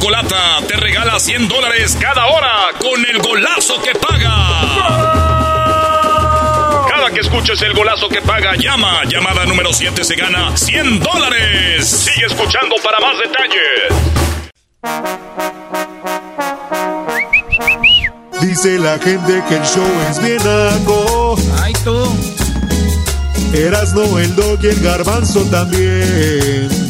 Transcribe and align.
Chocolata 0.00 0.60
te 0.66 0.76
regala 0.76 1.20
100 1.20 1.46
dólares 1.46 1.94
cada 2.00 2.24
hora 2.28 2.70
con 2.78 3.04
el 3.04 3.18
golazo 3.18 3.82
que 3.82 3.92
paga. 3.94 4.32
Cada 6.88 7.10
que 7.10 7.20
escuches 7.20 7.60
el 7.60 7.74
golazo 7.74 8.08
que 8.08 8.22
paga, 8.22 8.56
llama. 8.56 9.04
Llamada 9.04 9.44
número 9.44 9.74
7 9.74 10.02
se 10.02 10.16
gana 10.16 10.56
100 10.56 11.00
dólares. 11.00 11.86
Sigue 11.86 12.24
escuchando 12.24 12.76
para 12.82 12.98
más 12.98 13.18
detalles. 13.18 13.92
Dice 18.40 18.78
la 18.78 18.98
gente 18.98 19.42
que 19.50 19.56
el 19.56 19.64
show 19.64 19.86
es 20.08 20.22
bien 20.22 20.40
algo. 20.40 21.36
Ay, 21.62 21.74
tú. 21.84 22.16
Erasno, 23.52 24.18
el 24.18 24.34
dog 24.34 24.60
y 24.62 24.68
el 24.68 24.80
garbanzo 24.80 25.42
también. 25.50 26.89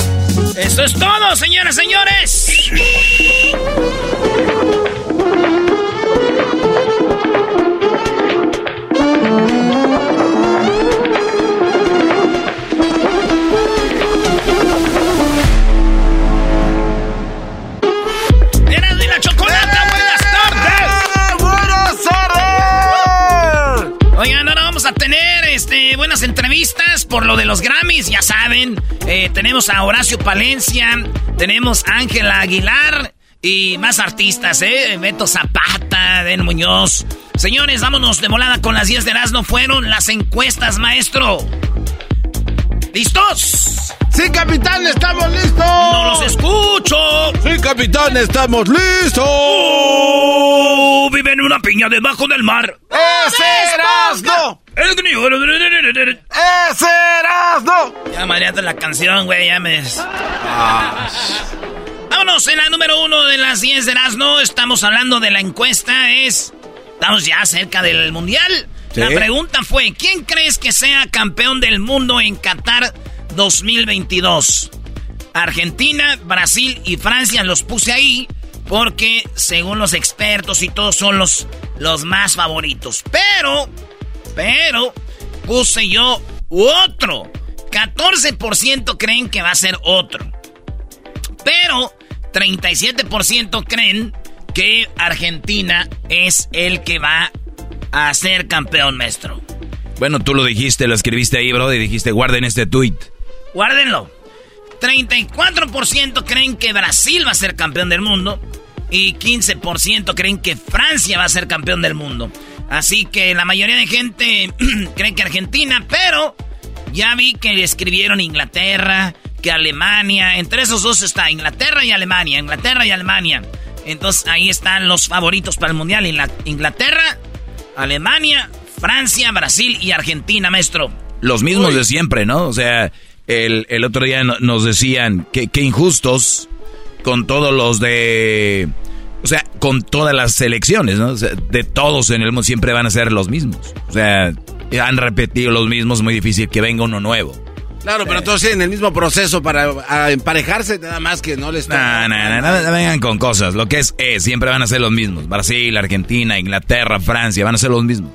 Eso 0.55 0.83
es 0.83 0.93
todo, 0.93 1.35
señoras, 1.35 1.75
señores. 1.75 2.71
Este, 25.53 25.97
buenas 25.97 26.23
entrevistas 26.23 27.05
por 27.05 27.25
lo 27.25 27.35
de 27.35 27.43
los 27.43 27.61
Grammys, 27.61 28.07
ya 28.09 28.21
saben. 28.21 28.81
Eh, 29.05 29.29
tenemos 29.33 29.69
a 29.69 29.83
Horacio 29.83 30.17
Palencia, 30.17 31.03
tenemos 31.37 31.83
a 31.87 31.97
Ángela 31.97 32.39
Aguilar 32.39 33.13
y 33.41 33.77
más 33.77 33.99
artistas, 33.99 34.61
¿eh? 34.61 34.97
Beto 34.97 35.27
Zapata, 35.27 36.23
Den 36.23 36.45
Muñoz. 36.45 37.05
Señores, 37.35 37.81
vámonos 37.81 38.21
de 38.21 38.29
volada 38.29 38.61
con 38.61 38.75
las 38.75 38.87
10 38.87 39.03
de 39.03 39.11
Erasmo. 39.11 39.43
Fueron 39.43 39.89
las 39.89 40.07
encuestas, 40.07 40.79
maestro. 40.79 41.39
¿Listos? 42.93 43.93
Sí, 44.09 44.29
capitán, 44.31 44.85
estamos 44.85 45.31
listos. 45.31 45.57
¡No 45.57 46.05
los 46.05 46.21
escucho! 46.23 47.31
Sí, 47.41 47.61
capitán, 47.61 48.17
estamos 48.17 48.67
listos. 48.67 49.23
¡Oh! 49.25 51.09
Vive 51.11 51.31
en 51.31 51.41
una 51.41 51.59
piña 51.59 51.87
debajo 51.87 52.27
del 52.27 52.43
mar. 52.43 52.77
¡Ese 52.89 53.43
Erasmo! 53.75 54.61
¡Ese 56.69 56.87
Erasmo! 57.19 57.93
Ya 58.11 58.25
mareate 58.25 58.61
la 58.61 58.73
canción, 58.75 59.25
güey, 59.25 59.47
ya 59.47 59.59
me... 59.59 59.81
Vámonos, 62.09 62.45
en 62.47 62.57
la 62.57 62.69
número 62.69 63.01
uno 63.03 63.23
de 63.23 63.37
las 63.37 63.61
10 63.61 63.85
de 63.85 63.91
Erasmo, 63.93 64.41
estamos 64.41 64.83
hablando 64.83 65.21
de 65.21 65.31
la 65.31 65.39
encuesta, 65.39 66.11
es... 66.11 66.53
Estamos 66.93 67.25
ya 67.25 67.43
cerca 67.45 67.81
del 67.81 68.11
Mundial. 68.11 68.67
La 68.95 69.07
pregunta 69.07 69.59
fue, 69.63 69.93
¿quién 69.93 70.23
crees 70.23 70.57
que 70.57 70.71
sea 70.71 71.07
campeón 71.09 71.61
del 71.61 71.79
mundo 71.79 72.19
en 72.19 72.35
Qatar 72.35 72.93
2022? 73.35 74.71
Argentina, 75.33 76.17
Brasil 76.25 76.81
y 76.83 76.97
Francia 76.97 77.43
los 77.43 77.63
puse 77.63 77.93
ahí 77.93 78.27
porque 78.67 79.23
según 79.35 79.79
los 79.79 79.93
expertos 79.93 80.61
y 80.61 80.69
todos 80.69 80.95
son 80.95 81.17
los, 81.17 81.47
los 81.77 82.03
más 82.03 82.35
favoritos. 82.35 83.03
Pero, 83.11 83.69
pero, 84.35 84.93
puse 85.45 85.87
yo 85.87 86.21
otro. 86.49 87.31
14% 87.71 88.97
creen 88.97 89.29
que 89.29 89.41
va 89.41 89.51
a 89.51 89.55
ser 89.55 89.77
otro. 89.83 90.29
Pero 91.43 91.93
37% 92.33 93.65
creen 93.65 94.13
que 94.53 94.89
Argentina 94.97 95.87
es 96.09 96.49
el 96.51 96.83
que 96.83 96.99
va 96.99 97.31
a 97.91 98.13
ser 98.13 98.47
campeón, 98.47 98.97
maestro. 98.97 99.41
Bueno, 99.99 100.19
tú 100.19 100.33
lo 100.33 100.43
dijiste, 100.43 100.87
lo 100.87 100.95
escribiste 100.95 101.37
ahí, 101.37 101.51
bro, 101.51 101.71
y 101.73 101.77
dijiste, 101.77 102.11
guarden 102.11 102.43
este 102.43 102.65
tweet. 102.65 102.95
Guárdenlo. 103.53 104.09
34% 104.81 106.25
creen 106.25 106.57
que 106.57 106.73
Brasil 106.73 107.25
va 107.25 107.31
a 107.31 107.35
ser 107.35 107.55
campeón 107.55 107.89
del 107.89 108.01
mundo 108.01 108.41
y 108.89 109.13
15% 109.13 110.15
creen 110.15 110.39
que 110.39 110.55
Francia 110.55 111.17
va 111.17 111.25
a 111.25 111.29
ser 111.29 111.47
campeón 111.47 111.81
del 111.81 111.93
mundo. 111.93 112.31
Así 112.69 113.05
que 113.05 113.35
la 113.35 113.45
mayoría 113.45 113.75
de 113.75 113.85
gente 113.85 114.51
cree 114.95 115.13
que 115.13 115.21
Argentina, 115.21 115.85
pero 115.87 116.35
ya 116.91 117.13
vi 117.15 117.33
que 117.33 117.63
escribieron 117.63 118.19
Inglaterra, 118.19 119.13
que 119.41 119.51
Alemania. 119.51 120.37
Entre 120.37 120.61
esos 120.61 120.83
dos 120.83 121.01
está 121.01 121.29
Inglaterra 121.29 121.83
y 121.85 121.91
Alemania, 121.91 122.39
Inglaterra 122.39 122.85
y 122.85 122.91
Alemania. 122.91 123.43
Entonces 123.85 124.27
ahí 124.27 124.49
están 124.49 124.87
los 124.87 125.07
favoritos 125.07 125.57
para 125.57 125.71
el 125.71 125.77
Mundial. 125.77 126.05
Inglaterra, 126.45 127.17
Alemania, 127.83 128.49
Francia, 128.79 129.31
Brasil 129.31 129.77
y 129.81 129.91
Argentina, 129.91 130.49
maestro. 130.49 130.91
Los 131.21 131.43
mismos 131.43 131.75
de 131.75 131.83
siempre, 131.85 132.25
¿no? 132.25 132.47
O 132.47 132.53
sea, 132.53 132.91
el, 133.27 133.65
el 133.69 133.83
otro 133.83 134.05
día 134.05 134.23
no- 134.23 134.39
nos 134.39 134.63
decían 134.63 135.27
que, 135.31 135.47
que 135.47 135.61
injustos 135.61 136.49
con 137.03 137.27
todos 137.27 137.53
los 137.53 137.79
de... 137.79 138.67
O 139.23 139.27
sea, 139.27 139.43
con 139.59 139.83
todas 139.83 140.15
las 140.15 140.33
selecciones, 140.33 140.97
¿no? 140.97 141.09
O 141.09 141.17
sea, 141.17 141.29
de 141.35 141.63
todos 141.63 142.09
en 142.09 142.21
el 142.23 142.27
mundo 142.31 142.41
siempre 142.43 142.73
van 142.73 142.87
a 142.87 142.89
ser 142.89 143.11
los 143.11 143.29
mismos. 143.29 143.75
O 143.87 143.91
sea, 143.93 144.33
han 144.81 144.97
repetido 144.97 145.51
los 145.51 145.67
mismos, 145.67 146.01
muy 146.01 146.15
difícil 146.15 146.49
que 146.49 146.59
venga 146.61 146.83
uno 146.85 146.99
nuevo. 146.99 147.33
Claro, 147.81 148.05
pero 148.05 148.21
todos 148.21 148.41
tienen 148.41 148.61
el 148.61 148.69
mismo 148.69 148.93
proceso 148.93 149.41
para 149.41 150.11
emparejarse, 150.11 150.79
nada 150.79 150.99
más 150.99 151.21
que 151.21 151.35
no 151.37 151.51
les 151.51 151.67
No, 151.67 152.07
no, 152.07 152.07
no, 152.07 152.41
no, 152.41 152.61
no 152.61 152.71
vengan 152.71 152.99
con 152.99 153.17
cosas. 153.17 153.55
Lo 153.55 153.67
que 153.67 153.79
es, 153.79 153.95
es, 153.97 154.23
siempre 154.23 154.49
van 154.49 154.61
a 154.61 154.67
ser 154.67 154.81
los 154.81 154.91
mismos. 154.91 155.27
Brasil, 155.27 155.75
Argentina, 155.77 156.37
Inglaterra, 156.37 156.99
Francia, 156.99 157.43
van 157.43 157.55
a 157.55 157.57
ser 157.57 157.71
los 157.71 157.83
mismos. 157.83 158.11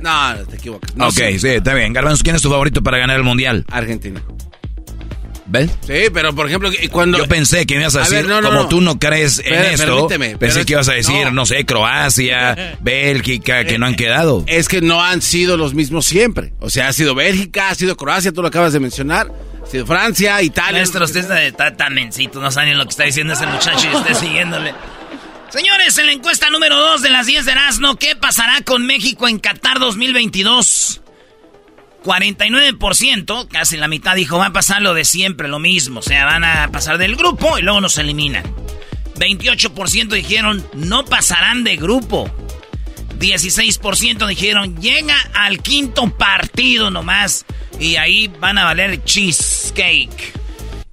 No, 0.00 0.34
te 0.48 0.56
equivocas. 0.56 0.94
No, 0.96 1.08
ok, 1.08 1.14
sí. 1.14 1.38
sí, 1.38 1.48
está 1.48 1.74
bien. 1.74 1.92
Garbanzo, 1.92 2.22
¿quién 2.22 2.36
es 2.36 2.42
tu 2.42 2.50
favorito 2.50 2.82
para 2.82 2.98
ganar 2.98 3.16
el 3.16 3.24
Mundial? 3.24 3.64
Argentina. 3.70 4.22
¿Ves? 5.48 5.70
Sí, 5.86 6.10
pero 6.12 6.34
por 6.34 6.46
ejemplo, 6.48 6.70
cuando... 6.90 7.18
Yo 7.18 7.26
pensé 7.26 7.66
que 7.66 7.76
me 7.76 7.82
ibas 7.82 7.94
a 7.94 8.00
A 8.00 8.02
decir, 8.02 8.16
ver, 8.18 8.26
no, 8.26 8.40
no, 8.40 8.48
como 8.48 8.62
no. 8.62 8.68
tú 8.68 8.80
no 8.80 8.98
crees 8.98 9.40
en 9.44 9.54
esto, 9.54 10.08
pensé 10.08 10.36
pero 10.38 10.64
que 10.64 10.72
ibas 10.72 10.88
a 10.88 10.92
decir, 10.92 11.24
no, 11.26 11.30
no. 11.30 11.46
sé, 11.46 11.64
Croacia, 11.64 12.76
Bélgica, 12.80 13.64
que 13.64 13.78
no 13.78 13.86
han 13.86 13.94
quedado. 13.94 14.42
Es 14.46 14.68
que 14.68 14.80
no 14.80 15.02
han 15.02 15.22
sido 15.22 15.56
los 15.56 15.74
mismos 15.74 16.04
siempre. 16.04 16.52
O 16.58 16.68
sea, 16.68 16.88
ha 16.88 16.92
sido 16.92 17.14
Bélgica, 17.14 17.70
ha 17.70 17.74
sido 17.74 17.96
Croacia, 17.96 18.32
tú 18.32 18.42
lo 18.42 18.48
acabas 18.48 18.72
de 18.72 18.80
mencionar. 18.80 19.30
Sí, 19.70 19.82
Francia, 19.84 20.42
Italia. 20.42 20.78
Maestro, 20.78 21.04
usted 21.04 21.28
está 21.46 21.76
tan 21.76 21.94
mencito, 21.94 22.40
no 22.40 22.50
saben 22.50 22.76
lo 22.76 22.84
que 22.84 22.90
está 22.90 23.04
diciendo 23.04 23.32
ese 23.34 23.46
muchacho 23.46 23.88
y 23.92 23.96
usted 23.96 24.14
siguiéndole. 24.14 24.74
Señores, 25.48 25.96
en 25.98 26.06
la 26.06 26.12
encuesta 26.12 26.50
número 26.50 26.76
2 26.76 27.02
de 27.02 27.10
las 27.10 27.26
10 27.26 27.44
de 27.46 27.52
Erasmo, 27.52 27.96
¿qué 27.96 28.16
pasará 28.16 28.60
con 28.62 28.84
México 28.84 29.28
en 29.28 29.38
Qatar 29.38 29.78
2022? 29.78 31.02
49%, 32.06 33.48
casi 33.48 33.76
la 33.76 33.88
mitad 33.88 34.14
dijo, 34.14 34.38
va 34.38 34.46
a 34.46 34.52
pasar 34.52 34.80
lo 34.80 34.94
de 34.94 35.04
siempre, 35.04 35.48
lo 35.48 35.58
mismo. 35.58 35.98
O 35.98 36.02
sea, 36.02 36.24
van 36.24 36.44
a 36.44 36.70
pasar 36.70 36.98
del 36.98 37.16
grupo 37.16 37.58
y 37.58 37.62
luego 37.62 37.80
nos 37.80 37.98
eliminan. 37.98 38.44
28% 39.18 40.08
dijeron, 40.10 40.64
no 40.74 41.04
pasarán 41.04 41.64
de 41.64 41.76
grupo. 41.76 42.30
16% 43.18 44.26
dijeron, 44.28 44.76
llega 44.80 45.16
al 45.34 45.60
quinto 45.60 46.08
partido 46.16 46.92
nomás. 46.92 47.44
Y 47.80 47.96
ahí 47.96 48.28
van 48.40 48.58
a 48.58 48.64
valer 48.64 49.02
cheesecake. 49.04 50.32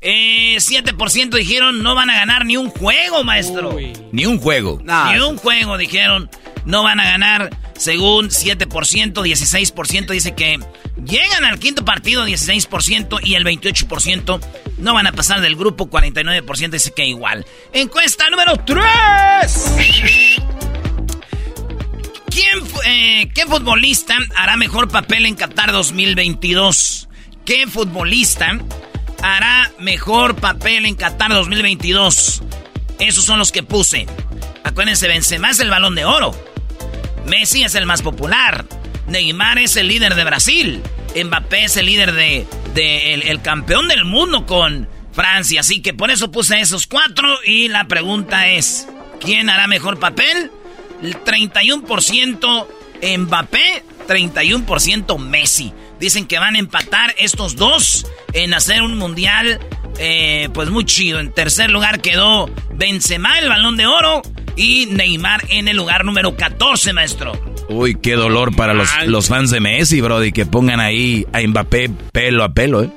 Eh, 0.01 0.56
7% 0.57 1.30
dijeron, 1.30 1.83
no 1.83 1.94
van 1.94 2.10
a 2.10 2.15
ganar 2.15 2.45
ni 2.45 2.57
un 2.57 2.69
juego, 2.69 3.24
maestro. 3.24 3.77
Ni 4.12 4.25
un 4.25 4.39
juego. 4.39 4.81
Ni 4.83 5.19
un 5.19 5.38
juego, 5.38 5.77
dijeron, 5.77 6.30
no 6.65 6.81
van 6.83 7.00
a 7.00 7.06
ganar. 7.06 7.51
Según 7.83 8.30
7%, 8.30 9.12
16% 9.12 10.07
dice 10.07 10.33
que 10.33 10.57
llegan 11.03 11.44
al 11.44 11.59
quinto 11.59 11.83
partido, 11.83 12.25
16%, 12.25 13.19
y 13.21 13.35
el 13.35 13.44
28% 13.44 14.39
no 14.77 14.94
van 14.94 15.06
a 15.06 15.12
pasar 15.12 15.41
del 15.41 15.57
grupo, 15.57 15.89
49% 15.89 16.69
dice 16.69 16.94
que 16.94 17.06
igual. 17.06 17.45
Encuesta 17.74 18.30
número 18.30 18.56
3. 18.56 18.85
¿Quién, 22.30 22.63
eh, 22.85 23.30
¿Qué 23.35 23.45
futbolista 23.47 24.15
hará 24.38 24.56
mejor 24.56 24.88
papel 24.88 25.25
en 25.25 25.36
Qatar 25.36 25.74
2022? 25.74 27.09
¿Qué 27.44 27.68
futbolista 27.68 28.59
hará 29.21 29.74
mejor 29.79 30.38
papel 30.38 30.86
en 30.86 30.95
Qatar 30.95 31.33
2022? 31.33 32.44
Esos 33.00 33.25
son 33.25 33.39
los 33.39 33.51
que 33.51 33.62
puse. 33.62 34.06
Acuérdense, 34.63 35.09
Benzema 35.09 35.50
es 35.50 35.59
el 35.59 35.69
balón 35.69 35.95
de 35.95 36.06
oro. 36.06 36.33
Messi 37.25 37.64
es 37.64 37.75
el 37.75 37.86
más 37.86 38.02
popular. 38.02 38.66
Neymar 39.08 39.60
es 39.60 39.75
el 39.75 39.88
líder 39.88 40.16
de 40.16 40.24
Brasil. 40.24 40.81
Mbappé 41.16 41.66
es 41.66 41.78
el 41.78 41.86
líder 41.86 42.14
de, 42.14 42.46
el, 43.25 43.42
campeón 43.42 43.88
del 43.88 44.06
mundo 44.06 44.46
con 44.46 44.88
Francia. 45.12 45.62
Así 45.62 45.81
que 45.81 45.94
por 45.94 46.12
eso 46.12 46.31
puse 46.31 46.60
esos 46.60 46.88
cuatro. 46.88 47.28
Y 47.46 47.68
la 47.68 47.88
pregunta 47.88 48.48
es: 48.48 48.88
¿quién 49.20 49.50
hará 49.50 49.68
mejor 49.68 50.00
papel? 50.00 50.52
El 51.02 51.16
31% 51.24 52.68
Mbappé, 53.18 53.84
31% 54.08 55.20
Messi. 55.20 55.74
Dicen 56.00 56.25
que 56.25 56.40
van 56.40 56.56
a 56.56 56.60
empatar 56.60 57.14
estos 57.18 57.56
dos 57.56 58.06
en 58.34 58.54
hacer 58.54 58.81
un 58.81 58.98
mundial, 58.98 59.60
eh, 60.00 60.50
pues 60.54 60.70
muy 60.70 60.86
chido. 60.86 61.20
En 61.20 61.31
tercer 61.31 61.70
lugar 61.70 62.02
quedó 62.02 62.50
Benzema, 62.74 63.40
el 63.40 63.50
balón 63.50 63.78
de 63.78 63.86
oro, 63.86 64.22
y 64.55 64.88
Neymar 64.88 65.45
en 65.50 65.67
el 65.67 65.77
lugar 65.77 66.05
número 66.05 66.35
14, 66.35 66.94
maestro. 66.94 67.33
Uy, 67.69 67.95
qué 67.95 68.13
dolor 68.15 68.55
para 68.55 68.73
los, 68.73 68.89
los 69.05 69.27
fans 69.27 69.50
de 69.51 69.59
Messi, 69.59 70.01
Brody, 70.01 70.31
que 70.31 70.45
pongan 70.45 70.79
ahí 70.79 71.25
a 71.33 71.39
Mbappé 71.41 71.89
pelo 72.11 72.44
a 72.44 72.53
pelo, 72.53 72.83
¿eh? 72.83 72.89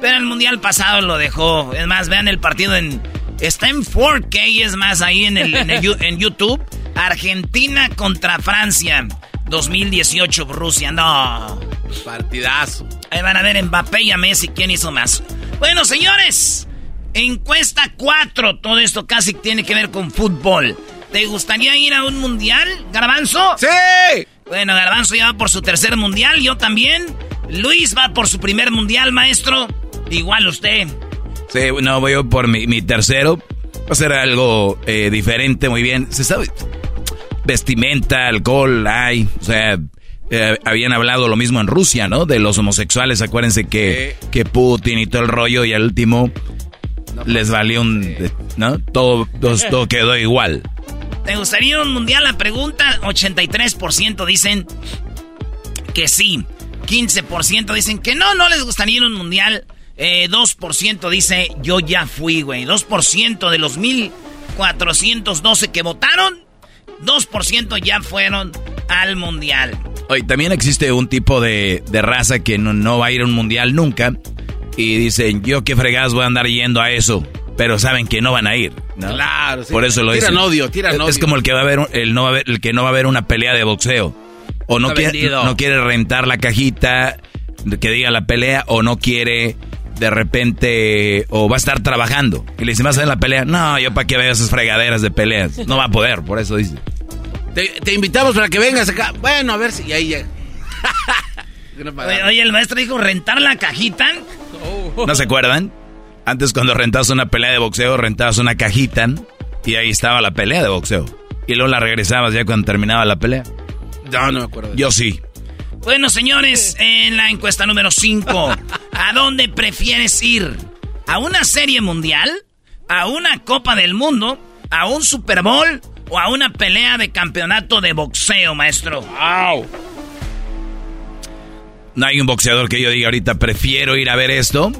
Pero 0.00 0.16
el 0.16 0.24
mundial 0.24 0.60
pasado 0.60 1.00
lo 1.00 1.16
dejó. 1.16 1.72
Es 1.74 1.86
más, 1.86 2.08
vean 2.08 2.26
el 2.26 2.38
partido 2.38 2.74
en. 2.74 3.00
Está 3.40 3.68
en 3.68 3.82
4K, 3.82 4.64
es 4.64 4.76
más, 4.76 5.00
ahí 5.00 5.24
en, 5.24 5.38
el, 5.38 5.54
en 5.54 6.18
YouTube. 6.18 6.60
Argentina 6.94 7.88
contra 7.90 8.38
Francia. 8.38 9.06
2018, 9.48 10.44
Rusia. 10.46 10.90
No. 10.90 11.60
Partidazo. 12.04 12.88
Ahí 13.10 13.22
van 13.22 13.36
a 13.36 13.42
ver 13.42 13.62
Mbappé 13.62 14.02
y 14.02 14.10
a 14.10 14.16
Messi 14.16 14.48
quién 14.48 14.70
hizo 14.70 14.90
más. 14.90 15.22
Bueno, 15.58 15.84
señores. 15.84 16.66
Encuesta 17.14 17.92
4. 17.96 18.58
Todo 18.58 18.78
esto 18.78 19.06
casi 19.06 19.34
tiene 19.34 19.64
que 19.64 19.74
ver 19.74 19.90
con 19.90 20.10
fútbol. 20.10 20.76
¿Te 21.12 21.26
gustaría 21.26 21.76
ir 21.76 21.92
a 21.92 22.04
un 22.04 22.18
mundial, 22.18 22.68
Garbanzo? 22.92 23.56
¡Sí! 23.58 24.26
Bueno, 24.46 24.74
Garbanzo 24.74 25.14
ya 25.14 25.32
va 25.32 25.38
por 25.38 25.50
su 25.50 25.60
tercer 25.60 25.96
mundial, 25.96 26.40
yo 26.40 26.56
también. 26.56 27.04
Luis 27.50 27.94
va 27.96 28.14
por 28.14 28.28
su 28.28 28.40
primer 28.40 28.70
mundial, 28.70 29.12
maestro. 29.12 29.68
Igual 30.10 30.46
usted. 30.48 30.88
Sí, 31.52 31.60
no, 31.82 32.00
voy 32.00 32.22
por 32.24 32.48
mi, 32.48 32.82
tercero. 32.82 33.36
Va 33.36 33.92
a 33.92 33.94
ser 33.94 34.12
algo 34.12 34.78
eh, 34.86 35.10
diferente, 35.10 35.68
muy 35.68 35.82
bien. 35.82 36.10
Se 36.10 36.24
sabe, 36.24 36.48
vestimenta, 37.44 38.28
alcohol, 38.28 38.86
hay, 38.86 39.28
o 39.38 39.44
sea, 39.44 39.78
eh, 40.30 40.58
habían 40.64 40.92
hablado 40.92 41.28
lo 41.28 41.36
mismo 41.36 41.60
en 41.60 41.66
Rusia, 41.66 42.08
¿no? 42.08 42.24
De 42.24 42.38
los 42.38 42.56
homosexuales, 42.56 43.20
acuérdense 43.20 43.64
que, 43.64 44.16
que 44.30 44.46
Putin 44.46 44.98
y 44.98 45.06
todo 45.06 45.22
el 45.22 45.28
rollo 45.28 45.64
y 45.66 45.74
al 45.74 45.82
último 45.82 46.30
les 47.26 47.50
valió 47.50 47.80
un, 47.82 48.14
¿no? 48.56 48.78
Todo, 48.78 49.28
todo, 49.40 49.88
quedó 49.88 50.16
igual. 50.16 50.62
¿Te 51.24 51.36
gustaría 51.36 51.80
un 51.80 51.92
mundial? 51.92 52.24
La 52.24 52.36
pregunta, 52.36 53.00
83% 53.02 54.26
dicen 54.26 54.66
que 55.94 56.08
sí. 56.08 56.44
15% 56.86 57.72
dicen 57.74 57.98
que 57.98 58.14
no, 58.14 58.34
no 58.34 58.48
les 58.48 58.64
gustaría 58.64 59.02
un 59.02 59.12
mundial. 59.12 59.64
2% 59.96 61.06
eh, 61.06 61.10
dice 61.10 61.48
yo 61.62 61.80
ya 61.80 62.06
fui, 62.06 62.42
güey. 62.42 62.64
2% 62.64 63.50
de 63.50 63.58
los 63.58 63.76
1412 63.76 65.68
que 65.68 65.82
votaron 65.82 66.42
2% 67.04 67.82
ya 67.82 68.00
fueron 68.00 68.52
al 68.88 69.16
mundial. 69.16 69.78
Oye, 70.08 70.22
también 70.22 70.52
existe 70.52 70.92
un 70.92 71.08
tipo 71.08 71.40
de, 71.40 71.82
raza 71.92 72.40
que 72.40 72.58
no, 72.58 72.98
va 72.98 73.06
a 73.06 73.12
ir 73.12 73.22
a 73.22 73.24
un 73.24 73.32
mundial 73.32 73.74
nunca. 73.74 74.14
Y 74.76 74.96
dicen, 74.96 75.42
yo 75.42 75.64
qué 75.64 75.76
fregadas 75.76 76.14
voy 76.14 76.22
a 76.22 76.26
andar 76.26 76.46
yendo 76.46 76.80
a 76.80 76.90
eso. 76.90 77.26
Pero 77.56 77.78
saben 77.78 78.06
que 78.06 78.22
no 78.22 78.32
van 78.32 78.46
a 78.46 78.56
ir. 78.56 78.72
Claro, 78.98 79.64
Por 79.70 79.84
eso 79.84 80.02
lo 80.02 80.12
tiran 80.12 80.36
odio, 80.38 80.70
tiran 80.70 80.98
odio. 80.98 81.08
Es 81.08 81.18
como 81.18 81.36
el 81.36 81.42
que 81.42 81.52
va 81.52 81.60
a 81.60 81.64
ver, 81.64 81.80
el, 81.92 82.14
no 82.14 82.22
va 82.24 82.30
a 82.30 82.32
ver, 82.32 82.44
el 82.46 82.60
que 82.60 82.72
no 82.72 82.82
va 82.82 82.88
a 82.88 82.92
ver 82.92 83.06
una 83.06 83.26
pelea 83.26 83.52
de 83.52 83.64
boxeo. 83.64 84.14
O 84.66 84.78
no 84.78 84.94
quiere, 84.94 85.28
no 85.28 85.56
quiere 85.56 85.82
rentar 85.82 86.26
la 86.26 86.38
cajita 86.38 87.18
que 87.80 87.90
diga 87.90 88.10
la 88.10 88.26
pelea, 88.26 88.64
o 88.66 88.82
no 88.82 88.96
quiere 88.96 89.56
de 89.98 90.10
repente 90.10 91.26
o 91.28 91.48
va 91.48 91.56
a 91.56 91.58
estar 91.58 91.80
trabajando 91.80 92.44
y 92.58 92.64
le 92.64 92.72
dice, 92.72 92.82
¿vas 92.82 92.96
a 92.96 93.00
ver 93.00 93.08
la 93.08 93.18
pelea? 93.18 93.44
No, 93.44 93.78
yo 93.78 93.94
para 93.94 94.06
que 94.06 94.16
vea 94.16 94.32
esas 94.32 94.50
fregaderas 94.50 95.02
de 95.02 95.10
peleas. 95.10 95.58
No 95.66 95.76
va 95.76 95.84
a 95.84 95.88
poder, 95.90 96.22
por 96.22 96.38
eso 96.38 96.56
dice. 96.56 96.74
Te, 97.54 97.92
invitamos 97.92 98.34
para 98.34 98.48
que 98.48 98.58
vengas 98.58 98.88
acá. 98.88 99.12
Bueno, 99.20 99.52
a 99.52 99.56
ver 99.56 99.72
si 99.72 99.92
ahí 99.92 100.08
ya. 100.08 100.26
oye, 102.26 102.42
el 102.42 102.50
maestro 102.50 102.76
dijo 102.76 102.98
rentar 102.98 103.40
la 103.40 103.56
cajita. 103.56 104.10
¿No 105.06 105.14
se 105.14 105.24
acuerdan? 105.24 105.72
Antes 106.24 106.52
cuando 106.52 106.74
rentabas 106.74 107.10
una 107.10 107.26
pelea 107.26 107.50
de 107.50 107.58
boxeo, 107.58 107.96
rentabas 107.96 108.38
una 108.38 108.54
cajita 108.54 109.08
y 109.64 109.74
ahí 109.74 109.90
estaba 109.90 110.20
la 110.20 110.30
pelea 110.32 110.62
de 110.62 110.68
boxeo. 110.68 111.04
Y 111.46 111.54
luego 111.54 111.70
la 111.70 111.80
regresabas 111.80 112.32
ya 112.32 112.44
cuando 112.44 112.64
terminaba 112.66 113.04
la 113.04 113.16
pelea. 113.16 113.42
No, 114.10 114.30
no 114.30 114.40
me 114.40 114.44
acuerdo. 114.44 114.74
Yo 114.74 114.90
sí. 114.90 115.20
Bueno, 115.78 116.10
señores, 116.10 116.76
en 116.78 117.16
la 117.16 117.28
encuesta 117.30 117.66
número 117.66 117.90
5, 117.90 118.54
¿a 118.92 119.12
dónde 119.12 119.48
prefieres 119.48 120.22
ir? 120.22 120.56
¿A 121.08 121.18
una 121.18 121.42
serie 121.42 121.80
mundial? 121.80 122.30
¿A 122.88 123.06
una 123.06 123.42
Copa 123.42 123.74
del 123.74 123.94
Mundo? 123.94 124.38
¿A 124.70 124.86
un 124.86 125.02
Super 125.02 125.42
Bowl? 125.42 125.80
¿O 126.08 126.18
a 126.20 126.28
una 126.28 126.52
pelea 126.52 126.98
de 126.98 127.10
campeonato 127.10 127.80
de 127.80 127.94
boxeo, 127.94 128.54
maestro? 128.54 129.00
¡Wow! 129.00 129.66
No 131.94 132.06
hay 132.06 132.20
un 132.20 132.26
boxeador 132.26 132.68
que 132.68 132.80
yo 132.80 132.90
diga 132.90 133.08
ahorita 133.08 133.34
prefiero 133.34 133.96
ir 133.96 134.08
a 134.10 134.16
ver 134.16 134.30
esto 134.30 134.72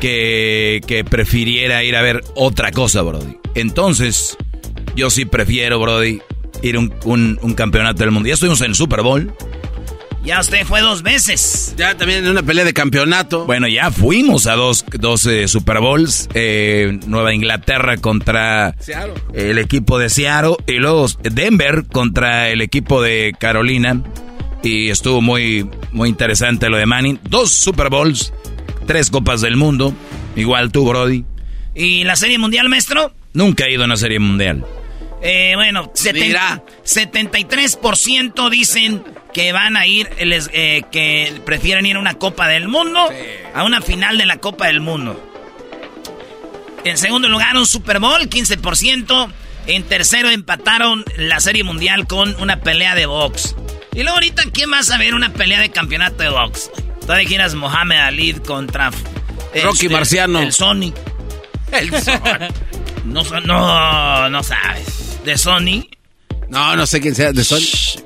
que, 0.00 0.80
que 0.86 1.04
prefiriera 1.04 1.84
ir 1.84 1.96
a 1.96 2.02
ver 2.02 2.22
otra 2.34 2.72
cosa, 2.72 3.02
Brody. 3.02 3.38
Entonces, 3.54 4.36
yo 4.96 5.10
sí 5.10 5.24
prefiero, 5.24 5.78
Brody, 5.78 6.20
ir 6.62 6.76
a 6.76 6.78
un, 6.80 7.38
un 7.40 7.54
campeonato 7.54 8.00
del 8.00 8.10
mundo. 8.10 8.28
Ya 8.28 8.34
estuvimos 8.34 8.60
en 8.60 8.70
el 8.70 8.74
Super 8.74 9.02
Bowl. 9.02 9.32
Ya 10.24 10.40
usted 10.40 10.66
fue 10.66 10.80
dos 10.80 11.02
veces. 11.02 11.74
Ya 11.78 11.96
también 11.96 12.24
en 12.24 12.30
una 12.30 12.42
pelea 12.42 12.64
de 12.64 12.74
campeonato. 12.74 13.46
Bueno, 13.46 13.66
ya 13.66 13.90
fuimos 13.90 14.46
a 14.46 14.56
dos, 14.56 14.84
dos 14.98 15.24
eh, 15.26 15.48
Super 15.48 15.80
Bowls. 15.80 16.28
Eh, 16.34 16.98
Nueva 17.06 17.32
Inglaterra 17.32 17.96
contra 17.96 18.74
el 19.32 19.58
equipo 19.58 19.98
de 19.98 20.10
Seattle. 20.10 20.56
Y 20.66 20.74
luego 20.74 21.06
Denver 21.22 21.86
contra 21.86 22.50
el 22.50 22.60
equipo 22.60 23.00
de 23.00 23.32
Carolina. 23.38 24.02
Y 24.62 24.90
estuvo 24.90 25.20
muy, 25.20 25.68
muy 25.92 26.08
interesante 26.08 26.68
lo 26.68 26.76
de 26.76 26.86
Manning. 26.86 27.20
Dos 27.22 27.52
Super 27.52 27.90
Bowls, 27.90 28.32
tres 28.86 29.10
Copas 29.10 29.40
del 29.40 29.56
Mundo. 29.56 29.94
Igual 30.36 30.70
tú, 30.72 30.88
Brody. 30.88 31.24
¿Y 31.74 32.04
la 32.04 32.16
Serie 32.16 32.38
Mundial, 32.38 32.68
maestro? 32.68 33.12
Nunca 33.32 33.64
he 33.66 33.72
ido 33.72 33.82
a 33.82 33.86
una 33.86 33.96
Serie 33.96 34.18
Mundial. 34.18 34.64
Eh, 35.20 35.52
bueno, 35.56 35.92
73% 35.92 38.50
dicen 38.50 39.02
que 39.32 39.52
van 39.52 39.76
a 39.76 39.84
ir, 39.86 40.08
les, 40.24 40.48
eh, 40.52 40.84
que 40.90 41.40
prefieren 41.44 41.86
ir 41.86 41.96
a 41.96 42.00
una 42.00 42.14
Copa 42.14 42.48
del 42.48 42.68
Mundo, 42.68 43.08
a 43.54 43.64
una 43.64 43.80
final 43.80 44.18
de 44.18 44.26
la 44.26 44.38
Copa 44.38 44.66
del 44.68 44.80
Mundo. 44.80 45.24
En 46.84 46.96
segundo 46.96 47.28
lugar, 47.28 47.56
un 47.56 47.66
Super 47.66 47.98
Bowl, 47.98 48.28
15%. 48.28 49.32
En 49.66 49.82
tercero 49.82 50.30
empataron 50.30 51.04
la 51.16 51.40
Serie 51.40 51.64
Mundial 51.64 52.06
con 52.06 52.40
una 52.40 52.60
pelea 52.60 52.94
de 52.94 53.06
box. 53.06 53.56
Y 53.98 54.02
luego 54.02 54.14
ahorita, 54.14 54.44
¿quién 54.52 54.70
más 54.70 54.92
a 54.92 54.96
ver 54.96 55.12
una 55.12 55.32
pelea 55.32 55.58
de 55.58 55.70
campeonato 55.70 56.22
de 56.22 56.28
box? 56.28 56.70
Todavía 57.00 57.26
quieras 57.26 57.56
Mohamed 57.56 57.96
Ali 57.96 58.32
contra 58.34 58.90
Rocky 58.90 59.86
Este, 59.86 59.88
Marciano. 59.88 60.38
El 60.38 60.52
Sony. 60.52 60.94
El 61.72 61.90
Sony. 62.00 62.48
No, 63.04 63.24
no, 63.40 64.30
no 64.30 64.42
sabes. 64.44 65.18
De 65.24 65.36
Sony. 65.36 65.88
No, 66.48 66.76
no 66.76 66.86
sé 66.86 67.00
quién 67.00 67.16
sea 67.16 67.32
de 67.32 67.42
Sony. 67.42 68.00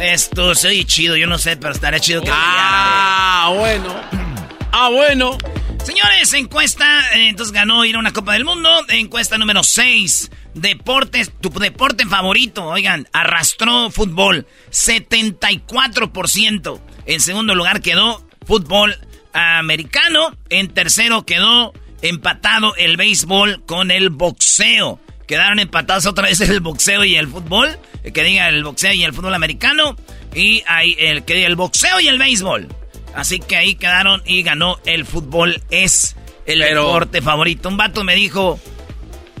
Esto 0.00 0.52
soy 0.56 0.84
chido, 0.84 1.14
yo 1.14 1.28
no 1.28 1.38
sé, 1.38 1.56
pero 1.58 1.72
estaría 1.74 2.00
chido 2.00 2.20
que 2.20 2.30
Ah, 2.32 3.52
bueno. 3.56 3.94
Ah, 4.72 4.88
bueno. 4.88 5.38
Señores, 5.84 6.32
encuesta, 6.32 6.84
eh, 7.14 7.28
entonces 7.28 7.52
ganó 7.52 7.84
ir 7.84 7.94
a 7.94 8.00
una 8.00 8.12
Copa 8.12 8.32
del 8.32 8.44
Mundo. 8.44 8.68
Encuesta 8.88 9.38
número 9.38 9.62
6. 9.62 10.30
Deportes, 10.54 11.32
tu 11.40 11.50
deporte 11.50 12.06
favorito, 12.06 12.64
oigan, 12.64 13.08
arrastró 13.12 13.90
fútbol, 13.90 14.46
74%. 14.70 16.80
En 17.06 17.20
segundo 17.20 17.54
lugar 17.54 17.80
quedó 17.80 18.24
fútbol 18.46 18.96
americano. 19.32 20.36
En 20.50 20.68
tercero 20.68 21.26
quedó 21.26 21.72
empatado 22.02 22.74
el 22.76 22.96
béisbol 22.96 23.64
con 23.66 23.90
el 23.90 24.10
boxeo. 24.10 25.00
Quedaron 25.26 25.58
empatados 25.58 26.06
otra 26.06 26.28
vez 26.28 26.40
el 26.40 26.60
boxeo 26.60 27.04
y 27.04 27.16
el 27.16 27.28
fútbol. 27.28 27.78
Que 28.12 28.22
diga 28.22 28.48
el 28.48 28.64
boxeo 28.64 28.92
y 28.92 29.04
el 29.04 29.14
fútbol 29.14 29.34
americano. 29.34 29.96
Y 30.34 30.62
ahí 30.66 30.96
el 30.98 31.24
que 31.24 31.34
diga 31.34 31.46
el 31.46 31.56
boxeo 31.56 32.00
y 32.00 32.08
el 32.08 32.18
béisbol. 32.18 32.68
Así 33.14 33.38
que 33.38 33.56
ahí 33.56 33.74
quedaron 33.76 34.22
y 34.26 34.42
ganó 34.42 34.78
el 34.86 35.04
fútbol. 35.04 35.62
Es 35.70 36.16
el 36.46 36.60
Pero- 36.60 36.86
deporte 36.86 37.22
favorito. 37.22 37.68
Un 37.68 37.76
vato 37.76 38.04
me 38.04 38.14
dijo, 38.14 38.58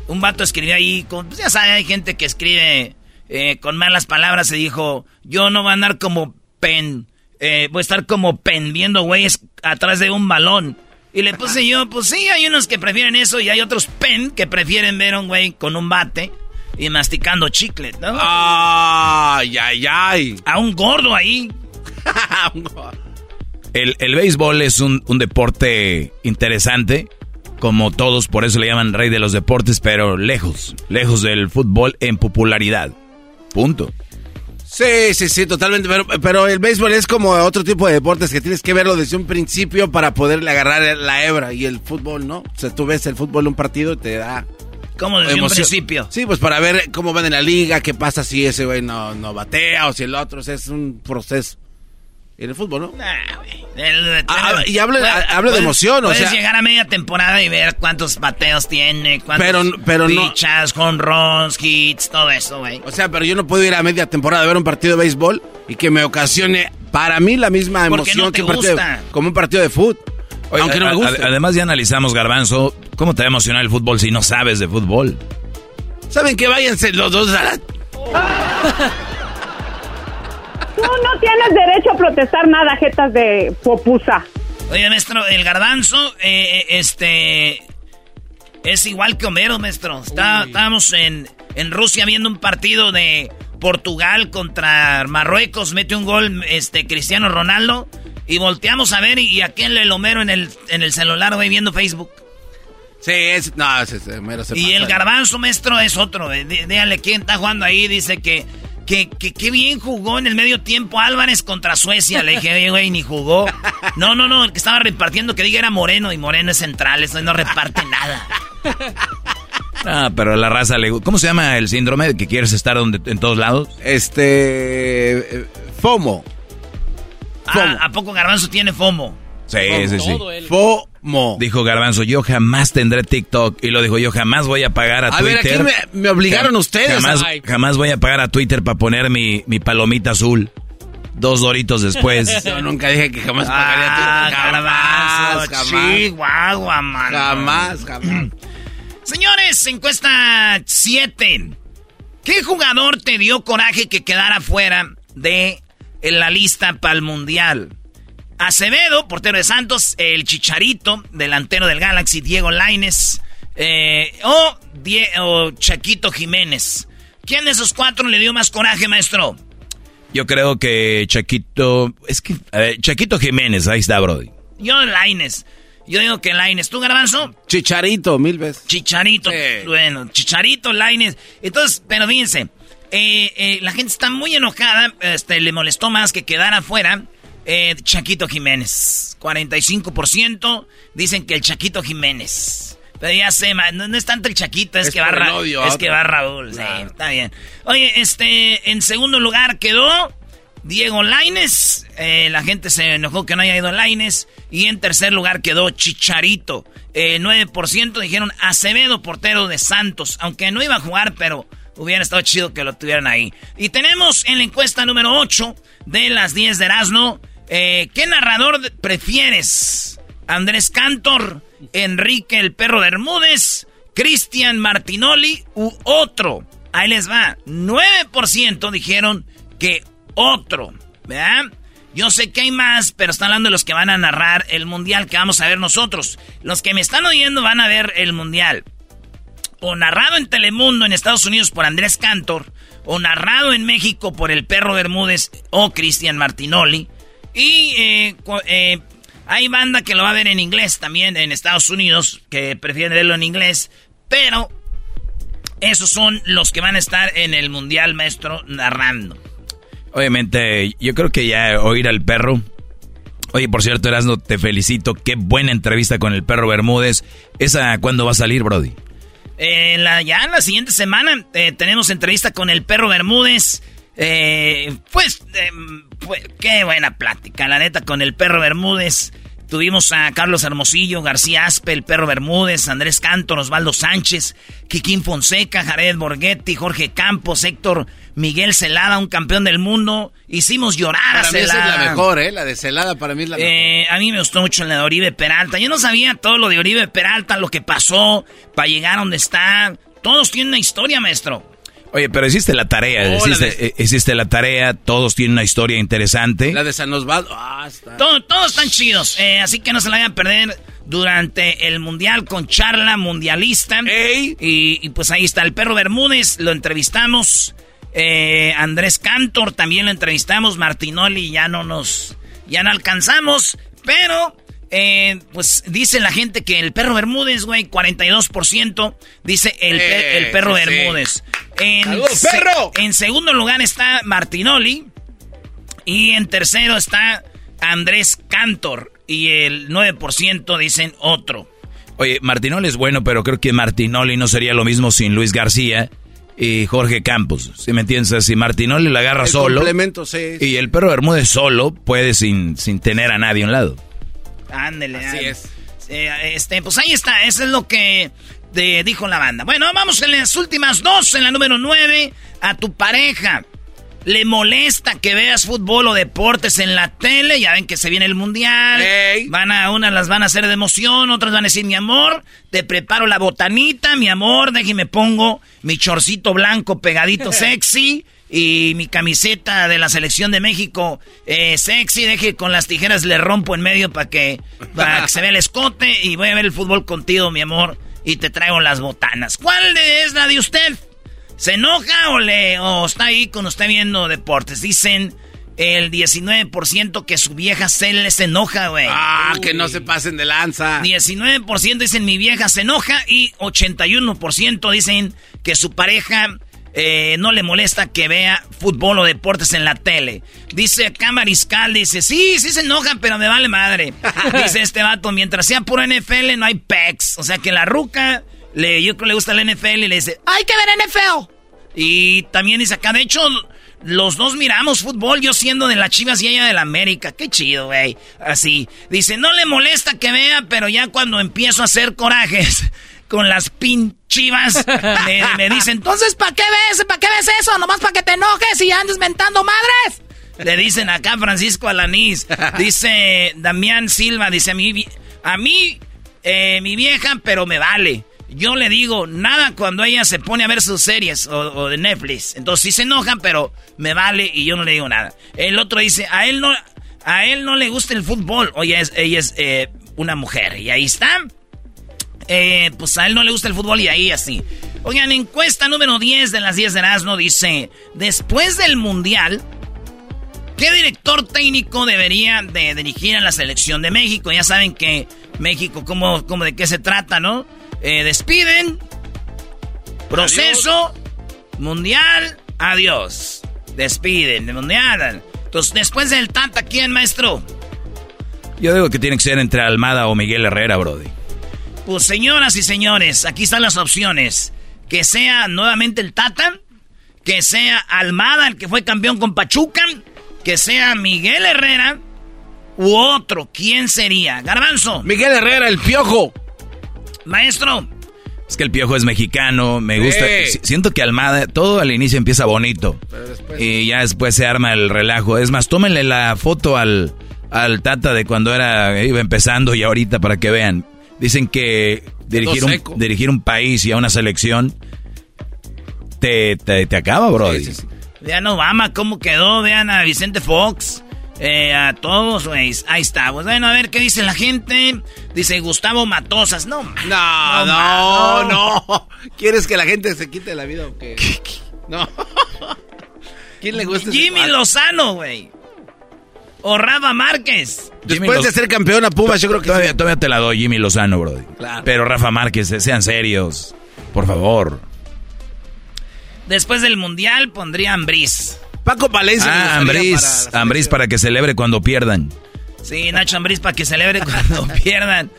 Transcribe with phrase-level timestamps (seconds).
[0.08, 2.96] un vato escribió ahí, con, pues ya sabes, hay gente que escribe
[3.28, 4.48] eh, con malas palabras.
[4.48, 7.06] Se dijo, yo no voy a andar como pen,
[7.40, 10.76] eh, voy a estar como pen viendo güeyes atrás de un balón.
[11.12, 14.32] Y le puse yo, pues sí, hay unos que prefieren eso y hay otros pen
[14.32, 16.32] que prefieren ver a un güey con un bate
[16.76, 18.16] y masticando chicle, ¿no?
[18.20, 20.36] Ay, ay, ay.
[20.44, 21.50] A un gordo ahí.
[23.72, 27.08] El, el béisbol es un, un deporte interesante,
[27.64, 31.96] como todos, por eso le llaman rey de los deportes, pero lejos, lejos del fútbol
[31.98, 32.90] en popularidad.
[33.54, 33.90] Punto.
[34.66, 35.88] Sí, sí, sí, totalmente.
[35.88, 39.16] Pero, pero el béisbol es como otro tipo de deportes que tienes que verlo desde
[39.16, 41.54] un principio para poderle agarrar la hebra.
[41.54, 42.40] Y el fútbol, ¿no?
[42.40, 44.44] O sea, tú ves el fútbol un partido y te da
[44.98, 46.06] Como desde un principio.
[46.10, 49.14] Sí, pues para ver cómo van en la liga, qué pasa si ese güey no,
[49.14, 50.40] no batea o si el otro.
[50.40, 51.56] o sea, es un proceso.
[52.36, 52.92] Y en el fútbol, ¿no?
[52.96, 53.64] Nah, güey.
[53.76, 56.84] El- Ah, y habla- puedes- habla de puedes- emoción, o Puedes sea- llegar a media
[56.84, 62.30] temporada y ver cuántos bateos tiene, cuántos Pero- pero no- pichas, home runs, hits, todo
[62.30, 62.80] eso, güey.
[62.84, 65.02] O sea, pero yo no puedo ir a media temporada a ver un partido de
[65.02, 68.76] béisbol y que me ocasione para mí la misma emoción no que un partido
[69.10, 69.98] como un partido de fútbol.
[70.60, 71.22] Aunque no me guste.
[71.22, 74.60] a- además ya analizamos, Garbanzo, ¿cómo te va a emocionar el fútbol si no sabes
[74.60, 75.16] de fútbol?
[76.10, 77.58] ¿Saben que váyanse los dos a la...
[80.76, 84.24] Tú no tienes derecho a protestar nada, jetas de popusa.
[84.70, 87.62] Oye, maestro, el garbanzo, eh, este,
[88.64, 90.00] es igual que Homero, maestro.
[90.04, 96.44] Está- estábamos en, en Rusia viendo un partido de Portugal contra Marruecos, mete un gol,
[96.48, 97.88] este, Cristiano Ronaldo,
[98.26, 101.48] y volteamos a ver y, y aquí el Homero en el, en el celular, güey,
[101.50, 102.10] viendo Facebook.
[103.00, 103.54] Sí, es...
[103.54, 104.76] No, ese, ese mero se Y pasa.
[104.76, 106.32] el garbanzo, maestro, es otro.
[106.32, 106.46] eh.
[106.46, 107.86] Dí- Dígale quién está jugando ahí.
[107.86, 108.46] Dice que,
[108.84, 112.22] que, bien jugó en el medio tiempo Álvarez contra Suecia.
[112.22, 113.46] Le dije, oye, güey, ni jugó.
[113.96, 117.02] No, no, no, el que estaba repartiendo que diga era Moreno y Moreno es central.
[117.02, 118.26] Eso no reparte nada.
[119.86, 120.90] Ah, pero la raza le...
[121.02, 123.68] ¿Cómo se llama el síndrome de que quieres estar donde, en todos lados?
[123.82, 125.18] Este...
[125.18, 125.46] eh,
[125.80, 126.24] FOMO.
[127.46, 129.14] Ah, ¿A poco Garbanzo tiene FOMO?
[129.46, 130.16] Sí, sí, sí.
[130.48, 130.88] FOMO.
[131.38, 133.62] Dijo Garbanzo, yo jamás tendré TikTok.
[133.62, 135.60] Y lo dijo, yo jamás voy a pagar a, A ver, Twitter.
[135.62, 136.94] aquí me, me obligaron Jam- ustedes.
[136.94, 137.42] Jamás, Ay.
[137.44, 140.50] jamás voy a pagar a Twitter para poner mi, mi palomita azul.
[141.14, 142.42] Dos doritos después.
[142.44, 144.52] Yo nunca dije que jamás Ah, pagaría Twitter.
[144.52, 145.96] Garbanzo, Jamás, jamás.
[145.96, 147.18] Chihuahua, mano.
[147.18, 148.28] Jamás, jamás.
[149.04, 151.50] Señores, encuesta 7.
[152.24, 155.62] ¿Qué jugador te dio coraje que quedara fuera de
[156.02, 157.76] la lista para el Mundial?
[158.38, 163.20] Acevedo, portero de Santos, el Chicharito, delantero del Galaxy, Diego Laines,
[163.56, 166.88] eh, o, Die- o Chaquito Jiménez.
[167.24, 169.36] ¿Quién de esos cuatro le dio más coraje, maestro?
[170.12, 171.94] Yo creo que Chaquito...
[172.06, 172.36] Es que...
[172.80, 174.30] Chaquito Jiménez, ahí está, Brody.
[174.58, 175.46] Yo, Laines.
[175.86, 176.68] Yo digo que Laines.
[176.68, 177.34] ¿Tú, Garbanzo?
[177.46, 178.66] Chicharito, mil veces.
[178.66, 179.66] Chicharito, Sí.
[179.66, 181.16] bueno, Chicharito, Laines.
[181.42, 182.48] Entonces, pero fíjense,
[182.90, 187.04] eh, eh, la gente está muy enojada, este, le molestó más que quedara fuera
[187.44, 189.16] eh, Chaquito Jiménez.
[189.20, 192.78] 45% dicen que el Chaquito Jiménez.
[193.00, 195.64] Pero ya sé, no, no es tanto el Chaquito, es, Es que va Ra- odio
[195.66, 196.54] es que va Raúl.
[196.54, 197.32] Sí, está bien.
[197.64, 200.14] Oye, este, en segundo lugar quedó
[200.62, 201.86] Diego Laines.
[201.98, 204.28] Eh, la gente se enojó que no haya ido Laines.
[204.50, 206.64] Y en tercer lugar quedó Chicharito.
[206.94, 210.16] Eh, 9% dijeron Acevedo, portero de Santos.
[210.20, 211.46] Aunque no iba a jugar, pero
[211.76, 213.34] hubiera estado chido que lo tuvieran ahí.
[213.58, 215.54] Y tenemos en la encuesta número 8
[215.86, 217.20] de las 10 de Erasmo.
[217.48, 220.00] Eh, ¿Qué narrador prefieres?
[220.26, 221.42] ¿Andrés Cantor?
[221.72, 223.66] ¿Enrique el perro de Bermúdez?
[223.94, 226.46] ¿Cristian Martinoli u otro?
[226.72, 227.36] Ahí les va.
[227.46, 229.26] 9% dijeron
[229.58, 229.84] que
[230.14, 230.72] otro.
[231.06, 231.52] ¿Verdad?
[231.94, 234.66] Yo sé que hay más, pero están hablando de los que van a narrar el
[234.66, 236.18] mundial que vamos a ver nosotros.
[236.42, 238.64] Los que me están oyendo van a ver el mundial.
[239.60, 242.52] O narrado en Telemundo en Estados Unidos por Andrés Cantor.
[242.84, 246.88] O narrado en México por el perro Bermúdez o Cristian Martinoli.
[247.34, 248.78] Y eh, eh,
[249.26, 252.94] Hay banda que lo va a ver en inglés también en Estados Unidos, que prefieren
[252.94, 253.70] verlo en inglés,
[254.08, 254.48] pero
[255.60, 259.16] esos son los que van a estar en el Mundial, maestro, narrando.
[259.92, 262.40] Obviamente, yo creo que ya oír al perro.
[263.32, 264.94] Oye, por cierto, Erasno, te felicito.
[264.94, 267.04] Qué buena entrevista con el perro Bermúdez.
[267.38, 268.72] ¿Esa cuándo va a salir, Brody?
[269.38, 273.62] Eh, la, ya en la siguiente semana eh, tenemos entrevista con el perro Bermúdez.
[273.96, 275.24] Eh, pues,
[276.00, 279.12] pues, qué buena plática, la neta, con el perro Bermúdez.
[279.48, 284.34] Tuvimos a Carlos Hermosillo, García Aspe, el perro Bermúdez, Andrés Cantor, Osvaldo Sánchez,
[284.68, 290.12] Kikín Fonseca, Jared Borghetti, Jorge Campos, Héctor Miguel Celada, un campeón del mundo.
[290.28, 291.32] Hicimos llorar a Celada.
[291.32, 292.32] Mí esa es la mejor, ¿eh?
[292.32, 293.92] La de Celada para mí es la mejor.
[293.94, 295.58] A mí me gustó mucho la de Oribe Peralta.
[295.58, 298.24] Yo no sabía todo lo de Oribe Peralta, lo que pasó
[298.56, 299.76] para llegar a donde está.
[300.02, 301.53] Todos tienen una historia, maestro.
[301.94, 306.52] Oye, pero hiciste la tarea, eh, hiciste, la tarea, todos tienen una historia interesante.
[306.52, 307.96] La de San Osvaldo, ah, está.
[307.96, 312.24] todos están chidos, eh, así que no se la vayan a perder durante el Mundial
[312.24, 313.80] con charla mundialista.
[313.82, 317.54] Y, y, pues ahí está el perro Bermúdez, lo entrevistamos.
[317.92, 320.56] Eh, Andrés Cantor también lo entrevistamos.
[320.58, 322.16] Martinoli ya no nos,
[322.48, 324.36] ya no alcanzamos, pero
[324.76, 328.94] eh, pues dice la gente que el perro Bermúdez, güey, 42%.
[329.22, 331.22] Dice el, el perro Bermúdez.
[331.60, 332.72] En, perro!
[332.76, 334.86] en segundo lugar está Martinoli.
[335.84, 337.22] Y en tercero está
[337.60, 338.92] Andrés Cantor.
[339.06, 341.48] Y el 9% dicen otro.
[341.96, 345.88] Oye, Martinoli es bueno, pero creo que Martinoli no sería lo mismo sin Luis García
[346.36, 347.52] y Jorge Campos.
[347.56, 349.62] Si me entiendes, si Martinoli la agarra solo.
[350.40, 353.76] Y el perro Bermúdez solo puede sin, sin tener a nadie a un lado.
[354.54, 355.04] Ándele.
[355.04, 355.48] Así es.
[355.88, 358.10] este, pues ahí está, eso es lo que
[358.84, 359.44] dijo la banda.
[359.44, 363.44] Bueno, vamos en las últimas dos, en la número nueve, a tu pareja.
[364.04, 367.40] ¿Le molesta que veas fútbol o deportes en la tele?
[367.40, 368.82] Ya ven que se viene el mundial.
[369.28, 372.22] Van a, unas las van a hacer de emoción, otras van a decir, mi amor,
[372.50, 378.04] te preparo la botanita, mi amor, déjeme pongo mi chorcito blanco pegadito sexy
[378.36, 383.16] y mi camiseta de la selección de México eh, sexy, deje con las tijeras le
[383.16, 386.50] rompo en medio para que, que se vea el escote y voy a ver el
[386.50, 389.36] fútbol contigo, mi amor, y te traigo las botanas.
[389.36, 390.76] ¿Cuál es la de usted?
[391.36, 394.60] ¿Se enoja o, le, o está ahí con usted viendo deportes?
[394.60, 395.14] Dicen
[395.56, 398.88] el 19% que su vieja se les enoja, güey.
[398.90, 400.82] Ah, que no se pasen de lanza.
[400.82, 406.36] 19% dicen mi vieja se enoja y 81% dicen que su pareja
[406.76, 410.22] eh, no le molesta que vea fútbol o deportes en la tele.
[410.52, 413.94] Dice acá Mariscal, dice, sí, sí se enoja, pero me vale madre.
[414.44, 417.16] dice este vato, mientras sea puro NFL no hay pecs.
[417.18, 419.94] O sea que la ruca, le, yo creo que le gusta el NFL y le
[419.94, 421.32] dice, hay que ver NFL.
[421.76, 423.20] Y también dice acá, de hecho,
[423.84, 427.12] los dos miramos fútbol, yo siendo de la Chivas y ella de la América.
[427.12, 427.96] Qué chido, güey.
[428.18, 428.68] Así.
[428.90, 432.64] Dice, no le molesta que vea, pero ya cuando empiezo a hacer corajes
[433.08, 434.64] con las pinchivas,
[435.06, 436.84] me, me dice, entonces, ¿para qué ves?
[436.84, 437.56] ¿Para qué ves eso?
[437.58, 440.02] Nomás para que te enojes y andes mentando madres.
[440.38, 442.26] Le dicen acá Francisco Alanís.
[442.58, 444.86] Dice Damián Silva, dice a mí,
[445.22, 445.78] a mí
[446.22, 448.04] eh, mi vieja, pero me vale.
[448.28, 452.34] Yo le digo nada cuando ella se pone a ver sus series o, de Netflix.
[452.36, 455.14] Entonces sí se enojan, pero me vale y yo no le digo nada.
[455.36, 456.52] El otro dice, a él no,
[457.04, 458.50] a él no le gusta el fútbol.
[458.54, 460.58] Oye, ella es eh, una mujer.
[460.58, 461.18] Y ahí está.
[462.28, 464.42] Eh, pues a él no le gusta el fútbol y ahí así.
[464.82, 469.42] Oigan, encuesta número 10 de las 10 de Erasmo dice, después del Mundial,
[470.56, 474.32] ¿qué director técnico debería de dirigir a la selección de México?
[474.32, 475.08] Ya saben que
[475.38, 477.46] México, ¿cómo, cómo de qué se trata, no?
[477.82, 478.78] Eh, despiden,
[480.08, 480.94] proceso,
[481.58, 483.42] Mundial, adiós.
[483.76, 485.22] Despiden, Mundial.
[485.44, 487.42] Entonces, después del Tata, ¿quién, maestro?
[488.60, 491.06] Yo digo que tiene que ser entre Almada o Miguel Herrera, Brody.
[491.86, 494.52] Pues señoras y señores, aquí están las opciones.
[494.88, 496.58] Que sea nuevamente el Tata,
[497.24, 499.82] que sea Almada, el que fue campeón con Pachuca,
[500.44, 501.98] que sea Miguel Herrera
[502.76, 503.50] u otro.
[503.52, 504.42] ¿Quién sería?
[504.42, 505.02] Garbanzo.
[505.02, 506.32] Miguel Herrera, el piojo.
[507.24, 507.88] Maestro.
[508.48, 510.26] Es que el piojo es mexicano, me gusta.
[510.62, 512.98] Siento que Almada, todo al inicio empieza bonito.
[513.58, 515.38] Y ya después se arma el relajo.
[515.38, 517.14] Es más, tómenle la foto al,
[517.50, 520.84] al Tata de cuando era iba empezando y ahorita para que vean.
[521.18, 524.74] Dicen que dirigir un, dirigir un país y a una selección
[526.20, 527.52] te, te, acaba, bro.
[528.20, 531.02] Vean Obama cómo quedó, vean a Vicente Fox.
[531.40, 532.72] Eh, a todos, güey.
[532.86, 533.32] Ahí está.
[533.32, 535.02] Pues bueno, a ver qué dice la gente.
[535.34, 536.66] Dice Gustavo Matosas.
[536.66, 539.08] No, no, no, no.
[539.36, 541.16] ¿Quieres que la gente se quite la vida o qué?
[541.88, 542.08] No.
[543.60, 545.50] ¿Quién le gusta Jimmy Lozano, güey.
[546.66, 547.92] O Rafa Márquez?
[548.06, 550.78] Después de ser campeón a Pumas, yo creo que todavía, todavía te la doy, Jimmy
[550.78, 551.44] Lozano, bro.
[551.84, 553.74] Pero Rafa Márquez, eh, sean serios.
[554.14, 554.80] Por favor.
[556.48, 558.58] Después del Mundial pondría Ambriz.
[558.82, 559.52] Paco Palencia.
[559.52, 560.48] Ah, Ambriz.
[560.54, 562.30] Ambriz para que celebre cuando pierdan.
[562.82, 565.30] Sí, Nacho Ambriz para que celebre cuando pierdan.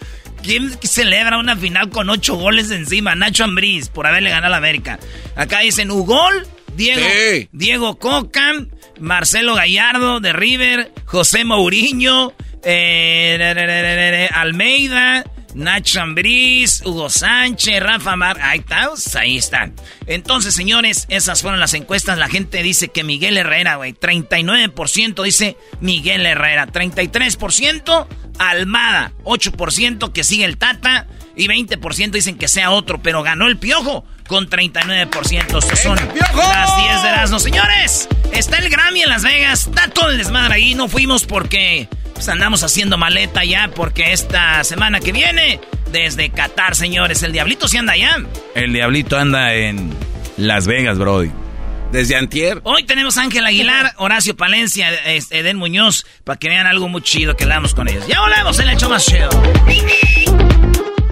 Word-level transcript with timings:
¿Quién 0.44 0.78
celebra 0.84 1.40
una 1.40 1.56
final 1.56 1.90
con 1.90 2.08
ocho 2.12 2.36
goles 2.36 2.70
encima? 2.70 3.16
Nacho 3.16 3.44
Ambriz, 3.46 3.90
por 3.90 4.06
haberle 4.06 4.30
ganado 4.30 4.48
a 4.48 4.50
la 4.52 4.58
América. 4.58 5.00
Acá 5.36 5.62
dicen 5.62 5.90
Ugol, 5.90 6.46
Diego, 6.76 7.48
Diego 7.52 8.00
Coca, 8.00 8.54
Marcelo 9.00 9.56
Gallardo 9.56 10.20
de 10.20 10.34
River, 10.34 10.92
José 11.06 11.44
Mourinho, 11.46 12.34
eh, 12.64 14.30
Almeida, 14.34 15.24
Nacho 15.56 16.02
Ambriz, 16.02 16.82
Hugo 16.86 17.10
Sánchez, 17.10 17.80
Rafa 17.80 18.18
Mar. 18.18 18.38
Ahí 18.42 18.60
está, 18.60 18.90
pues, 18.90 19.16
ahí 19.16 19.38
están. 19.38 19.74
Entonces, 20.06 20.54
señores, 20.54 21.06
esas 21.10 21.42
fueron 21.42 21.62
las 21.62 21.74
encuestas. 21.74 22.18
La 22.18 22.28
gente 22.28 22.62
dice 22.62 22.90
que 22.90 23.06
Miguel 23.06 23.38
Herrera, 23.38 23.78
güey. 23.78 23.94
39% 23.94 25.24
dice 25.24 25.56
Miguel 25.80 26.26
Herrera. 26.26 26.68
33% 26.68 28.08
Almada. 28.38 29.14
8% 29.24 30.12
que 30.12 30.26
sigue 30.26 30.44
el 30.44 30.58
Tata. 30.58 31.08
Y 31.36 31.48
20% 31.48 32.12
dicen 32.12 32.38
que 32.38 32.48
sea 32.48 32.72
otro, 32.72 33.02
pero 33.02 33.24
ganó 33.24 33.48
el 33.48 33.58
Piojo 33.58 34.06
con 34.28 34.50
39%. 34.50 35.58
Estos 35.58 35.80
son 35.80 35.96
las 35.96 36.78
10 36.78 37.04
de 37.04 37.12
las 37.12 37.32
no, 37.32 37.40
señores. 37.40 38.08
Está 38.32 38.58
el 38.58 38.70
Grammy 38.70 39.04
en 39.04 39.10
Las 39.10 39.24
Vegas. 39.24 39.68
Está 39.68 39.90
todo 39.90 40.10
el 40.10 40.18
desmadre 40.18 40.56
ahí. 40.56 40.76
No 40.76 40.88
fuimos 40.88 41.26
porque 41.26 41.90
pues 42.14 42.30
andamos 42.30 42.64
haciendo 42.64 42.98
maleta 42.98 43.44
ya 43.44 43.70
porque 43.76 44.14
esta 44.14 44.64
semana 44.64 45.02
que 45.02 45.12
viene, 45.12 45.60
desde 45.92 46.30
Qatar, 46.30 46.76
señores, 46.76 47.22
el 47.24 47.34
Diablito 47.34 47.68
sí 47.68 47.78
anda 47.78 47.94
allá. 47.94 48.18
El 48.56 48.72
Diablito 48.72 49.18
anda 49.18 49.54
en 49.54 49.94
Las 50.38 50.66
Vegas, 50.66 50.98
bro. 50.98 51.24
Desde 51.92 52.16
antier. 52.16 52.62
Hoy 52.64 52.84
tenemos 52.84 53.18
a 53.18 53.24
Ángel 53.24 53.46
Aguilar, 53.46 53.94
Horacio 53.98 54.36
Palencia, 54.36 54.90
Eden 55.06 55.58
Muñoz, 55.58 56.06
para 56.24 56.40
que 56.40 56.50
vean 56.50 56.68
algo 56.68 56.88
muy 56.90 57.02
chido 57.02 57.36
que 57.36 57.46
le 57.46 57.52
damos 57.52 57.76
con 57.76 57.88
ellos. 57.88 58.08
Ya 58.08 58.22
volvemos 58.22 58.58
en 58.60 58.70
el 58.70 58.76
hecho 58.76 58.90
más 58.90 59.06
chido. 59.06 59.30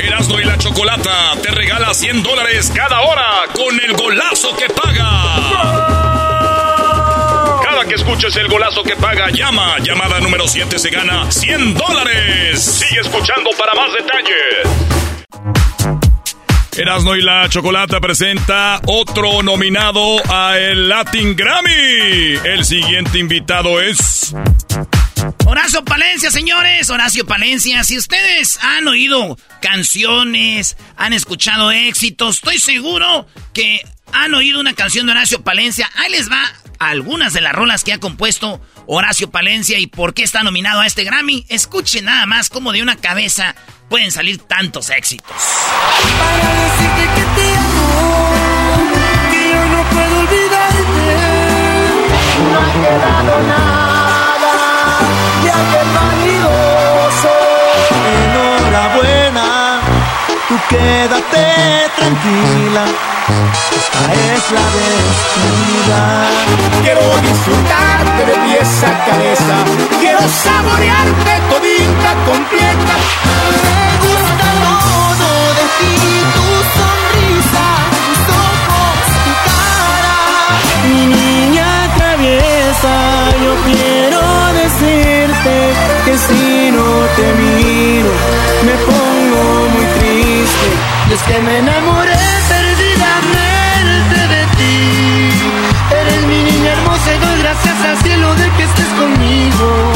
Erasmo 0.00 0.40
y 0.40 0.44
la 0.44 0.58
Chocolata 0.58 1.34
te 1.42 1.50
regala 1.50 1.92
100 1.92 2.22
dólares 2.22 2.72
cada 2.74 3.00
hora 3.00 3.44
con 3.54 3.78
el 3.80 3.94
golazo 3.94 4.56
que 4.56 4.68
paga. 4.68 5.10
Cada 7.62 7.84
que 7.86 7.94
escuches 7.94 8.36
el 8.36 8.48
golazo 8.48 8.82
que 8.82 8.96
paga, 8.96 9.30
llama. 9.30 9.78
Llamada 9.80 10.20
número 10.20 10.46
7 10.46 10.78
se 10.78 10.90
gana 10.90 11.30
100 11.30 11.74
dólares. 11.74 12.62
Sigue 12.62 13.00
escuchando 13.00 13.50
para 13.58 13.74
más 13.74 13.92
detalles. 13.92 14.86
Erasmo 16.78 17.16
y 17.16 17.22
la 17.22 17.48
Chocolata 17.48 18.00
presenta 18.00 18.80
otro 18.86 19.42
nominado 19.42 20.18
a 20.28 20.58
el 20.58 20.88
Latin 20.90 21.34
Grammy. 21.34 22.38
El 22.44 22.64
siguiente 22.66 23.18
invitado 23.18 23.80
es... 23.80 24.34
Horacio 25.46 25.84
Palencia, 25.84 26.30
señores, 26.30 26.90
Horacio 26.90 27.26
Palencia, 27.26 27.82
si 27.84 27.96
ustedes 27.96 28.58
han 28.62 28.86
oído 28.86 29.38
canciones, 29.60 30.76
han 30.96 31.12
escuchado 31.12 31.70
éxitos, 31.70 32.36
estoy 32.36 32.58
seguro 32.58 33.26
que 33.52 33.80
han 34.12 34.34
oído 34.34 34.60
una 34.60 34.74
canción 34.74 35.06
de 35.06 35.12
Horacio 35.12 35.42
Palencia. 35.42 35.90
Ahí 35.96 36.10
les 36.10 36.30
va 36.30 36.42
algunas 36.78 37.32
de 37.32 37.40
las 37.40 37.52
rolas 37.52 37.84
que 37.84 37.92
ha 37.92 37.98
compuesto 37.98 38.60
Horacio 38.86 39.30
Palencia 39.30 39.78
y 39.78 39.86
por 39.86 40.14
qué 40.14 40.22
está 40.22 40.42
nominado 40.42 40.80
a 40.80 40.86
este 40.86 41.04
Grammy. 41.04 41.46
Escuchen 41.48 42.04
nada 42.04 42.26
más 42.26 42.50
cómo 42.50 42.72
de 42.72 42.82
una 42.82 42.96
cabeza 42.96 43.54
pueden 43.88 44.10
salir 44.12 44.38
tantos 44.38 44.90
éxitos. 44.90 45.36
Para 46.18 46.54
decirte 46.62 47.02
que 47.14 47.40
te 47.40 47.56
amo, 47.56 48.30
que 49.30 49.50
yo 49.50 49.66
no 49.66 49.90
puedo 49.90 50.20
olvidarte. 50.20 51.16
No 52.52 52.60
ha 52.60 52.72
quedado 52.72 53.42
nada 53.42 53.75
vanidoso. 55.96 57.32
Enhorabuena, 58.14 59.80
tú 60.48 60.54
quédate 60.68 61.90
tranquila. 61.96 62.84
Esta 63.76 64.02
es 64.12 64.44
la 64.56 64.66
despedida. 64.76 66.00
Quiero 66.82 67.04
disfrutarte 67.22 68.24
de 68.24 68.34
pies 68.46 68.84
a 68.84 69.04
cabeza. 69.04 69.56
Quiero 70.00 70.20
saborearte 70.28 71.32
todita 71.50 72.14
completa. 72.24 73.85
Que 86.06 86.16
si 86.16 86.70
no 86.70 86.88
te 87.16 87.26
miro, 87.42 88.12
me 88.64 88.74
pongo 88.88 89.68
muy 89.74 89.86
triste. 89.98 90.66
Y 91.10 91.12
es 91.14 91.22
que 91.24 91.38
me 91.40 91.58
enamoré 91.58 92.16
perdidamente 92.54 94.18
de 94.34 94.42
ti. 94.56 95.30
Eres 96.00 96.26
mi 96.26 96.42
niña 96.44 96.72
hermosa 96.74 97.08
y 97.12 97.18
doy 97.18 97.38
gracias 97.42 97.84
al 97.84 97.96
cielo 98.04 98.34
de 98.36 98.50
que 98.56 98.62
estés 98.62 98.90
conmigo. 99.00 99.95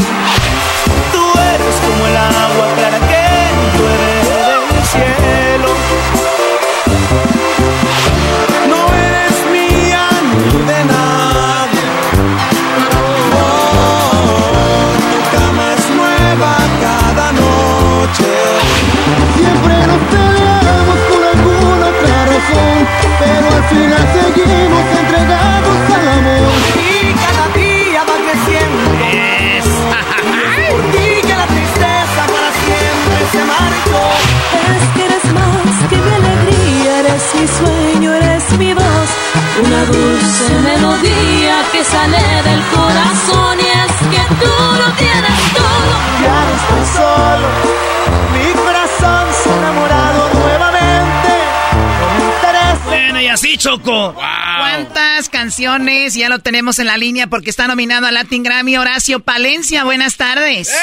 Canciones 55.51 56.13
ya 56.13 56.29
lo 56.29 56.39
tenemos 56.39 56.79
en 56.79 56.87
la 56.87 56.95
línea 56.95 57.27
porque 57.27 57.49
está 57.49 57.67
nominado 57.67 58.07
a 58.07 58.11
Latin 58.13 58.41
Grammy 58.41 58.77
Horacio 58.77 59.19
Palencia? 59.19 59.83
Buenas 59.83 60.15
tardes. 60.15 60.73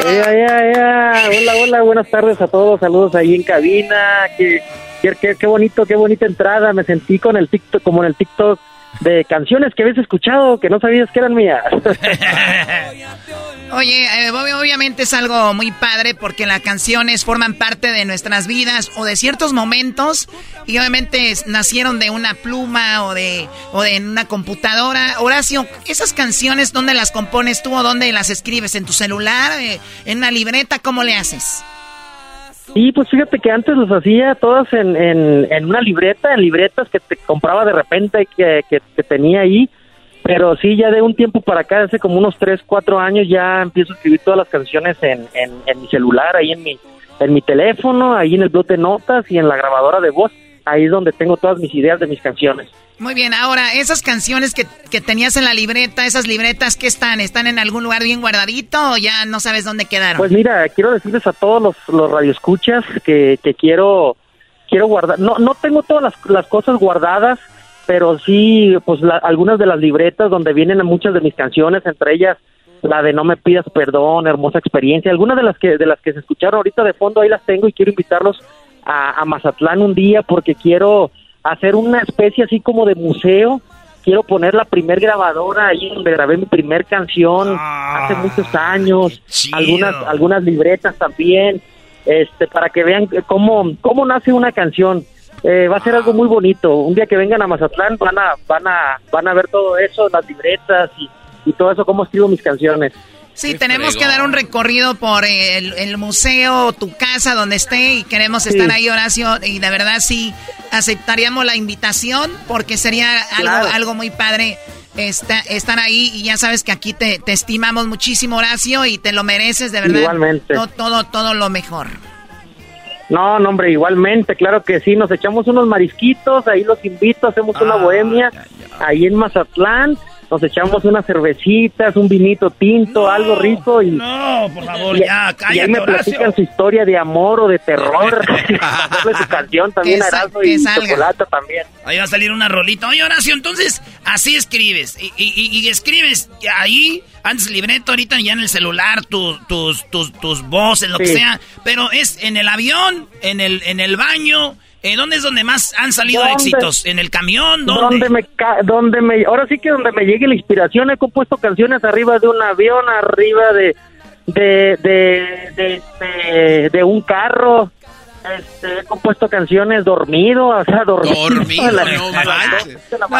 Hola, 0.00 1.52
hola, 1.62 1.82
buenas 1.82 2.10
tardes 2.10 2.40
a 2.40 2.48
todos. 2.48 2.80
Saludos 2.80 3.14
ahí 3.14 3.34
en 3.34 3.42
cabina. 3.42 4.22
Qué, 4.38 4.62
qué, 5.02 5.36
qué 5.38 5.46
bonito, 5.46 5.84
qué 5.84 5.96
bonita 5.96 6.24
entrada. 6.24 6.72
Me 6.72 6.82
sentí 6.82 7.18
con 7.18 7.36
el 7.36 7.50
TikTok, 7.50 7.82
como 7.82 8.02
en 8.02 8.08
el 8.08 8.14
TikTok 8.14 8.58
de 9.00 9.24
canciones 9.24 9.74
que 9.74 9.82
habías 9.82 9.98
escuchado 9.98 10.58
que 10.58 10.68
no 10.68 10.80
sabías 10.80 11.10
que 11.10 11.20
eran 11.20 11.34
mías. 11.34 11.64
Oye, 13.70 14.06
eh, 14.06 14.30
obviamente 14.30 15.02
es 15.02 15.12
algo 15.12 15.52
muy 15.52 15.70
padre 15.72 16.14
porque 16.14 16.46
las 16.46 16.60
canciones 16.60 17.24
forman 17.24 17.54
parte 17.54 17.92
de 17.92 18.06
nuestras 18.06 18.46
vidas 18.46 18.90
o 18.96 19.04
de 19.04 19.14
ciertos 19.14 19.52
momentos 19.52 20.28
y 20.66 20.78
obviamente 20.78 21.34
nacieron 21.46 21.98
de 21.98 22.08
una 22.10 22.34
pluma 22.34 23.04
o 23.04 23.14
de, 23.14 23.46
o 23.72 23.82
de 23.82 23.98
una 23.98 24.24
computadora. 24.24 25.20
Horacio, 25.20 25.66
¿esas 25.86 26.14
canciones 26.14 26.72
dónde 26.72 26.94
las 26.94 27.10
compones 27.10 27.62
tú 27.62 27.74
o 27.74 27.82
dónde 27.82 28.10
las 28.12 28.30
escribes? 28.30 28.74
¿En 28.74 28.86
tu 28.86 28.94
celular? 28.94 29.60
Eh, 29.60 29.80
¿En 30.06 30.18
una 30.18 30.30
libreta? 30.30 30.78
¿Cómo 30.78 31.04
le 31.04 31.14
haces? 31.14 31.62
Sí, 32.74 32.92
pues 32.92 33.08
fíjate 33.08 33.38
que 33.38 33.50
antes 33.50 33.76
los 33.76 33.90
hacía 33.90 34.34
todas 34.34 34.72
en, 34.72 34.96
en, 34.96 35.64
una 35.64 35.80
libreta, 35.80 36.34
en 36.34 36.42
libretas 36.42 36.88
que 36.88 37.00
te 37.00 37.16
compraba 37.16 37.64
de 37.64 37.72
repente 37.72 38.26
que, 38.36 38.62
que, 38.68 38.80
que, 38.94 39.02
tenía 39.02 39.40
ahí. 39.40 39.68
Pero 40.22 40.56
sí, 40.56 40.76
ya 40.76 40.90
de 40.90 41.00
un 41.00 41.14
tiempo 41.14 41.40
para 41.40 41.60
acá, 41.60 41.82
hace 41.82 41.98
como 41.98 42.18
unos 42.18 42.36
3, 42.38 42.60
4 42.66 42.98
años, 42.98 43.26
ya 43.28 43.62
empiezo 43.62 43.92
a 43.92 43.96
escribir 43.96 44.20
todas 44.22 44.38
las 44.38 44.48
canciones 44.48 44.96
en, 45.02 45.26
en, 45.32 45.52
en 45.66 45.80
mi 45.80 45.88
celular, 45.88 46.36
ahí 46.36 46.52
en 46.52 46.62
mi, 46.62 46.78
en 47.20 47.32
mi 47.32 47.40
teléfono, 47.40 48.14
ahí 48.14 48.34
en 48.34 48.42
el 48.42 48.48
blog 48.48 48.66
de 48.66 48.76
notas 48.76 49.30
y 49.30 49.38
en 49.38 49.48
la 49.48 49.56
grabadora 49.56 50.00
de 50.00 50.10
voz. 50.10 50.32
Ahí 50.70 50.84
es 50.84 50.90
donde 50.90 51.12
tengo 51.12 51.36
todas 51.36 51.58
mis 51.58 51.74
ideas 51.74 52.00
de 52.00 52.06
mis 52.06 52.20
canciones. 52.20 52.68
Muy 52.98 53.14
bien, 53.14 53.32
ahora, 53.32 53.74
esas 53.74 54.02
canciones 54.02 54.54
que, 54.54 54.66
que, 54.90 55.00
tenías 55.00 55.36
en 55.36 55.44
la 55.44 55.54
libreta, 55.54 56.04
esas 56.04 56.26
libretas, 56.26 56.76
¿qué 56.76 56.88
están? 56.88 57.20
¿Están 57.20 57.46
en 57.46 57.60
algún 57.60 57.84
lugar 57.84 58.02
bien 58.02 58.20
guardadito 58.20 58.92
o 58.92 58.96
ya 58.96 59.24
no 59.24 59.38
sabes 59.38 59.64
dónde 59.64 59.84
quedaron? 59.84 60.18
Pues 60.18 60.32
mira, 60.32 60.68
quiero 60.68 60.92
decirles 60.92 61.24
a 61.26 61.32
todos 61.32 61.62
los, 61.62 61.76
los 61.88 62.10
radioescuchas 62.10 62.84
que, 63.04 63.38
que 63.40 63.54
quiero, 63.54 64.16
quiero 64.68 64.88
guardar, 64.88 65.20
no, 65.20 65.38
no 65.38 65.54
tengo 65.54 65.84
todas 65.84 66.02
las, 66.02 66.14
las 66.26 66.48
cosas 66.48 66.76
guardadas, 66.76 67.38
pero 67.86 68.18
sí, 68.18 68.76
pues 68.84 69.00
algunas 69.22 69.60
de 69.60 69.66
las 69.66 69.78
libretas 69.78 70.28
donde 70.28 70.52
vienen 70.52 70.84
muchas 70.84 71.14
de 71.14 71.20
mis 71.20 71.34
canciones, 71.34 71.86
entre 71.86 72.14
ellas 72.14 72.36
la 72.82 73.02
de 73.02 73.12
No 73.12 73.24
me 73.24 73.36
pidas 73.36 73.64
perdón, 73.72 74.26
hermosa 74.26 74.58
experiencia, 74.58 75.10
algunas 75.10 75.36
de 75.36 75.42
las 75.42 75.58
que, 75.58 75.78
de 75.78 75.86
las 75.86 76.00
que 76.00 76.12
se 76.12 76.20
escucharon 76.20 76.58
ahorita 76.58 76.84
de 76.84 76.92
fondo 76.92 77.20
ahí 77.20 77.28
las 77.28 77.44
tengo 77.44 77.68
y 77.68 77.72
quiero 77.72 77.90
invitarlos 77.90 78.40
a, 78.88 79.20
a 79.20 79.24
Mazatlán 79.26 79.82
un 79.82 79.94
día 79.94 80.22
porque 80.22 80.54
quiero 80.54 81.10
hacer 81.44 81.76
una 81.76 82.00
especie 82.00 82.44
así 82.44 82.58
como 82.58 82.86
de 82.86 82.94
museo. 82.94 83.60
Quiero 84.02 84.22
poner 84.22 84.54
la 84.54 84.64
primer 84.64 85.00
grabadora 85.00 85.68
ahí 85.68 85.90
donde 85.94 86.10
grabé 86.10 86.38
mi 86.38 86.46
primer 86.46 86.86
canción 86.86 87.48
hace 87.50 88.14
ah, 88.14 88.20
muchos 88.22 88.54
años, 88.54 89.22
algunas 89.52 89.94
algunas 90.06 90.42
libretas 90.42 90.96
también, 90.96 91.60
este 92.06 92.46
para 92.46 92.70
que 92.70 92.84
vean 92.84 93.06
cómo 93.26 93.72
cómo 93.82 94.06
nace 94.06 94.32
una 94.32 94.50
canción. 94.50 95.04
Eh, 95.42 95.68
va 95.68 95.76
a 95.76 95.80
ser 95.80 95.94
algo 95.94 96.12
muy 96.14 96.26
bonito. 96.26 96.74
Un 96.74 96.94
día 96.94 97.06
que 97.06 97.16
vengan 97.16 97.42
a 97.42 97.46
Mazatlán 97.46 97.96
van 97.98 98.18
a 98.18 98.34
van 98.46 98.66
a 98.66 98.98
van 99.12 99.28
a 99.28 99.34
ver 99.34 99.48
todo 99.48 99.76
eso, 99.76 100.08
las 100.08 100.26
libretas 100.26 100.90
y, 100.96 101.08
y 101.44 101.52
todo 101.52 101.70
eso 101.70 101.84
cómo 101.84 102.04
escribo 102.04 102.28
mis 102.28 102.42
canciones. 102.42 102.94
Sí, 103.38 103.54
tenemos 103.54 103.94
que 103.94 104.04
dar 104.04 104.22
un 104.22 104.32
recorrido 104.32 104.96
por 104.96 105.24
el, 105.24 105.96
museo, 105.96 106.72
tu 106.72 106.96
casa, 106.96 107.34
donde 107.34 107.54
esté, 107.54 107.94
y 107.94 108.02
queremos 108.02 108.48
estar 108.48 108.68
ahí, 108.72 108.88
Horacio, 108.88 109.28
y 109.40 109.60
de 109.60 109.70
verdad 109.70 110.00
sí 110.00 110.34
aceptaríamos 110.72 111.44
la 111.44 111.54
invitación, 111.54 112.32
porque 112.48 112.76
sería 112.76 113.08
algo, 113.36 113.68
algo 113.72 113.94
muy 113.94 114.10
padre 114.10 114.58
estar 114.96 115.78
ahí, 115.78 116.10
y 116.14 116.24
ya 116.24 116.36
sabes 116.36 116.64
que 116.64 116.72
aquí 116.72 116.92
te, 116.92 117.20
estimamos 117.28 117.86
muchísimo, 117.86 118.38
Horacio, 118.38 118.84
y 118.86 118.98
te 118.98 119.12
lo 119.12 119.22
mereces, 119.22 119.70
de 119.70 119.82
verdad. 119.82 120.00
Igualmente. 120.00 120.54
Todo, 120.76 121.04
todo, 121.04 121.32
lo 121.32 121.48
mejor. 121.48 121.86
No, 123.08 123.38
no, 123.38 123.50
hombre, 123.50 123.70
igualmente, 123.70 124.34
claro 124.34 124.64
que 124.64 124.80
sí, 124.80 124.96
nos 124.96 125.12
echamos 125.12 125.46
unos 125.46 125.68
marisquitos, 125.68 126.48
ahí 126.48 126.64
los 126.64 126.84
invito, 126.84 127.28
hacemos 127.28 127.54
una 127.60 127.74
ah, 127.74 127.82
bohemia, 127.84 128.32
ahí 128.80 129.06
en 129.06 129.14
Mazatlán, 129.14 129.96
nos 130.30 130.42
echamos 130.42 130.84
unas 130.84 131.06
cervecitas, 131.06 131.96
un 131.96 132.08
vinito 132.08 132.50
tinto, 132.50 133.10
algo 133.10 133.36
rico 133.36 133.80
y... 133.82 133.90
No, 133.90 134.50
por 134.52 134.64
favor, 134.64 134.98
ya, 134.98 135.34
cállate, 135.34 135.56
Y 135.56 135.60
ahí 135.60 135.68
me 135.68 135.80
platican 135.80 136.34
su 136.34 136.42
historia 136.42 136.84
de 136.84 136.98
amor 136.98 137.40
o 137.40 137.48
de 137.48 137.58
terror. 137.58 138.20
su 139.18 139.28
canción 139.28 139.72
también, 139.72 140.02
Erasmo, 140.02 140.42
y 140.42 140.62
chocolate 140.62 141.24
también. 141.30 141.66
Ahí 141.84 141.96
va 141.96 142.04
a 142.04 142.08
salir 142.08 142.30
una 142.30 142.48
rolita. 142.48 142.88
Oye, 142.88 143.02
Horacio, 143.02 143.32
entonces, 143.32 143.80
así 144.04 144.36
escribes. 144.36 144.98
Y, 145.00 145.12
y, 145.16 145.60
y 145.60 145.68
escribes 145.68 146.28
ahí, 146.56 147.02
antes 147.22 147.50
libreto, 147.50 147.92
ahorita 147.92 148.20
ya 148.20 148.32
en 148.34 148.40
el 148.40 148.48
celular, 148.50 149.06
tus, 149.06 149.46
tus, 149.46 149.88
tus, 149.90 150.12
tus 150.12 150.42
voces, 150.42 150.90
lo 150.90 150.98
que 150.98 151.06
sea. 151.06 151.40
Pero 151.64 151.90
es 151.90 152.22
en 152.22 152.36
el 152.36 152.48
avión, 152.48 153.08
en 153.22 153.40
el, 153.40 153.62
en 153.64 153.80
el 153.80 153.96
baño 153.96 154.56
¿Eh, 154.82 154.96
¿Dónde 154.96 155.16
es 155.16 155.22
donde 155.22 155.42
más 155.42 155.74
han 155.76 155.92
salido 155.92 156.24
éxitos? 156.26 156.86
¿En 156.86 156.98
el 156.98 157.10
camión? 157.10 157.66
¿Dónde? 157.66 158.08
me, 158.08 158.24
donde 158.62 159.00
me, 159.00 159.24
ahora 159.24 159.46
sí 159.48 159.58
que 159.58 159.70
donde 159.70 159.90
me 159.92 160.04
llegue 160.04 160.28
la 160.28 160.34
inspiración, 160.34 160.90
he 160.90 160.96
compuesto 160.96 161.36
canciones 161.36 161.82
arriba 161.82 162.18
de 162.18 162.28
un 162.28 162.40
avión, 162.40 162.88
arriba 162.88 163.52
de, 163.52 163.76
de, 164.26 164.78
de, 164.80 165.82
de, 165.98 166.70
de, 166.70 166.84
un 166.84 167.02
carro. 167.02 167.72
Este, 168.38 168.80
he 168.80 168.84
compuesto 168.84 169.28
canciones 169.28 169.84
dormido, 169.84 170.48
o 170.58 170.64
sea, 170.64 170.84
dormido. 170.84 171.28
Dormido, 171.28 171.72
no, 173.00 173.18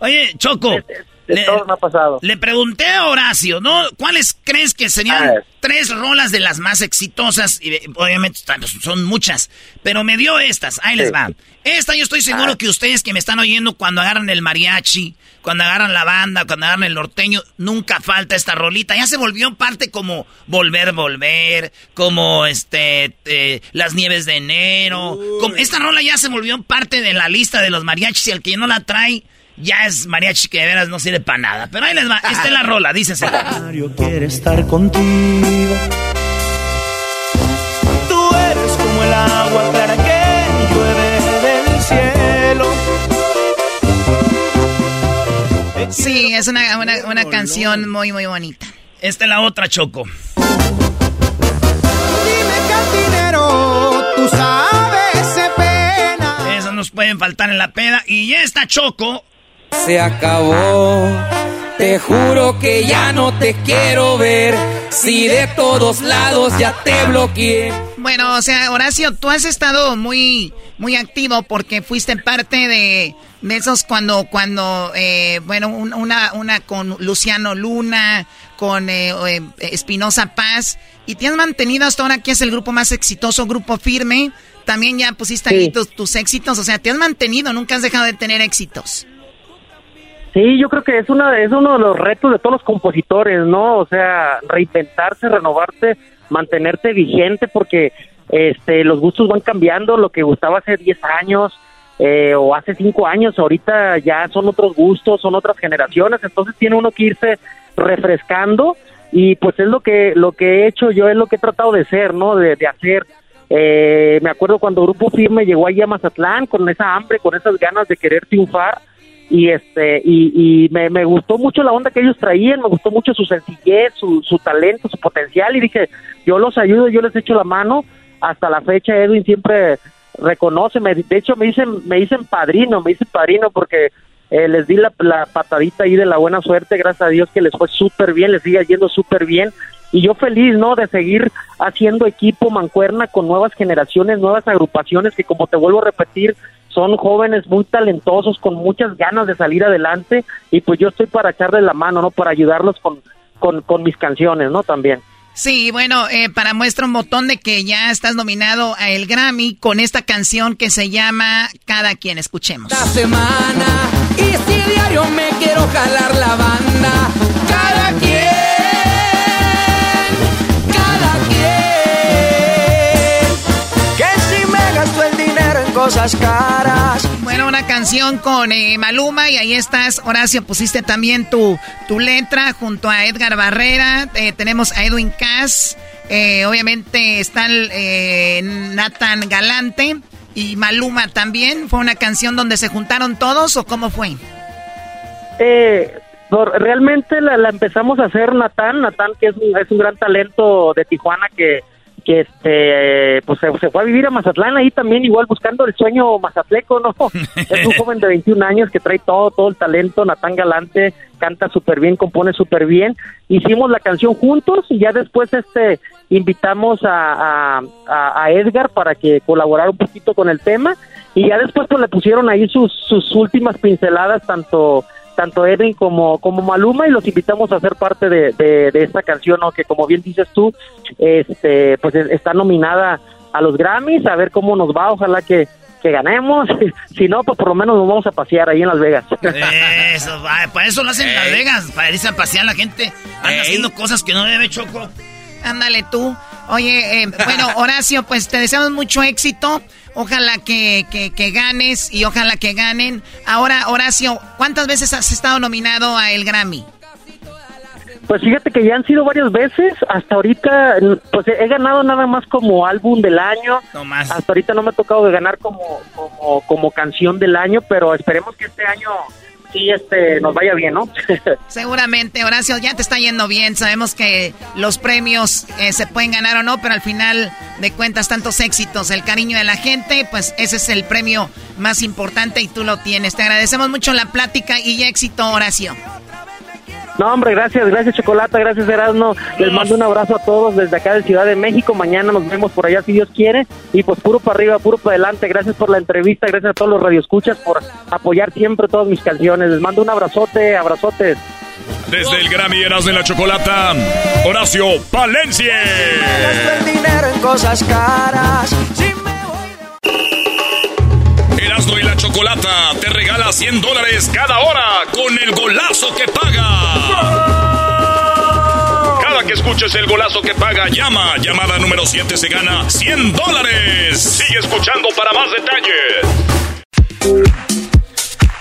Oye, 0.00 0.32
Choco, 0.38 0.76
le, 1.26 1.46
ha 1.46 1.76
pasado. 1.76 2.18
Le 2.22 2.36
pregunté 2.36 2.86
a 2.86 3.06
Horacio, 3.06 3.60
¿no? 3.60 3.84
¿Cuáles 3.96 4.36
crees 4.44 4.74
que 4.74 4.90
serían 4.90 5.44
tres 5.60 5.90
rolas 5.90 6.30
de 6.30 6.40
las 6.40 6.58
más 6.58 6.80
exitosas? 6.82 7.60
Y 7.62 7.78
obviamente 7.94 8.40
pues, 8.46 8.72
son 8.82 9.04
muchas, 9.04 9.50
pero 9.82 10.04
me 10.04 10.16
dio 10.16 10.38
estas. 10.38 10.80
Ahí 10.82 10.96
les 10.96 11.12
va. 11.12 11.30
Esta 11.64 11.94
yo 11.96 12.02
estoy 12.02 12.20
seguro 12.20 12.52
ah. 12.52 12.58
que 12.58 12.68
ustedes 12.68 13.02
que 13.02 13.14
me 13.14 13.18
están 13.18 13.38
oyendo 13.38 13.74
cuando 13.74 14.02
agarran 14.02 14.28
el 14.28 14.42
mariachi, 14.42 15.14
cuando 15.40 15.64
agarran 15.64 15.94
la 15.94 16.04
banda, 16.04 16.44
cuando 16.44 16.66
agarran 16.66 16.84
el 16.84 16.94
norteño, 16.94 17.42
nunca 17.56 18.00
falta 18.00 18.36
esta 18.36 18.54
rolita. 18.54 18.94
Ya 18.96 19.06
se 19.06 19.16
volvió 19.16 19.54
parte 19.54 19.90
como 19.90 20.26
Volver, 20.46 20.92
Volver, 20.92 21.72
como 21.94 22.44
este, 22.44 23.16
eh, 23.24 23.62
Las 23.72 23.94
Nieves 23.94 24.26
de 24.26 24.36
Enero. 24.36 25.18
Como, 25.40 25.56
esta 25.56 25.78
rola 25.78 26.02
ya 26.02 26.18
se 26.18 26.28
volvió 26.28 26.62
parte 26.62 27.00
de 27.00 27.14
la 27.14 27.30
lista 27.30 27.62
de 27.62 27.70
los 27.70 27.82
mariachis 27.82 28.26
y 28.26 28.30
el 28.32 28.42
que 28.42 28.58
no 28.58 28.66
la 28.66 28.80
trae 28.80 29.24
ya 29.56 29.86
es 29.86 30.06
mariachi 30.06 30.48
que 30.48 30.60
de 30.60 30.66
veras 30.66 30.88
no 30.88 30.98
sirve 30.98 31.20
para 31.20 31.38
nada. 31.38 31.68
Pero 31.70 31.86
ahí 31.86 31.94
les 31.94 32.08
va, 32.08 32.16
esta 32.16 32.44
es 32.44 32.52
la 32.52 32.62
rola, 32.62 32.92
dícese. 32.92 33.26
Mario 33.30 33.94
quiere 33.96 34.26
estar 34.26 34.66
contigo. 34.66 35.74
Tú 38.08 38.36
eres 38.36 38.72
como 38.72 39.02
el 39.02 39.14
agua 39.14 39.70
clara 39.70 39.96
que 39.96 40.44
llueve 40.74 41.20
del 41.42 41.82
cielo. 41.82 42.66
Sí, 45.90 46.34
es 46.34 46.48
una, 46.48 46.78
una, 46.78 47.24
canción 47.26 47.88
muy, 47.88 48.12
muy 48.12 48.26
bonita. 48.26 48.66
Esta 49.00 49.24
es 49.24 49.28
la 49.28 49.40
otra, 49.40 49.68
Choco. 49.68 50.04
Dime 50.04 50.48
cantinero, 52.68 54.04
tú 54.16 54.28
sabes 54.28 54.84
pueden 56.90 57.18
faltar 57.18 57.50
en 57.50 57.58
la 57.58 57.72
peda. 57.72 58.02
Y 58.06 58.28
ya 58.28 58.42
está 58.42 58.66
Choco 58.66 59.24
se 59.84 60.00
acabó. 60.00 61.08
Te 61.78 61.98
juro 61.98 62.58
que 62.58 62.86
ya 62.86 63.12
no 63.12 63.36
te 63.38 63.54
quiero 63.64 64.16
ver. 64.16 64.54
Si 64.90 65.26
de 65.26 65.48
todos 65.56 66.00
lados 66.02 66.56
ya 66.58 66.72
te 66.84 67.04
bloqueé. 67.06 67.72
Bueno, 67.96 68.36
o 68.36 68.42
sea, 68.42 68.70
Horacio, 68.70 69.14
tú 69.14 69.28
has 69.28 69.44
estado 69.44 69.96
muy, 69.96 70.52
muy 70.78 70.94
activo 70.94 71.42
porque 71.42 71.82
fuiste 71.82 72.16
parte 72.16 72.68
de, 72.68 73.16
de 73.42 73.56
esos 73.56 73.82
cuando, 73.82 74.24
cuando, 74.30 74.92
eh, 74.94 75.40
bueno, 75.44 75.68
una, 75.68 76.32
una 76.34 76.60
con 76.60 76.96
Luciano 77.00 77.54
Luna, 77.54 78.28
con 78.56 78.88
eh, 78.88 79.10
eh, 79.10 79.42
Espinosa 79.58 80.34
Paz, 80.34 80.78
y 81.06 81.16
te 81.16 81.26
has 81.26 81.34
mantenido 81.34 81.86
hasta 81.86 82.02
ahora 82.02 82.18
que 82.18 82.30
es 82.30 82.40
el 82.40 82.50
grupo 82.50 82.72
más 82.72 82.92
exitoso, 82.92 83.46
grupo 83.46 83.78
firme. 83.78 84.32
También 84.64 84.98
ya 84.98 85.12
pusiste 85.12 85.50
ahí 85.50 85.70
tus, 85.70 85.90
tus 85.90 86.14
éxitos, 86.14 86.58
o 86.58 86.64
sea, 86.64 86.78
te 86.78 86.90
has 86.90 86.96
mantenido, 86.96 87.52
nunca 87.52 87.76
has 87.76 87.82
dejado 87.82 88.04
de 88.04 88.14
tener 88.14 88.40
éxitos. 88.40 89.06
Sí, 90.34 90.58
yo 90.58 90.68
creo 90.68 90.82
que 90.82 90.98
es 90.98 91.08
una 91.08 91.38
es 91.38 91.52
uno 91.52 91.74
de 91.74 91.78
los 91.78 91.96
retos 91.96 92.32
de 92.32 92.40
todos 92.40 92.54
los 92.54 92.62
compositores, 92.64 93.46
¿no? 93.46 93.78
O 93.78 93.86
sea, 93.86 94.40
reinventarse, 94.48 95.28
renovarte, 95.28 95.96
mantenerte 96.28 96.92
vigente 96.92 97.46
porque 97.46 97.92
este 98.28 98.82
los 98.82 98.98
gustos 98.98 99.28
van 99.28 99.40
cambiando, 99.40 99.96
lo 99.96 100.08
que 100.08 100.24
gustaba 100.24 100.58
hace 100.58 100.76
10 100.76 100.98
años 101.20 101.56
eh, 102.00 102.34
o 102.34 102.52
hace 102.52 102.74
5 102.74 103.06
años, 103.06 103.38
ahorita 103.38 103.98
ya 103.98 104.26
son 104.26 104.48
otros 104.48 104.74
gustos, 104.74 105.20
son 105.20 105.36
otras 105.36 105.56
generaciones, 105.56 106.18
entonces 106.24 106.56
tiene 106.56 106.74
uno 106.74 106.90
que 106.90 107.04
irse 107.04 107.38
refrescando 107.76 108.76
y 109.12 109.36
pues 109.36 109.56
es 109.60 109.68
lo 109.68 109.78
que 109.78 110.14
lo 110.16 110.32
que 110.32 110.62
he 110.62 110.66
hecho 110.66 110.90
yo, 110.90 111.08
es 111.08 111.14
lo 111.14 111.28
que 111.28 111.36
he 111.36 111.38
tratado 111.38 111.70
de 111.70 111.84
ser, 111.84 112.12
¿no? 112.12 112.34
De, 112.34 112.54
hacer 112.66 113.06
Eh, 113.50 114.18
me 114.20 114.30
acuerdo 114.30 114.58
cuando 114.58 114.82
Grupo 114.82 115.10
Firme 115.10 115.44
llegó 115.44 115.68
allí 115.68 115.80
a 115.80 115.86
Mazatlán 115.86 116.46
con 116.46 116.68
esa 116.68 116.96
hambre, 116.96 117.20
con 117.20 117.36
esas 117.36 117.56
ganas 117.56 117.86
de 117.86 117.96
querer 117.96 118.26
triunfar 118.26 118.80
y 119.34 119.50
este 119.50 120.00
y, 120.04 120.64
y 120.64 120.68
me, 120.68 121.04
gustó 121.04 121.38
mucho 121.38 121.64
la 121.64 121.72
onda 121.72 121.90
que 121.90 121.98
ellos 121.98 122.16
traían, 122.16 122.60
me 122.60 122.68
gustó 122.68 122.92
mucho 122.92 123.12
su 123.12 123.24
sencillez, 123.24 123.92
su, 123.94 124.22
su 124.22 124.38
talento, 124.38 124.88
su 124.88 124.96
potencial 124.96 125.56
y 125.56 125.60
dije, 125.60 125.88
yo 126.24 126.38
los 126.38 126.56
ayudo, 126.56 126.86
yo 126.88 127.02
les 127.02 127.16
echo 127.16 127.34
la 127.34 127.42
mano. 127.42 127.84
Hasta 128.20 128.48
la 128.48 128.60
fecha 128.60 128.96
Edwin 128.96 129.24
siempre 129.24 129.80
reconoce, 130.18 130.78
me, 130.78 130.94
de 130.94 131.16
hecho 131.16 131.34
me 131.34 131.46
dicen 131.46 131.86
me 131.88 131.96
dicen 131.96 132.24
padrino, 132.26 132.80
me 132.80 132.92
dicen 132.92 133.08
padrino 133.10 133.50
porque 133.50 133.88
eh, 134.30 134.46
les 134.46 134.68
di 134.68 134.76
la, 134.76 134.92
la, 134.98 135.26
patadita 135.26 135.82
ahí 135.82 135.96
de 135.96 136.06
la 136.06 136.18
buena 136.18 136.40
suerte, 136.40 136.76
gracias 136.76 137.02
a 137.02 137.10
Dios 137.10 137.28
que 137.34 137.42
les 137.42 137.52
fue 137.58 137.66
súper 137.66 138.14
bien, 138.14 138.30
les 138.30 138.42
sigue 138.42 138.64
yendo 138.64 138.88
súper 138.88 139.26
bien 139.26 139.52
y 139.90 140.00
yo 140.00 140.14
feliz, 140.14 140.56
¿no? 140.56 140.76
De 140.76 140.86
seguir 140.86 141.32
haciendo 141.58 142.06
equipo 142.06 142.50
mancuerna 142.50 143.08
con 143.08 143.26
nuevas 143.26 143.52
generaciones, 143.54 144.20
nuevas 144.20 144.46
agrupaciones 144.46 145.16
que 145.16 145.24
como 145.24 145.48
te 145.48 145.56
vuelvo 145.56 145.82
a 145.82 145.86
repetir, 145.86 146.36
son 146.74 146.96
jóvenes 146.96 147.46
muy 147.46 147.64
talentosos, 147.64 148.38
con 148.38 148.54
muchas 148.54 148.96
ganas 148.96 149.26
de 149.26 149.36
salir 149.36 149.64
adelante 149.64 150.24
y 150.50 150.60
pues 150.60 150.78
yo 150.80 150.88
estoy 150.88 151.06
para 151.06 151.30
echarles 151.30 151.62
la 151.62 151.72
mano, 151.72 152.02
¿no? 152.02 152.10
Para 152.10 152.32
ayudarlos 152.32 152.76
con, 152.80 153.00
con, 153.38 153.62
con 153.62 153.82
mis 153.82 153.96
canciones, 153.96 154.50
¿no? 154.50 154.62
También. 154.62 155.00
Sí, 155.34 155.72
bueno, 155.72 156.08
eh, 156.10 156.30
para 156.30 156.54
muestra 156.54 156.86
un 156.86 156.92
botón 156.92 157.26
de 157.26 157.38
que 157.38 157.64
ya 157.64 157.90
estás 157.90 158.14
nominado 158.14 158.76
a 158.78 158.90
el 158.90 159.06
Grammy 159.06 159.56
con 159.56 159.80
esta 159.80 160.02
canción 160.02 160.54
que 160.54 160.70
se 160.70 160.90
llama 160.90 161.48
Cada 161.64 161.96
quien. 161.96 162.18
Escuchemos. 162.18 162.70
La 162.70 162.86
semana 162.86 163.66
y 164.16 164.36
si 164.36 164.70
diario 164.70 165.04
me 165.06 165.28
quiero 165.40 165.66
jalar 165.66 166.14
la 166.14 166.36
banda, 166.36 167.10
cada 167.48 167.98
quien. 167.98 168.13
Cosas 175.84 176.16
caras. 176.16 177.22
Bueno, 177.24 177.46
una 177.46 177.66
canción 177.66 178.16
con 178.16 178.52
eh, 178.52 178.78
Maluma 178.78 179.28
y 179.28 179.36
ahí 179.36 179.52
estás, 179.52 180.00
Horacio, 180.06 180.42
pusiste 180.42 180.80
también 180.80 181.28
tu, 181.28 181.58
tu 181.88 182.00
letra 182.00 182.54
junto 182.54 182.88
a 182.88 183.04
Edgar 183.04 183.36
Barrera, 183.36 184.08
eh, 184.14 184.32
tenemos 184.32 184.72
a 184.72 184.84
Edwin 184.84 185.10
Cass, 185.10 185.76
eh, 186.08 186.46
obviamente 186.46 187.20
está 187.20 187.48
Nathan 187.48 189.28
Galante 189.28 189.96
y 190.34 190.56
Maluma 190.56 191.08
también. 191.08 191.68
¿Fue 191.68 191.80
una 191.80 191.96
canción 191.96 192.34
donde 192.34 192.56
se 192.56 192.68
juntaron 192.68 193.16
todos 193.16 193.58
o 193.58 193.64
cómo 193.64 193.90
fue? 193.90 194.16
realmente 196.58 197.20
la, 197.20 197.36
la, 197.36 197.50
empezamos 197.50 197.98
a 197.98 198.06
hacer 198.06 198.32
Nathan, 198.34 198.80
Nathan 198.80 199.12
que 199.20 199.26
es 199.26 199.36
es 199.36 199.70
un 199.70 199.78
gran 199.78 199.98
talento 199.98 200.72
de 200.74 200.86
Tijuana 200.86 201.26
que 201.36 201.60
que 202.04 202.20
este 202.20 203.22
pues 203.26 203.40
se, 203.40 203.70
fue 203.70 203.82
a 203.82 203.84
vivir 203.84 204.06
a 204.06 204.10
Mazatlán 204.10 204.56
ahí 204.56 204.70
también 204.70 205.04
igual 205.04 205.26
buscando 205.26 205.64
el 205.64 205.74
sueño 205.74 206.18
mazatleco, 206.18 206.80
¿no? 206.80 206.94
es 207.36 207.66
un 207.66 207.72
joven 207.72 207.98
de 207.98 208.08
21 208.08 208.44
años 208.44 208.70
que 208.70 208.80
trae 208.80 208.98
todo, 208.98 209.30
todo 209.30 209.48
el 209.48 209.56
talento, 209.56 210.04
Natán 210.04 210.36
Galante, 210.36 210.94
canta 211.18 211.48
súper 211.48 211.80
bien, 211.80 211.96
compone 211.96 212.32
súper 212.32 212.66
bien. 212.66 212.96
Hicimos 213.28 213.70
la 213.70 213.80
canción 213.80 214.14
juntos 214.14 214.66
y 214.68 214.78
ya 214.78 214.92
después 214.92 215.32
este 215.32 215.80
invitamos 216.10 216.80
a, 216.84 217.62
a, 217.86 218.30
Edgar 218.30 218.68
para 218.68 218.94
que 218.94 219.20
colaborara 219.22 219.70
un 219.70 219.76
poquito 219.76 220.14
con 220.14 220.28
el 220.28 220.40
tema 220.40 220.76
y 221.14 221.28
ya 221.28 221.38
después 221.38 221.66
pues 221.68 221.80
le 221.80 221.88
pusieron 221.88 222.28
ahí 222.28 222.46
sus, 222.48 222.72
sus 222.88 223.14
últimas 223.14 223.56
pinceladas 223.58 224.26
tanto 224.26 224.84
tanto 225.14 225.46
Edwin 225.46 225.74
como, 225.74 226.18
como 226.18 226.42
Maluma 226.42 226.86
y 226.86 226.90
los 226.90 227.06
invitamos 227.06 227.52
a 227.52 227.60
ser 227.60 227.76
parte 227.76 228.08
de, 228.08 228.32
de, 228.32 228.82
esta 228.82 229.02
canción, 229.02 229.40
¿no? 229.40 229.52
que 229.52 229.64
como 229.64 229.86
bien 229.86 230.02
dices 230.02 230.28
tú, 230.32 230.54
este, 230.98 231.78
pues 231.78 231.94
está 231.94 232.32
nominada 232.32 233.00
a 233.32 233.40
los 233.40 233.56
Grammys, 233.56 234.06
a 234.06 234.16
ver 234.16 234.30
cómo 234.30 234.56
nos 234.56 234.70
va, 234.70 234.92
ojalá 234.92 235.22
que, 235.22 235.48
que 235.82 235.90
ganemos, 235.90 236.48
si 236.96 237.08
no, 237.08 237.22
pues 237.22 237.36
por 237.36 237.48
lo 237.48 237.54
menos 237.54 237.76
nos 237.76 237.88
vamos 237.88 238.06
a 238.06 238.12
pasear 238.12 238.48
ahí 238.48 238.62
en 238.62 238.68
Las 238.68 238.78
Vegas. 238.78 239.04
Eso, 239.94 240.22
para 240.52 240.66
eso 240.66 240.82
lo 240.82 240.90
hacen 240.90 241.08
en 241.08 241.14
Las 241.14 241.30
Vegas, 241.30 241.72
para 241.74 241.90
irse 241.90 242.08
a 242.08 242.16
pasear 242.16 242.44
la 242.44 242.54
gente, 242.54 242.92
anda 243.22 243.42
haciendo 243.42 243.72
cosas 243.72 244.02
que 244.02 244.12
no 244.12 244.24
debe, 244.24 244.48
Choco. 244.48 244.88
Ándale 245.44 245.84
tú. 245.90 246.16
Oye, 246.48 247.02
eh, 247.02 247.06
bueno, 247.06 247.48
Horacio, 247.56 248.02
pues 248.02 248.28
te 248.28 248.38
deseamos 248.38 248.70
mucho 248.70 249.02
éxito. 249.02 249.62
Ojalá 249.94 250.38
que, 250.44 250.86
que, 250.90 251.30
ganes 251.30 251.92
y 251.92 252.04
ojalá 252.04 252.36
que 252.36 252.52
ganen. 252.52 253.02
Ahora, 253.26 253.68
Horacio, 253.68 254.18
¿cuántas 254.38 254.66
veces 254.66 254.92
has 254.92 255.12
estado 255.12 255.38
nominado 255.38 255.96
a 255.96 256.10
el 256.10 256.24
Grammy? 256.24 256.64
Pues 258.08 258.20
fíjate 258.20 258.50
que 258.50 258.64
ya 258.64 258.74
han 258.74 258.84
sido 258.84 259.04
varias 259.04 259.30
veces. 259.30 259.74
Hasta 259.88 260.16
ahorita, 260.16 260.76
pues 261.12 261.28
he 261.28 261.46
ganado 261.46 261.84
nada 261.84 262.06
más 262.08 262.26
como 262.26 262.66
álbum 262.66 263.00
del 263.00 263.18
año. 263.18 263.60
No 263.72 263.84
más. 263.84 264.10
Hasta 264.10 264.32
ahorita 264.32 264.52
no 264.52 264.62
me 264.62 264.70
ha 264.70 264.72
tocado 264.72 265.06
de 265.06 265.12
ganar 265.12 265.38
como, 265.38 265.80
como, 265.94 266.40
como 266.42 266.70
canción 266.72 267.20
del 267.20 267.36
año, 267.36 267.60
pero 267.68 267.94
esperemos 267.94 268.34
que 268.36 268.46
este 268.46 268.66
año 268.66 268.90
sí 269.54 269.70
este, 269.70 270.20
nos 270.20 270.34
vaya 270.34 270.52
bien, 270.54 270.74
¿no? 270.74 270.88
Seguramente, 271.48 272.24
Horacio, 272.24 272.58
ya 272.58 272.74
te 272.74 272.82
está 272.82 272.98
yendo 272.98 273.28
bien. 273.28 273.56
Sabemos 273.56 273.94
que 273.94 274.34
los 274.56 274.76
premios 274.78 275.46
eh, 275.58 275.72
se 275.72 275.86
pueden 275.86 276.10
ganar 276.10 276.36
o 276.36 276.42
no, 276.42 276.60
pero 276.60 276.74
al 276.74 276.82
final 276.82 277.32
de 277.60 277.70
cuentas, 277.70 278.08
tantos 278.08 278.40
éxitos, 278.40 278.90
el 278.90 279.04
cariño 279.04 279.38
de 279.38 279.44
la 279.44 279.56
gente, 279.56 280.06
pues 280.10 280.34
ese 280.36 280.56
es 280.56 280.68
el 280.68 280.84
premio 280.84 281.30
más 281.56 281.82
importante 281.82 282.42
y 282.42 282.48
tú 282.48 282.64
lo 282.64 282.78
tienes. 282.78 283.14
Te 283.14 283.22
agradecemos 283.22 283.70
mucho 283.70 283.94
la 283.94 284.06
plática 284.06 284.58
y 284.58 284.82
éxito, 284.82 285.30
Horacio. 285.30 285.74
No, 286.98 287.12
hombre, 287.12 287.32
gracias, 287.32 287.66
gracias 287.68 287.96
Chocolata, 287.96 288.38
gracias 288.38 288.68
Erasmo. 288.68 289.16
Les 289.38 289.52
mando 289.52 289.74
un 289.74 289.82
abrazo 289.82 290.16
a 290.16 290.24
todos 290.24 290.56
desde 290.56 290.76
acá 290.76 290.94
de 290.94 291.02
Ciudad 291.02 291.26
de 291.26 291.34
México. 291.36 291.74
Mañana 291.74 292.12
nos 292.12 292.28
vemos 292.28 292.52
por 292.52 292.66
allá 292.66 292.82
si 292.82 292.92
Dios 292.92 293.08
quiere. 293.14 293.46
Y 293.72 293.82
pues 293.82 294.00
puro 294.00 294.20
para 294.20 294.36
arriba, 294.36 294.58
puro 294.58 294.78
para 294.78 294.94
adelante. 294.94 295.26
Gracias 295.28 295.56
por 295.56 295.70
la 295.70 295.78
entrevista, 295.78 296.26
gracias 296.28 296.50
a 296.50 296.54
todos 296.54 296.70
los 296.70 296.82
radioescuchas 296.82 297.38
por 297.38 297.60
apoyar 297.90 298.32
siempre 298.32 298.68
todas 298.68 298.86
mis 298.86 299.00
canciones. 299.00 299.50
Les 299.50 299.60
mando 299.60 299.82
un 299.82 299.90
abrazote, 299.90 300.56
abrazotes. 300.56 301.18
Desde 301.90 302.20
el 302.20 302.28
Grammy 302.28 302.62
Erasmo 302.62 302.88
de 302.88 302.92
la 302.92 303.04
Chocolata, 303.04 303.72
Horacio 304.26 304.66
Palencia. 304.90 305.54
el 306.58 306.64
dinero 306.64 307.08
en 307.12 307.20
cosas 307.20 307.62
caras. 307.64 308.54
Chocolata 312.14 312.70
te 312.80 312.88
regala 312.90 313.32
100 313.32 313.60
dólares 313.60 314.08
cada 314.14 314.38
hora 314.38 314.84
con 314.92 315.18
el 315.18 315.32
golazo 315.32 315.92
que 315.96 316.06
paga. 316.06 316.46
Cada 319.02 319.24
que 319.24 319.32
escuches 319.32 319.74
el 319.74 319.86
golazo 319.86 320.22
que 320.22 320.32
paga, 320.32 320.68
llama. 320.68 321.16
Llamada 321.16 321.58
número 321.58 321.84
7 321.84 322.16
se 322.16 322.28
gana 322.28 322.70
100 322.70 323.14
dólares. 323.14 324.00
Sigue 324.00 324.38
escuchando 324.38 324.90
para 324.96 325.12
más 325.12 325.28
detalles. 325.32 326.06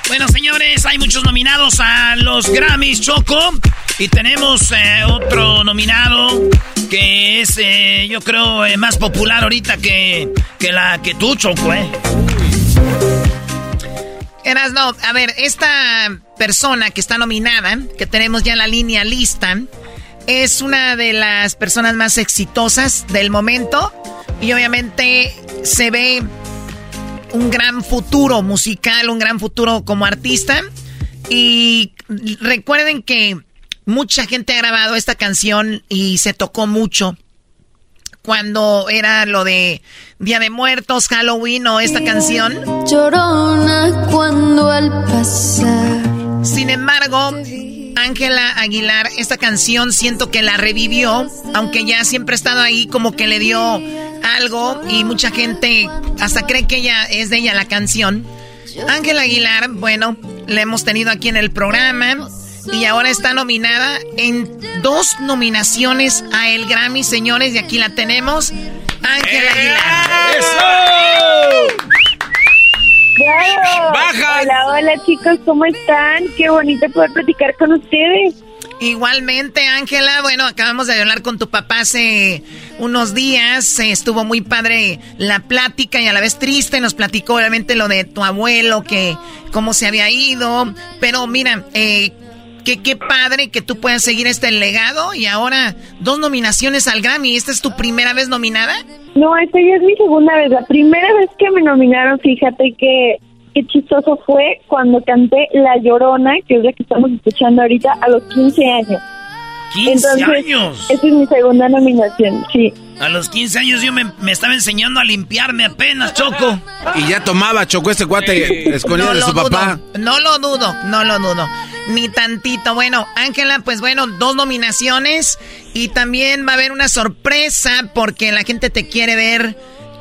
Bueno, 0.07 0.27
señores, 0.27 0.85
hay 0.85 0.99
muchos 0.99 1.23
nominados 1.23 1.79
a 1.79 2.15
los 2.17 2.49
Grammys 2.49 3.01
Choco. 3.01 3.53
Y 3.97 4.07
tenemos 4.07 4.71
eh, 4.71 5.03
otro 5.07 5.63
nominado 5.63 6.43
que 6.91 7.41
es, 7.41 7.57
eh, 7.57 8.07
yo 8.07 8.21
creo, 8.21 8.67
eh, 8.67 8.77
más 8.77 8.97
popular 8.97 9.41
ahorita 9.41 9.77
que, 9.77 10.29
que 10.59 10.71
la 10.71 11.01
que 11.01 11.15
tú, 11.15 11.33
Choco, 11.35 11.73
¿eh? 11.73 11.89
Eras, 14.43 14.73
no, 14.73 14.95
a 15.01 15.13
ver, 15.13 15.33
esta 15.37 16.19
persona 16.37 16.91
que 16.91 16.99
está 16.99 17.17
nominada, 17.17 17.77
que 17.97 18.05
tenemos 18.05 18.43
ya 18.43 18.53
en 18.53 18.57
la 18.57 18.67
línea 18.67 19.03
lista, 19.05 19.57
es 20.27 20.61
una 20.61 20.95
de 20.95 21.13
las 21.13 21.55
personas 21.55 21.95
más 21.95 22.17
exitosas 22.17 23.05
del 23.07 23.29
momento 23.29 23.93
y 24.41 24.51
obviamente 24.53 25.33
se 25.63 25.91
ve 25.91 26.23
un 27.33 27.49
gran 27.49 27.83
futuro 27.83 28.41
musical, 28.41 29.09
un 29.09 29.19
gran 29.19 29.39
futuro 29.39 29.83
como 29.83 30.05
artista. 30.05 30.61
Y 31.29 31.93
recuerden 32.41 33.01
que 33.01 33.39
mucha 33.85 34.25
gente 34.25 34.53
ha 34.53 34.57
grabado 34.57 34.95
esta 34.95 35.15
canción 35.15 35.83
y 35.89 36.17
se 36.19 36.33
tocó 36.33 36.67
mucho 36.67 37.17
cuando 38.23 38.87
era 38.89 39.25
lo 39.25 39.43
de 39.43 39.81
Día 40.17 40.39
de 40.39 40.49
Muertos, 40.49 41.09
Halloween 41.09 41.67
o 41.67 41.81
esta 41.81 42.03
canción. 42.05 42.53
Llorona 42.87 44.07
cuando 44.09 44.71
al 44.71 44.89
pasar. 45.03 46.45
Sin 46.45 46.69
embargo, 46.69 47.31
Ángela 47.97 48.53
Aguilar, 48.57 49.09
esta 49.17 49.37
canción 49.37 49.91
siento 49.91 50.31
que 50.31 50.41
la 50.41 50.55
revivió, 50.55 51.27
aunque 51.53 51.83
ya 51.83 52.05
siempre 52.05 52.33
ha 52.33 52.37
estado 52.37 52.61
ahí, 52.61 52.87
como 52.87 53.11
que 53.11 53.27
le 53.27 53.39
dio 53.39 53.81
algo 54.23 54.81
y 54.89 55.03
mucha 55.03 55.29
gente 55.29 55.89
hasta 56.21 56.43
cree 56.43 56.65
que 56.65 56.77
ella 56.77 57.03
es 57.03 57.29
de 57.29 57.37
ella 57.37 57.53
la 57.53 57.65
canción. 57.65 58.25
Ángela 58.87 59.23
Aguilar, 59.23 59.69
bueno, 59.69 60.15
la 60.47 60.61
hemos 60.61 60.85
tenido 60.85 61.11
aquí 61.11 61.27
en 61.27 61.35
el 61.35 61.51
programa 61.51 62.29
y 62.71 62.85
ahora 62.85 63.09
está 63.09 63.33
nominada 63.33 63.99
en 64.17 64.49
dos 64.81 65.19
nominaciones 65.19 66.23
a 66.31 66.47
el 66.49 66.65
Grammy, 66.67 67.03
señores, 67.03 67.53
y 67.53 67.57
aquí 67.57 67.77
la 67.77 67.89
tenemos, 67.89 68.53
Ángela 69.01 69.51
¡Eh! 69.51 69.53
Aguilar. 69.53 70.37
¡Eso! 70.39 70.55
¡Baja! 73.93 74.41
Hola, 74.41 74.65
hola 74.67 74.93
chicos, 75.05 75.37
¿cómo 75.45 75.65
están? 75.65 76.23
Qué 76.37 76.49
bonito 76.49 76.89
poder 76.89 77.11
platicar 77.11 77.55
con 77.57 77.73
ustedes. 77.73 78.35
Igualmente, 78.79 79.67
Ángela, 79.67 80.21
bueno, 80.21 80.45
acabamos 80.45 80.87
de 80.87 80.99
hablar 80.99 81.21
con 81.21 81.37
tu 81.37 81.49
papá 81.49 81.81
hace 81.81 82.43
unos 82.79 83.13
días, 83.13 83.79
estuvo 83.79 84.25
muy 84.25 84.41
padre 84.41 84.99
la 85.17 85.39
plática 85.39 86.01
y 86.01 86.07
a 86.07 86.13
la 86.13 86.19
vez 86.19 86.39
triste, 86.39 86.81
nos 86.81 86.93
platicó 86.93 87.35
obviamente 87.35 87.75
lo 87.75 87.87
de 87.87 88.03
tu 88.03 88.23
abuelo, 88.23 88.83
que 88.83 89.17
cómo 89.51 89.73
se 89.73 89.87
había 89.87 90.09
ido, 90.09 90.73
pero 90.99 91.27
mira, 91.27 91.65
eh, 91.73 92.11
Qué, 92.65 92.81
qué 92.81 92.95
padre 92.95 93.49
que 93.49 93.61
tú 93.61 93.79
puedas 93.79 94.03
seguir 94.03 94.27
este 94.27 94.51
legado 94.51 95.13
y 95.13 95.25
ahora 95.25 95.75
dos 95.99 96.19
nominaciones 96.19 96.87
al 96.87 97.01
Grammy. 97.01 97.35
¿Esta 97.35 97.51
es 97.51 97.61
tu 97.61 97.75
primera 97.75 98.13
vez 98.13 98.29
nominada? 98.29 98.73
No, 99.15 99.35
esta 99.37 99.59
ya 99.59 99.75
es 99.75 99.81
mi 99.81 99.95
segunda 99.95 100.35
vez. 100.35 100.49
La 100.49 100.65
primera 100.65 101.13
vez 101.15 101.29
que 101.37 101.49
me 101.51 101.61
nominaron, 101.61 102.19
fíjate 102.19 102.73
que 102.77 103.17
qué 103.53 103.65
chistoso 103.67 104.19
fue 104.25 104.61
cuando 104.67 105.01
canté 105.03 105.47
La 105.53 105.77
Llorona, 105.77 106.33
que 106.47 106.55
es 106.55 106.63
la 106.63 106.73
que 106.73 106.83
estamos 106.83 107.11
escuchando 107.11 107.61
ahorita, 107.61 107.91
a 108.01 108.09
los 108.09 108.23
15 108.33 108.65
años. 108.65 109.01
15 109.73 110.23
años. 110.23 110.89
Esa 110.89 111.07
es 111.07 111.13
mi 111.13 111.25
segunda 111.27 111.69
nominación, 111.69 112.45
sí. 112.51 112.73
A 112.99 113.09
los 113.09 113.29
15 113.29 113.59
años 113.59 113.81
yo 113.81 113.91
me, 113.91 114.05
estaba 114.31 114.53
enseñando 114.53 114.99
a 114.99 115.03
limpiarme 115.03 115.65
apenas, 115.65 116.13
Choco. 116.13 116.59
Y 116.95 117.07
ya 117.07 117.23
tomaba, 117.23 117.67
Choco, 117.67 117.91
ese 117.91 118.05
cuate 118.05 118.75
escondido 118.75 119.13
de 119.13 119.21
su 119.21 119.33
papá. 119.33 119.79
No 119.99 120.19
lo 120.19 120.39
dudo, 120.39 120.73
no 120.85 121.03
lo 121.03 121.19
dudo. 121.19 121.47
Ni 121.89 122.07
tantito. 122.09 122.73
Bueno, 122.75 123.05
Ángela, 123.15 123.59
pues 123.65 123.81
bueno, 123.81 124.07
dos 124.07 124.35
nominaciones. 124.35 125.37
Y 125.73 125.89
también 125.89 126.47
va 126.47 126.51
a 126.51 126.55
haber 126.55 126.71
una 126.71 126.87
sorpresa 126.87 127.91
porque 127.93 128.31
la 128.31 128.43
gente 128.43 128.69
te 128.69 128.87
quiere 128.87 129.15
ver 129.15 129.57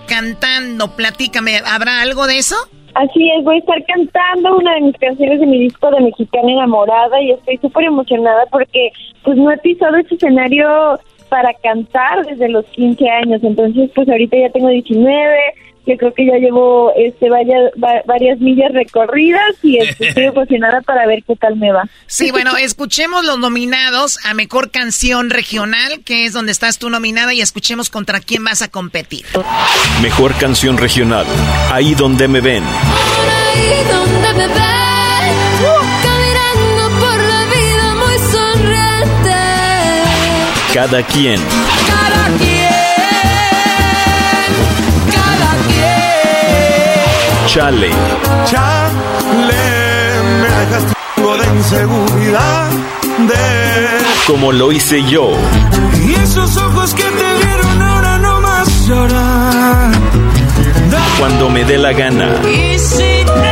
cantando. 0.06 0.94
Platícame, 0.94 1.62
¿habrá 1.64 2.02
algo 2.02 2.26
de 2.26 2.38
eso? 2.38 2.56
Así 2.94 3.30
es, 3.30 3.44
voy 3.44 3.56
a 3.56 3.58
estar 3.58 3.82
cantando 3.86 4.58
una 4.58 4.74
de 4.74 4.82
mis 4.82 4.96
canciones 4.98 5.40
de 5.40 5.46
mi 5.46 5.60
disco 5.60 5.90
de 5.90 6.00
Mexicana 6.02 6.52
Enamorada 6.52 7.22
y 7.22 7.30
estoy 7.30 7.56
súper 7.56 7.84
emocionada 7.84 8.44
porque 8.50 8.90
pues 9.24 9.38
no 9.38 9.50
he 9.50 9.56
pisado 9.58 9.96
ese 9.96 10.14
escenario 10.14 11.00
para 11.32 11.54
cantar 11.54 12.26
desde 12.26 12.46
los 12.50 12.66
15 12.66 13.08
años, 13.08 13.40
entonces 13.42 13.88
pues 13.94 14.06
ahorita 14.06 14.36
ya 14.36 14.50
tengo 14.50 14.68
19, 14.68 15.38
yo 15.86 15.96
creo 15.96 16.12
que 16.12 16.26
ya 16.26 16.36
llevo 16.36 16.92
este 16.94 17.30
vaya, 17.30 17.56
varias 18.04 18.38
millas 18.38 18.70
recorridas 18.74 19.56
y 19.62 19.78
estoy 19.78 20.24
emocionada 20.24 20.82
para 20.82 21.06
ver 21.06 21.24
qué 21.26 21.34
tal 21.36 21.56
me 21.56 21.72
va. 21.72 21.84
Sí, 22.06 22.30
bueno, 22.32 22.58
escuchemos 22.58 23.24
los 23.24 23.38
nominados 23.38 24.18
a 24.26 24.34
Mejor 24.34 24.70
Canción 24.70 25.30
Regional, 25.30 26.02
que 26.04 26.26
es 26.26 26.34
donde 26.34 26.52
estás 26.52 26.78
tú 26.78 26.90
nominada, 26.90 27.32
y 27.32 27.40
escuchemos 27.40 27.88
contra 27.88 28.20
quién 28.20 28.44
vas 28.44 28.60
a 28.60 28.68
competir. 28.68 29.24
Mejor 30.02 30.34
Canción 30.34 30.76
Regional, 30.76 31.24
Ahí 31.70 31.94
donde 31.94 32.28
me 32.28 32.42
ven. 32.42 32.62
Ahí 32.62 33.84
donde 33.90 34.34
me 34.34 34.48
ven, 34.48 34.81
Cada 40.82 41.00
quien. 41.04 41.40
Cada 41.86 42.24
quien. 45.78 46.32
Chale. 47.46 47.90
Chale, 48.50 49.64
me 50.40 50.48
dejaste 50.48 50.92
de 51.38 51.46
inseguridad. 51.56 52.70
De... 53.28 53.44
Como 54.26 54.50
lo 54.50 54.72
hice 54.72 55.04
yo. 55.04 55.30
Y 56.04 56.14
esos 56.14 56.56
ojos 56.56 56.94
que 56.94 57.04
te 57.04 57.34
dieron 57.44 57.80
ahora 57.80 58.18
no 58.18 58.40
más 58.40 58.88
llorar. 58.88 59.92
Cuando 61.20 61.48
me 61.48 61.64
dé 61.64 61.78
la 61.78 61.92
gana. 61.92 62.40
Y 62.44 62.76
si 62.76 63.24
te 63.24 63.51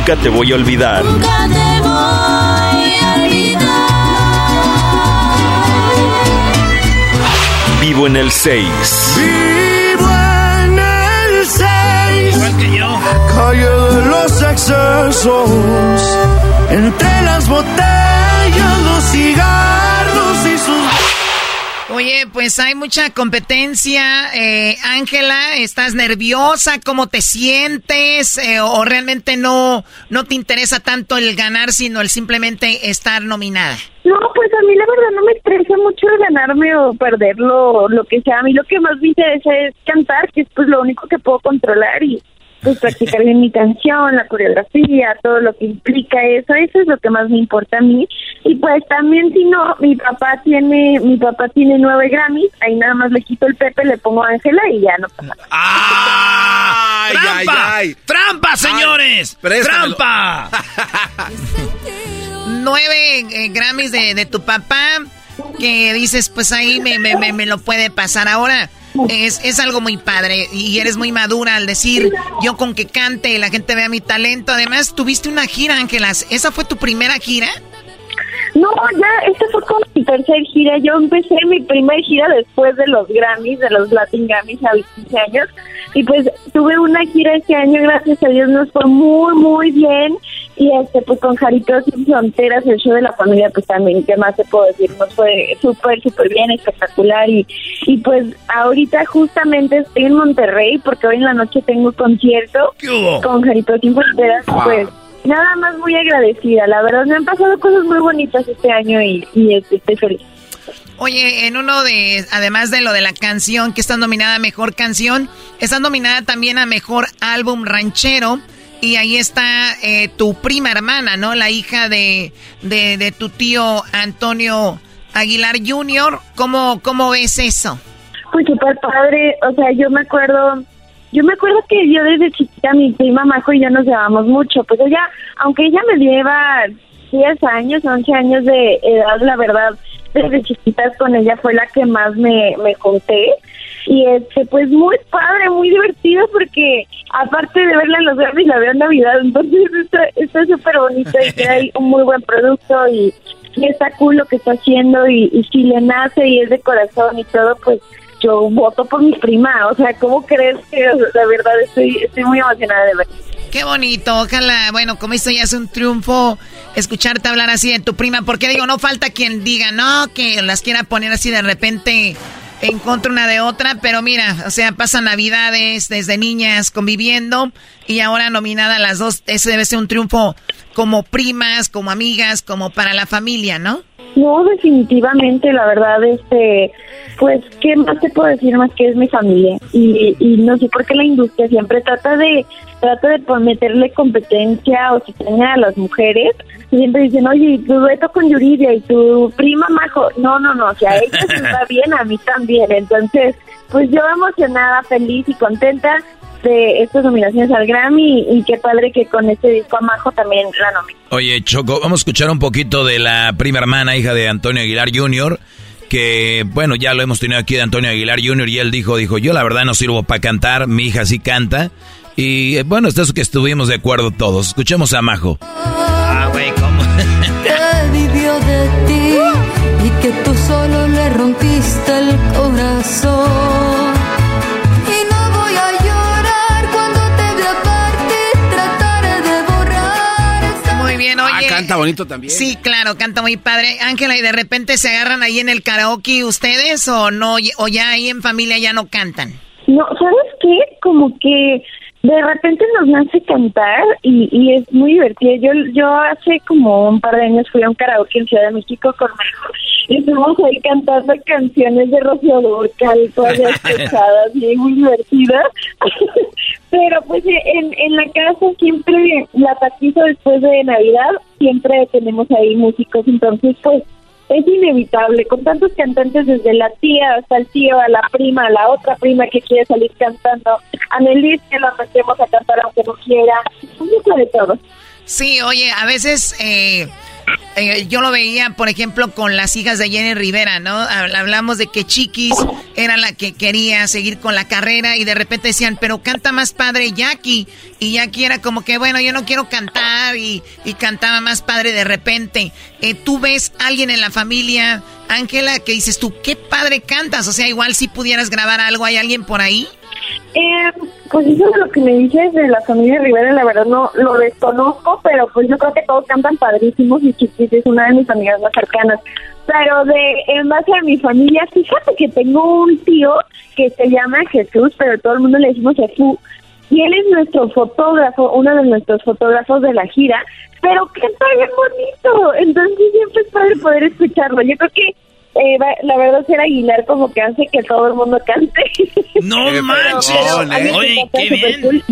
Nunca 0.00 0.16
te 0.16 0.30
voy 0.30 0.50
a 0.50 0.54
olvidar. 0.54 1.04
Nunca 1.04 1.46
te 1.46 1.80
voy 1.82 2.94
a 3.02 3.14
olvidar. 3.16 3.60
Vivo 7.82 8.06
en 8.06 8.16
el 8.16 8.30
6. 8.30 8.66
Vivo 9.18 10.08
en 10.64 10.78
el 10.78 11.46
6. 11.46 12.34
Igual 12.34 12.56
que 12.56 12.78
yo. 12.78 12.98
Calle 13.34 13.68
de 13.68 14.06
los 14.06 14.42
excesos. 14.42 15.50
Entre 16.70 17.22
las 17.22 17.46
botellas, 17.46 18.82
los 18.86 19.04
cigarros 19.04 20.46
y. 20.46 20.49
Oye, 22.00 22.26
pues 22.32 22.58
hay 22.58 22.74
mucha 22.74 23.12
competencia. 23.12 24.32
Eh, 24.34 24.74
Ángela, 24.84 25.56
¿estás 25.58 25.94
nerviosa? 25.94 26.80
¿Cómo 26.82 27.08
te 27.08 27.20
sientes? 27.20 28.38
Eh, 28.38 28.58
¿O 28.62 28.86
realmente 28.86 29.36
no, 29.36 29.84
no 30.08 30.24
te 30.24 30.34
interesa 30.34 30.80
tanto 30.80 31.18
el 31.18 31.36
ganar, 31.36 31.72
sino 31.72 32.00
el 32.00 32.08
simplemente 32.08 32.88
estar 32.88 33.20
nominada? 33.20 33.76
No, 34.04 34.18
pues 34.34 34.50
a 34.54 34.66
mí 34.66 34.74
la 34.76 34.86
verdad 34.86 35.10
no 35.14 35.26
me 35.26 35.32
estresa 35.32 35.76
mucho 35.76 36.06
el 36.08 36.18
ganarme 36.20 36.74
o 36.74 36.94
perderlo, 36.94 37.86
lo 37.90 38.04
que 38.04 38.22
sea. 38.22 38.38
A 38.38 38.44
mí 38.44 38.54
lo 38.54 38.64
que 38.64 38.80
más 38.80 38.96
me 39.02 39.08
interesa 39.08 39.50
es 39.58 39.74
cantar, 39.84 40.32
que 40.32 40.40
es 40.40 40.48
pues 40.56 40.68
lo 40.68 40.80
único 40.80 41.06
que 41.06 41.18
puedo 41.18 41.38
controlar 41.40 42.02
y 42.02 42.22
pues 42.62 42.78
practicar 42.78 43.22
bien 43.22 43.40
mi 43.40 43.50
canción, 43.50 44.16
la 44.16 44.26
coreografía, 44.26 45.16
todo 45.22 45.40
lo 45.40 45.56
que 45.56 45.66
implica 45.66 46.22
eso, 46.24 46.54
eso 46.54 46.80
es 46.80 46.86
lo 46.86 46.98
que 46.98 47.10
más 47.10 47.28
me 47.28 47.38
importa 47.38 47.78
a 47.78 47.80
mí. 47.80 48.08
Y 48.44 48.54
pues 48.56 48.82
también 48.88 49.32
si 49.32 49.44
no, 49.44 49.76
mi 49.80 49.96
papá 49.96 50.40
tiene, 50.44 50.98
mi 51.00 51.16
papá 51.16 51.48
tiene 51.48 51.78
nueve 51.78 52.08
Grammys, 52.08 52.50
ahí 52.60 52.74
nada 52.76 52.94
más 52.94 53.10
le 53.12 53.22
quito 53.22 53.46
el 53.46 53.56
Pepe, 53.56 53.84
le 53.84 53.98
pongo 53.98 54.24
a 54.24 54.28
Ángela 54.28 54.62
y 54.72 54.80
ya 54.80 54.96
no 54.98 55.08
pasa 55.08 55.22
nada. 55.22 55.48
¡Ah! 55.50 57.06
Ay, 57.08 57.16
¡Trampa! 57.16 57.76
ay, 57.76 57.88
ay. 57.88 57.96
¡Trampa, 58.04 58.56
señores! 58.56 59.38
¡Trampa! 59.40 60.50
Nueve 62.62 63.20
eh, 63.30 63.48
Grammys 63.48 63.92
de, 63.92 64.14
de 64.14 64.26
tu 64.26 64.42
papá 64.42 64.98
que 65.58 65.92
dices, 65.94 66.28
pues 66.28 66.52
ahí 66.52 66.80
me, 66.80 66.98
me, 66.98 67.16
me, 67.16 67.32
me 67.32 67.46
lo 67.46 67.58
puede 67.58 67.90
pasar 67.90 68.28
ahora. 68.28 68.68
Es, 69.08 69.40
es 69.44 69.60
algo 69.60 69.80
muy 69.80 69.96
padre 69.96 70.48
y 70.52 70.78
eres 70.78 70.96
muy 70.96 71.12
madura 71.12 71.56
al 71.56 71.66
decir, 71.66 72.12
yo 72.42 72.56
con 72.56 72.74
que 72.74 72.86
cante 72.86 73.38
la 73.38 73.50
gente 73.50 73.74
vea 73.74 73.88
mi 73.88 74.00
talento. 74.00 74.52
Además, 74.52 74.94
tuviste 74.94 75.28
una 75.28 75.46
gira, 75.46 75.76
Ángelas. 75.76 76.26
¿Esa 76.30 76.50
fue 76.50 76.64
tu 76.64 76.76
primera 76.76 77.14
gira? 77.14 77.48
No, 78.54 78.68
ya, 78.98 79.30
esta 79.30 79.46
fue 79.52 79.62
como 79.62 79.80
mi 79.94 80.04
tercer 80.04 80.42
gira. 80.52 80.78
Yo 80.78 80.94
empecé 80.94 81.36
mi 81.46 81.60
primer 81.60 82.00
gira 82.02 82.28
después 82.28 82.74
de 82.76 82.86
los 82.88 83.06
Grammys, 83.08 83.60
de 83.60 83.70
los 83.70 83.90
Latin 83.92 84.26
Grammys 84.26 84.62
a 84.64 84.74
los 84.74 84.86
15 84.96 85.18
años. 85.18 85.48
Y 85.94 86.04
pues 86.04 86.28
tuve 86.52 86.78
una 86.78 87.04
gira 87.06 87.36
este 87.36 87.54
año, 87.54 87.80
gracias 87.82 88.22
a 88.22 88.28
Dios 88.28 88.48
nos 88.48 88.70
fue 88.72 88.84
muy, 88.86 89.34
muy 89.34 89.70
bien. 89.70 90.16
Y 90.60 90.70
este, 90.76 91.00
pues 91.00 91.18
con 91.20 91.36
Jaritos 91.36 91.86
Sin 91.86 92.04
Fronteras, 92.04 92.66
el 92.66 92.76
show 92.76 92.92
de 92.92 93.00
la 93.00 93.14
familia, 93.14 93.48
pues 93.48 93.64
también, 93.64 94.04
¿qué 94.04 94.14
más 94.18 94.36
se 94.36 94.44
puedo 94.44 94.66
decir? 94.66 94.90
Nos 94.98 95.14
fue 95.14 95.56
súper, 95.62 96.02
súper 96.02 96.28
bien, 96.28 96.50
espectacular. 96.50 97.30
Y, 97.30 97.46
y 97.86 97.96
pues 97.96 98.26
ahorita 98.54 99.06
justamente 99.06 99.78
estoy 99.78 100.04
en 100.04 100.16
Monterrey 100.16 100.76
porque 100.76 101.06
hoy 101.06 101.16
en 101.16 101.24
la 101.24 101.32
noche 101.32 101.62
tengo 101.62 101.92
concierto 101.92 102.74
¿Qué 102.76 102.90
hubo? 102.90 103.22
con 103.22 103.40
Jaritos 103.40 103.80
Sin 103.80 103.94
Fronteras. 103.94 104.44
Pues 104.64 104.86
nada 105.24 105.56
más 105.56 105.78
muy 105.78 105.94
agradecida, 105.94 106.66
la 106.66 106.82
verdad. 106.82 107.06
Me 107.06 107.16
han 107.16 107.24
pasado 107.24 107.58
cosas 107.58 107.84
muy 107.84 107.98
bonitas 107.98 108.46
este 108.46 108.70
año 108.70 109.00
y, 109.00 109.26
y 109.32 109.54
este, 109.54 109.76
estoy 109.76 109.96
feliz. 109.96 110.20
Oye, 110.98 111.46
en 111.46 111.56
uno 111.56 111.82
de, 111.84 112.26
además 112.32 112.70
de 112.70 112.82
lo 112.82 112.92
de 112.92 113.00
la 113.00 113.14
canción, 113.14 113.72
que 113.72 113.80
está 113.80 113.96
nominada 113.96 114.34
a 114.34 114.38
Mejor 114.38 114.74
Canción, 114.74 115.30
está 115.58 115.80
nominada 115.80 116.20
también 116.20 116.58
a 116.58 116.66
Mejor 116.66 117.06
Álbum 117.20 117.64
Ranchero. 117.64 118.40
Y 118.80 118.96
ahí 118.96 119.16
está 119.16 119.74
eh, 119.82 120.08
tu 120.08 120.34
prima 120.34 120.70
hermana, 120.70 121.16
¿no? 121.16 121.34
La 121.34 121.50
hija 121.50 121.88
de, 121.88 122.32
de, 122.62 123.14
tu 123.18 123.28
tío 123.28 123.82
Antonio 123.92 124.78
Aguilar 125.12 125.56
Jr. 125.64 126.18
¿Cómo, 126.34 126.80
¿Cómo 126.82 127.10
ves 127.10 127.38
eso? 127.38 127.78
Pues 128.32 128.46
súper 128.46 128.78
padre, 128.78 129.36
o 129.42 129.52
sea, 129.54 129.72
yo 129.72 129.90
me 129.90 130.00
acuerdo, 130.00 130.62
yo 131.12 131.24
me 131.24 131.32
acuerdo 131.32 131.58
que 131.68 131.92
yo 131.92 132.02
desde 132.04 132.30
chiquita, 132.30 132.72
mi 132.72 132.92
prima 132.92 133.24
Majo 133.24 133.52
y 133.52 133.60
yo 133.60 133.68
nos 133.70 133.84
llevamos 133.84 134.26
mucho, 134.26 134.62
pues 134.64 134.78
ella, 134.80 135.10
aunque 135.38 135.66
ella 135.66 135.80
me 135.92 135.98
lleva 135.98 136.64
10 137.10 137.42
años, 137.42 137.84
11 137.84 138.14
años 138.14 138.44
de 138.44 138.78
edad, 138.82 139.20
la 139.20 139.36
verdad, 139.36 139.70
desde 140.14 140.42
chiquitas 140.42 140.96
con 140.96 141.14
ella 141.14 141.36
fue 141.36 141.54
la 141.54 141.66
que 141.66 141.84
más 141.84 142.14
me, 142.16 142.56
me 142.62 142.74
conté. 142.76 143.34
Y 143.86 144.06
este, 144.06 144.44
pues 144.46 144.68
muy 144.68 144.96
padre, 145.10 145.50
muy 145.50 145.70
divertido 145.70 146.26
porque 146.32 146.86
aparte 147.12 147.60
de 147.60 147.76
verla 147.76 147.98
en 147.98 148.04
los 148.04 148.16
Grammys, 148.16 148.46
la 148.46 148.58
veo 148.58 148.70
en 148.72 148.78
Navidad, 148.78 149.20
entonces 149.20 149.70
está 150.16 150.46
súper 150.46 150.78
bonito 150.78 151.18
y 151.36 151.42
hay 151.42 151.72
un 151.74 151.88
muy 151.88 152.02
buen 152.02 152.22
producto 152.22 152.88
y, 152.88 153.12
y 153.56 153.66
está 153.66 153.90
cool 153.92 154.16
lo 154.16 154.26
que 154.26 154.36
está 154.36 154.52
haciendo. 154.52 155.08
Y, 155.08 155.30
y 155.32 155.44
si 155.44 155.64
le 155.64 155.80
nace 155.80 156.26
y 156.26 156.40
es 156.40 156.50
de 156.50 156.60
corazón 156.60 157.18
y 157.18 157.24
todo, 157.24 157.56
pues 157.64 157.80
yo 158.20 158.50
voto 158.50 158.84
por 158.84 159.02
mi 159.02 159.12
prima, 159.12 159.68
o 159.70 159.74
sea, 159.74 159.94
¿cómo 159.94 160.24
crees 160.24 160.58
que 160.70 160.80
la 161.14 161.26
verdad 161.26 161.60
estoy, 161.64 161.96
estoy 162.04 162.24
muy 162.24 162.38
emocionada 162.38 162.86
de 162.86 162.94
ver? 162.96 163.06
Qué 163.50 163.64
bonito, 163.64 164.20
ojalá, 164.20 164.70
bueno, 164.70 164.98
como 164.98 165.14
esto 165.14 165.30
ya 165.30 165.42
es 165.42 165.52
un 165.52 165.68
triunfo, 165.68 166.38
escucharte 166.76 167.28
hablar 167.28 167.50
así 167.50 167.72
de 167.72 167.80
tu 167.80 167.94
prima, 167.94 168.22
porque 168.22 168.48
digo, 168.48 168.66
no 168.66 168.78
falta 168.78 169.10
quien 169.10 169.42
diga, 169.42 169.72
no, 169.72 170.06
que 170.14 170.40
las 170.42 170.60
quiera 170.60 170.84
poner 170.84 171.12
así 171.12 171.30
de 171.30 171.42
repente 171.42 172.14
en 172.62 172.78
contra 172.78 173.10
una 173.10 173.26
de 173.26 173.40
otra, 173.40 173.76
pero 173.80 174.02
mira, 174.02 174.36
o 174.46 174.50
sea, 174.50 174.72
pasan 174.72 175.04
navidades 175.04 175.88
desde 175.88 176.18
niñas 176.18 176.70
conviviendo 176.70 177.52
y 177.90 178.00
ahora 178.00 178.30
nominada 178.30 178.78
las 178.78 178.98
dos, 178.98 179.24
ese 179.26 179.50
debe 179.50 179.64
ser 179.64 179.80
un 179.80 179.88
triunfo 179.88 180.36
como 180.74 181.02
primas, 181.02 181.68
como 181.68 181.90
amigas, 181.90 182.40
como 182.40 182.70
para 182.70 182.94
la 182.94 183.04
familia, 183.04 183.58
¿no? 183.58 183.80
No, 184.14 184.44
definitivamente, 184.44 185.52
la 185.52 185.66
verdad, 185.66 186.02
este, 186.04 186.72
pues, 187.18 187.44
¿qué 187.60 187.74
más 187.76 187.98
te 188.00 188.10
puedo 188.10 188.28
decir 188.28 188.56
más 188.56 188.70
que 188.74 188.88
es 188.88 188.96
mi 188.96 189.08
familia? 189.08 189.58
Y, 189.72 190.16
y 190.20 190.36
no 190.38 190.56
sé 190.58 190.68
por 190.68 190.84
qué 190.84 190.94
la 190.94 191.04
industria 191.04 191.48
siempre 191.48 191.80
trata 191.80 192.16
de, 192.16 192.46
trata 192.80 193.08
de 193.08 193.40
meterle 193.40 193.92
competencia 193.92 194.94
o 194.94 195.04
si 195.04 195.12
tenga 195.12 195.54
a 195.54 195.58
las 195.58 195.76
mujeres, 195.76 196.34
siempre 196.70 197.02
dicen, 197.02 197.26
oye, 197.26 197.60
tu 197.66 197.74
dueto 197.74 198.08
con 198.10 198.28
Yuridia 198.28 198.72
y 198.72 198.80
tu 198.80 199.32
prima 199.36 199.66
Majo, 199.68 200.08
no, 200.16 200.38
no, 200.38 200.54
no, 200.54 200.66
o 200.66 200.74
sea, 200.74 200.92
a 200.92 200.98
ellos 200.98 201.26
les 201.28 201.42
va 201.42 201.64
bien, 201.68 201.92
a 201.92 202.04
mí 202.04 202.18
también, 202.18 202.70
entonces, 202.70 203.36
pues 203.68 203.90
yo 203.90 204.00
emocionada, 204.12 204.82
feliz 204.84 205.28
y 205.28 205.34
contenta 205.34 205.98
de 206.42 206.82
estas 206.82 207.04
nominaciones 207.04 207.50
al 207.50 207.66
Grammy 207.66 208.26
y, 208.30 208.42
qué 208.44 208.56
padre 208.56 208.92
que 208.92 209.06
con 209.06 209.28
este 209.28 209.48
disco 209.50 209.76
a 209.76 209.80
Majo 209.80 210.12
también 210.12 210.48
la. 210.58 210.82
Oye, 211.10 211.42
Choco, 211.42 211.80
vamos 211.80 211.98
a 211.98 212.02
escuchar 212.02 212.30
un 212.30 212.38
poquito 212.38 212.84
de 212.84 212.98
la 212.98 213.34
prima 213.36 213.58
hermana, 213.58 213.96
hija 213.96 214.14
de 214.14 214.28
Antonio 214.28 214.62
Aguilar 214.62 214.90
Jr., 214.94 215.38
que, 215.88 216.44
bueno, 216.46 216.76
ya 216.76 216.94
lo 216.94 217.02
hemos 217.02 217.18
tenido 217.18 217.40
aquí 217.40 217.56
de 217.56 217.62
Antonio 217.62 217.90
Aguilar 217.90 218.20
Jr. 218.24 218.48
y 218.48 218.58
él 218.58 218.70
dijo, 218.70 218.96
dijo, 218.96 219.18
yo 219.18 219.32
la 219.32 219.42
verdad 219.42 219.64
no 219.64 219.74
sirvo 219.74 220.04
para 220.04 220.20
cantar, 220.20 220.68
mi 220.68 220.84
hija 220.84 221.04
sí 221.04 221.18
canta. 221.18 221.70
Y 222.14 222.56
eh, 222.58 222.62
bueno, 222.62 222.88
esto 222.88 223.02
es 223.02 223.12
que 223.12 223.20
estuvimos 223.20 223.68
de 223.68 223.76
acuerdo 223.76 224.10
todos. 224.10 224.48
Escuchemos 224.48 224.92
a 224.92 225.02
Majo. 225.02 225.38
Ah, 225.42 226.28
güey, 226.32 226.49
canta 241.70 241.78
bonito 241.78 242.06
también. 242.06 242.32
Sí, 242.32 242.56
claro, 242.60 242.96
canta 242.98 243.22
muy 243.22 243.36
padre. 243.36 243.78
Ángela, 243.80 244.16
¿y 244.16 244.22
de 244.22 244.32
repente 244.32 244.76
se 244.76 244.88
agarran 244.88 245.22
ahí 245.22 245.38
en 245.38 245.48
el 245.48 245.62
karaoke 245.62 246.24
ustedes 246.24 246.88
o 246.88 247.12
no? 247.12 247.36
O 247.58 247.68
ya 247.68 247.90
ahí 247.90 248.08
en 248.08 248.22
familia 248.22 248.58
ya 248.58 248.72
no 248.72 248.88
cantan. 248.88 249.34
No, 249.68 249.86
¿sabes 249.86 250.34
qué? 250.40 250.76
Como 250.82 251.16
que 251.20 251.62
de 252.02 252.22
repente 252.22 252.64
nos 252.78 252.88
nace 252.88 253.20
cantar 253.22 253.84
y, 254.02 254.28
y 254.32 254.54
es 254.54 254.72
muy 254.72 254.94
divertido. 254.94 255.34
Yo 255.36 255.52
yo 255.72 255.94
hace 255.94 256.40
como 256.46 256.88
un 256.88 257.00
par 257.00 257.16
de 257.16 257.24
años 257.24 257.48
fui 257.50 257.62
a 257.62 257.68
un 257.68 257.74
karaoke 257.74 258.18
en 258.18 258.26
Ciudad 258.26 258.46
de 258.46 258.52
México 258.52 258.94
con 258.98 259.10
y 259.88 259.98
estuvimos 259.98 260.38
ahí 260.38 260.60
cantando 260.60 261.12
canciones 261.26 261.90
de 261.90 262.00
Rocío 262.00 262.40
Durcal, 262.40 263.12
todas 263.14 263.38
pesadas 263.62 264.34
y 264.34 264.56
muy 264.56 264.74
divertidas. 264.74 265.46
Pero 266.70 267.02
pues 267.02 267.24
en, 267.26 267.74
en 267.76 267.96
la 267.96 268.04
casa 268.04 268.46
siempre, 268.58 269.26
la 269.32 269.54
taquizo 269.56 270.00
después 270.02 270.40
de 270.40 270.64
Navidad, 270.64 271.10
siempre 271.38 271.88
tenemos 271.90 272.30
ahí 272.30 272.54
músicos, 272.54 273.06
entonces 273.08 273.56
pues 273.62 273.82
es 274.30 274.46
inevitable, 274.46 275.24
con 275.26 275.42
tantos 275.42 275.72
cantantes 275.76 276.26
desde 276.26 276.54
la 276.54 276.70
tía 276.80 277.14
hasta 277.14 277.38
el 277.38 277.46
tío, 277.48 277.78
a 277.80 277.88
la 277.88 278.00
prima, 278.12 278.46
a 278.46 278.50
la 278.50 278.68
otra 278.68 278.94
prima 278.96 279.26
que 279.26 279.40
quiere 279.40 279.64
salir 279.66 279.90
cantando, 279.98 280.58
a 280.90 281.00
Nelis 281.00 281.40
que 281.50 281.58
la 281.58 281.74
metemos 281.78 282.18
a 282.20 282.26
cantar 282.26 282.60
aunque 282.62 282.82
no 282.84 282.94
quiera, 282.94 283.34
un 283.78 283.88
de 284.16 284.26
todo. 284.26 284.56
Sí, 285.04 285.40
oye, 285.42 285.70
a 285.72 285.84
veces 285.84 286.36
eh, 286.40 286.88
eh, 287.56 287.86
yo 287.88 288.00
lo 288.00 288.10
veía, 288.10 288.50
por 288.50 288.68
ejemplo, 288.68 289.12
con 289.14 289.36
las 289.36 289.56
hijas 289.56 289.78
de 289.78 289.90
Jenny 289.90 290.14
Rivera, 290.14 290.60
¿no? 290.60 290.76
Hablamos 290.76 291.58
de 291.58 291.66
que 291.66 291.84
Chiquis 291.84 292.34
era 292.76 292.96
la 292.96 293.12
que 293.12 293.32
quería 293.32 293.86
seguir 293.88 294.18
con 294.18 294.34
la 294.34 294.48
carrera 294.48 294.96
y 294.96 295.04
de 295.04 295.14
repente 295.14 295.48
decían, 295.48 295.76
pero 295.80 296.02
canta 296.02 296.32
más 296.32 296.52
padre 296.52 296.92
Jackie. 296.92 297.48
Y 297.78 297.92
Jackie 297.92 298.24
era 298.24 298.40
como 298.40 298.62
que, 298.64 298.78
bueno, 298.78 299.00
yo 299.00 299.12
no 299.12 299.24
quiero 299.24 299.48
cantar 299.48 300.16
y, 300.16 300.42
cantaba 300.78 301.20
más 301.20 301.42
padre 301.42 301.72
de 301.72 301.84
repente. 301.84 302.52
Eh, 302.80 302.94
¿Tú 302.94 303.18
ves 303.18 303.52
alguien 303.58 303.90
en 303.90 304.00
la 304.00 304.10
familia, 304.10 304.82
Ángela, 305.08 305.58
que 305.58 305.72
dices 305.72 305.98
tú, 305.98 306.14
qué 306.22 306.36
padre 306.36 306.80
cantas? 306.80 307.26
O 307.28 307.32
sea, 307.32 307.48
igual 307.48 307.74
si 307.74 307.88
pudieras 307.88 308.30
grabar 308.30 308.60
algo, 308.60 308.84
¿hay 308.84 308.96
alguien 308.96 309.24
por 309.24 309.40
ahí? 309.40 309.68
Eh, 310.34 310.72
pues 311.10 311.26
eso 311.26 311.50
de 311.50 311.58
lo 311.58 311.70
que 311.70 311.80
me 311.80 311.94
dices 311.94 312.32
de 312.32 312.48
la 312.48 312.60
familia 312.60 313.00
Rivera, 313.00 313.32
la 313.32 313.44
verdad 313.44 313.66
no 313.66 313.90
lo 313.94 314.14
desconozco, 314.14 315.00
pero 315.02 315.26
pues 315.32 315.48
yo 315.48 315.58
creo 315.58 315.72
que 315.72 315.82
todos 315.82 316.06
cantan 316.06 316.36
padrísimos 316.36 317.02
y 317.02 317.12
Chiquis 317.14 317.52
es 317.52 317.66
una 317.66 317.86
de 317.86 317.94
mis 317.94 318.10
amigas 318.10 318.40
más 318.40 318.52
cercanas. 318.52 319.00
Pero 319.46 319.84
de 319.84 320.22
en 320.28 320.48
base 320.48 320.72
a 320.72 320.82
mi 320.82 320.96
familia, 320.98 321.46
fíjate 321.52 321.94
que 321.96 322.08
tengo 322.08 322.62
un 322.62 322.78
tío 322.84 323.14
que 323.56 323.70
se 323.70 323.88
llama 323.88 324.18
Jesús, 324.30 324.72
pero 324.78 324.98
todo 324.98 325.14
el 325.14 325.20
mundo 325.20 325.38
le 325.38 325.48
decimos 325.48 325.74
Jesús. 325.74 326.16
Y 326.70 326.80
él 326.82 326.94
es 326.94 327.10
nuestro 327.10 327.48
fotógrafo, 327.48 328.30
uno 328.30 328.54
de 328.54 328.62
nuestros 328.62 329.02
fotógrafos 329.02 329.60
de 329.62 329.74
la 329.74 329.86
gira, 329.86 330.24
pero 330.62 330.86
canta 330.86 331.26
bien 331.36 331.50
bonito. 331.56 332.34
Entonces 332.34 332.92
siempre 332.92 333.22
es 333.22 333.28
padre 333.32 333.56
poder 333.56 333.82
escucharlo. 333.84 334.42
Yo 334.42 334.56
creo 334.56 334.70
que 334.70 334.94
eh, 335.34 335.58
la 335.82 335.96
verdad 335.96 336.26
ser 336.26 336.40
Aguilar 336.40 336.84
como 336.86 337.12
que 337.12 337.20
hace 337.20 337.46
que 337.52 337.62
todo 337.62 337.86
el 337.88 337.94
mundo 337.94 338.18
cante. 338.26 338.62
No 339.22 339.50
manches. 339.62 340.16
Oye, 340.74 341.08
qué 341.12 341.34
bien. 341.34 341.82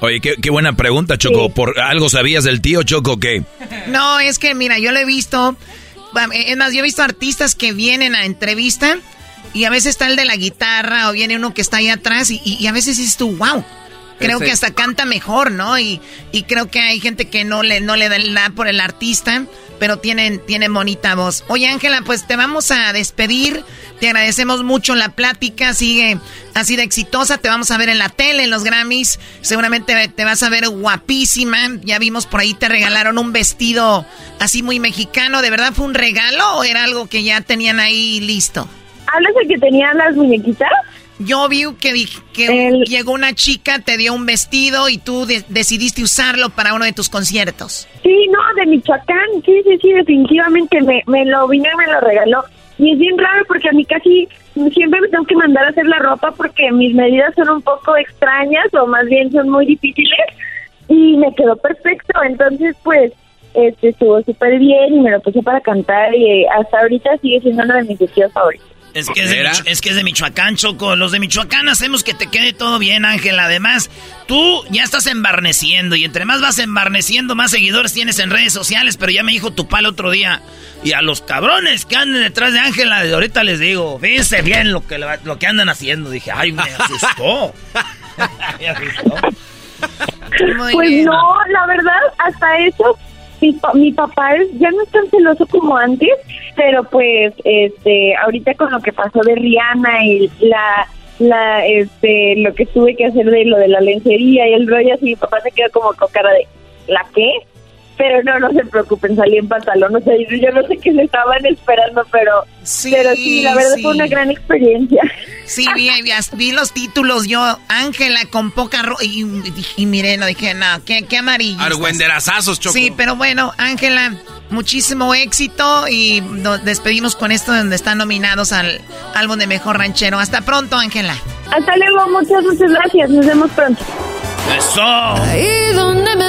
Oye, 0.00 0.20
qué, 0.20 0.50
buena 0.50 0.74
pregunta, 0.74 1.16
Choco. 1.16 1.50
¿Por 1.50 1.78
algo 1.80 2.08
sabías 2.08 2.44
del 2.44 2.60
tío 2.60 2.82
Choco 2.82 3.18
qué? 3.18 3.44
No, 3.86 4.18
es 4.18 4.38
que 4.38 4.54
mira, 4.54 4.78
yo 4.78 4.92
lo 4.92 4.98
he 4.98 5.04
visto. 5.04 5.56
Es 6.32 6.56
más, 6.56 6.72
yo 6.72 6.80
he 6.80 6.82
visto 6.82 7.02
artistas 7.02 7.54
que 7.54 7.72
vienen 7.72 8.14
a 8.14 8.24
entrevista 8.24 8.98
y 9.52 9.64
a 9.64 9.70
veces 9.70 9.90
está 9.90 10.06
el 10.06 10.16
de 10.16 10.24
la 10.24 10.36
guitarra 10.36 11.08
o 11.08 11.12
viene 11.12 11.36
uno 11.36 11.54
que 11.54 11.60
está 11.60 11.78
ahí 11.78 11.88
atrás 11.88 12.30
y, 12.30 12.40
y 12.44 12.66
a 12.66 12.72
veces 12.72 12.98
dices 12.98 13.16
tú, 13.16 13.36
wow, 13.36 13.64
creo 14.18 14.38
que 14.38 14.50
hasta 14.50 14.72
canta 14.72 15.04
mejor, 15.04 15.50
¿no? 15.50 15.78
Y, 15.78 16.00
y 16.32 16.44
creo 16.44 16.68
que 16.70 16.80
hay 16.80 17.00
gente 17.00 17.28
que 17.28 17.44
no 17.44 17.62
le, 17.62 17.80
no 17.80 17.96
le 17.96 18.08
da 18.08 18.18
nada 18.18 18.50
por 18.50 18.68
el 18.68 18.80
artista, 18.80 19.44
pero 19.78 19.98
tienen, 19.98 20.40
tienen 20.46 20.72
bonita 20.72 21.14
voz. 21.14 21.44
Oye, 21.48 21.68
Ángela, 21.68 22.02
pues 22.04 22.26
te 22.26 22.36
vamos 22.36 22.70
a 22.70 22.92
despedir. 22.92 23.64
Te 24.00 24.08
agradecemos 24.08 24.62
mucho 24.62 24.94
la 24.94 25.10
plática. 25.10 25.74
Sigue 25.74 26.18
así 26.54 26.76
de 26.76 26.82
exitosa. 26.82 27.38
Te 27.38 27.48
vamos 27.48 27.70
a 27.70 27.78
ver 27.78 27.88
en 27.88 27.98
la 27.98 28.08
tele, 28.08 28.44
en 28.44 28.50
los 28.50 28.64
Grammys. 28.64 29.18
Seguramente 29.40 30.08
te 30.08 30.24
vas 30.24 30.42
a 30.42 30.48
ver 30.48 30.68
guapísima. 30.68 31.78
Ya 31.82 31.98
vimos 31.98 32.26
por 32.26 32.40
ahí 32.40 32.54
te 32.54 32.68
regalaron 32.68 33.18
un 33.18 33.32
vestido 33.32 34.06
así 34.40 34.62
muy 34.62 34.80
mexicano. 34.80 35.42
¿De 35.42 35.50
verdad 35.50 35.72
fue 35.72 35.86
un 35.86 35.94
regalo 35.94 36.58
o 36.58 36.64
era 36.64 36.84
algo 36.84 37.08
que 37.08 37.22
ya 37.22 37.40
tenían 37.40 37.80
ahí 37.80 38.20
listo? 38.20 38.68
¿Hablas 39.12 39.32
de 39.40 39.48
que 39.48 39.58
tenían 39.58 39.96
las 39.96 40.14
muñequitas? 40.16 40.70
Yo 41.18 41.48
vi 41.48 41.64
que, 41.80 42.08
que 42.32 42.82
llegó 42.86 43.12
una 43.12 43.34
chica, 43.34 43.78
te 43.78 43.96
dio 43.96 44.14
un 44.14 44.26
vestido 44.26 44.88
y 44.88 44.98
tú 44.98 45.26
decidiste 45.48 46.02
usarlo 46.02 46.50
para 46.50 46.74
uno 46.74 46.84
de 46.84 46.92
tus 46.92 47.08
conciertos. 47.08 47.88
Sí, 48.02 48.26
no, 48.28 48.40
de 48.56 48.66
Michoacán, 48.66 49.28
sí, 49.44 49.62
sí, 49.64 49.78
sí, 49.80 49.92
definitivamente 49.92 50.80
me, 50.82 51.02
me 51.06 51.24
lo 51.24 51.46
vino 51.48 51.68
y 51.72 51.76
me 51.76 51.92
lo 51.92 52.00
regaló. 52.00 52.44
Y 52.78 52.92
es 52.92 52.98
bien 52.98 53.16
raro 53.16 53.44
porque 53.46 53.68
a 53.68 53.72
mí 53.72 53.84
casi 53.84 54.28
siempre 54.72 55.00
me 55.00 55.08
tengo 55.08 55.24
que 55.24 55.36
mandar 55.36 55.64
a 55.66 55.68
hacer 55.68 55.86
la 55.86 55.98
ropa 55.98 56.32
porque 56.32 56.70
mis 56.72 56.94
medidas 56.94 57.34
son 57.36 57.48
un 57.48 57.62
poco 57.62 57.96
extrañas 57.96 58.72
o 58.74 58.86
más 58.86 59.06
bien 59.06 59.30
son 59.30 59.48
muy 59.50 59.66
difíciles 59.66 60.26
y 60.88 61.16
me 61.16 61.32
quedó 61.34 61.56
perfecto. 61.56 62.20
Entonces, 62.24 62.76
pues, 62.82 63.12
este 63.54 63.90
estuvo 63.90 64.20
súper 64.22 64.58
bien 64.58 64.94
y 64.94 65.00
me 65.00 65.12
lo 65.12 65.20
puse 65.20 65.40
para 65.42 65.60
cantar 65.60 66.12
y 66.14 66.42
eh, 66.42 66.46
hasta 66.58 66.80
ahorita 66.80 67.16
sigue 67.18 67.40
siendo 67.40 67.62
uno 67.62 67.74
de 67.74 67.84
mis 67.84 67.98
vestidos 67.98 68.32
favoritos. 68.32 68.66
Es 68.94 69.10
que 69.10 69.24
es, 69.24 69.30
de 69.30 69.50
es 69.66 69.80
que 69.80 69.90
es 69.90 69.96
de 69.96 70.04
Michoacán, 70.04 70.54
Choco. 70.54 70.94
Los 70.94 71.10
de 71.10 71.18
Michoacán 71.18 71.68
hacemos 71.68 72.04
que 72.04 72.14
te 72.14 72.28
quede 72.28 72.52
todo 72.52 72.78
bien, 72.78 73.04
Ángel. 73.04 73.40
Además, 73.40 73.90
tú 74.26 74.64
ya 74.70 74.84
estás 74.84 75.08
embarneciendo 75.08 75.96
y 75.96 76.04
entre 76.04 76.24
más 76.24 76.40
vas 76.40 76.60
embarneciendo, 76.60 77.34
más 77.34 77.50
seguidores 77.50 77.92
tienes 77.92 78.20
en 78.20 78.30
redes 78.30 78.52
sociales. 78.52 78.96
Pero 78.96 79.10
ya 79.10 79.24
me 79.24 79.32
dijo 79.32 79.50
tu 79.50 79.66
pal 79.66 79.86
otro 79.86 80.12
día. 80.12 80.42
Y 80.84 80.92
a 80.92 81.02
los 81.02 81.22
cabrones 81.22 81.86
que 81.86 81.96
andan 81.96 82.22
detrás 82.22 82.52
de 82.52 82.60
Ángela, 82.60 83.02
de 83.02 83.12
ahorita 83.12 83.42
les 83.42 83.58
digo, 83.58 83.98
fíjense 83.98 84.42
bien 84.42 84.70
lo 84.70 84.86
que, 84.86 84.98
lo 84.98 85.38
que 85.40 85.46
andan 85.48 85.68
haciendo. 85.68 86.10
Dije, 86.10 86.30
ay, 86.30 86.52
me 86.52 86.62
asustó. 86.78 87.52
me 88.60 88.68
asustó. 88.68 89.16
pues 90.72 91.04
no, 91.04 91.36
la 91.48 91.66
verdad, 91.66 92.00
hasta 92.18 92.58
eso 92.58 92.96
mi, 93.74 93.92
papá 93.92 94.36
es, 94.36 94.48
ya 94.58 94.70
no 94.70 94.82
es 94.82 94.88
tan 94.90 95.08
celoso 95.10 95.46
como 95.46 95.76
antes, 95.76 96.10
pero 96.56 96.84
pues 96.84 97.34
este 97.44 98.16
ahorita 98.16 98.54
con 98.54 98.70
lo 98.70 98.80
que 98.80 98.92
pasó 98.92 99.20
de 99.20 99.34
Rihanna 99.34 100.04
y 100.04 100.30
la 100.40 100.88
la 101.18 101.64
este 101.66 102.34
lo 102.36 102.54
que 102.54 102.66
tuve 102.66 102.96
que 102.96 103.06
hacer 103.06 103.30
de 103.30 103.44
lo 103.44 103.56
de 103.56 103.68
la 103.68 103.80
lencería 103.80 104.48
y 104.48 104.54
el 104.54 104.66
rollo 104.66 104.94
así 104.94 105.04
mi 105.04 105.16
papá 105.16 105.40
se 105.40 105.52
quedó 105.52 105.70
como 105.70 105.92
con 105.94 106.08
cara 106.10 106.32
de 106.32 106.46
¿la 106.88 107.06
qué? 107.14 107.30
Pero 107.96 108.22
no, 108.24 108.40
no 108.40 108.52
se 108.52 108.64
preocupen, 108.64 109.14
salí 109.14 109.38
en 109.38 109.46
pantalón, 109.46 109.94
o 109.94 110.00
sea, 110.00 110.14
yo 110.16 110.50
no 110.50 110.66
sé 110.66 110.76
qué 110.78 110.90
le 110.90 111.04
estaban 111.04 111.46
esperando, 111.46 112.04
pero 112.10 112.44
sí, 112.64 112.90
pero 112.90 113.14
sí 113.14 113.42
la 113.42 113.54
verdad 113.54 113.76
fue 113.80 113.92
una 113.92 114.08
gran 114.08 114.30
experiencia. 114.30 115.00
Sí, 115.44 115.66
vi, 115.74 115.90
vi, 116.32 116.52
los 116.52 116.72
títulos, 116.72 117.28
yo, 117.28 117.58
Ángela 117.68 118.20
con 118.30 118.50
poca 118.50 118.82
ropa, 118.82 119.04
y, 119.04 119.24
y, 119.76 119.86
miré, 119.86 120.16
no 120.16 120.26
dije, 120.26 120.54
no, 120.54 120.66
qué, 120.84 121.04
qué 121.08 121.18
amarillo. 121.18 121.62
Argüenderazazos, 121.62 122.58
Choco. 122.58 122.72
Sí, 122.72 122.92
pero 122.96 123.14
bueno, 123.14 123.52
Ángela, 123.58 124.14
muchísimo 124.50 125.14
éxito 125.14 125.86
y 125.88 126.20
nos 126.20 126.64
despedimos 126.64 127.16
con 127.16 127.30
esto 127.32 127.54
donde 127.54 127.76
están 127.76 127.98
nominados 127.98 128.52
al 128.52 128.80
álbum 129.14 129.38
de 129.38 129.46
Mejor 129.46 129.78
Ranchero. 129.78 130.18
Hasta 130.18 130.40
pronto, 130.40 130.76
Ángela. 130.76 131.14
Hasta 131.50 131.76
luego, 131.76 132.08
muchas, 132.08 132.42
muchas 132.42 132.70
gracias. 132.70 133.10
Nos 133.10 133.26
vemos 133.26 133.50
pronto. 133.52 133.84
¡Eso! 134.56 134.82
Ahí 134.82 135.72
donde 135.74 136.16
me 136.16 136.28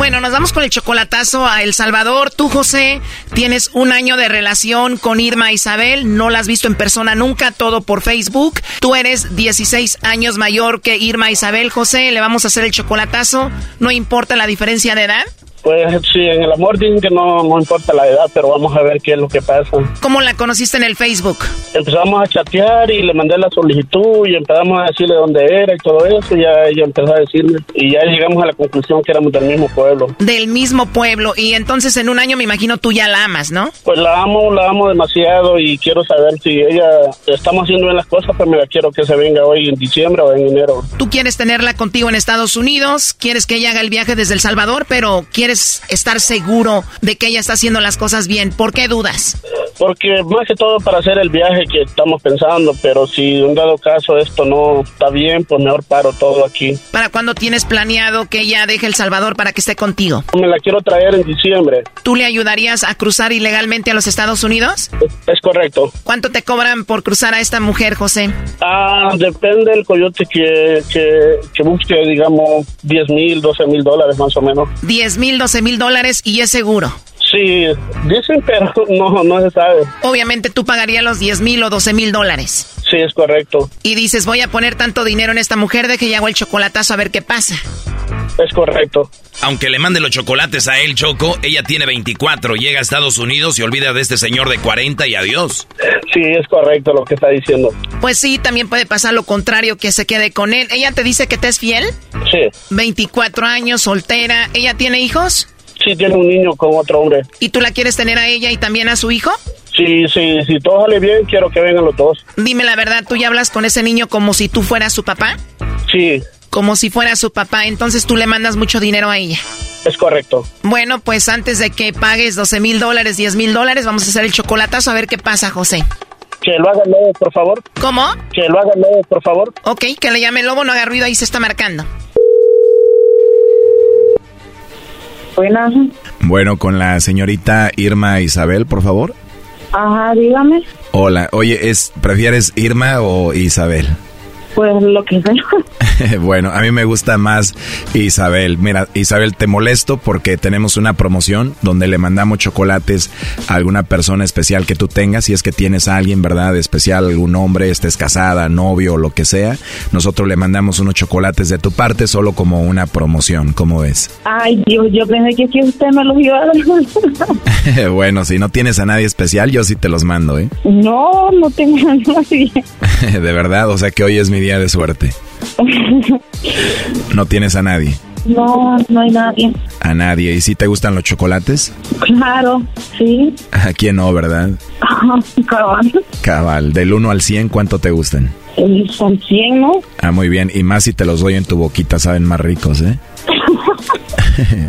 Bueno, 0.00 0.22
nos 0.22 0.32
vamos 0.32 0.54
con 0.54 0.62
el 0.64 0.70
chocolatazo 0.70 1.46
a 1.46 1.62
El 1.62 1.74
Salvador. 1.74 2.30
Tú, 2.30 2.48
José, 2.48 3.02
tienes 3.34 3.68
un 3.74 3.92
año 3.92 4.16
de 4.16 4.30
relación 4.30 4.96
con 4.96 5.20
Irma 5.20 5.52
Isabel. 5.52 6.16
No 6.16 6.30
la 6.30 6.38
has 6.38 6.46
visto 6.46 6.68
en 6.68 6.74
persona 6.74 7.14
nunca, 7.14 7.50
todo 7.50 7.82
por 7.82 8.00
Facebook. 8.00 8.62
Tú 8.80 8.94
eres 8.94 9.36
16 9.36 9.98
años 10.00 10.38
mayor 10.38 10.80
que 10.80 10.96
Irma 10.96 11.30
Isabel. 11.30 11.68
José, 11.68 12.12
le 12.12 12.20
vamos 12.20 12.46
a 12.46 12.48
hacer 12.48 12.64
el 12.64 12.70
chocolatazo. 12.70 13.50
No 13.78 13.90
importa 13.90 14.36
la 14.36 14.46
diferencia 14.46 14.94
de 14.94 15.04
edad. 15.04 15.24
Pues 15.62 15.92
sí, 16.12 16.20
en 16.20 16.42
el 16.42 16.52
amor 16.52 16.78
dicen 16.78 17.00
que 17.00 17.10
no, 17.10 17.42
no 17.42 17.58
importa 17.58 17.92
la 17.92 18.06
edad, 18.06 18.26
pero 18.32 18.48
vamos 18.48 18.74
a 18.76 18.82
ver 18.82 19.00
qué 19.02 19.12
es 19.12 19.18
lo 19.18 19.28
que 19.28 19.42
pasa. 19.42 19.70
¿Cómo 20.00 20.20
la 20.20 20.34
conociste 20.34 20.76
en 20.76 20.84
el 20.84 20.96
Facebook? 20.96 21.38
Empezamos 21.74 22.22
a 22.22 22.26
chatear 22.26 22.90
y 22.90 23.02
le 23.02 23.14
mandé 23.14 23.36
la 23.38 23.48
solicitud 23.50 24.26
y 24.26 24.36
empezamos 24.36 24.80
a 24.80 24.84
decirle 24.86 25.14
dónde 25.14 25.44
era 25.44 25.74
y 25.74 25.78
todo 25.78 26.04
eso. 26.06 26.36
Y 26.36 26.42
ya 26.42 26.64
ella 26.68 26.84
empezó 26.84 27.14
a 27.14 27.20
decirme. 27.20 27.58
Y 27.74 27.92
ya 27.92 28.00
llegamos 28.04 28.42
a 28.42 28.46
la 28.46 28.52
conclusión 28.52 29.02
que 29.02 29.12
éramos 29.12 29.32
del 29.32 29.44
mismo 29.44 29.68
pueblo. 29.68 30.08
Del 30.18 30.48
mismo 30.48 30.86
pueblo. 30.86 31.34
Y 31.36 31.54
entonces 31.54 31.96
en 31.96 32.08
un 32.08 32.18
año 32.18 32.36
me 32.36 32.44
imagino 32.44 32.78
tú 32.78 32.92
ya 32.92 33.08
la 33.08 33.24
amas, 33.24 33.50
¿no? 33.50 33.70
Pues 33.84 33.98
la 33.98 34.22
amo, 34.22 34.52
la 34.52 34.68
amo 34.68 34.88
demasiado 34.88 35.58
y 35.58 35.78
quiero 35.78 36.02
saber 36.04 36.38
si 36.42 36.60
ella 36.60 36.88
estamos 37.26 37.64
haciendo 37.64 37.86
bien 37.86 37.96
las 37.96 38.06
cosas, 38.06 38.30
pues 38.36 38.48
me 38.48 38.56
la 38.56 38.66
quiero 38.66 38.90
que 38.90 39.04
se 39.04 39.14
venga 39.16 39.44
hoy 39.44 39.68
en 39.68 39.74
diciembre 39.74 40.22
o 40.22 40.32
en 40.32 40.48
enero. 40.48 40.82
Tú 40.96 41.10
quieres 41.10 41.36
tenerla 41.36 41.74
contigo 41.74 42.08
en 42.08 42.14
Estados 42.14 42.56
Unidos, 42.56 43.14
quieres 43.14 43.46
que 43.46 43.56
ella 43.56 43.70
haga 43.70 43.80
el 43.80 43.90
viaje 43.90 44.16
desde 44.16 44.34
El 44.34 44.40
Salvador, 44.40 44.86
pero 44.88 45.26
quieres 45.32 45.49
estar 45.50 46.20
seguro 46.20 46.84
de 47.00 47.16
que 47.16 47.28
ella 47.28 47.40
está 47.40 47.54
haciendo 47.54 47.80
las 47.80 47.96
cosas 47.96 48.26
bien. 48.26 48.50
¿Por 48.50 48.72
qué 48.72 48.88
dudas? 48.88 49.36
Porque 49.80 50.22
más 50.24 50.46
que 50.46 50.54
todo 50.54 50.78
para 50.78 50.98
hacer 50.98 51.18
el 51.18 51.30
viaje 51.30 51.64
que 51.64 51.80
estamos 51.80 52.20
pensando, 52.20 52.72
pero 52.82 53.06
si 53.06 53.36
en 53.36 53.54
dado 53.54 53.78
caso 53.78 54.18
esto 54.18 54.44
no 54.44 54.82
está 54.82 55.08
bien, 55.08 55.42
pues 55.46 55.64
mejor 55.64 55.82
paro 55.82 56.12
todo 56.12 56.44
aquí. 56.44 56.78
¿Para 56.92 57.08
cuándo 57.08 57.34
tienes 57.34 57.64
planeado 57.64 58.26
que 58.26 58.40
ella 58.40 58.66
deje 58.66 58.86
El 58.86 58.94
Salvador 58.94 59.36
para 59.36 59.52
que 59.52 59.62
esté 59.62 59.76
contigo? 59.76 60.22
Me 60.38 60.46
la 60.46 60.58
quiero 60.58 60.82
traer 60.82 61.14
en 61.14 61.22
diciembre. 61.22 61.84
¿Tú 62.02 62.14
le 62.14 62.26
ayudarías 62.26 62.84
a 62.84 62.94
cruzar 62.94 63.32
ilegalmente 63.32 63.90
a 63.90 63.94
los 63.94 64.06
Estados 64.06 64.44
Unidos? 64.44 64.90
Es, 65.00 65.14
es 65.26 65.40
correcto. 65.40 65.90
¿Cuánto 66.04 66.30
te 66.30 66.42
cobran 66.42 66.84
por 66.84 67.02
cruzar 67.02 67.32
a 67.32 67.40
esta 67.40 67.58
mujer, 67.58 67.94
José? 67.94 68.28
Ah, 68.60 69.14
depende 69.16 69.70
del 69.70 69.86
coyote 69.86 70.26
que, 70.26 70.82
que, 70.92 71.36
que 71.54 71.62
busque, 71.62 71.94
digamos, 72.06 72.66
10 72.82 73.08
mil, 73.08 73.40
12 73.40 73.66
mil 73.66 73.82
dólares 73.82 74.18
más 74.18 74.36
o 74.36 74.42
menos. 74.42 74.68
10 74.82 75.16
mil, 75.16 75.38
12 75.38 75.62
mil 75.62 75.78
dólares 75.78 76.20
y 76.22 76.40
es 76.40 76.50
seguro. 76.50 76.92
Sí, 77.30 77.66
dicen, 78.06 78.42
pero 78.44 78.72
no, 78.88 79.22
no 79.22 79.40
se 79.40 79.50
sabe. 79.50 79.82
Obviamente 80.02 80.50
tú 80.50 80.64
pagarías 80.64 81.04
los 81.04 81.18
10 81.18 81.40
mil 81.40 81.62
o 81.62 81.70
12 81.70 81.92
mil 81.92 82.12
dólares. 82.12 82.66
Sí, 82.90 82.96
es 82.96 83.14
correcto. 83.14 83.70
Y 83.82 83.94
dices, 83.94 84.26
voy 84.26 84.40
a 84.40 84.48
poner 84.48 84.74
tanto 84.74 85.04
dinero 85.04 85.32
en 85.32 85.38
esta 85.38 85.56
mujer 85.56 85.86
de 85.86 85.96
que 85.96 86.08
ya 86.08 86.18
hago 86.18 86.28
el 86.28 86.34
chocolatazo 86.34 86.94
a 86.94 86.96
ver 86.96 87.10
qué 87.10 87.22
pasa. 87.22 87.54
Es 88.42 88.52
correcto. 88.54 89.10
Aunque 89.42 89.70
le 89.70 89.78
mande 89.78 90.00
los 90.00 90.10
chocolates 90.10 90.66
a 90.68 90.80
él, 90.80 90.94
Choco, 90.94 91.38
ella 91.42 91.62
tiene 91.62 91.86
24, 91.86 92.54
llega 92.56 92.78
a 92.78 92.82
Estados 92.82 93.18
Unidos 93.18 93.58
y 93.58 93.62
olvida 93.62 93.92
de 93.92 94.00
este 94.00 94.16
señor 94.16 94.48
de 94.48 94.58
40 94.58 95.06
y 95.06 95.14
adiós. 95.14 95.66
Sí, 96.12 96.20
es 96.22 96.46
correcto 96.48 96.92
lo 96.92 97.04
que 97.04 97.14
está 97.14 97.28
diciendo. 97.28 97.70
Pues 98.00 98.18
sí, 98.18 98.38
también 98.38 98.68
puede 98.68 98.86
pasar 98.86 99.14
lo 99.14 99.22
contrario, 99.22 99.76
que 99.76 99.92
se 99.92 100.06
quede 100.06 100.32
con 100.32 100.52
él. 100.52 100.68
¿Ella 100.70 100.92
te 100.92 101.02
dice 101.02 101.26
que 101.26 101.38
te 101.38 101.48
es 101.48 101.58
fiel? 101.58 101.84
Sí. 102.30 102.48
24 102.70 103.46
años, 103.46 103.82
soltera. 103.82 104.50
¿Ella 104.54 104.74
tiene 104.74 105.00
hijos? 105.00 105.48
Sí, 105.84 105.96
tiene 105.96 106.14
un 106.14 106.28
niño 106.28 106.54
con 106.56 106.70
otro 106.76 107.00
hombre. 107.00 107.22
¿Y 107.38 107.48
tú 107.48 107.60
la 107.60 107.70
quieres 107.70 107.96
tener 107.96 108.18
a 108.18 108.26
ella 108.28 108.50
y 108.50 108.56
también 108.56 108.88
a 108.88 108.96
su 108.96 109.10
hijo? 109.10 109.30
Sí, 109.74 110.06
sí, 110.08 110.38
si 110.46 110.58
todo 110.58 110.82
sale 110.82 110.98
bien, 110.98 111.24
quiero 111.24 111.48
que 111.48 111.60
vengan 111.60 111.84
los 111.84 111.96
dos. 111.96 112.24
Dime 112.36 112.64
la 112.64 112.76
verdad, 112.76 113.04
¿tú 113.08 113.16
ya 113.16 113.28
hablas 113.28 113.50
con 113.50 113.64
ese 113.64 113.82
niño 113.82 114.08
como 114.08 114.34
si 114.34 114.48
tú 114.48 114.62
fueras 114.62 114.92
su 114.92 115.04
papá? 115.04 115.36
Sí. 115.90 116.22
Como 116.50 116.76
si 116.76 116.90
fuera 116.90 117.16
su 117.16 117.32
papá, 117.32 117.66
entonces 117.66 118.04
tú 118.06 118.16
le 118.16 118.26
mandas 118.26 118.56
mucho 118.56 118.80
dinero 118.80 119.08
a 119.08 119.16
ella. 119.18 119.38
Es 119.84 119.96
correcto. 119.96 120.44
Bueno, 120.62 121.00
pues 121.00 121.28
antes 121.28 121.58
de 121.58 121.70
que 121.70 121.92
pagues 121.92 122.34
12 122.34 122.60
mil 122.60 122.80
dólares, 122.80 123.16
10 123.16 123.36
mil 123.36 123.54
dólares, 123.54 123.86
vamos 123.86 124.04
a 124.06 124.10
hacer 124.10 124.24
el 124.24 124.32
chocolatazo 124.32 124.90
a 124.90 124.94
ver 124.94 125.06
qué 125.06 125.16
pasa, 125.16 125.50
José. 125.50 125.84
Que 126.42 126.52
lo 126.58 126.68
haga 126.68 126.82
Lobo, 126.86 127.12
por 127.18 127.32
favor. 127.32 127.62
¿Cómo? 127.80 128.06
Que 128.32 128.42
lo 128.48 128.58
haga 128.58 128.72
Lobo, 128.74 129.02
por 129.04 129.22
favor. 129.22 129.54
Ok, 129.64 129.84
que 129.98 130.10
le 130.10 130.20
llame 130.20 130.42
Lobo, 130.42 130.64
no 130.64 130.72
haga 130.72 130.84
ruido, 130.84 131.06
ahí 131.06 131.14
se 131.14 131.24
está 131.24 131.38
marcando. 131.38 131.84
Buenas. 135.36 135.72
Bueno, 136.20 136.56
con 136.56 136.78
la 136.78 137.00
señorita 137.00 137.70
Irma 137.76 138.20
Isabel, 138.20 138.66
por 138.66 138.82
favor. 138.82 139.14
Ajá, 139.72 140.14
dígame. 140.14 140.62
Hola, 140.92 141.28
oye, 141.32 141.70
es 141.70 141.92
¿prefieres 142.00 142.52
Irma 142.56 143.00
o 143.00 143.32
Isabel? 143.32 143.88
Pues 144.54 144.82
lo 144.82 145.04
que 145.04 145.22
sea. 145.22 146.18
bueno, 146.20 146.50
a 146.50 146.60
mí 146.60 146.70
me 146.70 146.84
gusta 146.84 147.18
más 147.18 147.54
Isabel. 147.94 148.58
Mira, 148.58 148.88
Isabel, 148.94 149.36
te 149.36 149.46
molesto 149.46 149.96
porque 149.96 150.36
tenemos 150.36 150.76
una 150.76 150.94
promoción 150.94 151.54
donde 151.62 151.86
le 151.86 151.98
mandamos 151.98 152.38
chocolates 152.38 153.10
a 153.48 153.54
alguna 153.54 153.82
persona 153.82 154.24
especial 154.24 154.66
que 154.66 154.74
tú 154.74 154.88
tengas. 154.88 155.26
Si 155.26 155.32
es 155.32 155.42
que 155.42 155.52
tienes 155.52 155.88
a 155.88 155.96
alguien, 155.96 156.22
¿verdad? 156.22 156.56
Especial, 156.56 157.06
algún 157.06 157.34
hombre, 157.36 157.70
estés 157.70 157.96
casada, 157.96 158.48
novio, 158.48 158.96
lo 158.96 159.10
que 159.10 159.24
sea. 159.24 159.56
Nosotros 159.92 160.28
le 160.28 160.36
mandamos 160.36 160.78
unos 160.80 160.94
chocolates 160.94 161.48
de 161.48 161.58
tu 161.58 161.70
parte 161.70 162.06
solo 162.06 162.32
como 162.32 162.62
una 162.62 162.86
promoción. 162.86 163.52
¿Cómo 163.52 163.80
ves? 163.80 164.10
Ay, 164.24 164.62
Dios, 164.66 164.86
yo 164.92 165.06
pensé 165.06 165.36
que 165.36 165.48
si 165.48 165.62
usted 165.62 165.88
me 165.94 166.04
los 166.04 166.18
iba 166.18 166.38
a 166.38 166.46
dar. 166.46 167.90
bueno, 167.90 168.24
si 168.24 168.38
no 168.38 168.48
tienes 168.48 168.78
a 168.78 168.86
nadie 168.86 169.06
especial, 169.06 169.50
yo 169.50 169.64
sí 169.64 169.76
te 169.76 169.88
los 169.88 170.04
mando, 170.04 170.38
¿eh? 170.38 170.48
No, 170.64 171.30
no 171.30 171.50
tengo 171.50 171.88
a 171.88 171.94
nadie. 171.94 172.50
de 173.12 173.32
verdad, 173.32 173.68
o 173.70 173.78
sea 173.78 173.90
que 173.90 174.04
hoy 174.04 174.18
es 174.18 174.30
mi 174.30 174.39
día 174.40 174.58
de 174.58 174.68
suerte. 174.68 175.12
¿No 177.14 177.26
tienes 177.26 177.56
a 177.56 177.62
nadie? 177.62 177.94
No, 178.24 178.76
no 178.88 179.00
hay 179.00 179.10
nadie. 179.10 179.52
¿A 179.80 179.94
nadie? 179.94 180.34
¿Y 180.34 180.40
si 180.40 180.54
te 180.54 180.66
gustan 180.66 180.94
los 180.94 181.04
chocolates? 181.04 181.72
Claro, 182.00 182.62
sí. 182.98 183.34
¿A 183.52 183.72
quién 183.72 183.96
no, 183.96 184.12
verdad? 184.12 184.50
Cabal. 185.46 186.04
Cabal, 186.20 186.72
del 186.72 186.92
1 186.92 187.10
al 187.10 187.20
100, 187.22 187.48
¿cuánto 187.48 187.78
te 187.78 187.90
gustan? 187.90 188.30
Son 188.90 189.18
100, 189.18 189.60
¿no? 189.60 189.72
Ah, 190.02 190.12
muy 190.12 190.28
bien. 190.28 190.50
Y 190.52 190.62
más 190.62 190.84
si 190.84 190.92
te 190.92 191.06
los 191.06 191.20
doy 191.20 191.34
en 191.34 191.44
tu 191.44 191.56
boquita, 191.56 191.98
saben 191.98 192.24
más 192.24 192.40
ricos, 192.40 192.82
¿eh? 192.82 192.98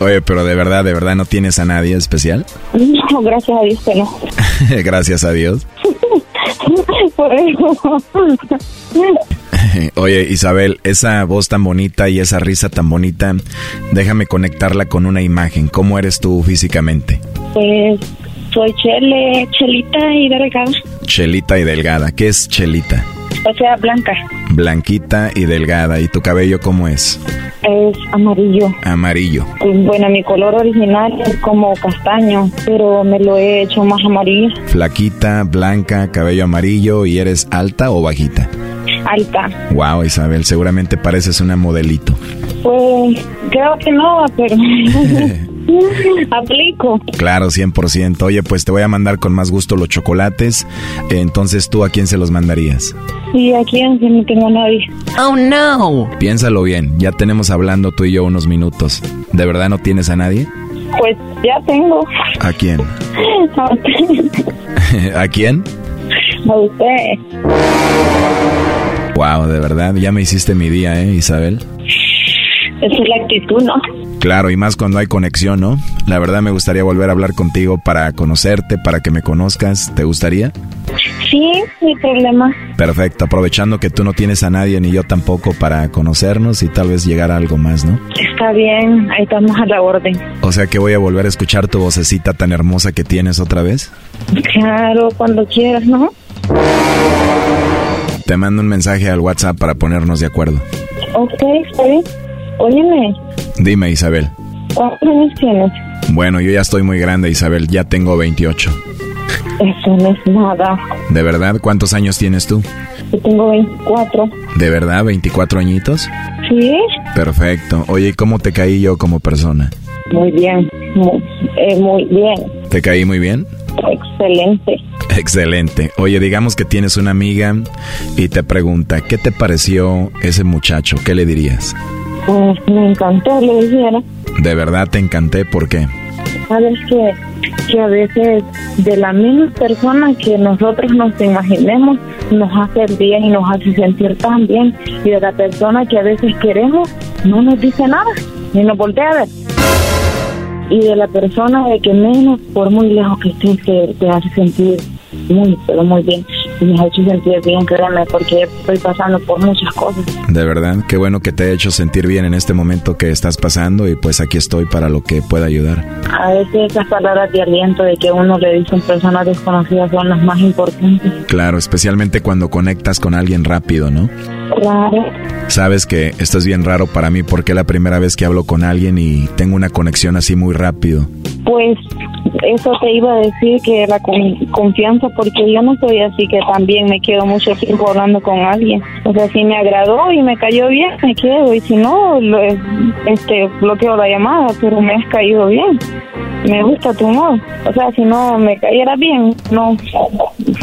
Oye, 0.00 0.20
pero 0.22 0.44
de 0.44 0.54
verdad, 0.54 0.84
de 0.84 0.92
verdad, 0.92 1.14
¿no 1.14 1.24
tienes 1.24 1.58
a 1.58 1.64
nadie 1.64 1.96
especial? 1.96 2.44
No, 2.72 3.22
gracias 3.22 3.58
a 3.58 3.62
Dios 3.62 3.80
que 3.84 3.94
no. 3.94 4.18
gracias 4.84 5.24
a 5.24 5.32
Dios. 5.32 5.66
Por 7.16 7.32
eso. 7.34 8.02
Oye, 9.96 10.26
Isabel, 10.30 10.80
esa 10.84 11.24
voz 11.24 11.48
tan 11.48 11.64
bonita 11.64 12.08
y 12.08 12.20
esa 12.20 12.38
risa 12.38 12.68
tan 12.68 12.88
bonita, 12.88 13.34
déjame 13.92 14.26
conectarla 14.26 14.86
con 14.86 15.06
una 15.06 15.22
imagen. 15.22 15.68
¿Cómo 15.68 15.98
eres 15.98 16.20
tú 16.20 16.42
físicamente? 16.42 17.20
Pues 17.54 18.00
soy 18.52 18.72
chele, 18.74 19.48
chelita 19.58 20.14
y 20.14 20.28
delgada. 20.28 20.72
Chelita 21.04 21.58
y 21.58 21.64
delgada. 21.64 22.12
¿Qué 22.12 22.28
es 22.28 22.48
chelita? 22.48 23.04
O 23.48 23.54
sea, 23.54 23.76
blanca. 23.76 24.12
Blanquita 24.50 25.30
y 25.34 25.46
delgada. 25.46 26.00
¿Y 26.00 26.08
tu 26.08 26.20
cabello 26.20 26.60
cómo 26.60 26.86
es? 26.86 27.18
Es 27.62 27.96
amarillo. 28.12 28.70
Amarillo. 28.84 29.46
Bueno, 29.60 30.10
mi 30.10 30.22
color 30.22 30.54
original 30.56 31.18
es 31.22 31.34
como 31.36 31.72
castaño, 31.74 32.50
pero 32.66 33.04
me 33.04 33.18
lo 33.18 33.38
he 33.38 33.62
hecho 33.62 33.84
más 33.84 34.04
amarillo. 34.04 34.54
Flaquita, 34.66 35.44
blanca, 35.44 36.12
cabello 36.12 36.44
amarillo. 36.44 37.06
¿Y 37.06 37.18
eres 37.18 37.48
alta 37.50 37.90
o 37.90 38.02
bajita? 38.02 38.50
Alta. 39.06 39.48
Wow, 39.70 40.04
Isabel, 40.04 40.44
seguramente 40.44 40.98
pareces 40.98 41.40
una 41.40 41.56
modelito. 41.56 42.12
Pues 42.62 43.26
creo 43.50 43.78
que 43.78 43.92
no, 43.92 44.26
pero 44.36 44.56
aplico. 46.30 47.00
Claro, 47.16 47.46
100%. 47.46 48.22
Oye, 48.22 48.42
pues 48.42 48.64
te 48.64 48.72
voy 48.72 48.82
a 48.82 48.88
mandar 48.88 49.18
con 49.18 49.32
más 49.32 49.50
gusto 49.50 49.76
los 49.76 49.88
chocolates. 49.88 50.66
Entonces, 51.10 51.68
¿tú 51.68 51.84
a 51.84 51.90
quién 51.90 52.06
se 52.06 52.18
los 52.18 52.30
mandarías? 52.30 52.94
Sí, 53.32 53.52
a 53.54 53.64
quién, 53.64 53.98
si 53.98 54.08
no 54.08 54.24
tengo 54.24 54.46
a 54.46 54.50
nadie. 54.50 54.80
Oh, 55.18 55.36
no. 55.36 56.10
Piénsalo 56.18 56.62
bien, 56.62 56.98
ya 56.98 57.12
tenemos 57.12 57.50
hablando 57.50 57.92
tú 57.92 58.04
y 58.04 58.12
yo 58.12 58.24
unos 58.24 58.46
minutos. 58.46 59.02
¿De 59.32 59.46
verdad 59.46 59.68
no 59.68 59.78
tienes 59.78 60.08
a 60.10 60.16
nadie? 60.16 60.46
Pues 60.98 61.16
ya 61.44 61.60
tengo. 61.66 62.00
¿A 62.40 62.52
quién? 62.52 62.80
A 63.56 63.72
usted. 63.72 65.14
¿A 65.16 65.28
quién? 65.28 65.62
A 66.48 66.56
usted. 66.56 67.18
Wow, 69.14 69.46
de 69.48 69.60
verdad, 69.60 69.94
ya 69.96 70.12
me 70.12 70.22
hiciste 70.22 70.54
mi 70.54 70.70
día, 70.70 71.02
¿eh, 71.02 71.12
Isabel? 71.14 71.58
Esa 72.80 72.94
es 72.94 73.08
la 73.08 73.16
actitud, 73.24 73.62
¿no? 73.62 73.74
Claro, 74.20 74.50
y 74.50 74.56
más 74.56 74.76
cuando 74.76 74.98
hay 74.98 75.06
conexión, 75.06 75.60
¿no? 75.60 75.78
La 76.06 76.18
verdad 76.18 76.42
me 76.42 76.50
gustaría 76.50 76.82
volver 76.82 77.08
a 77.08 77.12
hablar 77.12 77.34
contigo 77.34 77.78
para 77.78 78.12
conocerte, 78.12 78.76
para 78.76 79.00
que 79.00 79.10
me 79.10 79.22
conozcas. 79.22 79.92
¿Te 79.94 80.04
gustaría? 80.04 80.52
Sí, 81.30 81.52
mi 81.80 81.94
problema. 81.96 82.52
Perfecto, 82.76 83.26
aprovechando 83.26 83.78
que 83.78 83.90
tú 83.90 84.02
no 84.02 84.12
tienes 84.14 84.42
a 84.42 84.50
nadie 84.50 84.80
ni 84.80 84.90
yo 84.90 85.04
tampoco 85.04 85.52
para 85.52 85.88
conocernos 85.90 86.62
y 86.62 86.68
tal 86.68 86.88
vez 86.88 87.04
llegar 87.04 87.30
a 87.30 87.36
algo 87.36 87.56
más, 87.58 87.84
¿no? 87.84 87.98
Está 88.18 88.52
bien, 88.52 89.10
ahí 89.10 89.22
estamos 89.22 89.56
a 89.56 89.66
la 89.66 89.82
orden. 89.82 90.18
O 90.40 90.50
sea 90.50 90.66
que 90.66 90.78
voy 90.78 90.94
a 90.94 90.98
volver 90.98 91.26
a 91.26 91.28
escuchar 91.28 91.68
tu 91.68 91.78
vocecita 91.78 92.32
tan 92.32 92.52
hermosa 92.52 92.92
que 92.92 93.04
tienes 93.04 93.38
otra 93.38 93.62
vez. 93.62 93.92
Claro, 94.52 95.10
cuando 95.16 95.46
quieras, 95.46 95.84
¿no? 95.84 96.10
Te 98.26 98.36
mando 98.36 98.62
un 98.62 98.68
mensaje 98.68 99.08
al 99.08 99.20
WhatsApp 99.20 99.58
para 99.58 99.74
ponernos 99.74 100.20
de 100.20 100.26
acuerdo. 100.26 100.60
Ok, 101.14 101.32
está 101.70 101.84
bien. 101.84 102.02
Óyeme, 102.58 103.14
Dime, 103.58 103.90
Isabel. 103.90 104.28
¿cuántos 104.74 105.08
años 105.08 105.32
tienes? 105.38 105.72
Bueno, 106.10 106.40
yo 106.40 106.50
ya 106.50 106.60
estoy 106.60 106.82
muy 106.82 106.98
grande, 106.98 107.30
Isabel. 107.30 107.68
Ya 107.68 107.84
tengo 107.84 108.16
28. 108.16 108.70
Eso 109.60 109.96
no 109.96 110.10
es 110.10 110.26
nada. 110.26 110.78
¿De 111.10 111.22
verdad? 111.22 111.56
¿Cuántos 111.60 111.92
años 111.92 112.16
tienes 112.18 112.46
tú? 112.46 112.62
Yo 113.12 113.18
tengo 113.18 113.50
24. 113.50 114.28
¿De 114.56 114.70
verdad? 114.70 115.04
¿24 115.04 115.58
añitos? 115.58 116.08
¿Sí? 116.48 116.76
Perfecto. 117.14 117.84
Oye, 117.88 118.08
¿y 118.08 118.12
¿cómo 118.12 118.38
te 118.38 118.52
caí 118.52 118.80
yo 118.80 118.96
como 118.96 119.20
persona? 119.20 119.70
Muy 120.12 120.30
bien, 120.30 120.68
muy, 120.94 121.22
eh, 121.58 121.78
muy 121.78 122.04
bien. 122.04 122.34
¿Te 122.70 122.80
caí 122.80 123.04
muy 123.04 123.18
bien? 123.18 123.46
Excelente. 123.90 124.76
Excelente. 125.16 125.90
Oye, 125.98 126.20
digamos 126.20 126.56
que 126.56 126.64
tienes 126.64 126.96
una 126.96 127.10
amiga 127.10 127.54
y 128.16 128.28
te 128.28 128.42
pregunta, 128.42 129.00
¿qué 129.02 129.18
te 129.18 129.32
pareció 129.32 130.10
ese 130.22 130.44
muchacho? 130.44 130.96
¿Qué 131.04 131.14
le 131.14 131.26
dirías? 131.26 131.74
Pues 132.28 132.58
me 132.66 132.90
encantó, 132.90 133.40
le 133.40 133.62
dijera. 133.62 134.02
De 134.42 134.54
verdad 134.54 134.86
te 134.86 134.98
encanté, 134.98 135.46
¿por 135.46 135.66
qué? 135.66 135.88
Sabes 136.46 136.78
que, 136.86 137.14
que 137.72 137.80
a 137.80 137.86
veces 137.86 138.44
de 138.76 138.98
la 138.98 139.14
misma 139.14 139.50
persona 139.52 140.14
que 140.14 140.36
nosotros 140.36 140.92
nos 140.92 141.18
imaginemos 141.22 141.96
nos 142.30 142.50
hace 142.54 142.84
bien 142.98 143.24
y 143.24 143.30
nos 143.30 143.50
hace 143.50 143.72
sentir 143.72 144.18
tan 144.18 144.46
bien. 144.46 144.76
Y 145.06 145.08
de 145.08 145.20
la 145.20 145.32
persona 145.32 145.86
que 145.86 145.98
a 145.98 146.02
veces 146.02 146.36
queremos 146.36 146.94
no 147.24 147.40
nos 147.40 147.58
dice 147.62 147.88
nada, 147.88 148.10
ni 148.52 148.62
nos 148.62 148.76
voltea 148.76 149.08
a 149.08 149.14
ver. 149.20 149.28
Y 150.68 150.80
de 150.80 150.96
la 150.96 151.08
persona 151.08 151.66
de 151.66 151.80
que 151.80 151.94
menos, 151.94 152.38
por 152.52 152.68
muy 152.68 152.90
lejos 152.90 153.18
que 153.20 153.30
estés, 153.30 153.64
te, 153.64 153.94
te 153.98 154.10
hace 154.10 154.28
sentir 154.34 154.76
muy, 155.30 155.56
pero 155.66 155.82
muy 155.82 156.02
bien. 156.02 156.26
Me 156.60 156.80
ha 156.80 156.86
hecho 156.86 157.04
sentir 157.04 157.40
bien, 157.44 157.64
créeme, 157.64 158.04
porque 158.06 158.42
estoy 158.42 158.78
pasando 158.78 159.18
por 159.20 159.38
muchas 159.40 159.72
cosas. 159.74 160.04
De 160.28 160.44
verdad, 160.44 160.76
qué 160.88 160.96
bueno 160.96 161.20
que 161.20 161.32
te 161.32 161.44
he 161.44 161.52
hecho 161.52 161.70
sentir 161.70 162.06
bien 162.06 162.24
en 162.24 162.34
este 162.34 162.52
momento 162.54 162.96
que 162.96 163.10
estás 163.10 163.36
pasando 163.36 163.88
y 163.88 163.96
pues 163.96 164.20
aquí 164.20 164.38
estoy 164.38 164.66
para 164.66 164.88
lo 164.88 165.02
que 165.02 165.22
pueda 165.22 165.46
ayudar. 165.46 165.84
A 166.10 166.32
veces 166.32 166.72
esas 166.72 166.86
palabras 166.88 167.30
de 167.32 167.42
aliento 167.42 167.82
de 167.82 167.96
que 167.96 168.10
uno 168.10 168.38
le 168.38 168.60
dicen 168.60 168.80
personas 168.80 169.26
desconocidas 169.26 169.90
son 169.90 170.08
las 170.08 170.22
más 170.22 170.38
importantes. 170.40 171.12
Claro, 171.26 171.58
especialmente 171.58 172.22
cuando 172.22 172.50
conectas 172.50 173.00
con 173.00 173.14
alguien 173.14 173.44
rápido, 173.44 173.90
¿no? 173.90 174.08
Claro. 174.60 175.04
Sabes 175.48 175.86
que 175.86 176.14
esto 176.18 176.38
es 176.38 176.46
bien 176.46 176.64
raro 176.64 176.86
para 176.86 177.10
mí 177.10 177.22
porque 177.22 177.52
es 177.52 177.56
la 177.56 177.64
primera 177.64 177.98
vez 177.98 178.16
que 178.16 178.24
hablo 178.24 178.44
con 178.44 178.64
alguien 178.64 178.98
y 178.98 179.28
tengo 179.36 179.56
una 179.56 179.68
conexión 179.70 180.16
así 180.16 180.36
muy 180.36 180.54
rápido. 180.54 181.06
Pues 181.44 181.78
eso 182.42 182.72
te 182.80 182.92
iba 182.92 183.12
a 183.14 183.16
decir 183.20 183.60
que 183.64 183.86
la 183.86 183.98
con- 184.00 184.36
confianza, 184.50 185.08
porque 185.10 185.50
yo 185.52 185.62
no 185.62 185.74
soy 185.76 186.00
así 186.00 186.26
que 186.28 186.38
también 186.52 186.86
me 186.86 187.00
quedo 187.00 187.24
mucho 187.26 187.52
tiempo 187.56 187.88
hablando 187.88 188.20
con 188.20 188.38
alguien. 188.40 188.82
O 189.04 189.12
sea, 189.12 189.28
si 189.28 189.44
me 189.44 189.56
agradó 189.56 190.12
y 190.12 190.22
me 190.22 190.36
cayó 190.36 190.68
bien, 190.68 190.90
me 191.02 191.14
quedo, 191.14 191.54
y 191.54 191.60
si 191.60 191.76
no, 191.76 192.20
lo- 192.20 192.38
este 193.06 193.46
bloqueo 193.60 193.96
la 193.96 194.08
llamada, 194.08 194.48
pero 194.60 194.80
me 194.80 194.94
has 194.94 195.06
caído 195.06 195.46
bien. 195.46 195.78
Me 196.48 196.62
gusta 196.62 196.94
tu 196.94 197.06
humor. 197.06 197.40
O 197.68 197.72
sea, 197.72 197.90
si 197.96 198.02
no 198.02 198.38
me 198.38 198.56
cayera 198.58 198.94
bien, 198.94 199.34
no 199.50 199.76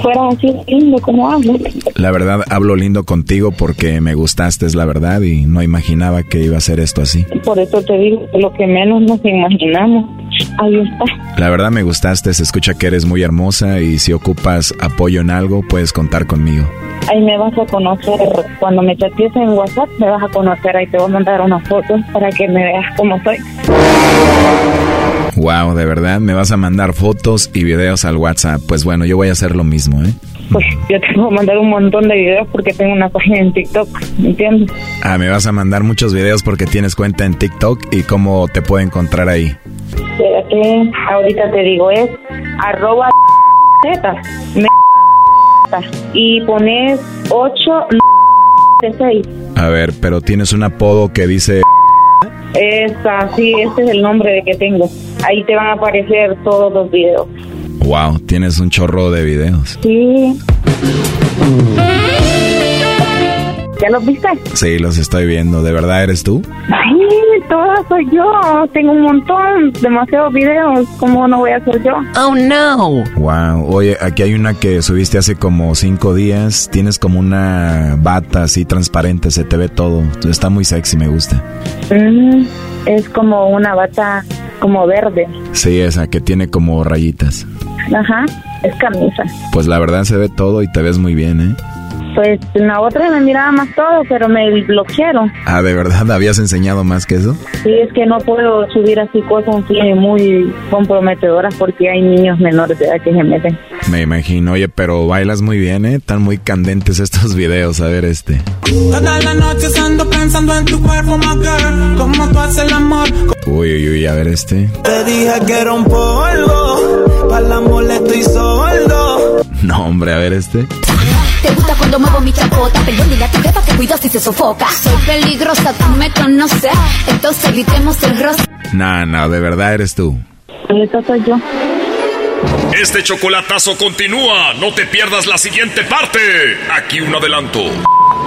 fuera 0.01 0.29
así 0.29 0.47
lindo 0.67 0.97
como 1.01 1.29
hablas. 1.29 1.57
La 1.97 2.11
verdad, 2.11 2.39
hablo 2.49 2.77
lindo 2.77 3.03
contigo 3.03 3.51
porque 3.51 3.99
me 3.99 4.13
gustaste, 4.13 4.65
es 4.65 4.73
la 4.75 4.85
verdad, 4.85 5.19
y 5.21 5.45
no 5.45 5.61
imaginaba 5.61 6.23
que 6.23 6.41
iba 6.41 6.55
a 6.55 6.61
ser 6.61 6.79
esto 6.79 7.01
así. 7.01 7.25
Por 7.43 7.59
eso 7.59 7.81
te 7.83 7.97
digo 7.97 8.21
lo 8.39 8.53
que 8.53 8.65
menos 8.67 9.01
nos 9.01 9.19
imaginamos. 9.25 10.05
Ahí 10.59 10.75
está. 10.77 11.05
La 11.37 11.49
verdad 11.49 11.71
me 11.71 11.83
gustaste, 11.83 12.33
se 12.33 12.43
escucha 12.43 12.73
que 12.73 12.87
eres 12.87 13.05
muy 13.05 13.21
hermosa 13.23 13.79
y 13.79 13.99
si 13.99 14.13
ocupas 14.13 14.73
apoyo 14.79 15.21
en 15.21 15.29
algo, 15.29 15.61
puedes 15.67 15.91
contar 15.93 16.25
conmigo. 16.25 16.65
Ahí 17.09 17.21
me 17.21 17.37
vas 17.37 17.53
a 17.57 17.65
conocer. 17.65 18.19
Cuando 18.59 18.81
me 18.81 18.95
chatees 18.97 19.35
en 19.35 19.49
WhatsApp, 19.49 19.89
me 19.99 20.09
vas 20.09 20.23
a 20.23 20.27
conocer. 20.29 20.75
Ahí 20.75 20.87
te 20.87 20.97
voy 20.97 21.07
a 21.07 21.13
mandar 21.13 21.41
una 21.41 21.59
foto 21.59 21.95
para 22.11 22.29
que 22.29 22.47
me 22.47 22.63
veas 22.63 22.85
cómo 22.97 23.21
soy. 23.23 23.37
Wow, 25.35 25.75
de 25.75 25.85
verdad, 25.85 26.19
me 26.19 26.33
vas 26.33 26.51
a 26.51 26.57
mandar 26.57 26.93
fotos 26.93 27.51
y 27.53 27.63
videos 27.63 28.05
al 28.05 28.17
WhatsApp. 28.17 28.61
Pues 28.67 28.85
bueno, 28.85 29.05
yo 29.05 29.17
voy 29.17 29.29
a 29.29 29.33
hacer 29.33 29.55
lo 29.55 29.63
mismo, 29.63 30.01
¿eh? 30.03 30.13
Pues 30.51 30.65
yo 30.89 30.99
te 30.99 31.07
voy 31.15 31.27
a 31.27 31.35
mandar 31.35 31.57
un 31.57 31.69
montón 31.69 32.07
de 32.07 32.15
videos 32.15 32.47
porque 32.51 32.71
tengo 32.71 32.93
una 32.93 33.09
página 33.09 33.39
en 33.39 33.53
TikTok. 33.53 33.89
¿Me 34.17 34.29
entiendes? 34.29 34.71
Ah, 35.03 35.17
me 35.17 35.29
vas 35.29 35.45
a 35.45 35.51
mandar 35.51 35.83
muchos 35.83 36.13
videos 36.13 36.41
porque 36.43 36.65
tienes 36.65 36.95
cuenta 36.95 37.25
en 37.25 37.33
TikTok 37.35 37.93
y 37.93 38.03
cómo 38.03 38.47
te 38.47 38.61
puedo 38.61 38.83
encontrar 38.83 39.27
ahí. 39.29 39.55
Espérate, 39.93 40.91
ahorita 41.11 41.51
te 41.51 41.59
digo, 41.61 41.91
es 41.91 42.09
arroba 42.59 43.09
Z. 43.83 44.21
Y 46.13 46.41
pones 46.41 47.01
8 47.29 47.87
6. 48.97 49.27
A 49.55 49.69
ver, 49.69 49.93
pero 50.01 50.21
tienes 50.21 50.53
un 50.53 50.63
apodo 50.63 51.11
que 51.11 51.27
dice... 51.27 51.61
Esa, 52.53 53.29
sí, 53.35 53.53
este 53.59 53.83
es 53.83 53.89
el 53.89 54.01
nombre 54.01 54.31
de 54.31 54.43
que 54.43 54.55
tengo. 54.55 54.89
Ahí 55.25 55.43
te 55.43 55.55
van 55.55 55.67
a 55.67 55.73
aparecer 55.73 56.37
todos 56.43 56.71
los 56.71 56.89
videos. 56.91 57.27
Wow, 57.79 58.19
tienes 58.19 58.59
un 58.59 58.69
chorro 58.69 59.11
de 59.11 59.23
videos. 59.25 59.77
Sí. 59.81 60.39
¿Ya 63.81 63.89
los 63.89 64.05
viste? 64.05 64.27
Sí, 64.53 64.79
los 64.79 64.97
estoy 64.97 65.25
viendo. 65.25 65.61
¿De 65.61 65.71
verdad 65.71 66.03
eres 66.03 66.23
tú? 66.23 66.41
Sí, 66.41 67.41
toda 67.49 67.75
soy 67.89 68.05
yo. 68.11 68.23
Tengo 68.73 68.93
un 68.93 69.01
montón, 69.01 69.73
demasiados 69.81 70.33
videos. 70.33 70.87
¿Cómo 70.97 71.27
no 71.27 71.39
voy 71.39 71.51
a 71.51 71.63
ser 71.63 71.83
yo? 71.83 71.93
Oh, 72.17 72.35
no. 72.35 73.03
Wow. 73.17 73.73
Oye, 73.73 73.97
aquí 74.01 74.23
hay 74.23 74.33
una 74.33 74.53
que 74.53 74.81
subiste 74.81 75.17
hace 75.17 75.35
como 75.35 75.75
cinco 75.75 76.13
días. 76.13 76.69
Tienes 76.71 76.99
como 76.99 77.19
una 77.19 77.95
bata 77.99 78.43
así 78.43 78.65
transparente, 78.65 79.31
se 79.31 79.43
te 79.43 79.57
ve 79.57 79.67
todo. 79.69 80.03
Está 80.29 80.49
muy 80.49 80.63
sexy, 80.63 80.97
me 80.97 81.07
gusta. 81.07 81.41
Mm, 81.91 82.45
es 82.85 83.09
como 83.09 83.49
una 83.49 83.75
bata 83.75 84.23
como 84.59 84.87
verde. 84.87 85.27
Sí, 85.51 85.79
esa 85.79 86.07
que 86.07 86.21
tiene 86.21 86.49
como 86.49 86.83
rayitas. 86.83 87.45
Ajá, 87.93 88.25
es 88.63 88.73
camisa. 88.75 89.23
Pues 89.51 89.67
la 89.67 89.77
verdad 89.79 90.05
se 90.05 90.17
ve 90.17 90.29
todo 90.29 90.63
y 90.63 90.71
te 90.71 90.81
ves 90.81 90.97
muy 90.97 91.13
bien, 91.13 91.41
¿eh? 91.41 91.55
Pues 92.15 92.39
en 92.53 92.67
la 92.67 92.79
otra 92.79 93.09
me 93.09 93.19
miraba 93.21 93.51
más 93.51 93.67
todo, 93.75 94.03
pero 94.07 94.29
me 94.29 94.49
bloquearon. 94.63 95.31
Ah, 95.45 95.61
¿de 95.61 95.73
verdad 95.73 96.09
habías 96.11 96.39
enseñado 96.39 96.83
más 96.83 97.05
que 97.05 97.15
eso? 97.15 97.35
Sí, 97.63 97.73
es 97.73 97.91
que 97.93 98.05
no 98.05 98.19
puedo 98.19 98.69
subir 98.71 98.99
así 98.99 99.21
cosas 99.23 99.63
muy 99.95 100.53
comprometedoras 100.69 101.53
porque 101.55 101.89
hay 101.89 102.01
niños 102.01 102.39
menores 102.39 102.79
de 102.79 102.85
edad 102.85 103.01
que 103.03 103.11
se 103.11 103.23
meten. 103.23 103.57
Me 103.91 104.01
imagino, 104.01 104.53
oye, 104.53 104.69
pero 104.69 105.07
bailas 105.07 105.41
muy 105.41 105.57
bien, 105.57 105.85
¿eh? 105.85 105.95
Están 105.95 106.21
muy 106.21 106.37
candentes 106.37 106.99
estos 106.99 107.35
videos, 107.35 107.81
a 107.81 107.87
ver 107.87 108.05
este. 108.05 108.41
Toda 108.63 109.19
la 109.19 109.33
noche 109.33 109.67
ando 109.79 110.09
pensando 110.09 110.57
en 110.57 110.65
tu 110.65 110.81
cuerpo, 110.81 111.17
my 111.17 111.35
girl. 111.41 111.97
Cómo 111.97 112.29
tú 112.29 112.39
haces 112.39 112.63
el 112.65 112.73
amor. 112.73 113.07
Uy, 113.47 113.75
uy, 113.75 113.89
uy, 113.89 114.05
a 114.05 114.13
ver 114.13 114.27
este. 114.27 114.69
Te 114.83 115.03
dije 115.03 115.33
que 115.45 115.59
era 115.59 115.73
un 115.73 115.83
polvo. 115.83 117.27
Para 117.29 117.47
la 117.47 117.61
molesto 117.61 118.13
y 118.13 118.23
sordo. 118.23 119.41
No, 119.63 119.85
hombre, 119.85 120.13
a 120.13 120.17
ver 120.17 120.33
este. 120.33 120.65
Te 121.45 121.53
gusta 121.53 121.75
cuando 121.75 121.99
muevo 121.99 122.19
mi 122.21 122.33
chapota, 122.33 122.81
perdón, 122.81 123.07
dile 123.07 123.25
a 123.25 123.31
tu 123.31 123.39
jefa 123.39 123.63
que 123.63 123.75
cuido 123.75 123.95
si 123.97 124.09
se 124.09 124.19
sofoca. 124.19 124.67
Soy 124.67 124.97
peligrosa, 125.05 125.73
tú 125.73 125.85
me 125.95 126.09
conoces, 126.09 126.71
entonces 127.07 127.51
gritemos 127.51 128.01
el 128.01 128.17
rostro. 128.17 128.45
No, 128.73 129.05
no, 129.05 129.29
de 129.29 129.39
verdad 129.39 129.75
eres 129.75 129.93
tú. 129.93 130.17
Eso 130.69 131.03
soy 131.05 131.23
yo. 131.23 131.37
Este 132.73 133.03
chocolatazo 133.03 133.77
continúa. 133.77 134.55
No 134.59 134.73
te 134.73 134.87
pierdas 134.87 135.27
la 135.27 135.37
siguiente 135.37 135.83
parte. 135.83 136.19
Aquí 136.73 136.99
un 136.99 137.13
adelanto. 137.13 137.59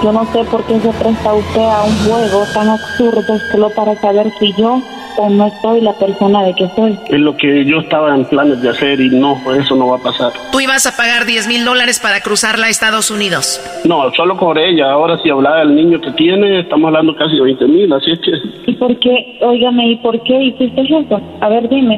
Yo 0.01 0.13
no 0.13 0.23
sé 0.31 0.45
por 0.45 0.63
qué 0.63 0.79
se 0.79 0.89
presta 0.93 1.33
usted 1.33 1.61
a 1.61 1.83
un 1.83 1.97
juego 2.05 2.45
tan 2.53 2.69
absurdo 2.69 3.37
solo 3.51 3.69
para 3.71 3.99
saber 3.99 4.31
si 4.39 4.53
yo 4.57 4.81
o 5.19 5.29
no 5.29 5.51
soy 5.61 5.81
la 5.81 5.93
persona 5.93 6.43
de 6.43 6.53
que 6.55 6.67
soy. 6.75 6.97
Es 7.09 7.19
lo 7.19 7.35
que 7.35 7.65
yo 7.65 7.79
estaba 7.79 8.15
en 8.15 8.25
planes 8.25 8.61
de 8.61 8.69
hacer 8.69 8.99
y 9.01 9.09
no, 9.09 9.37
eso 9.53 9.75
no 9.75 9.87
va 9.87 9.97
a 9.97 9.99
pasar. 9.99 10.31
Tú 10.51 10.59
ibas 10.61 10.85
a 10.85 10.95
pagar 10.95 11.25
10 11.25 11.47
mil 11.47 11.65
dólares 11.65 11.99
para 11.99 12.21
cruzarla 12.21 12.67
a 12.67 12.69
Estados 12.69 13.11
Unidos. 13.11 13.61
No, 13.85 14.11
solo 14.13 14.37
por 14.37 14.57
ella. 14.57 14.91
Ahora 14.91 15.17
si 15.21 15.29
hablaba 15.29 15.59
del 15.59 15.75
niño 15.75 15.99
que 15.99 16.11
tiene, 16.11 16.61
estamos 16.61 16.87
hablando 16.87 17.15
casi 17.15 17.35
de 17.35 17.41
20 17.41 17.67
mil, 17.67 17.93
así 17.93 18.11
es 18.11 18.19
que... 18.19 18.71
¿Y 18.71 18.75
por 18.75 18.97
qué? 18.99 19.37
Óigame, 19.41 19.91
¿y 19.91 19.95
por 19.97 20.21
qué 20.23 20.41
hiciste 20.41 20.81
eso? 20.81 21.21
A 21.41 21.49
ver, 21.49 21.67
dime. 21.67 21.97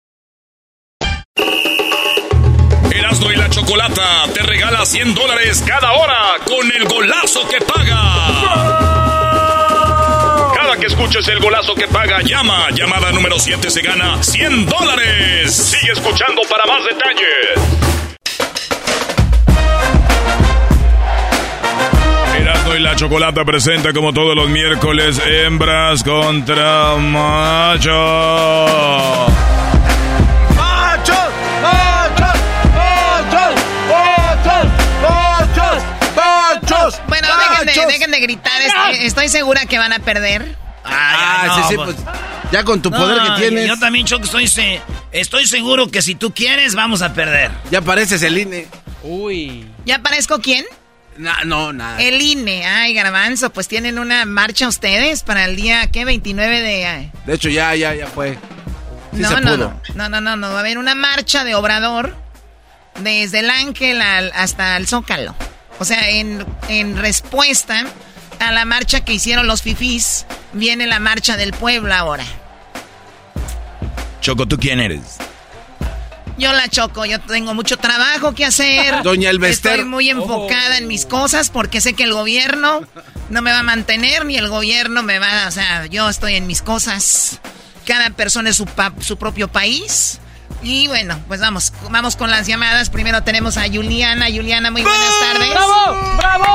Chocolata 3.71 4.25
te 4.33 4.43
regala 4.43 4.85
100 4.85 5.13
dólares 5.15 5.63
cada 5.65 5.93
hora 5.93 6.35
con 6.43 6.69
el 6.73 6.83
golazo 6.89 7.47
que 7.47 7.61
paga. 7.61 8.03
Cada 10.53 10.75
que 10.75 10.87
escuches 10.87 11.25
el 11.29 11.39
golazo 11.39 11.73
que 11.73 11.87
paga, 11.87 12.19
llama. 12.21 12.67
Llamada 12.71 13.13
número 13.13 13.39
7 13.39 13.71
se 13.71 13.81
gana 13.81 14.21
100 14.21 14.65
dólares. 14.65 15.55
Sigue 15.55 15.93
escuchando 15.93 16.41
para 16.49 16.65
más 16.65 16.83
detalles. 16.83 17.25
Erasmo 22.41 22.75
y 22.75 22.79
la 22.79 22.97
Chocolata 22.97 23.45
presenta 23.45 23.93
como 23.93 24.11
todos 24.11 24.35
los 24.35 24.49
miércoles 24.49 25.21
hembras 25.25 26.03
contra 26.03 26.97
machos. 26.97 27.91
Dejen 37.87 37.87
de, 37.87 37.93
dejen 37.93 38.11
de 38.11 38.19
gritar. 38.19 38.61
Estoy, 38.61 39.05
estoy 39.05 39.29
segura 39.29 39.65
que 39.65 39.77
van 39.77 39.93
a 39.93 39.99
perder. 39.99 40.55
Ah, 40.83 41.55
sí, 41.55 41.61
sí, 41.69 41.75
pues. 41.75 41.95
Ya 42.51 42.63
con 42.63 42.81
tu 42.81 42.89
poder 42.91 43.21
que 43.21 43.41
tienes. 43.41 43.67
Yo 43.67 43.77
también, 43.77 44.05
Choco, 44.05 44.25
estoy, 44.25 44.49
estoy 45.11 45.45
seguro 45.47 45.89
que 45.89 46.01
si 46.01 46.15
tú 46.15 46.33
quieres, 46.33 46.75
vamos 46.75 47.01
a 47.01 47.13
perder. 47.13 47.51
Ya 47.69 47.81
pareces 47.81 48.21
el 48.23 48.37
INE. 48.37 48.67
Uy. 49.03 49.67
¿Ya 49.85 49.99
parezco 49.99 50.39
quién? 50.41 50.65
No, 51.17 51.31
no, 51.45 51.71
nada. 51.73 52.01
El 52.01 52.21
INE. 52.21 52.65
Ay, 52.65 52.93
garbanzo, 52.93 53.51
pues 53.51 53.67
tienen 53.67 53.99
una 53.99 54.25
marcha 54.25 54.67
ustedes 54.67 55.23
para 55.23 55.45
el 55.45 55.55
día, 55.55 55.87
¿qué? 55.91 56.03
29 56.05 56.61
de... 56.61 56.85
ay, 56.85 57.11
De 57.25 57.33
hecho, 57.35 57.49
ya, 57.49 57.75
ya, 57.75 57.93
ya 57.93 58.07
fue. 58.07 58.37
Sí 59.13 59.19
no, 59.21 59.29
se 59.29 59.41
no, 59.41 59.51
pudo. 59.55 59.81
no, 59.95 60.09
no, 60.09 60.09
no, 60.09 60.21
no, 60.21 60.35
no, 60.37 60.49
va 60.51 60.57
a 60.57 60.59
haber 60.61 60.77
una 60.77 60.95
marcha 60.95 61.43
de 61.43 61.53
Obrador 61.55 62.15
desde 62.99 63.39
el 63.39 63.49
Ángel 63.49 64.01
al- 64.01 64.31
hasta 64.35 64.77
el 64.77 64.87
Zócalo. 64.87 65.35
O 65.81 65.85
sea, 65.85 66.09
en, 66.11 66.45
en 66.69 66.95
respuesta 66.95 67.85
a 68.39 68.51
la 68.51 68.65
marcha 68.65 69.03
que 69.03 69.13
hicieron 69.13 69.47
los 69.47 69.63
fifís, 69.63 70.27
viene 70.53 70.85
la 70.85 70.99
marcha 70.99 71.37
del 71.37 71.53
pueblo 71.53 71.91
ahora. 71.91 72.23
Choco, 74.21 74.47
¿tú 74.47 74.57
quién 74.59 74.79
eres? 74.79 75.17
Yo 76.37 76.53
la 76.53 76.67
choco, 76.69 77.03
yo 77.05 77.19
tengo 77.19 77.55
mucho 77.55 77.77
trabajo 77.77 78.35
que 78.35 78.45
hacer. 78.45 79.01
Doña 79.03 79.31
Elvester. 79.31 79.71
Estoy 79.71 79.85
muy 79.87 80.09
enfocada 80.11 80.77
en 80.77 80.87
mis 80.87 81.07
cosas 81.07 81.49
porque 81.49 81.81
sé 81.81 81.93
que 81.93 82.03
el 82.03 82.13
gobierno 82.13 82.81
no 83.29 83.41
me 83.41 83.51
va 83.51 83.59
a 83.59 83.63
mantener 83.63 84.25
ni 84.25 84.37
el 84.37 84.49
gobierno 84.49 85.01
me 85.01 85.17
va 85.17 85.45
a... 85.45 85.47
O 85.47 85.51
sea, 85.51 85.87
yo 85.87 86.07
estoy 86.09 86.35
en 86.35 86.45
mis 86.45 86.61
cosas. 86.61 87.39
Cada 87.87 88.11
persona 88.11 88.51
es 88.51 88.57
su, 88.57 88.65
pa- 88.67 88.93
su 88.99 89.17
propio 89.17 89.47
país. 89.47 90.19
Y 90.63 90.87
bueno, 90.87 91.19
pues 91.27 91.39
vamos, 91.41 91.73
vamos 91.89 92.15
con 92.15 92.29
las 92.29 92.47
llamadas. 92.47 92.89
Primero 92.89 93.23
tenemos 93.23 93.57
a 93.57 93.63
Juliana. 93.63 94.27
Juliana, 94.27 94.69
muy 94.71 94.83
buenas 94.83 95.19
tardes. 95.19 95.49
¡Bravo! 95.49 96.15
¡Bravo! 96.17 96.45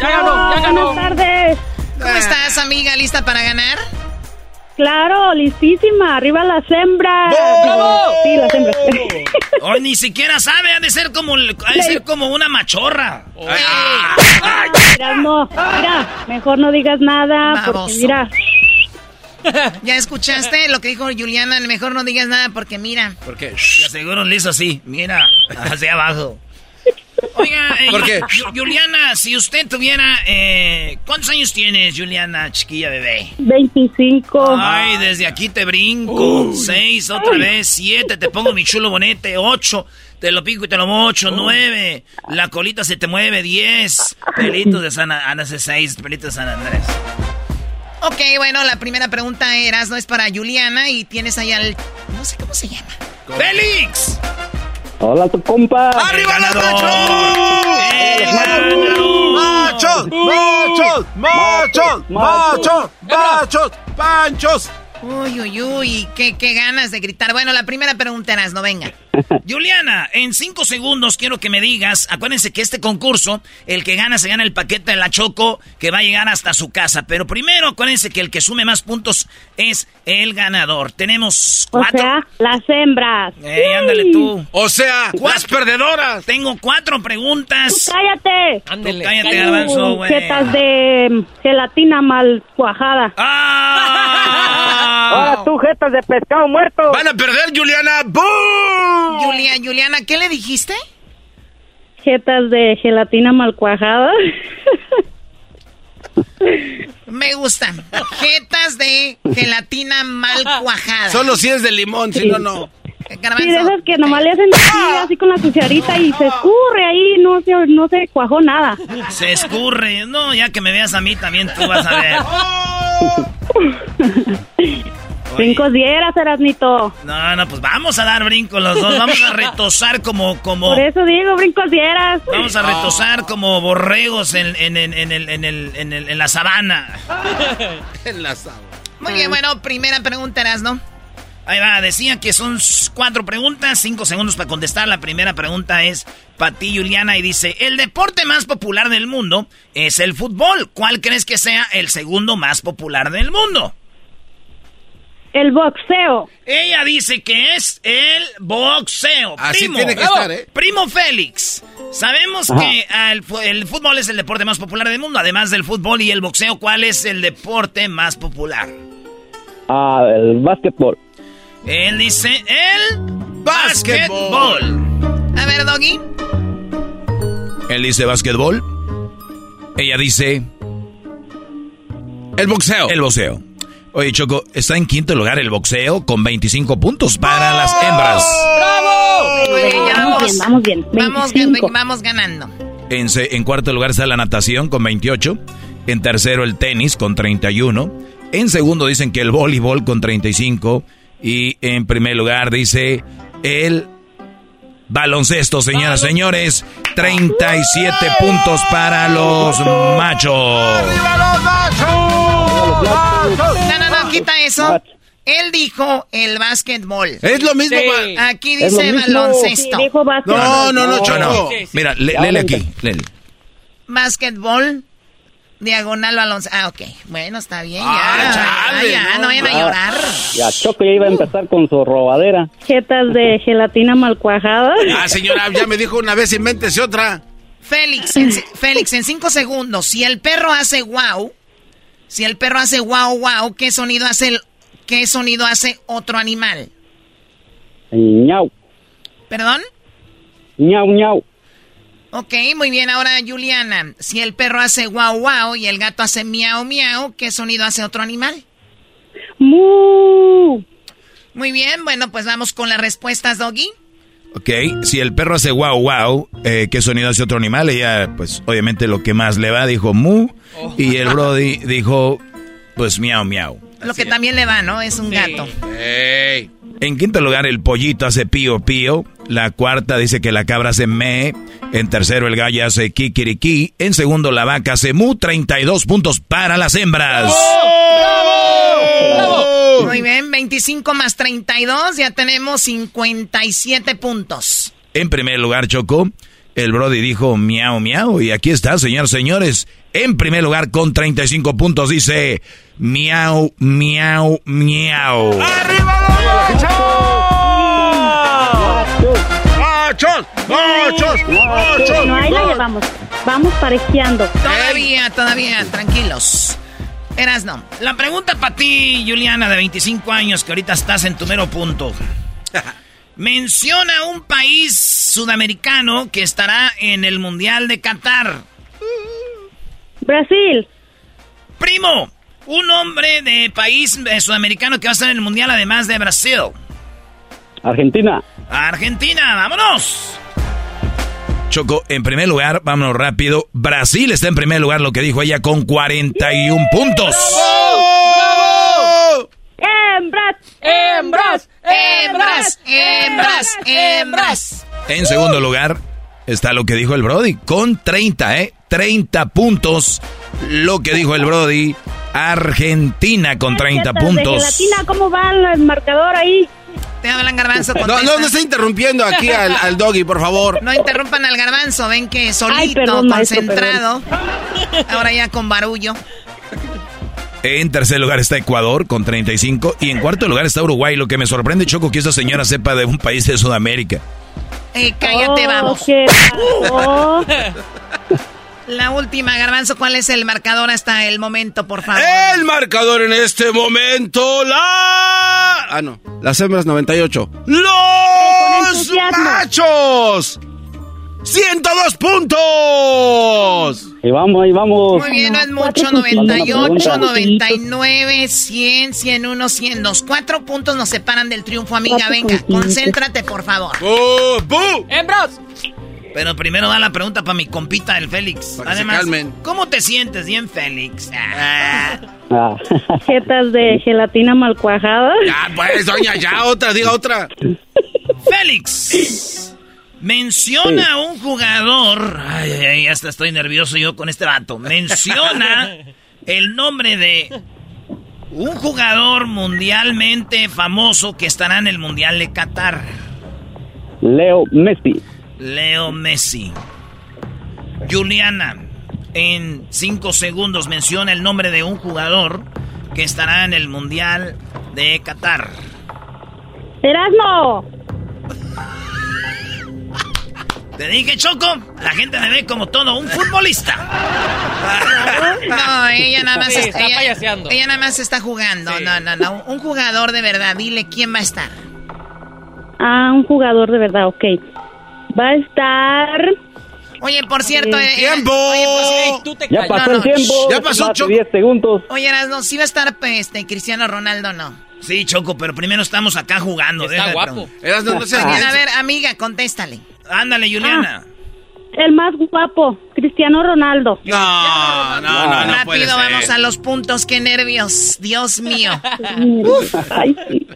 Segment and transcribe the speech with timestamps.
[0.00, 0.86] Ya ganó, ya ganó.
[0.92, 1.58] Buenas tardes.
[2.00, 2.96] ¿Cómo estás, amiga?
[2.96, 3.78] ¿Lista para ganar?
[4.76, 6.16] Claro, listísima.
[6.16, 7.34] Arriba las hembras.
[8.24, 8.76] Sí, las hembras.
[9.62, 13.24] Hoy ni siquiera sabe, ha de ser como, ha de ser como una machorra.
[13.38, 15.46] Mira, no.
[15.48, 17.96] Mira, mejor no digas nada porque Baboso.
[18.00, 18.28] mira.
[19.82, 21.58] ¿Ya escuchaste lo que dijo Juliana?
[21.60, 23.14] Mejor no digas nada porque mira.
[23.24, 23.54] ¿Por qué?
[23.80, 24.80] Ya seguro le hizo así.
[24.84, 25.26] Mira,
[25.56, 26.38] hacia abajo.
[27.34, 28.20] Oiga, eh, ¿Por qué?
[28.20, 30.18] Yu- Juliana, si usted tuviera...
[30.26, 33.28] eh, ¿Cuántos años tienes, Juliana, chiquilla bebé?
[33.38, 34.56] 25.
[34.58, 36.52] Ay, desde aquí te brinco.
[36.54, 37.68] Seis, otra vez.
[37.68, 39.36] Siete, te pongo mi chulo bonete.
[39.38, 39.86] Ocho,
[40.18, 41.30] te lo pico y te lo mocho.
[41.30, 43.42] Nueve, la colita se te mueve.
[43.42, 45.54] Diez, pelitos de San Andrés.
[45.62, 46.82] Seis, pelitos de San Andrés.
[48.04, 51.76] Ok, bueno, la primera pregunta eras, no es para Juliana y tienes ahí al...
[52.16, 52.88] No sé cómo se llama.
[53.38, 54.18] ¡Félix!
[54.98, 55.90] Hola, tu compa.
[55.90, 56.48] ¡Arriba la
[59.34, 60.08] ¡Machos!
[60.08, 61.06] ¡Machos!
[61.14, 62.04] ¡Machos!
[62.08, 62.90] ¡Machos!
[63.02, 63.72] ¡Machos!
[63.96, 64.70] ¡Panchos!
[65.02, 67.32] Uy, uy, uy, qué, qué ganas de gritar.
[67.32, 68.92] Bueno, la primera pregunta eras, no venga.
[69.48, 74.16] Juliana, en cinco segundos quiero que me digas, acuérdense que este concurso, el que gana
[74.18, 77.02] se gana el paquete de la Choco que va a llegar hasta su casa.
[77.02, 80.92] Pero primero acuérdense que el que sume más puntos es el ganador.
[80.92, 81.98] Tenemos O cuatro.
[81.98, 83.34] sea, las hembras.
[83.42, 84.46] Ey, ándale tú.
[84.52, 86.24] O sea, las perdedoras.
[86.24, 87.90] Tengo cuatro preguntas.
[87.92, 88.62] ¡Cállate!
[88.68, 89.04] Ándale.
[89.04, 90.10] Cállate, garbanzo, güey.
[90.12, 93.12] De gelatina mal cuajada.
[94.92, 96.82] Ahora tú, jetas de pescado muerto.
[96.92, 98.02] ¡Van a perder, Juliana!
[98.04, 99.20] ¡Boom!
[99.20, 100.74] Julia, Juliana, ¿qué le dijiste?
[102.02, 104.10] Jetas de gelatina mal cuajada.
[107.06, 107.84] Me gustan.
[108.18, 111.10] Jetas de gelatina mal cuajada.
[111.10, 112.70] Solo si es de limón, si no, no.
[113.08, 116.84] Sí, de esas que nomás le hacen así, así con la cucharita y se escurre
[116.88, 118.76] ahí, no se, no se cuajó nada.
[119.10, 120.06] Se escurre.
[120.06, 122.16] No, ya que me veas a mí también tú vas a ver.
[125.36, 126.92] Brincos dieras, Erasnito.
[127.04, 128.98] No, no, pues vamos a dar brinco los dos.
[128.98, 130.68] Vamos a retosar como, como.
[130.74, 132.20] Por eso digo, brincos dieras.
[132.30, 136.18] Vamos a retosar como borregos en, en, en, en el, en, el, en, el- en
[136.18, 136.98] la sabana.
[138.04, 138.60] En la sábana.
[139.00, 140.78] Muy bien, bueno, primera pregunta eras, ¿no?
[141.44, 142.58] Ahí va, decía que son
[142.94, 144.86] cuatro preguntas, cinco segundos para contestar.
[144.86, 149.48] La primera pregunta es para ti, Juliana, y dice, el deporte más popular del mundo
[149.74, 150.70] es el fútbol.
[150.72, 153.74] ¿Cuál crees que sea el segundo más popular del mundo?
[155.32, 156.28] El boxeo.
[156.44, 159.34] Ella dice que es el boxeo.
[159.38, 160.46] Así Primo, tiene que estar, ¿eh?
[160.52, 161.64] Primo Félix.
[161.90, 162.60] Sabemos Ajá.
[162.60, 165.18] que el, el fútbol es el deporte más popular del mundo.
[165.18, 168.68] Además del fútbol y el boxeo, ¿cuál es el deporte más popular?
[169.68, 170.98] Ah, el básquetbol.
[171.66, 173.00] Él dice el
[173.44, 174.80] básquetbol.
[175.36, 176.00] A ver, Doggy.
[177.68, 178.62] Él dice básquetbol.
[179.76, 180.42] Ella dice...
[182.36, 182.88] El boxeo.
[182.88, 183.42] El boxeo.
[183.92, 188.24] Oye, Choco, está en quinto lugar el boxeo con 25 puntos para las hembras.
[188.56, 189.50] ¡Bravo!
[189.50, 190.86] Muy bien, ya Vamos bien, vamos bien.
[190.92, 191.70] Vamos, 25.
[191.72, 192.48] vamos ganando.
[192.90, 195.38] En, en cuarto lugar está la natación con 28.
[195.86, 197.92] En tercero el tenis con 31.
[198.32, 200.82] En segundo dicen que el voleibol con 35.
[201.22, 203.04] Y en primer lugar dice
[203.42, 203.86] el
[204.88, 206.64] baloncesto, señoras y señores.
[206.96, 209.58] 37 puntos para los
[209.96, 210.82] machos.
[212.52, 214.82] No, no, no, quita eso.
[215.24, 217.08] Él dijo el básquetbol.
[217.22, 217.78] Es lo mismo.
[217.78, 218.16] Sí.
[218.18, 219.78] Aquí dice baloncesto.
[219.78, 219.90] Sí.
[220.26, 221.18] No, no, no, No, Choco.
[221.18, 221.48] no.
[221.72, 222.66] Mira, le- léele aquí.
[222.82, 223.02] léele.
[223.86, 224.84] Básquetbol,
[225.62, 226.56] diagonal baloncesto.
[226.60, 226.82] Ah, ok.
[227.06, 227.82] Bueno, está bien.
[227.86, 229.94] Ah, ya, chale, ya, ya, no, no vayan a Ah, llorar.
[230.34, 232.48] Ya Choco ya iba a empezar con su robadera.
[232.66, 234.74] Jetas de gelatina mal cuajada.
[234.98, 237.22] Ah, señora, ya me dijo una vez, invéntese otra.
[237.60, 241.32] Félix, en, Félix, en cinco segundos, si el perro hace wow,
[242.08, 244.40] si el perro hace wow, wow, ¿qué sonido hace el,
[244.84, 246.68] qué sonido hace otro animal?
[247.92, 248.50] Ñau,
[249.28, 249.60] ¿Perdón?
[250.58, 251.24] ñau, ñau.
[252.14, 252.90] Ok, muy bien.
[252.90, 257.30] Ahora, Juliana, si el perro hace wow, wow y el gato hace miau, miau, ¿qué
[257.30, 258.44] sonido hace otro animal?
[259.38, 260.62] Mu.
[261.32, 263.70] Muy bien, bueno, pues vamos con las respuestas, Doggy.
[264.34, 264.50] Ok,
[264.82, 267.70] si el perro hace wow, wow, eh, ¿qué sonido hace otro animal?
[267.70, 270.28] Ella, pues, obviamente lo que más le va, dijo mu.
[270.76, 272.18] Y el Brody dijo,
[272.76, 273.58] pues, miau, miau.
[273.82, 274.82] Lo que también le va, ¿no?
[274.82, 275.48] Es un gato.
[275.78, 276.50] Ey.
[276.80, 279.04] En quinto lugar, el pollito hace pío, pío.
[279.32, 281.32] La cuarta dice que la cabra hace me.
[281.72, 283.72] En tercero, el gallo hace kikiriki.
[283.78, 285.14] En segundo, la vaca hace mu.
[285.14, 287.34] 32 puntos para las hembras.
[289.86, 294.74] Muy bien, 25 más 32, ya tenemos 57 puntos.
[294.92, 296.10] En primer lugar, Choco,
[296.54, 298.20] el Brody dijo miau, miau.
[298.20, 299.66] Y aquí está, señores, señores.
[299.94, 302.42] En primer lugar, con 35 puntos, dice
[302.76, 305.38] miau, miau, miau.
[305.38, 306.01] ¡Machos!
[310.52, 311.28] ¡Machos!
[311.28, 312.06] ¡Machos!
[312.06, 312.84] No, ahí la llevamos.
[313.24, 314.26] Vamos parejeando.
[314.28, 316.58] Todavía, todavía, tranquilos.
[317.16, 317.62] Eras no.
[317.80, 321.92] La pregunta para ti, Juliana, de 25 años, que ahorita estás en tu mero punto.
[323.16, 328.42] Menciona un país sudamericano que estará en el Mundial de Qatar?
[330.00, 330.66] Brasil.
[331.58, 332.10] Primo,
[332.46, 335.98] un hombre de país eh, sudamericano que va a estar en el Mundial además de
[335.98, 336.40] Brasil.
[337.62, 338.22] Argentina.
[338.50, 340.18] Argentina, vámonos.
[341.52, 343.50] Choco, en primer lugar, vámonos rápido.
[343.52, 347.14] Brasil está en primer lugar, lo que dijo ella, con 41 puntos.
[349.58, 354.66] Hembras, hembras, hembras, hembras, hembras.
[354.88, 355.76] En segundo lugar
[356.26, 358.54] está lo que dijo el Brody, con 30, ¿eh?
[358.68, 360.00] 30 puntos.
[360.48, 361.76] Lo que dijo el Brody,
[362.14, 364.42] Argentina con 30 puntos.
[364.42, 366.48] Latina, ¿cómo va el marcador ahí?
[367.02, 367.74] Te hablan garbanzo.
[367.74, 370.62] No, no, no está interrumpiendo aquí al, al doggy, por favor.
[370.62, 374.02] No interrumpan al garbanzo, ven que solito, perdón, maestro, concentrado.
[374.88, 375.94] Ahora ya con barullo.
[377.42, 380.94] En tercer lugar está Ecuador con 35 y en cuarto lugar está Uruguay.
[380.94, 383.98] Lo que me sorprende, Choco, que esta señora sepa de un país de Sudamérica.
[384.74, 385.82] Eh, cállate, Oh, vamos.
[385.84, 386.06] ¿qué
[386.62, 387.26] pasó?
[388.66, 392.00] La última, garbanzo, ¿cuál es el marcador hasta el momento, por favor?
[392.34, 395.66] El marcador en este momento, la...
[395.68, 396.00] Ah, no.
[396.22, 397.28] Las hembras 98.
[397.46, 400.38] ¡Los machos!
[401.24, 403.88] ¡102 puntos!
[404.02, 405.02] Y vamos, ahí vamos.
[405.02, 410.04] Muy bien, no es mucho, 98, 99, 100, 101, 102.
[410.06, 412.08] Cuatro puntos nos separan del triunfo, amiga.
[412.10, 413.76] Venga, concéntrate, por favor.
[414.88, 415.40] ¡Hembras!
[416.14, 418.56] Pero primero da la pregunta para mi compita, el Félix.
[418.58, 419.32] Para que se Además, calmen.
[419.42, 421.10] ¿cómo te sientes bien, Félix?
[421.14, 421.98] Ah.
[422.30, 422.56] Ah.
[423.06, 425.12] Jetas de gelatina mal cuajada.
[425.26, 427.28] Ya, pues, doña, ya, otra, diga otra.
[428.28, 429.56] Félix,
[430.00, 432.20] menciona a un jugador.
[432.26, 434.58] Ay, ay, ay, hasta estoy nervioso yo con este vato.
[434.58, 435.76] Menciona
[436.26, 437.42] el nombre de
[438.30, 442.82] un jugador mundialmente famoso que estará en el Mundial de Qatar.
[444.00, 445.00] Leo Messi.
[445.42, 446.52] Leo Messi.
[447.90, 448.54] Juliana,
[449.12, 452.44] en cinco segundos menciona el nombre de un jugador
[452.94, 454.36] que estará en el Mundial
[454.76, 455.50] de Qatar.
[456.82, 457.64] ¡Erasmo!
[460.76, 461.46] Te dije, Choco,
[461.82, 463.74] la gente me ve como todo un futbolista.
[465.48, 467.50] No, ella nada más Sí, está, está ella, payaseando.
[467.50, 468.70] ella nada más está jugando.
[468.80, 469.42] No, no, no.
[469.48, 470.54] Un jugador de verdad.
[470.56, 471.50] Dile quién va a estar.
[472.78, 474.24] Ah, un jugador de verdad, ok.
[475.18, 476.20] Va a estar...
[477.00, 478.30] Oye, por cierto, eh, ¡Tiempo!
[478.32, 480.34] oye, por cierto- Ya pasó No, el no, tiempo.
[480.50, 481.08] ya pasó, Choco.
[481.08, 481.82] 10 segundos.
[481.88, 484.54] Oye, no, sí va a estar pues, este, Cristiano Ronaldo, ¿no?
[484.80, 486.84] Sí, Choco, pero primero estamos acá jugando.
[486.84, 487.48] Está deja, guapo.
[487.62, 489.80] Eras, no, no seas Bien, a ver, amiga, contéstale.
[490.08, 491.04] Ándale, Juliana.
[491.72, 493.98] El más guapo, Cristiano Ronaldo.
[494.04, 496.12] No, no, no, no puede Rápido, ser.
[496.12, 497.06] vamos a los puntos.
[497.06, 497.96] Qué nervios.
[498.00, 498.70] Dios mío.
[499.90, 500.46] Ay, sí.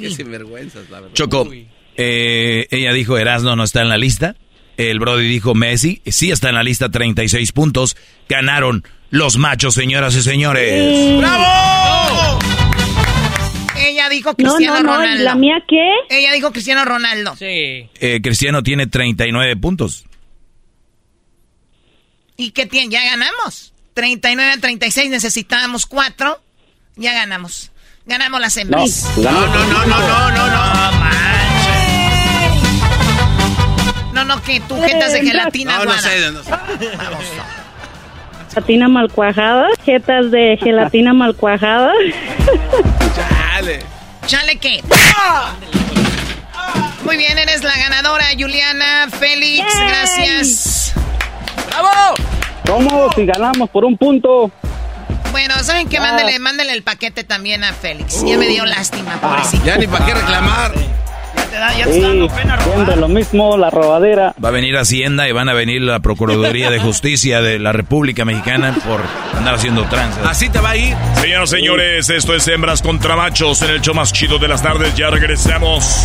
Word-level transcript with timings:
Qué 0.00 0.10
sinvergüenzas, 0.10 0.88
la 0.90 1.00
verdad. 1.00 1.14
Choco, 1.14 1.48
eh, 1.96 2.66
ella 2.70 2.92
dijo 2.92 3.18
Erasno 3.18 3.56
no 3.56 3.64
está 3.64 3.82
en 3.82 3.88
la 3.88 3.98
lista. 3.98 4.36
El 4.76 4.98
Brody 4.98 5.28
dijo 5.28 5.54
Messi, 5.54 6.00
sí 6.06 6.30
está 6.30 6.48
en 6.48 6.54
la 6.54 6.62
lista, 6.62 6.88
36 6.90 7.52
puntos. 7.52 7.96
Ganaron 8.28 8.82
los 9.10 9.36
machos, 9.36 9.74
señoras 9.74 10.14
y 10.16 10.22
señores. 10.22 11.18
¡Bravo! 11.18 12.38
Ella 13.76 14.08
dijo 14.08 14.30
No, 14.30 14.36
Cristiano 14.36 14.80
no, 14.80 14.82
no, 14.82 14.92
¿y 14.94 14.96
Ronaldo. 15.06 15.24
la 15.24 15.34
mía 15.34 15.56
qué? 15.68 15.90
Ella 16.08 16.32
dijo 16.32 16.50
Cristiano 16.52 16.84
Ronaldo. 16.84 17.34
Sí. 17.36 17.44
Eh, 17.98 18.20
Cristiano 18.22 18.62
tiene 18.62 18.86
39 18.86 19.56
puntos. 19.56 20.04
¿Y 22.36 22.52
qué 22.52 22.64
tiene? 22.66 22.90
Ya 22.90 23.04
ganamos. 23.04 23.74
39 23.94 24.52
a 24.52 24.60
36, 24.60 25.10
necesitábamos 25.10 25.84
4. 25.86 26.40
Ya 26.96 27.12
ganamos. 27.12 27.70
Ganamos 28.06 28.40
las 28.40 28.56
No, 28.56 28.62
hembras. 28.62 29.10
No, 29.18 29.22
no, 29.30 29.46
no, 29.46 29.86
no, 29.86 29.86
no, 29.86 30.30
no, 30.30 30.46
no. 30.48 30.90
No. 30.90 31.29
No, 34.20 34.36
no, 34.36 34.42
que 34.42 34.60
tú 34.60 34.78
jetas 34.82 35.14
de 35.14 35.22
gelatina 35.22 35.78
No, 35.78 35.84
no 35.86 35.98
sé, 35.98 36.30
no 36.30 36.42
sé. 36.42 36.50
Vamos. 36.50 37.24
Gelatina 38.52 38.88
mal 38.88 39.10
cuajada. 39.10 39.68
Jetas 39.84 40.30
de 40.30 40.58
gelatina 40.62 41.14
mal 41.14 41.34
cuajada. 41.34 41.92
Chale. 43.16 43.80
Chale, 44.26 44.56
¿qué? 44.58 44.82
Muy 47.04 47.16
bien, 47.16 47.38
eres 47.38 47.62
la 47.62 47.74
ganadora, 47.76 48.26
Juliana. 48.38 49.08
Félix, 49.08 49.72
Yay. 49.74 49.88
gracias. 49.88 50.92
¡Bravo! 51.68 52.14
¿Cómo? 52.66 53.10
Si 53.14 53.24
ganamos 53.24 53.70
por 53.70 53.86
un 53.86 53.96
punto. 53.96 54.50
Bueno, 55.32 55.54
¿saben 55.62 55.88
qué? 55.88 55.98
Mándele, 55.98 56.38
mándele 56.40 56.72
el 56.72 56.82
paquete 56.82 57.24
también 57.24 57.64
a 57.64 57.72
Félix. 57.72 58.22
Ya 58.26 58.36
me 58.36 58.48
dio 58.48 58.66
lástima, 58.66 59.18
pobrecito. 59.20 59.64
Ya 59.64 59.78
ni 59.78 59.86
para 59.86 60.04
qué 60.04 60.14
reclamar. 60.14 60.72
Ya 61.36 61.44
te 61.46 61.56
da, 61.56 61.72
ya 61.76 61.84
te 61.86 61.92
Sí, 61.92 61.96
está 61.98 62.08
dando 62.08 62.28
pena 62.28 62.56
siempre 62.58 62.84
robar. 62.84 62.98
lo 62.98 63.08
mismo, 63.08 63.56
la 63.56 63.70
robadera. 63.70 64.34
Va 64.42 64.48
a 64.48 64.52
venir 64.52 64.76
Hacienda 64.76 65.28
y 65.28 65.32
van 65.32 65.48
a 65.48 65.52
venir 65.54 65.82
la 65.82 66.00
Procuraduría 66.00 66.70
de 66.70 66.78
Justicia 66.80 67.40
de 67.40 67.58
la 67.58 67.72
República 67.72 68.24
Mexicana 68.24 68.74
por 68.86 69.00
andar 69.36 69.54
haciendo 69.54 69.84
tranzas. 69.84 70.24
Así 70.26 70.48
te 70.48 70.60
va 70.60 70.70
a 70.70 70.76
ir. 70.76 70.94
Señoras 71.20 71.52
y 71.52 71.56
señores, 71.56 72.10
esto 72.10 72.34
es 72.34 72.46
Hembras 72.48 72.82
contra 72.82 73.16
Machos 73.16 73.62
en 73.62 73.70
el 73.70 73.80
show 73.80 73.94
más 73.94 74.12
chido 74.12 74.38
de 74.38 74.48
las 74.48 74.62
tardes. 74.62 74.94
Ya 74.96 75.10
regresamos. 75.10 76.04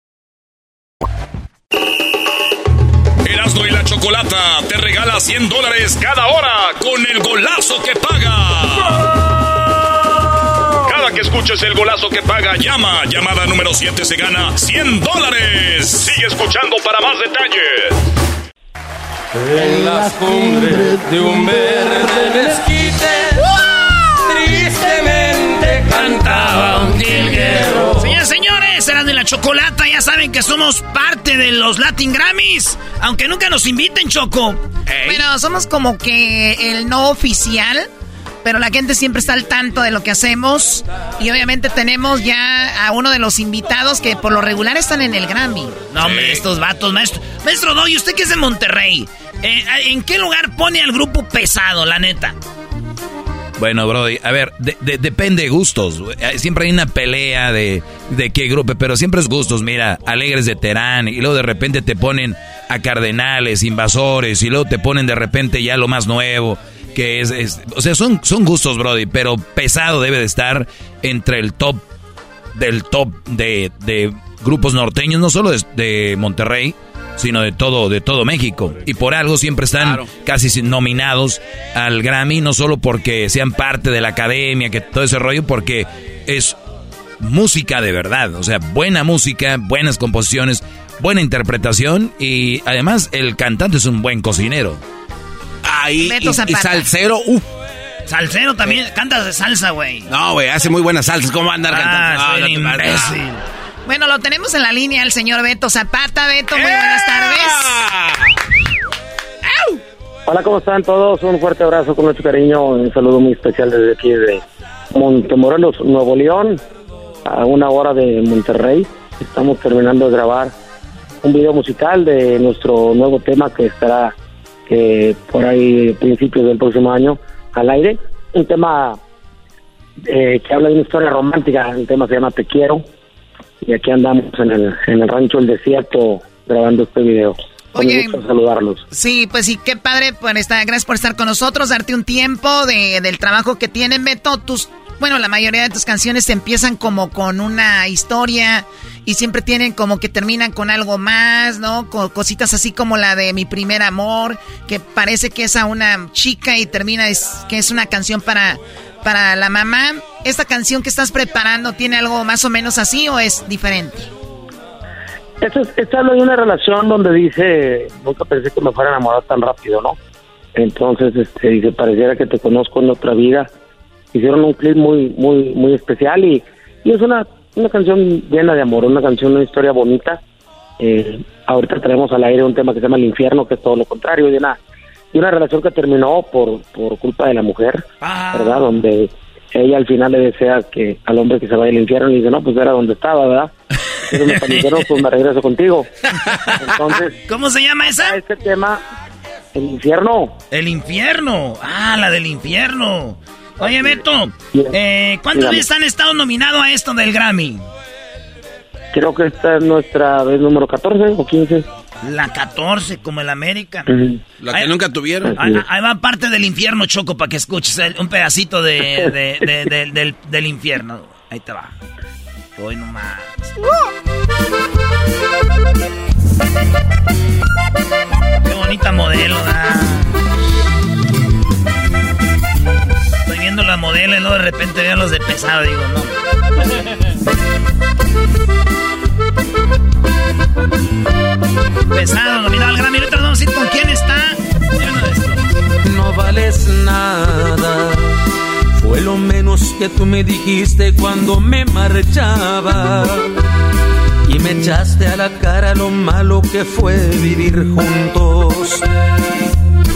Erasmo 3.25 3.65
y 3.65 3.71
la 3.71 3.83
Chocolata 3.83 4.59
te 4.67 4.77
regala 4.77 5.19
100 5.19 5.49
dólares 5.49 5.97
cada 6.01 6.27
hora 6.27 6.71
con 6.79 7.05
el 7.05 7.19
golazo 7.19 7.81
que 7.83 7.95
paga. 7.95 8.37
Cada 10.89 11.11
que 11.11 11.21
escuches 11.21 11.61
el 11.63 11.73
golazo 11.73 12.09
que 12.09 12.21
paga. 12.21 12.55
Llama. 12.57 13.05
Llamada 13.05 13.45
número 13.45 13.73
7 13.73 14.05
se 14.05 14.15
gana 14.15 14.57
100 14.57 14.99
dólares. 15.01 15.89
Sigue 15.89 16.27
escuchando 16.27 16.75
para 16.83 16.99
más 17.01 17.17
detalles. 17.19 18.21
En 19.33 19.85
las 19.85 20.11
cumbres 20.13 21.09
de 21.09 21.19
un 21.21 21.45
verde 21.45 22.31
mezquite, 22.35 23.20
chocolata. 29.31 29.87
Ya 29.87 30.01
saben 30.01 30.31
que 30.33 30.43
somos 30.43 30.81
parte 30.93 31.37
de 31.37 31.53
los 31.53 31.79
Latin 31.79 32.11
Grammys. 32.11 32.77
Aunque 32.99 33.29
nunca 33.29 33.49
nos 33.49 33.65
inviten, 33.65 34.09
Choco. 34.09 34.59
Pero 34.85 35.39
somos 35.39 35.67
como 35.67 35.97
que 35.97 36.71
el 36.71 36.89
no 36.89 37.09
oficial. 37.09 37.79
Pero 38.43 38.59
la 38.59 38.69
gente 38.71 38.93
siempre 38.93 39.19
está 39.19 39.33
al 39.33 39.45
tanto 39.45 39.81
de 39.83 39.91
lo 39.91 40.03
que 40.03 40.11
hacemos. 40.11 40.83
Y 41.21 41.29
obviamente 41.29 41.69
tenemos 41.69 42.23
ya 42.25 42.85
a 42.87 42.91
uno 42.91 43.09
de 43.09 43.19
los 43.19 43.39
invitados 43.39 44.01
que 44.01 44.17
por 44.17 44.33
lo 44.33 44.41
regular 44.41 44.75
están 44.75 45.01
en 45.01 45.15
el 45.15 45.27
Grammy. 45.27 45.69
No, 45.93 46.05
hombre, 46.07 46.31
estos 46.33 46.59
vatos, 46.59 46.91
maestro. 46.91 47.21
Maestro 47.45 47.73
Doy, 47.73 47.95
usted 47.95 48.13
que 48.15 48.23
es 48.23 48.29
de 48.29 48.35
Monterrey. 48.35 49.07
eh, 49.43 49.63
¿En 49.85 50.03
qué 50.03 50.17
lugar 50.17 50.57
pone 50.57 50.81
al 50.81 50.91
grupo 50.91 51.23
pesado, 51.29 51.85
la 51.85 51.99
neta? 51.99 52.35
Bueno, 53.61 53.87
Brody, 53.87 54.17
a 54.23 54.31
ver, 54.31 54.51
de- 54.57 54.75
de- 54.81 54.97
depende 54.97 55.43
de 55.43 55.49
gustos. 55.49 56.01
Eh, 56.19 56.39
Siempre 56.39 56.65
hay 56.65 56.71
una 56.71 56.87
pelea 56.87 57.51
de, 57.53 57.83
de 58.09 58.31
qué 58.31 58.47
grupo, 58.47 58.73
pero 58.75 58.97
siempre 58.97 59.21
es 59.21 59.27
gustos. 59.29 59.61
Mira, 59.61 59.99
Alegres 60.07 60.45
de 60.47 60.55
Terán, 60.55 61.07
y 61.07 61.17
luego 61.21 61.35
de 61.35 61.43
repente 61.43 61.83
te 61.83 61.95
ponen 61.95 62.35
a 62.69 62.79
Cardenales, 62.79 63.61
Invasores, 63.61 64.41
y 64.41 64.49
luego 64.49 64.65
te 64.65 64.79
ponen 64.79 65.05
de 65.05 65.13
repente 65.13 65.61
ya 65.61 65.77
lo 65.77 65.87
más 65.87 66.07
nuevo, 66.07 66.57
que 66.95 67.21
es... 67.21 67.29
es- 67.29 67.61
o 67.75 67.81
sea, 67.81 67.93
son, 67.93 68.19
son 68.23 68.45
gustos, 68.45 68.79
Brody, 68.79 69.05
pero 69.05 69.37
pesado 69.37 70.01
debe 70.01 70.17
de 70.17 70.25
estar 70.25 70.67
entre 71.03 71.39
el 71.39 71.53
top 71.53 71.75
del 72.55 72.83
top 72.83 73.09
de, 73.27 73.71
de 73.85 74.11
grupos 74.43 74.73
norteños, 74.73 75.21
no 75.21 75.29
solo 75.29 75.51
de, 75.51 75.61
de 75.75 76.15
Monterrey, 76.17 76.73
sino 77.17 77.41
de 77.41 77.51
todo, 77.51 77.89
de 77.89 78.01
todo 78.01 78.25
México. 78.25 78.73
Y 78.85 78.93
por 78.93 79.13
algo 79.13 79.37
siempre 79.37 79.65
están 79.65 79.99
casi 80.25 80.61
nominados 80.61 81.41
al 81.75 82.01
Grammy, 82.01 82.41
no 82.41 82.53
solo 82.53 82.77
porque 82.77 83.29
sean 83.29 83.51
parte 83.51 83.91
de 83.91 84.01
la 84.01 84.09
academia, 84.09 84.69
que 84.69 84.81
todo 84.81 85.03
ese 85.03 85.19
rollo, 85.19 85.45
porque 85.45 85.85
es 86.27 86.55
música 87.19 87.81
de 87.81 87.91
verdad. 87.91 88.35
O 88.35 88.43
sea, 88.43 88.57
buena 88.59 89.03
música, 89.03 89.57
buenas 89.59 89.97
composiciones, 89.97 90.63
buena 90.99 91.21
interpretación 91.21 92.11
y 92.19 92.61
además 92.65 93.09
el 93.11 93.35
cantante 93.35 93.77
es 93.77 93.85
un 93.85 94.01
buen 94.01 94.21
cocinero. 94.21 94.77
Ahí, 95.63 96.09
Beto 96.09 96.31
y, 96.47 96.53
salsero, 96.53 97.19
uff. 97.25 97.43
Salsero 98.05 98.55
también, 98.55 98.87
cantas 98.95 99.25
de 99.25 99.33
salsa, 99.33 99.69
güey. 99.71 100.01
No, 100.01 100.33
güey, 100.33 100.49
hace 100.49 100.69
muy 100.69 100.81
buenas 100.81 101.05
salsas. 101.05 101.31
¿Cómo 101.31 101.45
va 101.47 101.53
a 101.53 101.55
andar 101.55 101.73
Ah, 101.75 102.15
cantando? 102.17 102.59
No, 102.59 102.59
no. 102.59 103.60
Bueno, 103.91 104.07
lo 104.07 104.19
tenemos 104.19 104.55
en 104.55 104.61
la 104.61 104.71
línea 104.71 105.03
el 105.03 105.11
señor 105.11 105.43
Beto 105.43 105.69
Zapata. 105.69 106.25
Beto, 106.27 106.55
muy 106.55 106.63
buenas 106.63 107.05
tardes. 107.05 107.39
Hola, 110.25 110.41
¿cómo 110.43 110.59
están 110.59 110.81
todos? 110.81 111.21
Un 111.23 111.37
fuerte 111.41 111.65
abrazo 111.65 111.93
con 111.93 112.05
mucho 112.05 112.23
cariño. 112.23 112.67
Un 112.67 112.93
saludo 112.93 113.19
muy 113.19 113.33
especial 113.33 113.69
desde 113.69 113.91
aquí 113.91 114.13
de 114.13 114.39
Montemorelos, 114.95 115.81
Nuevo 115.81 116.15
León, 116.15 116.55
a 117.25 117.43
una 117.43 117.69
hora 117.69 117.93
de 117.93 118.21
Monterrey. 118.21 118.87
Estamos 119.19 119.59
terminando 119.59 120.05
de 120.05 120.13
grabar 120.13 120.47
un 121.23 121.33
video 121.33 121.51
musical 121.51 122.05
de 122.05 122.39
nuestro 122.39 122.93
nuevo 122.93 123.19
tema 123.19 123.53
que 123.53 123.65
estará 123.65 124.15
eh, 124.69 125.13
por 125.29 125.43
ahí 125.43 125.91
a 125.91 125.99
principios 125.99 126.45
del 126.45 126.57
próximo 126.57 126.93
año 126.93 127.19
al 127.51 127.69
aire. 127.69 127.97
Un 128.31 128.45
tema 128.45 128.93
eh, 130.05 130.39
que 130.39 130.53
habla 130.53 130.69
de 130.69 130.75
una 130.75 130.83
historia 130.83 131.09
romántica. 131.09 131.71
El 131.71 131.85
tema 131.85 132.07
se 132.07 132.13
llama 132.13 132.31
Te 132.31 132.45
Quiero. 132.45 132.81
Y 133.61 133.73
aquí 133.73 133.91
andamos 133.91 134.25
en 134.39 134.51
el, 134.51 134.75
en 134.87 135.01
el 135.01 135.07
rancho 135.07 135.39
El 135.39 135.47
Desierto 135.47 136.21
grabando 136.47 136.83
este 136.83 137.01
video. 137.01 137.35
Oye, 137.73 138.03
gusto 138.03 138.27
saludarlos. 138.27 138.85
Sí, 138.91 139.27
pues 139.31 139.45
sí, 139.45 139.57
qué 139.63 139.77
padre 139.77 140.13
por 140.13 140.37
estar, 140.37 140.65
gracias 140.65 140.85
por 140.85 140.95
estar 140.95 141.15
con 141.15 141.27
nosotros, 141.27 141.69
darte 141.69 141.95
un 141.95 142.03
tiempo 142.03 142.65
de, 142.65 142.99
del 143.01 143.17
trabajo 143.17 143.57
que 143.57 143.69
tienen, 143.69 144.03
Beto. 144.03 144.37
Tus, 144.39 144.69
bueno, 144.99 145.19
la 145.19 145.29
mayoría 145.29 145.63
de 145.63 145.69
tus 145.69 145.85
canciones 145.85 146.29
empiezan 146.29 146.75
como 146.75 147.09
con 147.11 147.39
una 147.39 147.87
historia 147.87 148.65
y 149.05 149.13
siempre 149.13 149.41
tienen 149.41 149.71
como 149.71 149.99
que 149.99 150.09
terminan 150.09 150.51
con 150.51 150.69
algo 150.69 150.97
más, 150.97 151.59
¿no? 151.59 151.89
Con 151.89 152.09
cositas 152.09 152.53
así 152.53 152.73
como 152.73 152.97
la 152.97 153.15
de 153.15 153.31
Mi 153.33 153.45
Primer 153.45 153.81
Amor, 153.83 154.37
que 154.67 154.79
parece 154.79 155.29
que 155.29 155.45
es 155.45 155.55
a 155.55 155.65
una 155.65 156.09
chica 156.11 156.57
y 156.57 156.65
termina 156.65 157.07
es, 157.07 157.25
que 157.47 157.57
es 157.57 157.71
una 157.71 157.85
canción 157.85 158.19
para, 158.19 158.57
para 159.03 159.35
la 159.35 159.49
mamá. 159.49 159.91
¿Esta 160.25 160.45
canción 160.45 160.83
que 160.83 160.89
estás 160.89 161.11
preparando 161.11 161.73
tiene 161.73 161.97
algo 161.97 162.23
más 162.23 162.45
o 162.45 162.49
menos 162.49 162.77
así 162.77 163.07
o 163.09 163.19
es 163.19 163.47
diferente? 163.49 163.97
Esto, 165.41 165.61
es- 165.61 165.73
esto 165.75 165.97
habla 165.97 166.13
de 166.13 166.21
una 166.21 166.35
relación 166.35 166.87
donde 166.87 167.11
dice, 167.13 167.87
nunca 168.05 168.25
pensé 168.25 168.51
que 168.51 168.61
me 168.61 168.71
fuera 168.71 168.91
a 168.91 168.95
enamorar 168.95 169.23
tan 169.23 169.41
rápido, 169.41 169.81
¿no? 169.81 169.93
Entonces, 170.53 171.15
este, 171.15 171.49
dice, 171.49 171.71
pareciera 171.71 172.15
que 172.15 172.25
te 172.27 172.37
conozco 172.37 172.81
en 172.81 172.89
otra 172.89 173.13
vida. 173.13 173.49
Hicieron 174.13 174.43
un 174.43 174.53
clip 174.53 174.75
muy, 174.75 175.09
muy, 175.17 175.53
muy 175.55 175.73
especial 175.73 176.23
y, 176.23 176.43
es 176.83 177.01
una, 177.01 177.25
una 177.55 177.69
canción 177.69 178.21
llena 178.29 178.53
de 178.53 178.61
amor, 178.61 178.85
una 178.85 179.01
canción, 179.01 179.33
una 179.33 179.43
historia 179.43 179.71
bonita. 179.71 180.21
Eh, 180.79 181.21
ahorita 181.47 181.79
traemos 181.79 182.11
al 182.11 182.23
aire 182.23 182.43
un 182.43 182.53
tema 182.53 182.73
que 182.73 182.79
se 182.79 182.83
llama 182.85 182.97
El 182.97 183.05
Infierno, 183.05 183.47
que 183.47 183.53
es 183.55 183.61
todo 183.61 183.75
lo 183.75 183.85
contrario, 183.85 184.27
de 184.29 184.39
de 185.11 185.19
una 185.19 185.31
relación 185.31 185.61
que 185.61 185.71
terminó 185.71 186.23
por, 186.23 186.61
por 186.73 186.97
culpa 186.97 187.27
de 187.27 187.33
la 187.33 187.41
mujer, 187.41 187.83
¿verdad? 187.99 188.59
Donde 188.59 189.09
ella 189.53 189.77
al 189.77 189.85
final 189.85 190.11
le 190.13 190.19
desea 190.19 190.61
que 190.71 190.99
al 191.05 191.17
hombre 191.17 191.39
que 191.39 191.47
se 191.47 191.55
vaya 191.55 191.71
al 191.71 191.77
infierno 191.77 192.09
y 192.09 192.15
dice, 192.15 192.29
no, 192.29 192.41
pues 192.41 192.55
era 192.55 192.71
donde 192.71 192.93
estaba, 192.93 193.27
¿verdad? 193.27 193.51
Pero 194.11 194.25
me 194.25 194.33
infierno, 194.33 194.79
pues 194.87 195.01
me 195.01 195.09
regreso 195.09 195.41
contigo. 195.41 195.85
Entonces, 196.69 197.13
¿Cómo 197.29 197.49
se 197.49 197.61
llama 197.61 197.87
esa? 197.87 198.15
Este 198.15 198.35
tema, 198.35 198.79
El 199.53 199.63
Infierno. 199.63 200.37
El 200.51 200.67
infierno. 200.67 201.53
Ah, 201.61 201.95
la 201.97 202.09
del 202.09 202.25
infierno. 202.25 203.17
Oye, 203.59 203.81
Beto, 203.83 204.31
eh, 204.73 205.19
¿cuántas 205.21 205.51
veces 205.51 205.71
han 205.71 205.83
estado 205.83 206.13
nominados 206.13 206.61
a 206.63 206.71
esto 206.71 206.93
del 206.93 207.13
Grammy? 207.13 207.59
Creo 208.93 209.13
que 209.13 209.27
esta 209.27 209.57
es 209.57 209.63
nuestra 209.63 210.23
vez 210.23 210.41
número 210.41 210.67
14 210.67 211.13
o 211.17 211.25
15. 211.25 211.63
La 212.09 212.29
14, 212.33 212.97
como 212.97 213.21
el 213.21 213.29
América. 213.29 213.83
La 214.39 214.53
que 214.61 214.67
nunca 214.67 214.89
tuvieron. 214.89 215.35
Ahí, 215.37 215.53
ahí 215.67 215.81
va 215.81 215.95
parte 216.01 216.29
del 216.29 216.43
infierno, 216.45 216.85
Choco, 216.87 217.15
para 217.15 217.29
que 217.29 217.37
escuches 217.37 217.77
el- 217.77 217.95
un 217.99 218.07
pedacito 218.09 218.61
de, 218.63 219.11
de- 219.11 219.37
de- 219.45 219.65
de- 219.65 219.91
del, 219.91 220.15
del 220.29 220.47
infierno. 220.47 221.05
Ahí 221.29 221.39
te 221.39 221.51
va. 221.53 221.69
Hoy 222.61 222.75
nomás. 222.75 223.19
Qué 228.43 228.53
bonita 228.53 228.91
modelo, 228.91 229.35
¿verdad? 229.35 229.75
Estoy 233.19 233.39
viendo 233.39 233.63
la 233.63 233.77
modelo 233.77 234.17
y 234.17 234.19
luego 234.19 234.35
de 234.35 234.41
repente 234.41 234.81
veo 234.81 234.95
los 234.95 235.11
de 235.11 235.19
pesado, 235.19 235.63
digo, 235.63 235.81
no. 235.93 236.01
Pesado, 241.89 242.41
nominado 242.43 242.75
al. 242.75 242.85
Ahorita 242.85 243.15
nos 243.17 243.23
vamos 243.23 243.39
a 243.39 243.43
ir 243.43 243.51
con 243.51 243.67
quién 243.67 243.89
está. 243.89 244.17
No 245.95 246.13
vales 246.13 246.67
nada. 246.85 247.89
Fue 248.81 249.01
lo 249.01 249.17
menos 249.17 249.61
que 249.79 249.89
tú 249.89 250.05
me 250.05 250.23
dijiste 250.23 250.93
cuando 250.93 251.39
me 251.39 251.65
marchaba. 251.65 253.05
Y 254.27 254.39
me 254.39 254.51
echaste 254.51 255.07
a 255.07 255.17
la 255.17 255.29
cara 255.39 255.75
lo 255.75 255.89
malo 255.89 256.41
que 256.41 256.63
fue 256.63 256.97
vivir 257.21 257.55
juntos. 257.75 258.81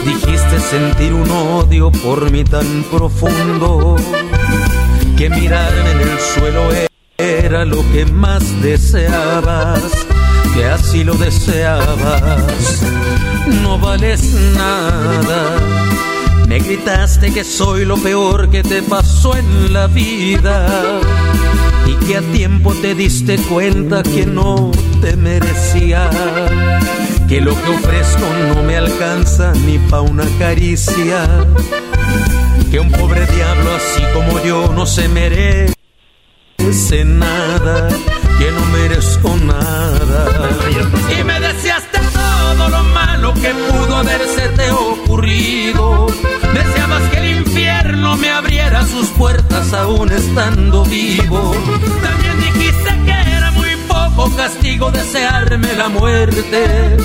Dijiste 0.06 0.60
sentir 0.60 1.14
un 1.14 1.30
odio 1.30 1.92
por 1.92 2.30
mí 2.32 2.44
tan 2.44 2.84
profundo 2.92 3.96
que 5.18 5.30
mirarme 5.30 5.92
en 5.92 6.02
el 6.02 6.20
suelo 6.20 6.70
era 7.18 7.64
lo 7.64 7.78
que 7.92 8.06
más 8.06 8.44
deseabas, 8.62 9.82
que 10.56 10.66
así 10.66 11.04
lo 11.04 11.14
deseabas. 11.16 12.82
No 13.62 13.78
vales 13.78 14.34
nada. 14.56 15.60
Me 16.48 16.60
gritaste 16.60 17.34
que 17.34 17.44
soy 17.44 17.86
lo 17.86 17.98
peor 17.98 18.50
que 18.50 18.64
te 18.64 18.82
pasó 18.82 19.36
en 19.36 19.74
la 19.74 19.88
vida 19.88 21.02
y 21.86 22.06
que 22.06 22.18
a 22.18 22.22
tiempo 22.22 22.74
te 22.76 22.96
diste 22.96 23.38
cuenta 23.38 24.04
que 24.04 24.26
no 24.26 24.72
te 25.02 25.16
merecía, 25.16 26.10
que 27.28 27.42
lo 27.42 27.60
que 27.62 27.70
ofrezco 27.70 28.26
no 28.54 28.64
me 28.64 28.78
alcanza 28.78 29.54
ni 29.66 29.80
pa' 29.80 30.02
una 30.02 30.26
caricia, 30.38 31.28
que 32.72 32.80
un 32.80 32.92
pobre 32.92 33.26
diablo 33.26 33.72
así 33.76 34.04
como 34.14 34.40
yo 34.44 34.72
no 34.74 34.86
se 34.86 35.10
merece 35.10 35.74
nada, 37.06 37.90
que 38.38 38.52
no 38.52 38.66
merezco 38.66 39.36
nada. 39.38 40.26
Y 41.18 41.24
me 41.24 41.40
deseaste 41.40 42.00
todo 42.14 42.70
lo 42.70 42.84
malo 42.84 43.34
que 43.34 43.54
pudo 43.54 43.96
haberse 43.98 44.48
te 44.50 44.72
ocurrido. 44.72 46.08
Deseabas 46.54 47.04
que 47.12 47.18
el 47.18 47.38
infierno 47.38 48.18
me 48.18 48.30
abriera 48.30 48.86
sus 48.86 49.08
puertas 49.10 49.74
aún 49.74 50.12
estando 50.12 50.84
vivo. 50.86 51.56
También 52.02 52.40
dijiste 52.42 52.90
que 53.06 53.32
era 53.38 53.52
muy 53.52 53.76
poco 53.88 54.36
castigo 54.36 54.92
desearme 54.92 55.74
la 55.74 55.90
muerte. 55.90 56.98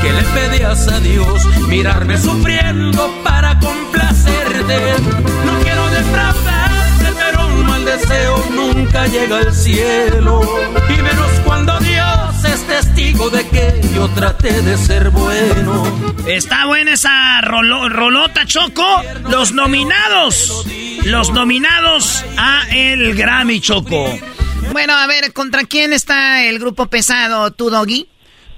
Que 0.00 0.12
le 0.12 0.22
pedías 0.22 0.88
a 0.88 1.00
Dios 1.00 1.44
mirarme 1.68 2.18
sufriendo 2.18 3.10
para 3.24 3.58
complacerte. 3.58 4.94
No 5.44 5.58
quiero 5.62 5.88
mal 5.90 6.57
deseo 7.90 8.44
nunca 8.50 9.06
llega 9.06 9.38
al 9.38 9.54
cielo. 9.54 10.40
Y 10.88 11.02
menos 11.02 11.30
cuando 11.44 11.78
Dios 11.80 12.44
es 12.44 12.66
testigo 12.66 13.30
de 13.30 13.46
que 13.48 13.80
yo 13.94 14.08
traté 14.08 14.62
de 14.62 14.76
ser 14.76 15.10
bueno. 15.10 15.84
Está 16.26 16.66
buena 16.66 16.92
esa 16.92 17.40
rolo- 17.42 17.88
rolota, 17.88 18.44
Choco. 18.46 19.02
Los 19.30 19.52
nominados. 19.52 20.64
Los 21.04 21.30
nominados 21.32 22.24
a 22.36 22.62
el 22.70 23.14
Grammy, 23.14 23.60
Choco. 23.60 24.06
Bueno, 24.72 24.92
a 24.94 25.06
ver, 25.06 25.32
¿contra 25.32 25.64
quién 25.64 25.92
está 25.92 26.44
el 26.44 26.58
grupo 26.58 26.86
pesado, 26.86 27.50
tu 27.52 27.70
doggy? 27.70 28.08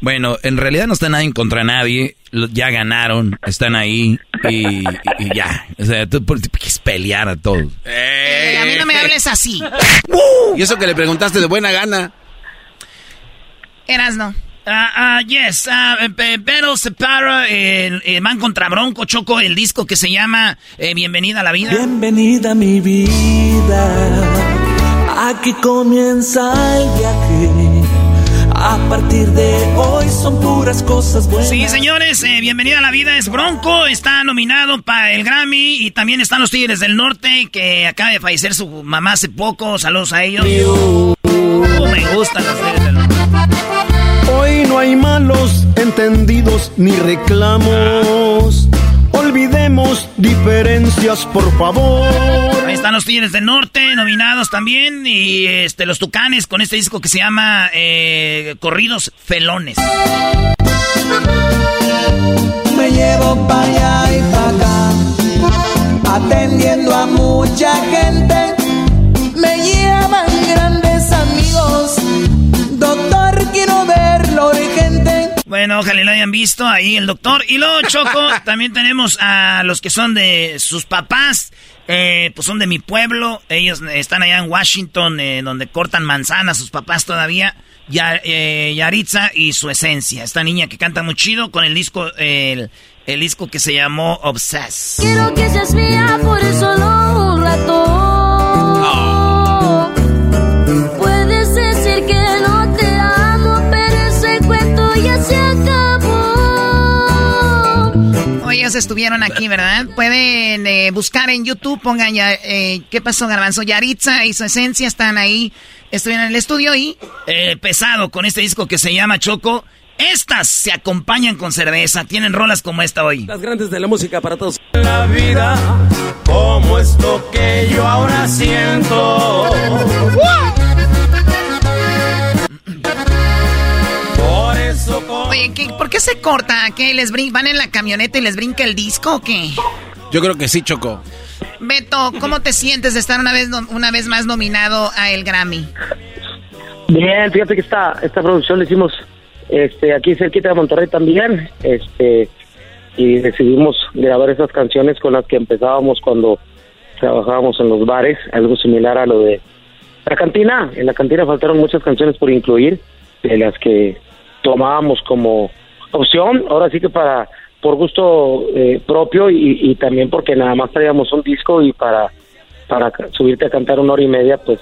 Bueno, 0.01 0.39
en 0.43 0.57
realidad 0.57 0.87
no 0.87 0.95
está 0.95 1.09
nadie 1.09 1.33
contra 1.33 1.63
nadie. 1.65 2.17
Ya 2.53 2.71
ganaron, 2.71 3.39
están 3.45 3.75
ahí 3.75 4.19
y, 4.49 4.55
y- 4.57 4.85
y 5.19 5.35
ya. 5.35 5.67
O 5.79 5.85
sea, 5.85 6.07
tú 6.07 6.25
quieres 6.25 6.79
pelear 6.79 7.29
a 7.29 7.37
todos. 7.37 7.65
Eh, 7.85 8.59
a 8.61 8.65
mí 8.65 8.73
no 8.79 8.87
me 8.87 8.97
hables 8.97 9.27
así. 9.27 9.61
Y 10.57 10.63
eso 10.63 10.77
que 10.77 10.87
le 10.87 10.95
preguntaste 10.95 11.39
de 11.41 11.47
buena 11.47 11.71
gana. 11.71 12.13
Eras 13.87 14.17
no. 14.17 14.35
Ah, 14.67 14.91
ah, 14.95 15.21
yes, 15.27 15.69
ah, 15.71 15.97
eh, 16.01 16.39
pero 16.45 16.77
separa 16.77 17.49
el, 17.49 18.03
el 18.05 18.21
Man 18.21 18.39
contra 18.39 18.69
Bronco 18.69 19.05
Choco, 19.05 19.41
el 19.41 19.55
disco 19.55 19.87
que 19.87 19.97
se 19.97 20.11
llama 20.11 20.59
eh, 20.79 20.93
Bienvenida 20.95 21.41
a 21.41 21.43
la 21.43 21.53
Vida. 21.53 21.71
Bienvenida 21.71 22.51
a 22.51 22.55
mi 22.55 22.81
vida. 22.81 24.25
Aquí 25.31 25.53
comienza 25.55 26.53
el 26.79 26.99
viaje. 26.99 27.70
A 28.63 28.77
partir 28.91 29.27
de 29.29 29.75
hoy 29.75 30.07
son 30.11 30.39
puras 30.39 30.83
cosas 30.83 31.27
buenas. 31.31 31.49
Sí, 31.49 31.67
señores, 31.67 32.23
eh, 32.25 32.41
Bienvenida 32.43 32.79
a 32.79 32.83
la 32.83 32.91
Vida 32.91 33.17
es 33.17 33.31
Bronco, 33.31 33.87
está 33.87 34.23
nominado 34.23 34.83
para 34.83 35.13
el 35.13 35.25
Grammy 35.25 35.77
y 35.77 35.91
también 35.93 36.21
están 36.21 36.43
los 36.43 36.51
Tigres 36.51 36.79
del 36.79 36.95
Norte 36.95 37.49
que 37.51 37.87
acaba 37.87 38.11
de 38.11 38.21
fallecer 38.21 38.55
su 38.55 38.69
mamá 38.83 39.13
hace 39.13 39.31
poco, 39.31 39.79
saludos 39.79 40.13
a 40.13 40.25
ellos. 40.25 40.45
Uh, 40.45 41.15
me 41.91 42.07
gustan 42.15 42.45
los 42.45 42.55
Tigres 42.61 42.85
del 42.85 42.95
Norte. 42.97 43.15
Hoy 44.31 44.65
no 44.69 44.79
hay 44.79 44.95
malos 44.95 45.67
entendidos 45.77 46.71
ni 46.77 46.93
reclamos. 46.93 48.69
Olvidemos 49.13 50.07
diferencias, 50.19 51.25
por 51.25 51.51
favor. 51.57 52.50
Están 52.81 52.95
los 52.95 53.05
Tigres 53.05 53.31
del 53.31 53.45
Norte, 53.45 53.95
nominados 53.95 54.49
también, 54.49 55.07
y 55.07 55.45
este 55.45 55.85
los 55.85 55.99
Tucanes 55.99 56.47
con 56.47 56.63
este 56.63 56.77
disco 56.77 56.99
que 56.99 57.11
se 57.11 57.19
llama 57.19 57.69
eh, 57.75 58.57
Corridos 58.59 59.13
Felones. 59.23 59.77
Me 62.79 62.91
llevo 62.91 63.47
para 63.47 63.65
allá 63.65 64.17
y 64.17 64.23
para 64.33 64.49
acá, 64.49 66.17
atendiendo 66.17 66.95
a 66.95 67.05
mucha 67.05 67.71
gente. 67.85 68.55
Me 69.37 69.59
llaman 69.59 70.27
grandes 70.49 71.13
amigos, 71.13 71.97
doctor, 72.79 73.53
quiero 73.53 73.85
verlo 73.85 74.49
urgente. 74.49 75.29
Bueno, 75.45 75.81
ojalá 75.81 76.03
lo 76.05 76.13
hayan 76.13 76.31
visto 76.31 76.67
ahí 76.67 76.97
el 76.97 77.07
doctor. 77.07 77.45
Y 77.47 77.59
luego, 77.59 77.83
Choco, 77.89 78.29
también 78.47 78.73
tenemos 78.73 79.19
a 79.21 79.65
los 79.65 79.83
que 79.83 79.91
son 79.91 80.15
de 80.15 80.57
sus 80.59 80.87
papás, 80.87 81.53
eh, 81.93 82.31
pues 82.35 82.47
son 82.47 82.61
de 82.61 82.69
mi 82.69 82.79
pueblo. 82.79 83.43
Ellos 83.49 83.83
están 83.83 84.23
allá 84.23 84.39
en 84.39 84.51
Washington, 84.51 85.19
eh, 85.19 85.43
donde 85.43 85.67
cortan 85.67 86.05
manzanas, 86.05 86.57
sus 86.57 86.71
papás 86.71 87.05
todavía. 87.05 87.57
Ya, 87.89 88.21
eh, 88.23 88.73
Yaritza 88.77 89.33
y 89.35 89.53
su 89.53 89.69
esencia. 89.71 90.23
Esta 90.23 90.45
niña 90.45 90.69
que 90.69 90.79
canta 90.79 91.03
muy 91.03 91.17
chido 91.17 91.51
con 91.51 91.65
el 91.65 91.75
disco, 91.75 92.15
el, 92.17 92.71
el 93.07 93.21
disco 93.21 93.49
que 93.49 93.59
se 93.59 93.75
llamó 93.75 94.21
Obsess. 94.23 94.99
Quiero 95.01 95.35
que 95.35 95.49
seas 95.51 95.75
mía 95.75 96.21
por. 96.23 96.41
Estuvieron 108.75 109.23
aquí, 109.23 109.49
¿verdad? 109.49 109.87
Pueden 109.95 110.67
eh, 110.67 110.91
buscar 110.93 111.29
en 111.31 111.45
YouTube, 111.45 111.81
pongan 111.81 112.15
ya, 112.15 112.33
eh, 112.33 112.83
¿qué 112.91 113.01
pasó, 113.01 113.27
Garbanzo? 113.27 113.63
Yaritza 113.63 114.25
y 114.25 114.33
su 114.33 114.45
esencia 114.45 114.87
están 114.87 115.19
ahí, 115.19 115.53
estuvieron 115.91 116.27
en 116.27 116.31
el 116.31 116.37
estudio 116.37 116.75
y 116.75 116.97
eh, 117.27 117.57
pesado 117.57 118.11
con 118.11 118.27
este 118.27 118.41
disco 118.41 118.67
que 118.67 118.79
se 118.79 118.95
llama 118.95 119.19
Choco. 119.19 119.65
Estas 119.99 120.49
se 120.49 120.73
acompañan 120.73 121.37
con 121.37 121.53
cerveza, 121.53 122.05
tienen 122.05 122.33
rolas 122.33 122.63
como 122.63 122.83
esta 122.83 123.05
hoy. 123.05 123.27
Las 123.27 123.41
grandes 123.41 123.71
de 123.71 123.81
la 123.81 123.87
música 123.87 124.21
para 124.21 124.37
todos. 124.37 124.59
La 124.73 125.07
vida, 125.07 125.59
como 126.25 126.79
esto 126.79 127.29
que 127.31 127.69
yo 127.75 127.87
ahora 127.87 128.27
siento. 128.29 129.51
Por 130.11 131.40
Oye, 135.41 135.53
¿qué- 135.55 135.73
¿por 135.79 135.89
qué 135.89 136.01
se 136.01 136.21
corta? 136.21 136.55
¿Qué 136.77 136.93
les 136.93 137.13
brin 137.13 137.33
van 137.33 137.47
en 137.47 137.57
la 137.57 137.71
camioneta 137.71 138.19
y 138.19 138.21
les 138.21 138.37
brinca 138.37 138.63
el 138.63 138.75
disco 138.75 139.17
o 139.17 139.21
qué? 139.23 139.49
Yo 140.13 140.21
creo 140.21 140.37
que 140.37 140.49
sí, 140.49 140.61
Choco. 140.61 141.01
Beto, 141.61 142.13
¿cómo 142.21 142.41
te 142.41 142.53
sientes 142.53 142.93
de 142.93 143.01
estar 143.01 143.19
una 143.21 143.33
vez, 143.33 143.49
una 143.71 143.91
vez 143.91 144.07
más 144.07 144.27
nominado 144.27 144.91
a 144.99 145.11
el 145.13 145.25
Grammy? 145.25 145.67
Bien, 146.89 147.33
fíjate 147.33 147.55
que 147.55 147.63
esta, 147.63 147.97
esta 148.03 148.21
producción 148.23 148.59
la 148.59 148.65
hicimos 148.65 148.93
este, 149.49 149.95
aquí 149.95 150.15
cerquita 150.15 150.51
de 150.51 150.55
Monterrey 150.57 150.89
también, 150.89 151.49
este, 151.63 152.29
y 152.99 153.17
decidimos 153.21 153.77
grabar 153.95 154.29
esas 154.31 154.51
canciones 154.53 154.99
con 155.01 155.15
las 155.15 155.25
que 155.27 155.37
empezábamos 155.37 156.01
cuando 156.03 156.39
trabajábamos 156.99 157.59
en 157.61 157.69
los 157.71 157.87
bares, 157.87 158.19
algo 158.33 158.57
similar 158.57 158.99
a 158.99 159.07
lo 159.07 159.21
de 159.21 159.41
la 160.05 160.17
cantina. 160.17 160.71
En 160.77 160.85
la 160.85 160.93
cantina 160.93 161.25
faltaron 161.25 161.57
muchas 161.59 161.83
canciones 161.83 162.17
por 162.19 162.31
incluir, 162.31 162.79
de 163.23 163.39
las 163.39 163.57
que 163.59 163.97
tomábamos 164.43 165.01
como 165.03 165.51
opción, 165.93 166.45
ahora 166.49 166.71
sí 166.71 166.81
que 166.81 166.89
para 166.89 167.29
por 167.61 167.75
gusto 167.75 168.47
eh, 168.55 168.81
propio 168.87 169.29
y, 169.29 169.75
también 169.75 170.09
porque 170.09 170.35
nada 170.35 170.55
más 170.55 170.71
traíamos 170.71 171.13
un 171.13 171.23
disco 171.23 171.61
y 171.63 171.73
para 171.73 172.11
para 172.69 172.93
subirte 173.11 173.47
a 173.47 173.51
cantar 173.51 173.81
una 173.81 173.95
hora 173.95 174.03
y 174.03 174.07
media, 174.07 174.39
pues 174.39 174.61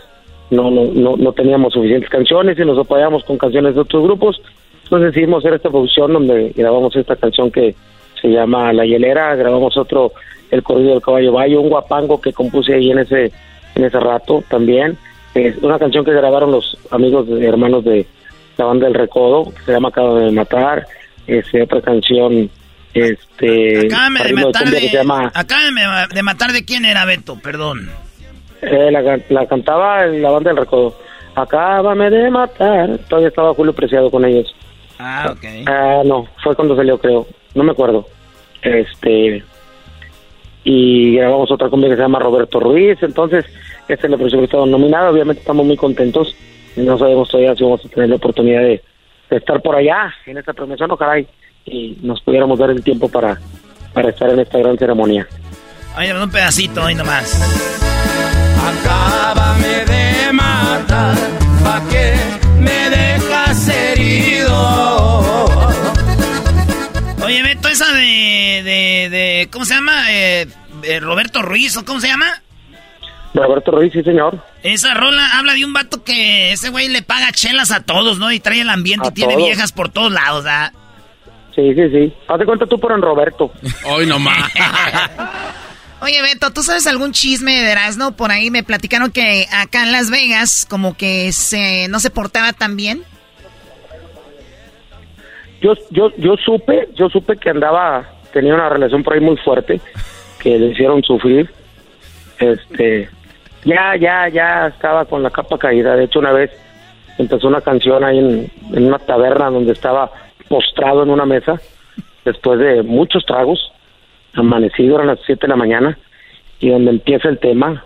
no, 0.51 0.71
no, 0.71 0.85
no, 0.95 1.17
no 1.17 1.33
teníamos 1.33 1.75
suficientes 1.75 2.09
canciones 2.09 2.59
y 2.59 2.65
nos 2.65 2.79
apoyamos 2.79 3.23
con 3.25 3.37
canciones 3.37 3.75
de 3.75 3.83
otros 3.83 4.03
grupos. 4.03 4.41
Entonces 4.85 5.13
decidimos 5.13 5.45
hacer 5.45 5.55
esta 5.57 5.69
producción 5.69 6.15
donde 6.15 6.53
grabamos 6.57 6.97
esta 6.97 7.17
canción 7.17 7.51
que 7.51 7.75
se 8.21 8.29
llama 8.29 8.73
La 8.73 8.87
Hielera, 8.87 9.37
grabamos 9.37 9.77
otro, 9.77 10.13
El 10.51 10.63
Corrido 10.63 10.93
del 10.93 11.03
Caballo 11.03 11.33
Bayo, 11.33 11.61
un 11.61 11.69
guapango 11.69 12.19
que 12.21 12.33
compuse 12.33 12.73
ahí 12.75 12.91
en 12.91 13.01
ese, 13.01 13.31
en 13.75 13.85
ese 13.85 14.01
rato 14.01 14.43
también. 14.49 14.97
Es 15.35 15.59
una 15.59 15.79
canción 15.79 16.05
que 16.05 16.13
grabaron 16.13 16.51
los 16.51 16.79
amigos 16.91 17.29
de- 17.29 17.47
hermanos 17.47 17.85
de 17.85 18.07
la 18.59 18.65
banda 18.67 18.87
del 18.87 18.95
Recodo, 18.95 19.53
que 19.55 19.63
se 19.65 19.73
llama 19.73 19.89
Acabo 19.89 20.17
de 20.17 20.33
Matar. 20.33 20.87
Este, 21.27 21.63
otra 21.63 21.81
canción, 21.81 22.51
este, 22.95 23.87
Acábame 23.87 24.21
de 24.21 24.29
de 24.29 24.33
matar 24.35 24.71
de, 24.71 24.81
se 24.81 24.89
llama 24.89 25.31
acábame 25.35 25.83
de 26.15 26.23
matar 26.23 26.53
de 26.53 26.65
quién 26.65 26.85
era 26.85 27.05
Beto, 27.05 27.39
perdón. 27.39 27.91
Eh, 28.63 28.91
la, 28.91 29.21
la 29.29 29.47
cantaba 29.47 30.05
en 30.05 30.23
la 30.23 30.31
banda 30.31 30.51
del 30.51 30.59
recodo. 30.59 30.97
Acábame 31.35 32.11
de 32.11 32.31
matar. 32.31 32.99
Todavía 33.09 33.29
estaba 33.29 33.55
Julio 33.55 33.73
Preciado 33.73 34.11
con 34.11 34.25
ellos. 34.25 34.53
Ah, 34.99 35.33
ok. 35.33 35.45
Ah, 35.67 36.03
no, 36.05 36.27
fue 36.43 36.57
cuando 36.57 36.75
salió, 36.75 36.99
creo. 36.99 37.27
No 37.55 37.63
me 37.63 37.73
acuerdo. 37.73 38.07
Este. 38.63 39.45
Y 40.65 41.17
grabamos 41.17 41.51
otra 41.53 41.69
cumbia 41.69 41.91
que 41.91 41.97
se 41.97 42.03
llama 42.03 42.19
Roberto 42.19 42.59
Ruiz. 42.59 42.99
Entonces, 43.03 43.45
esta 43.87 44.07
es 44.07 44.11
la 44.11 44.17
producción 44.17 44.41
que 44.41 44.47
estamos 44.47 44.69
nominada. 44.69 45.11
Obviamente 45.11 45.41
estamos 45.41 45.65
muy 45.65 45.77
contentos. 45.77 46.35
No 46.77 46.97
sabemos 46.99 47.29
todavía 47.29 47.55
si 47.55 47.65
vamos 47.65 47.85
a 47.85 47.89
tener 47.89 48.09
la 48.09 48.17
oportunidad 48.17 48.61
de, 48.61 48.83
de 49.31 49.37
estar 49.37 49.61
por 49.61 49.75
allá 49.77 50.15
en 50.27 50.39
esta 50.39 50.53
premiación. 50.53 50.91
Ojalá 50.91 51.19
y, 51.19 51.27
y 51.67 51.99
nos 52.03 52.21
pudiéramos 52.23 52.59
dar 52.59 52.71
el 52.71 52.83
tiempo 52.83 53.09
para, 53.09 53.39
para 53.93 54.11
estar 54.11 54.31
en 54.31 54.41
esta 54.41 54.59
gran 54.59 54.79
ceremonia. 54.79 55.27
Oye, 55.97 56.15
un 56.15 56.31
pedacito 56.31 56.85
hoy 56.85 56.95
nomás. 56.95 57.41
Acábame 58.61 59.85
de 59.85 60.33
matar, 60.33 61.17
pa' 61.65 61.83
que 61.89 62.15
me 62.61 62.91
dejas 62.91 63.69
herido. 63.69 64.55
Oye, 67.25 67.43
Beto, 67.43 67.69
esa 67.69 67.93
de, 67.93 68.63
de, 68.65 69.09
de 69.11 69.49
¿cómo 69.51 69.65
se 69.65 69.75
llama? 69.75 70.13
Eh, 70.13 70.47
eh, 70.85 71.01
Roberto 71.01 71.43
Ruiz, 71.43 71.77
¿o 71.77 71.85
cómo 71.85 72.01
se 72.01 72.09
llama? 72.09 72.27
Roberto 73.35 73.71
Ruiz, 73.73 73.93
sí, 73.93 74.03
señor. 74.03 74.43
Esa 74.63 74.95
rola 74.95 75.39
habla 75.39 75.55
de 75.55 75.65
un 75.65 75.73
vato 75.73 76.03
que 76.03 76.53
ese 76.53 76.71
güey 76.71 76.89
le 76.89 77.03
paga 77.03 77.31
chelas 77.33 77.71
a 77.71 77.83
todos, 77.85 78.19
¿no? 78.19 78.33
Y 78.33 78.41
trae 78.41 78.61
el 78.61 78.71
ambiente 78.71 79.09
A 79.09 79.11
y 79.11 79.15
tiene 79.15 79.35
todos. 79.35 79.47
viejas 79.47 79.73
por 79.73 79.91
todos 79.91 80.13
lados, 80.13 80.45
¿ah? 80.49 80.73
Sí, 81.55 81.75
sí, 81.75 81.91
sí. 81.91 82.15
Haz 82.29 82.39
de 82.39 82.47
cuenta 82.47 82.67
tú 82.67 82.79
por 82.79 82.93
en 82.93 83.03
Roberto. 83.03 83.53
Hoy 83.87 84.07
nomás. 84.07 84.51
Oye, 86.01 86.23
Beto, 86.23 86.53
¿tú 86.53 86.63
sabes 86.63 86.87
algún 86.87 87.11
chisme 87.13 87.53
de 87.61 87.73
Erasmo? 87.73 88.13
Por 88.13 88.31
ahí 88.31 88.51
me 88.51 88.63
platicaron 88.63 89.11
que 89.11 89.47
acá 89.53 89.83
en 89.83 89.91
Las 89.91 90.11
Vegas 90.11 90.65
como 90.69 90.97
que 90.97 91.33
se 91.33 91.89
no 91.89 91.99
se 91.99 92.11
portaba 92.11 92.53
tan 92.53 92.77
bien. 92.77 93.03
Yo, 95.61 95.73
yo, 95.91 96.11
yo 96.17 96.37
supe, 96.37 96.89
yo 96.95 97.09
supe 97.09 97.37
que 97.37 97.51
andaba, 97.51 98.09
tenía 98.33 98.55
una 98.55 98.69
relación 98.69 99.03
por 99.03 99.15
ahí 99.15 99.21
muy 99.21 99.37
fuerte, 99.39 99.81
que 100.39 100.57
le 100.57 100.67
hicieron 100.69 101.03
sufrir. 101.03 101.51
Este, 102.39 103.09
ya, 103.65 103.97
ya, 103.97 104.29
ya 104.29 104.69
estaba 104.69 105.05
con 105.05 105.23
la 105.23 105.31
capa 105.31 105.59
caída. 105.59 105.97
De 105.97 106.05
hecho, 106.05 106.19
una 106.19 106.33
vez 106.33 106.51
empezó 107.19 107.49
una 107.49 107.61
canción 107.61 108.05
ahí 108.05 108.19
en, 108.19 108.51
una 108.73 108.99
taberna 108.99 109.51
donde 109.51 109.73
estaba 109.73 110.11
postrado 110.49 111.03
en 111.03 111.11
una 111.11 111.27
mesa, 111.27 111.61
después 112.25 112.59
de 112.59 112.83
muchos 112.83 113.27
tragos, 113.27 113.73
amanecido, 114.35 114.97
eran 114.97 115.09
las 115.09 115.19
7 115.27 115.43
de 115.43 115.49
la 115.49 115.57
mañana, 115.57 115.99
y 116.61 116.71
donde 116.71 116.91
empieza 116.91 117.29
el 117.29 117.39
tema, 117.39 117.85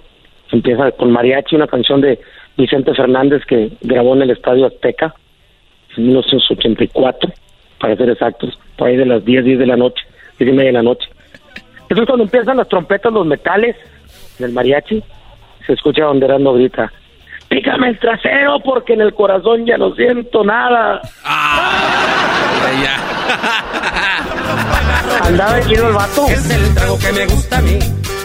empieza 0.50 0.92
con 0.92 1.10
mariachi, 1.10 1.56
una 1.56 1.66
canción 1.66 2.00
de 2.00 2.20
Vicente 2.56 2.94
Fernández 2.94 3.42
que 3.46 3.72
grabó 3.80 4.14
en 4.14 4.22
el 4.22 4.30
Estadio 4.30 4.66
Azteca 4.66 5.14
en 5.96 6.06
1984, 6.08 7.32
para 7.80 7.96
ser 7.96 8.10
exactos, 8.10 8.58
por 8.76 8.88
ahí 8.88 8.96
de 8.96 9.06
las 9.06 9.24
10, 9.24 9.44
10 9.44 9.58
de 9.58 9.66
la 9.66 9.76
noche, 9.76 10.04
10 10.38 10.50
y 10.50 10.52
media 10.52 10.68
de 10.68 10.72
la 10.72 10.82
noche. 10.82 11.08
Entonces 11.82 12.06
cuando 12.06 12.24
empiezan 12.24 12.56
las 12.56 12.68
trompetas, 12.68 13.12
los 13.12 13.26
metales 13.26 13.76
del 14.38 14.52
mariachi, 14.52 15.02
se 15.66 15.72
escucha 15.74 16.04
donde 16.04 16.26
Erasmo 16.26 16.54
grita, 16.54 16.90
pícame 17.48 17.88
el 17.90 17.98
trasero 17.98 18.58
porque 18.64 18.94
en 18.94 19.02
el 19.02 19.14
corazón 19.14 19.66
ya 19.66 19.76
no 19.76 19.94
siento 19.94 20.42
nada. 20.44 21.00
Andaba 25.22 25.58
herido 25.58 25.88
el 25.88 25.94
vato. 25.94 26.26
Es 26.28 26.48
el 26.50 26.74
trago 26.74 26.98
que 26.98 27.12
me 27.12 27.26
gusta 27.26 27.58
a 27.58 27.62
mí. 27.62 27.78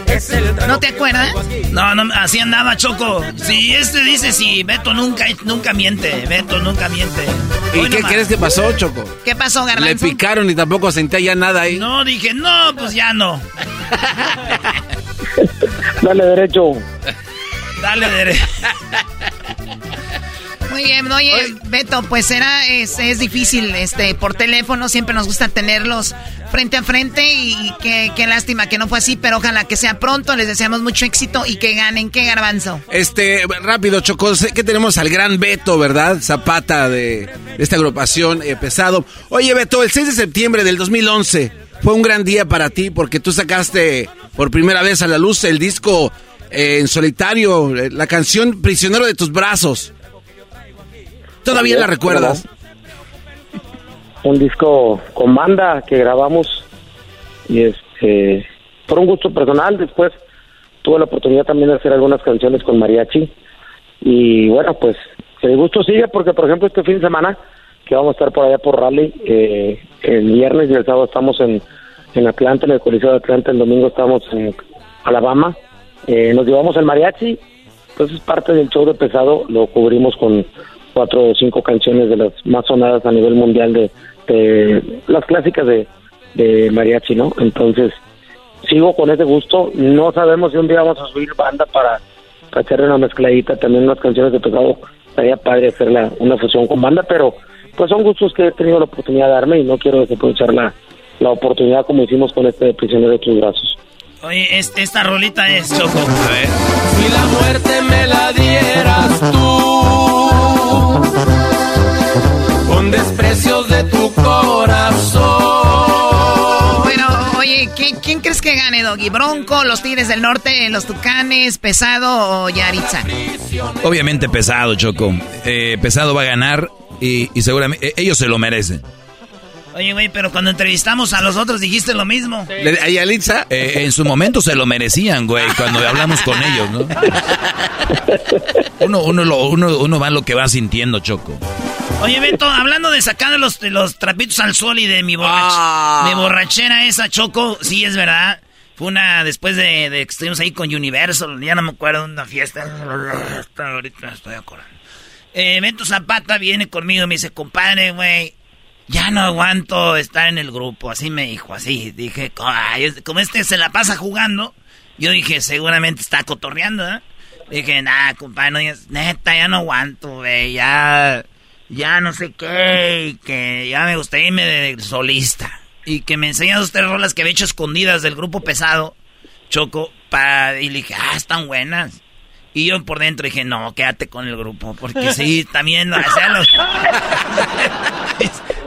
Es 0.08 0.30
el 0.32 0.56
trago 0.56 0.74
¿No 0.74 0.80
te 0.80 0.88
acuerdas? 0.88 1.34
No, 1.72 1.94
no, 1.96 2.14
así 2.16 2.40
andaba 2.40 2.76
Choco. 2.78 3.22
Si 3.36 3.74
este 3.76 4.02
dice 4.04 4.32
sí, 4.32 4.64
Beto 4.64 4.94
nunca, 4.94 5.26
nunca 5.46 5.74
miente. 5.74 6.26
Beto 6.28 6.60
nunca 6.60 6.90
miente. 6.90 7.24
¿Y 7.76 7.80
Hoy 7.80 7.90
qué 7.90 7.98
nomás. 7.98 8.12
crees 8.12 8.28
que 8.28 8.38
pasó, 8.38 8.72
Choco? 8.78 9.04
¿Qué 9.26 9.36
pasó, 9.36 9.66
Le 9.66 9.74
Garbanzo? 9.74 10.06
picaron 10.06 10.50
y 10.50 10.56
tampoco 10.56 10.92
sentía 10.92 11.20
ya 11.20 11.36
nada 11.36 11.62
ahí. 11.62 11.78
No, 11.78 12.04
dije, 12.04 12.34
no, 12.34 12.74
pues 12.78 12.94
ya 12.94 13.14
no. 13.14 13.40
Dale 16.02 16.26
derecho. 16.26 16.72
Dale, 17.82 18.10
derecho. 18.10 18.46
Muy 20.70 20.84
bien, 20.84 21.12
oye, 21.12 21.32
Beto, 21.70 22.04
pues 22.04 22.30
era, 22.30 22.68
es, 22.68 23.00
es 23.00 23.20
difícil, 23.20 23.74
este, 23.74 24.14
por 24.16 24.34
teléfono, 24.34 24.90
siempre 24.90 25.16
nos 25.16 25.26
gusta 25.26 25.48
tenerlos 25.48 26.14
frente 26.52 26.78
a 26.78 26.84
frente 26.84 27.34
y 27.34 27.74
qué, 27.82 28.12
qué 28.16 28.28
lástima 28.28 28.68
que 28.68 28.78
no 28.78 28.88
fue 28.88 28.98
así, 28.98 29.16
pero 29.16 29.38
ojalá 29.38 29.64
que 29.64 29.76
sea 29.78 30.00
pronto, 30.00 30.36
les 30.36 30.48
deseamos 30.48 30.82
mucho 30.82 31.06
éxito 31.06 31.46
y 31.46 31.56
que 31.56 31.74
ganen, 31.74 32.10
¿qué 32.10 32.26
garbanzo? 32.26 32.82
Este, 32.92 33.44
rápido, 33.62 34.02
Choco, 34.02 34.36
sé 34.36 34.52
que 34.52 34.64
tenemos 34.64 34.98
al 34.98 35.10
gran 35.10 35.40
Beto, 35.40 35.78
¿verdad? 35.78 36.20
Zapata 36.22 36.90
de, 36.90 37.28
de 37.58 37.64
esta 37.64 37.78
agrupación 37.78 38.44
eh, 38.44 38.56
pesado. 38.56 39.06
Oye, 39.30 39.54
Beto, 39.54 39.84
el 39.84 39.92
6 39.92 40.08
de 40.08 40.14
septiembre 40.14 40.64
del 40.64 40.78
2011 40.78 41.52
fue 41.82 41.94
un 41.94 42.02
gran 42.02 42.24
día 42.24 42.46
para 42.46 42.70
ti 42.70 42.90
porque 42.90 43.20
tú 43.20 43.32
sacaste 43.32 44.10
por 44.36 44.52
primera 44.52 44.82
vez 44.82 45.02
a 45.02 45.08
la 45.08 45.18
luz 45.18 45.44
el 45.44 45.60
disco 45.60 46.12
eh, 46.52 46.80
en 46.80 46.88
solitario, 46.88 47.76
eh, 47.76 47.90
la 47.92 48.08
canción 48.08 48.62
Prisionero 48.62 49.06
de 49.06 49.14
tus 49.14 49.32
brazos. 49.32 49.94
¿Todavía 51.44 51.80
la 51.80 51.88
recuerdas? 51.88 52.48
Un 54.24 54.38
disco 54.40 55.00
con 55.14 55.34
banda 55.34 55.82
que 55.88 55.98
grabamos 55.98 56.64
y 57.48 57.64
este, 57.64 58.46
por 58.86 59.00
un 59.00 59.06
gusto 59.06 59.34
personal, 59.34 59.78
después 59.78 60.12
tuve 60.82 61.00
la 61.00 61.06
oportunidad 61.06 61.46
también 61.46 61.70
de 61.70 61.76
hacer 61.76 61.94
algunas 61.94 62.22
canciones 62.22 62.64
con 62.64 62.80
mariachi 62.80 63.32
y 64.02 64.50
bueno, 64.50 64.74
pues 64.74 64.98
el 65.42 65.56
gusto 65.56 65.84
sigue 65.84 66.08
porque 66.08 66.34
por 66.34 66.46
ejemplo 66.46 66.68
este 66.68 66.84
fin 66.84 66.96
de 66.96 67.08
semana 67.08 67.38
que 67.86 67.96
vamos 67.96 68.10
a 68.10 68.18
estar 68.18 68.32
por 68.32 68.46
allá 68.46 68.58
por 68.58 68.80
Raleigh, 68.80 69.14
eh, 69.26 69.80
el 70.04 70.26
viernes 70.26 70.70
y 70.70 70.74
el 70.74 70.86
sábado 70.86 71.06
estamos 71.06 71.40
en, 71.40 71.62
en 72.14 72.28
Atlanta, 72.28 72.66
en 72.66 72.74
el 72.74 72.82
Coliseo 72.82 73.12
de 73.12 73.18
Atlanta, 73.18 73.52
el 73.52 73.60
domingo 73.60 73.88
estamos 73.88 74.24
en 74.32 74.54
Alabama, 75.06 75.56
eh, 76.06 76.34
nos 76.34 76.46
llevamos 76.46 76.78
el 76.78 76.86
mariachi, 76.86 77.38
entonces 77.92 78.20
parte 78.22 78.54
del 78.54 78.70
show 78.70 78.86
de 78.86 78.94
pesado 78.94 79.44
lo 79.50 79.66
cubrimos 79.68 80.16
con 80.18 80.46
cuatro 80.94 81.30
o 81.30 81.36
cinco 81.36 81.62
canciones 81.64 82.10
de 82.10 82.18
las 82.18 82.34
más 82.46 82.66
sonadas 82.66 83.06
a 83.06 83.12
nivel 83.12 83.34
mundial 83.36 83.74
de, 83.74 83.90
de 84.28 84.82
las 85.08 85.26
clásicas 85.26 85.66
de, 85.66 85.88
mariachi, 86.72 87.16
¿no? 87.16 87.32
Entonces 87.40 87.92
sigo 88.70 88.94
con 88.96 89.10
ese 89.10 89.24
gusto, 89.24 89.72
no 89.74 90.12
sabemos 90.12 90.52
si 90.52 90.58
un 90.58 90.68
día 90.68 90.82
vamos 90.84 91.00
a 91.00 91.06
subir 91.08 91.30
banda 91.36 91.66
para, 91.66 92.00
para 92.50 92.62
hacerle 92.62 92.86
una 92.88 92.98
mezcladita, 93.00 93.56
también 93.56 93.84
unas 93.86 94.00
canciones 94.00 94.32
de 94.34 94.40
pesado, 94.40 94.78
estaría 95.10 95.38
padre 95.38 95.70
hacer 95.70 95.90
la- 95.92 96.12
una 96.20 96.38
fusión 96.38 96.68
con 96.68 96.82
banda, 96.82 97.04
pero 97.04 97.34
pues 97.76 97.90
son 97.90 98.04
gustos 98.04 98.34
que 98.34 98.48
he 98.48 98.52
tenido 98.52 98.80
la 98.80 98.86
oportunidad 98.86 99.28
de 99.28 99.34
darme 99.34 99.60
y 99.60 99.64
no 99.64 99.78
quiero 99.78 100.00
desaprovechar 100.02 100.54
la, 100.54 100.74
la 101.20 101.30
oportunidad 101.32 101.86
como 101.86 102.04
hicimos 102.04 102.34
con 102.34 102.46
este 102.48 102.66
de 102.66 102.74
prisionero 102.74 103.12
de 103.12 103.20
tus 103.20 103.38
brazos. 103.40 103.78
Oye, 104.24 104.58
es- 104.60 104.72
esta 104.76 105.04
rolita 105.04 105.48
es 105.50 105.70
Choco. 105.70 106.00
Si 106.98 107.10
la 107.12 107.26
muerte 107.26 107.82
me 107.84 108.08
la 108.08 108.34
dieras 108.34 109.20
tú, 109.32 111.02
con 112.68 112.92
desprecios 112.92 113.70
de 113.70 113.84
tu 113.86 114.12
corazón. 114.14 115.24
Bueno, 116.84 117.08
oye, 117.38 117.70
¿quién, 117.76 117.98
quién 117.98 118.20
crees 118.20 118.42
que 118.42 118.56
gane, 118.56 118.82
Doggy? 118.84 119.10
¿Bronco, 119.10 119.64
los 119.64 119.82
Tigres 119.84 120.08
del 120.08 120.22
Norte, 120.22 120.68
los 120.70 120.86
Tucanes, 120.86 121.58
Pesado 121.60 122.44
o 122.44 122.50
Yaritza? 122.50 123.04
Obviamente 123.84 124.28
pesado, 124.30 124.76
Choco. 124.76 125.14
Eh, 125.46 125.78
pesado 125.82 126.14
va 126.16 126.24
a 126.24 126.26
ganar 126.26 126.70
y, 127.00 127.30
y 127.34 127.42
seguramente 127.44 127.88
eh, 127.90 127.94
ellos 127.98 128.18
se 128.18 128.28
lo 128.28 128.38
merecen. 128.40 128.82
Oye, 129.78 129.94
güey, 129.94 130.10
pero 130.10 130.32
cuando 130.32 130.50
entrevistamos 130.52 131.14
a 131.14 131.22
los 131.22 131.36
otros 131.36 131.62
dijiste 131.62 131.94
lo 131.94 132.04
mismo. 132.04 132.48
¿Y 132.88 132.98
Alitza? 132.98 133.46
Eh, 133.50 133.74
en 133.84 133.92
su 133.92 134.04
momento 134.06 134.42
se 134.42 134.56
lo 134.56 134.66
merecían, 134.66 135.28
güey, 135.28 135.46
cuando 135.56 135.88
hablamos 135.88 136.20
con 136.22 136.42
ellos, 136.42 136.72
¿no? 136.72 136.88
Uno, 138.80 139.02
uno, 139.04 139.26
lo- 139.26 139.48
uno, 139.50 139.78
uno 139.80 140.00
va 140.00 140.10
lo 140.10 140.22
que 140.24 140.34
va 140.34 140.48
sintiendo, 140.48 141.00
Choco. 141.00 141.38
Oye, 142.02 142.20
Beto, 142.20 142.48
hablando 142.48 142.92
de 142.92 143.02
sacar 143.02 143.38
los, 143.40 143.60
de 143.60 143.70
los 143.72 143.98
trapitos 143.98 144.40
al 144.40 144.54
sol 144.56 144.78
y 144.80 144.86
de 144.86 145.04
mi, 145.04 145.16
borrach- 145.16 146.08
mi 146.08 146.14
borrachera 146.14 146.86
esa, 146.86 147.10
Choco, 147.10 147.58
sí 147.62 147.86
es 147.86 147.96
verdad. 147.96 148.40
Fue 148.76 148.88
una, 148.88 149.24
después 149.24 149.56
de, 149.56 149.90
de 149.90 150.06
que 150.06 150.12
estuvimos 150.12 150.40
ahí 150.40 150.52
con 150.52 150.74
Universal, 150.74 151.40
ya 151.42 151.56
no 151.56 151.64
me 151.64 151.72
acuerdo, 151.72 152.06
una 152.06 152.26
fiesta. 152.26 152.64
Ahorita 153.58 154.08
me 154.08 154.14
estoy 154.14 154.36
acordando. 154.36 154.72
Eh, 155.34 155.60
Beto 155.62 155.86
Zapata 155.86 156.38
viene 156.38 156.68
conmigo 156.70 157.04
y 157.04 157.08
me 157.08 157.16
dice, 157.16 157.32
compadre, 157.32 157.92
güey, 157.92 158.36
ya 158.88 159.12
no 159.12 159.22
aguanto 159.22 159.96
estar 159.98 160.28
en 160.28 160.38
el 160.38 160.52
grupo. 160.52 160.92
Así 160.92 161.10
me 161.10 161.24
dijo, 161.28 161.54
así. 161.54 161.92
Dije, 161.92 162.32
"Ay, 162.44 162.86
es- 162.86 163.02
como 163.04 163.20
este 163.20 163.44
se 163.44 163.58
la 163.58 163.70
pasa 163.70 163.96
jugando, 163.98 164.54
yo 164.98 165.12
dije, 165.12 165.42
seguramente 165.42 166.02
está 166.02 166.24
cotorreando, 166.24 166.88
¿eh? 166.88 167.02
Dije, 167.50 167.82
nah, 167.82 168.14
compadre, 168.14 168.52
no 168.52 168.60
neta, 168.90 169.36
ya 169.36 169.48
no 169.48 169.58
aguanto, 169.58 170.16
güey, 170.18 170.54
ya, 170.54 171.24
ya 171.70 172.02
no 172.02 172.12
sé 172.14 172.34
qué, 172.34 173.10
y 173.12 173.16
que 173.26 173.70
ya 173.70 173.86
me 173.86 173.96
gustaría 173.96 174.28
irme 174.28 174.46
de 174.46 174.80
solista. 174.82 175.62
Y 175.86 176.02
que 176.02 176.18
me 176.18 176.28
enseñan 176.28 176.60
dos 176.60 176.74
tres 176.74 176.86
rolas 176.86 177.14
que 177.14 177.22
había 177.22 177.32
hecho 177.32 177.46
escondidas 177.46 178.02
del 178.02 178.16
grupo 178.16 178.42
pesado, 178.42 178.96
Choco, 179.50 179.92
pa, 180.10 180.56
y 180.60 180.68
le 180.70 180.80
dije, 180.80 180.94
ah, 180.96 181.16
están 181.16 181.48
buenas. 181.48 182.02
Y 182.54 182.66
yo 182.66 182.84
por 182.84 183.00
dentro 183.00 183.24
dije, 183.26 183.46
no, 183.46 183.74
quédate 183.76 184.08
con 184.10 184.28
el 184.28 184.36
grupo, 184.36 184.74
porque 184.74 185.14
sí, 185.14 185.48
también, 185.50 185.94
o 185.94 186.02
sea, 186.02 186.34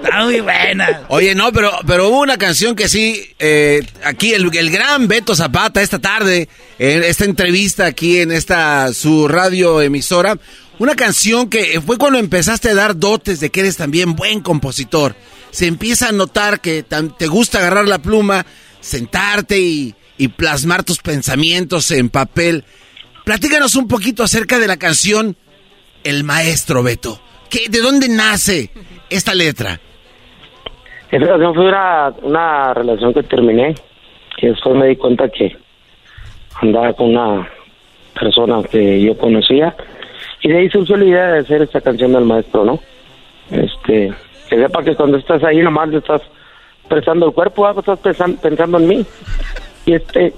está 0.03 0.25
muy 0.25 0.41
buena. 0.41 1.03
Oye, 1.09 1.35
no, 1.35 1.53
pero, 1.53 1.73
pero 1.87 2.09
hubo 2.09 2.21
una 2.21 2.39
canción 2.39 2.75
que 2.75 2.89
sí, 2.89 3.35
eh, 3.39 3.83
aquí 4.05 4.33
el, 4.33 4.55
el 4.57 4.71
gran 4.71 5.09
Beto 5.09 5.35
Zapata 5.35 5.83
esta 5.83 5.99
tarde, 5.99 6.49
en 6.79 7.05
esta 7.05 7.25
entrevista 7.25 7.87
aquí 7.87 8.19
en 8.19 8.33
esta 8.33 8.93
su 8.93 9.29
radio 9.29 9.81
emisora, 9.83 10.39
una 10.79 10.95
canción 10.95 11.51
que 11.51 11.81
fue 11.85 11.99
cuando 11.99 12.19
empezaste 12.19 12.71
a 12.71 12.75
dar 12.75 12.97
dotes 12.99 13.41
de 13.41 13.51
que 13.51 13.61
eres 13.61 13.77
también 13.77 14.17
buen 14.17 14.41
compositor. 14.41 15.15
Se 15.51 15.67
empieza 15.67 16.09
a 16.09 16.13
notar 16.13 16.61
que 16.61 16.85
te 17.19 17.27
gusta 17.27 17.59
agarrar 17.59 17.87
la 17.89 17.99
pluma, 17.99 18.47
sentarte 18.81 19.59
y, 19.61 19.95
y 20.17 20.29
plasmar 20.29 20.85
tus 20.85 20.99
pensamientos 20.99 21.91
en 21.91 22.09
papel. 22.09 22.65
Platícanos 23.25 23.75
un 23.75 23.89
poquito 23.89 24.23
acerca 24.23 24.59
de 24.59 24.69
la 24.69 24.79
canción 24.79 25.37
El 26.05 26.25
Maestro 26.25 26.83
Beto. 26.83 27.21
¿Qué, 27.51 27.69
¿De 27.69 27.81
dónde 27.81 28.09
nace 28.09 28.71
esta 29.11 29.35
letra? 29.35 29.81
Esa 31.11 31.27
canción 31.27 31.55
fue 31.55 31.69
una, 31.69 32.13
una 32.23 32.75
relación 32.75 33.13
que 33.13 33.23
terminé, 33.23 33.75
que 34.37 34.49
después 34.49 34.77
me 34.77 34.87
di 34.89 34.97
cuenta 34.97 35.29
que 35.29 35.57
andaba 36.63 36.93
con 36.93 37.11
una 37.17 37.49
persona 38.19 38.63
que 38.71 39.01
yo 39.03 39.17
conocía, 39.19 39.75
y 40.43 40.49
de 40.49 40.59
ahí 40.59 40.71
surgió 40.71 40.97
la 40.97 41.05
idea 41.05 41.27
de 41.33 41.39
hacer 41.41 41.63
esta 41.63 41.81
canción 41.81 42.13
del 42.13 42.25
maestro, 42.25 42.65
¿no? 42.65 42.79
Este, 43.51 44.13
que 44.49 44.57
sepa 44.57 44.83
que 44.85 44.95
cuando 44.95 45.19
estás 45.19 45.43
ahí 45.45 45.59
nomás 45.59 45.89
le 45.89 45.99
estás 45.99 46.23
prestando 46.89 47.27
el 47.27 47.33
cuerpo, 47.33 47.67
ah, 47.67 47.75
estás 47.77 47.99
pensan- 48.01 48.39
pensando 48.41 48.79
en 48.79 48.89
mí. 48.89 49.07
Y 49.87 49.95
este, 49.95 50.33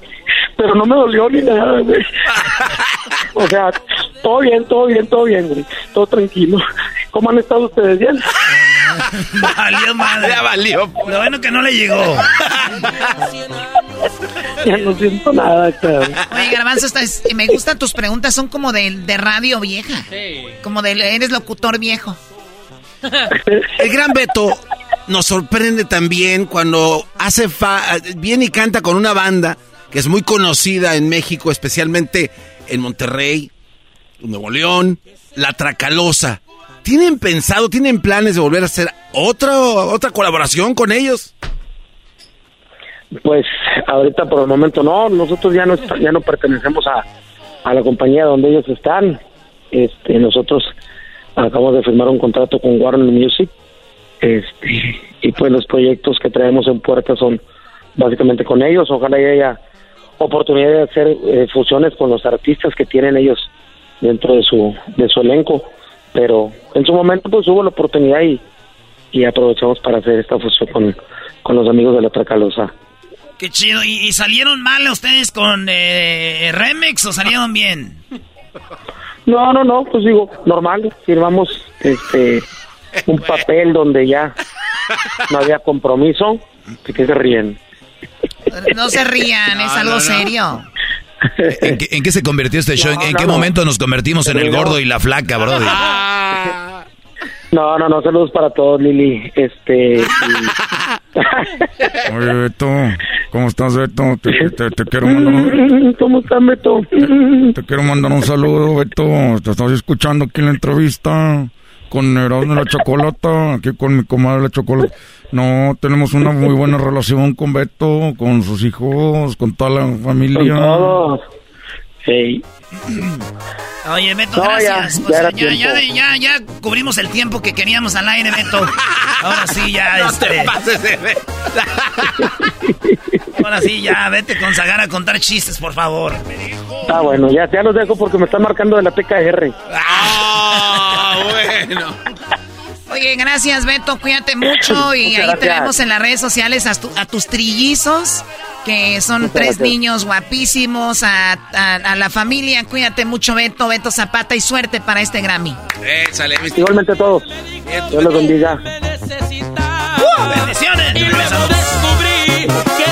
pero 0.56 0.74
no 0.74 0.84
me 0.86 0.94
dolió 0.96 1.28
ni 1.28 1.42
nada, 1.42 1.80
güey. 1.80 2.02
O 3.34 3.46
sea, 3.46 3.70
todo 4.22 4.40
bien, 4.40 4.62
todo 4.66 4.86
bien, 4.86 5.06
todo 5.06 5.24
bien, 5.24 5.48
güey. 5.48 5.64
Todo 5.94 6.06
tranquilo. 6.06 6.58
¿Cómo 7.10 7.30
han 7.30 7.38
estado 7.38 7.62
ustedes? 7.64 7.98
¿Bien? 7.98 8.18
Valió 9.56 9.94
madre. 9.94 10.28
Ya 10.28 10.42
valió. 10.42 10.92
Lo 11.06 11.18
bueno 11.18 11.40
que 11.40 11.50
no 11.50 11.62
le 11.62 11.72
llegó. 11.72 12.16
Ya 14.64 14.76
no 14.78 14.96
siento 14.96 15.32
nada, 15.32 15.72
cabrón. 15.80 16.12
Oye, 16.32 16.50
Garbanzo, 16.50 16.86
estás- 16.86 17.22
me 17.34 17.46
gustan 17.46 17.78
tus 17.78 17.92
preguntas, 17.92 18.34
son 18.34 18.48
como 18.48 18.72
de, 18.72 18.90
de 18.90 19.16
radio 19.16 19.60
vieja. 19.60 20.04
Como 20.62 20.82
de, 20.82 20.92
eres 21.14 21.30
locutor 21.30 21.78
viejo. 21.78 22.16
El 23.78 23.88
gran 23.92 24.12
Beto 24.12 24.56
nos 25.08 25.26
sorprende 25.26 25.84
también 25.84 26.46
cuando 26.46 27.06
hace 27.18 27.48
fa 27.48 27.82
viene 28.16 28.44
y 28.46 28.48
canta 28.48 28.80
con 28.80 28.96
una 28.96 29.12
banda 29.12 29.58
que 29.90 29.98
es 29.98 30.06
muy 30.06 30.22
conocida 30.22 30.94
en 30.94 31.08
México, 31.08 31.50
especialmente 31.50 32.30
en 32.68 32.80
Monterrey, 32.80 33.50
Nuevo 34.20 34.50
León, 34.50 35.00
La 35.34 35.52
Tracalosa. 35.52 36.40
¿Tienen 36.82 37.18
pensado, 37.18 37.68
tienen 37.68 38.00
planes 38.00 38.34
de 38.34 38.40
volver 38.40 38.62
a 38.62 38.66
hacer 38.66 38.88
otra, 39.12 39.58
otra 39.58 40.10
colaboración 40.10 40.74
con 40.74 40.92
ellos? 40.92 41.34
Pues 43.22 43.44
ahorita 43.86 44.24
por 44.26 44.40
el 44.40 44.46
momento 44.46 44.82
no, 44.82 45.08
nosotros 45.08 45.52
ya 45.52 45.66
no 45.66 45.74
ya 46.00 46.12
no 46.12 46.20
pertenecemos 46.20 46.86
a, 46.86 47.04
a 47.64 47.74
la 47.74 47.82
compañía 47.82 48.24
donde 48.24 48.48
ellos 48.48 48.68
están. 48.68 49.20
Este, 49.70 50.18
nosotros 50.18 50.64
acabamos 51.36 51.74
de 51.74 51.82
firmar 51.82 52.08
un 52.08 52.18
contrato 52.18 52.58
con 52.58 52.80
Warner 52.80 53.10
Music. 53.10 53.48
Este, 54.20 55.00
y 55.20 55.32
pues 55.32 55.52
los 55.52 55.66
proyectos 55.66 56.18
que 56.20 56.30
traemos 56.30 56.66
en 56.68 56.80
puerta 56.80 57.16
son 57.16 57.40
básicamente 57.96 58.44
con 58.44 58.62
ellos. 58.62 58.90
Ojalá 58.90 59.16
haya 59.16 59.60
oportunidad 60.18 60.70
de 60.70 60.82
hacer 60.82 61.08
eh, 61.08 61.46
fusiones 61.52 61.94
con 61.96 62.10
los 62.10 62.24
artistas 62.24 62.74
que 62.74 62.86
tienen 62.86 63.16
ellos 63.16 63.38
dentro 64.00 64.34
de 64.34 64.42
su 64.42 64.74
de 64.96 65.08
su 65.08 65.20
elenco, 65.20 65.62
pero 66.12 66.52
en 66.74 66.84
su 66.84 66.92
momento 66.92 67.28
pues 67.30 67.46
hubo 67.48 67.62
la 67.62 67.70
oportunidad 67.70 68.20
y, 68.20 68.40
y 69.12 69.24
aprovechamos 69.24 69.78
para 69.80 69.98
hacer 69.98 70.20
esta 70.20 70.38
fusión 70.38 70.70
con, 70.72 70.96
con 71.42 71.56
los 71.56 71.68
amigos 71.68 71.96
de 71.96 72.02
la 72.02 72.10
Tracalosa. 72.10 72.72
Qué 73.38 73.50
chido. 73.50 73.82
¿Y, 73.82 74.06
y 74.06 74.12
salieron 74.12 74.62
mal 74.62 74.86
ustedes 74.88 75.32
con 75.32 75.66
eh, 75.68 76.50
Remix 76.52 77.04
o 77.06 77.12
salieron 77.12 77.52
bien? 77.54 77.96
No, 79.26 79.52
no, 79.52 79.64
no, 79.64 79.84
pues 79.84 80.04
digo, 80.04 80.30
normal, 80.46 80.94
firmamos 81.04 81.66
este 81.80 82.42
un 83.06 83.18
papel 83.26 83.72
donde 83.72 84.06
ya 84.06 84.34
no 85.30 85.38
había 85.38 85.58
compromiso, 85.58 86.38
¿de 86.86 86.92
qué 86.92 87.06
se 87.06 87.14
ríen? 87.14 87.58
No 88.74 88.88
se 88.90 89.04
rían, 89.04 89.60
es 89.60 89.72
algo 89.72 90.00
serio. 90.00 90.62
¿En 91.60 91.78
qué, 91.78 91.88
en 91.92 92.02
qué 92.02 92.12
se 92.12 92.22
convirtió 92.22 92.60
este 92.60 92.76
show? 92.76 92.92
¿En, 92.92 92.98
No, 92.98 93.04
en 93.06 93.12
no, 93.12 93.18
qué 93.18 93.26
no. 93.26 93.32
momento 93.32 93.64
nos 93.64 93.78
convertimos 93.78 94.26
en 94.28 94.38
el 94.38 94.50
gordo 94.50 94.78
y 94.80 94.84
la 94.84 95.00
flaca, 95.00 95.38
brother? 95.38 95.68
No, 97.52 97.78
no, 97.78 97.86
no, 97.86 98.00
saludos 98.00 98.30
para 98.30 98.48
todos, 98.48 98.80
Lili. 98.80 99.30
Este, 99.34 99.96
y- 99.98 100.04
Oye, 102.16 102.32
Beto, 102.32 102.66
¿cómo 103.30 103.48
estás, 103.48 103.76
Beto? 103.76 104.16
Te, 104.22 104.30
te- 104.50 104.70
te 104.70 104.84
quiero 104.86 105.06
mandar 105.08 105.34
un, 105.34 105.92
¿Cómo 105.98 106.20
estás, 106.20 106.44
Beto? 106.46 106.80
te 106.90 107.62
quiero 107.64 107.82
mandar 107.82 108.10
un 108.10 108.22
saludo, 108.22 108.76
Beto. 108.76 109.04
Te 109.44 109.50
estás 109.50 109.70
escuchando 109.72 110.24
aquí 110.24 110.40
en 110.40 110.46
la 110.46 110.52
entrevista 110.52 111.46
con 111.92 112.16
Erasmo 112.16 112.54
la 112.54 112.64
Chocolata, 112.64 113.52
aquí 113.54 113.76
con 113.76 113.94
mi 113.94 114.04
comadre 114.04 114.44
la 114.44 114.48
Chocolata. 114.48 114.94
No, 115.30 115.76
tenemos 115.78 116.14
una 116.14 116.32
muy 116.32 116.54
buena 116.54 116.78
relación 116.78 117.34
con 117.34 117.52
Beto, 117.52 118.14
con 118.16 118.42
sus 118.42 118.64
hijos, 118.64 119.36
con 119.36 119.54
toda 119.54 119.70
la 119.70 119.96
familia. 119.98 121.18
Hey. 122.04 122.42
Oye, 123.90 124.14
Beto, 124.14 124.36
No, 124.36 124.44
ya, 124.60 124.76
gracias. 124.76 124.98
ya 125.08 125.30
Pues, 125.30 125.34
ya, 125.34 125.52
ya, 125.52 125.80
ya, 125.80 126.16
ya 126.16 126.40
cubrimos 126.60 126.98
el 126.98 127.08
tiempo 127.10 127.42
que 127.42 127.52
queríamos 127.52 127.96
al 127.96 128.08
aire, 128.08 128.30
Beto. 128.30 128.64
Ahora 129.22 129.46
sí, 129.46 129.72
ya, 129.72 129.98
este. 130.08 130.44
Ahora 133.44 133.60
sí, 133.60 133.82
ya, 133.82 134.08
vete 134.08 134.38
con 134.38 134.54
Zagar 134.54 134.80
a 134.80 134.88
contar 134.88 135.18
chistes, 135.20 135.58
por 135.58 135.72
favor. 135.74 136.14
Ah, 136.88 137.00
bueno, 137.00 137.30
ya, 137.30 137.50
ya 137.50 137.62
los 137.62 137.74
dejo 137.74 137.96
porque 137.96 138.18
me 138.18 138.24
están 138.26 138.42
marcando 138.42 138.76
de 138.76 138.82
la 138.82 138.90
TKR. 138.92 139.52
Ah, 139.72 141.18
bueno. 141.24 141.94
Oye, 142.92 143.16
gracias 143.16 143.64
Beto, 143.64 143.98
cuídate 143.98 144.36
mucho 144.36 144.94
y 144.94 145.06
Muchas 145.08 145.18
ahí 145.20 145.26
gracias. 145.26 145.40
tenemos 145.40 145.80
en 145.80 145.88
las 145.88 145.98
redes 145.98 146.20
sociales 146.20 146.66
a, 146.66 146.74
tu- 146.74 146.90
a 146.96 147.06
tus 147.06 147.26
trillizos, 147.26 148.24
que 148.64 149.00
son 149.00 149.22
Muchas 149.22 149.32
tres 149.34 149.46
gracias. 149.56 149.68
niños 149.68 150.04
guapísimos, 150.04 151.02
a, 151.02 151.32
a- 151.32 151.74
a 151.76 151.96
la 151.96 152.10
familia, 152.10 152.64
cuídate 152.64 153.04
mucho 153.04 153.34
Beto, 153.34 153.68
Beto 153.68 153.90
Zapata 153.90 154.34
y 154.34 154.40
suerte 154.40 154.80
para 154.80 155.00
este 155.00 155.20
Grammy. 155.20 155.56
Échale, 156.08 156.36
Igualmente 156.56 156.92
a 156.92 156.96
todos. 156.96 157.22
Dios 157.90 158.02
los 158.04 158.14
bendiga. 158.14 158.54
Bendiciones. 160.36 160.94
Regresamos. 160.94 161.48
descubrí 161.48 162.46
que 162.76 162.91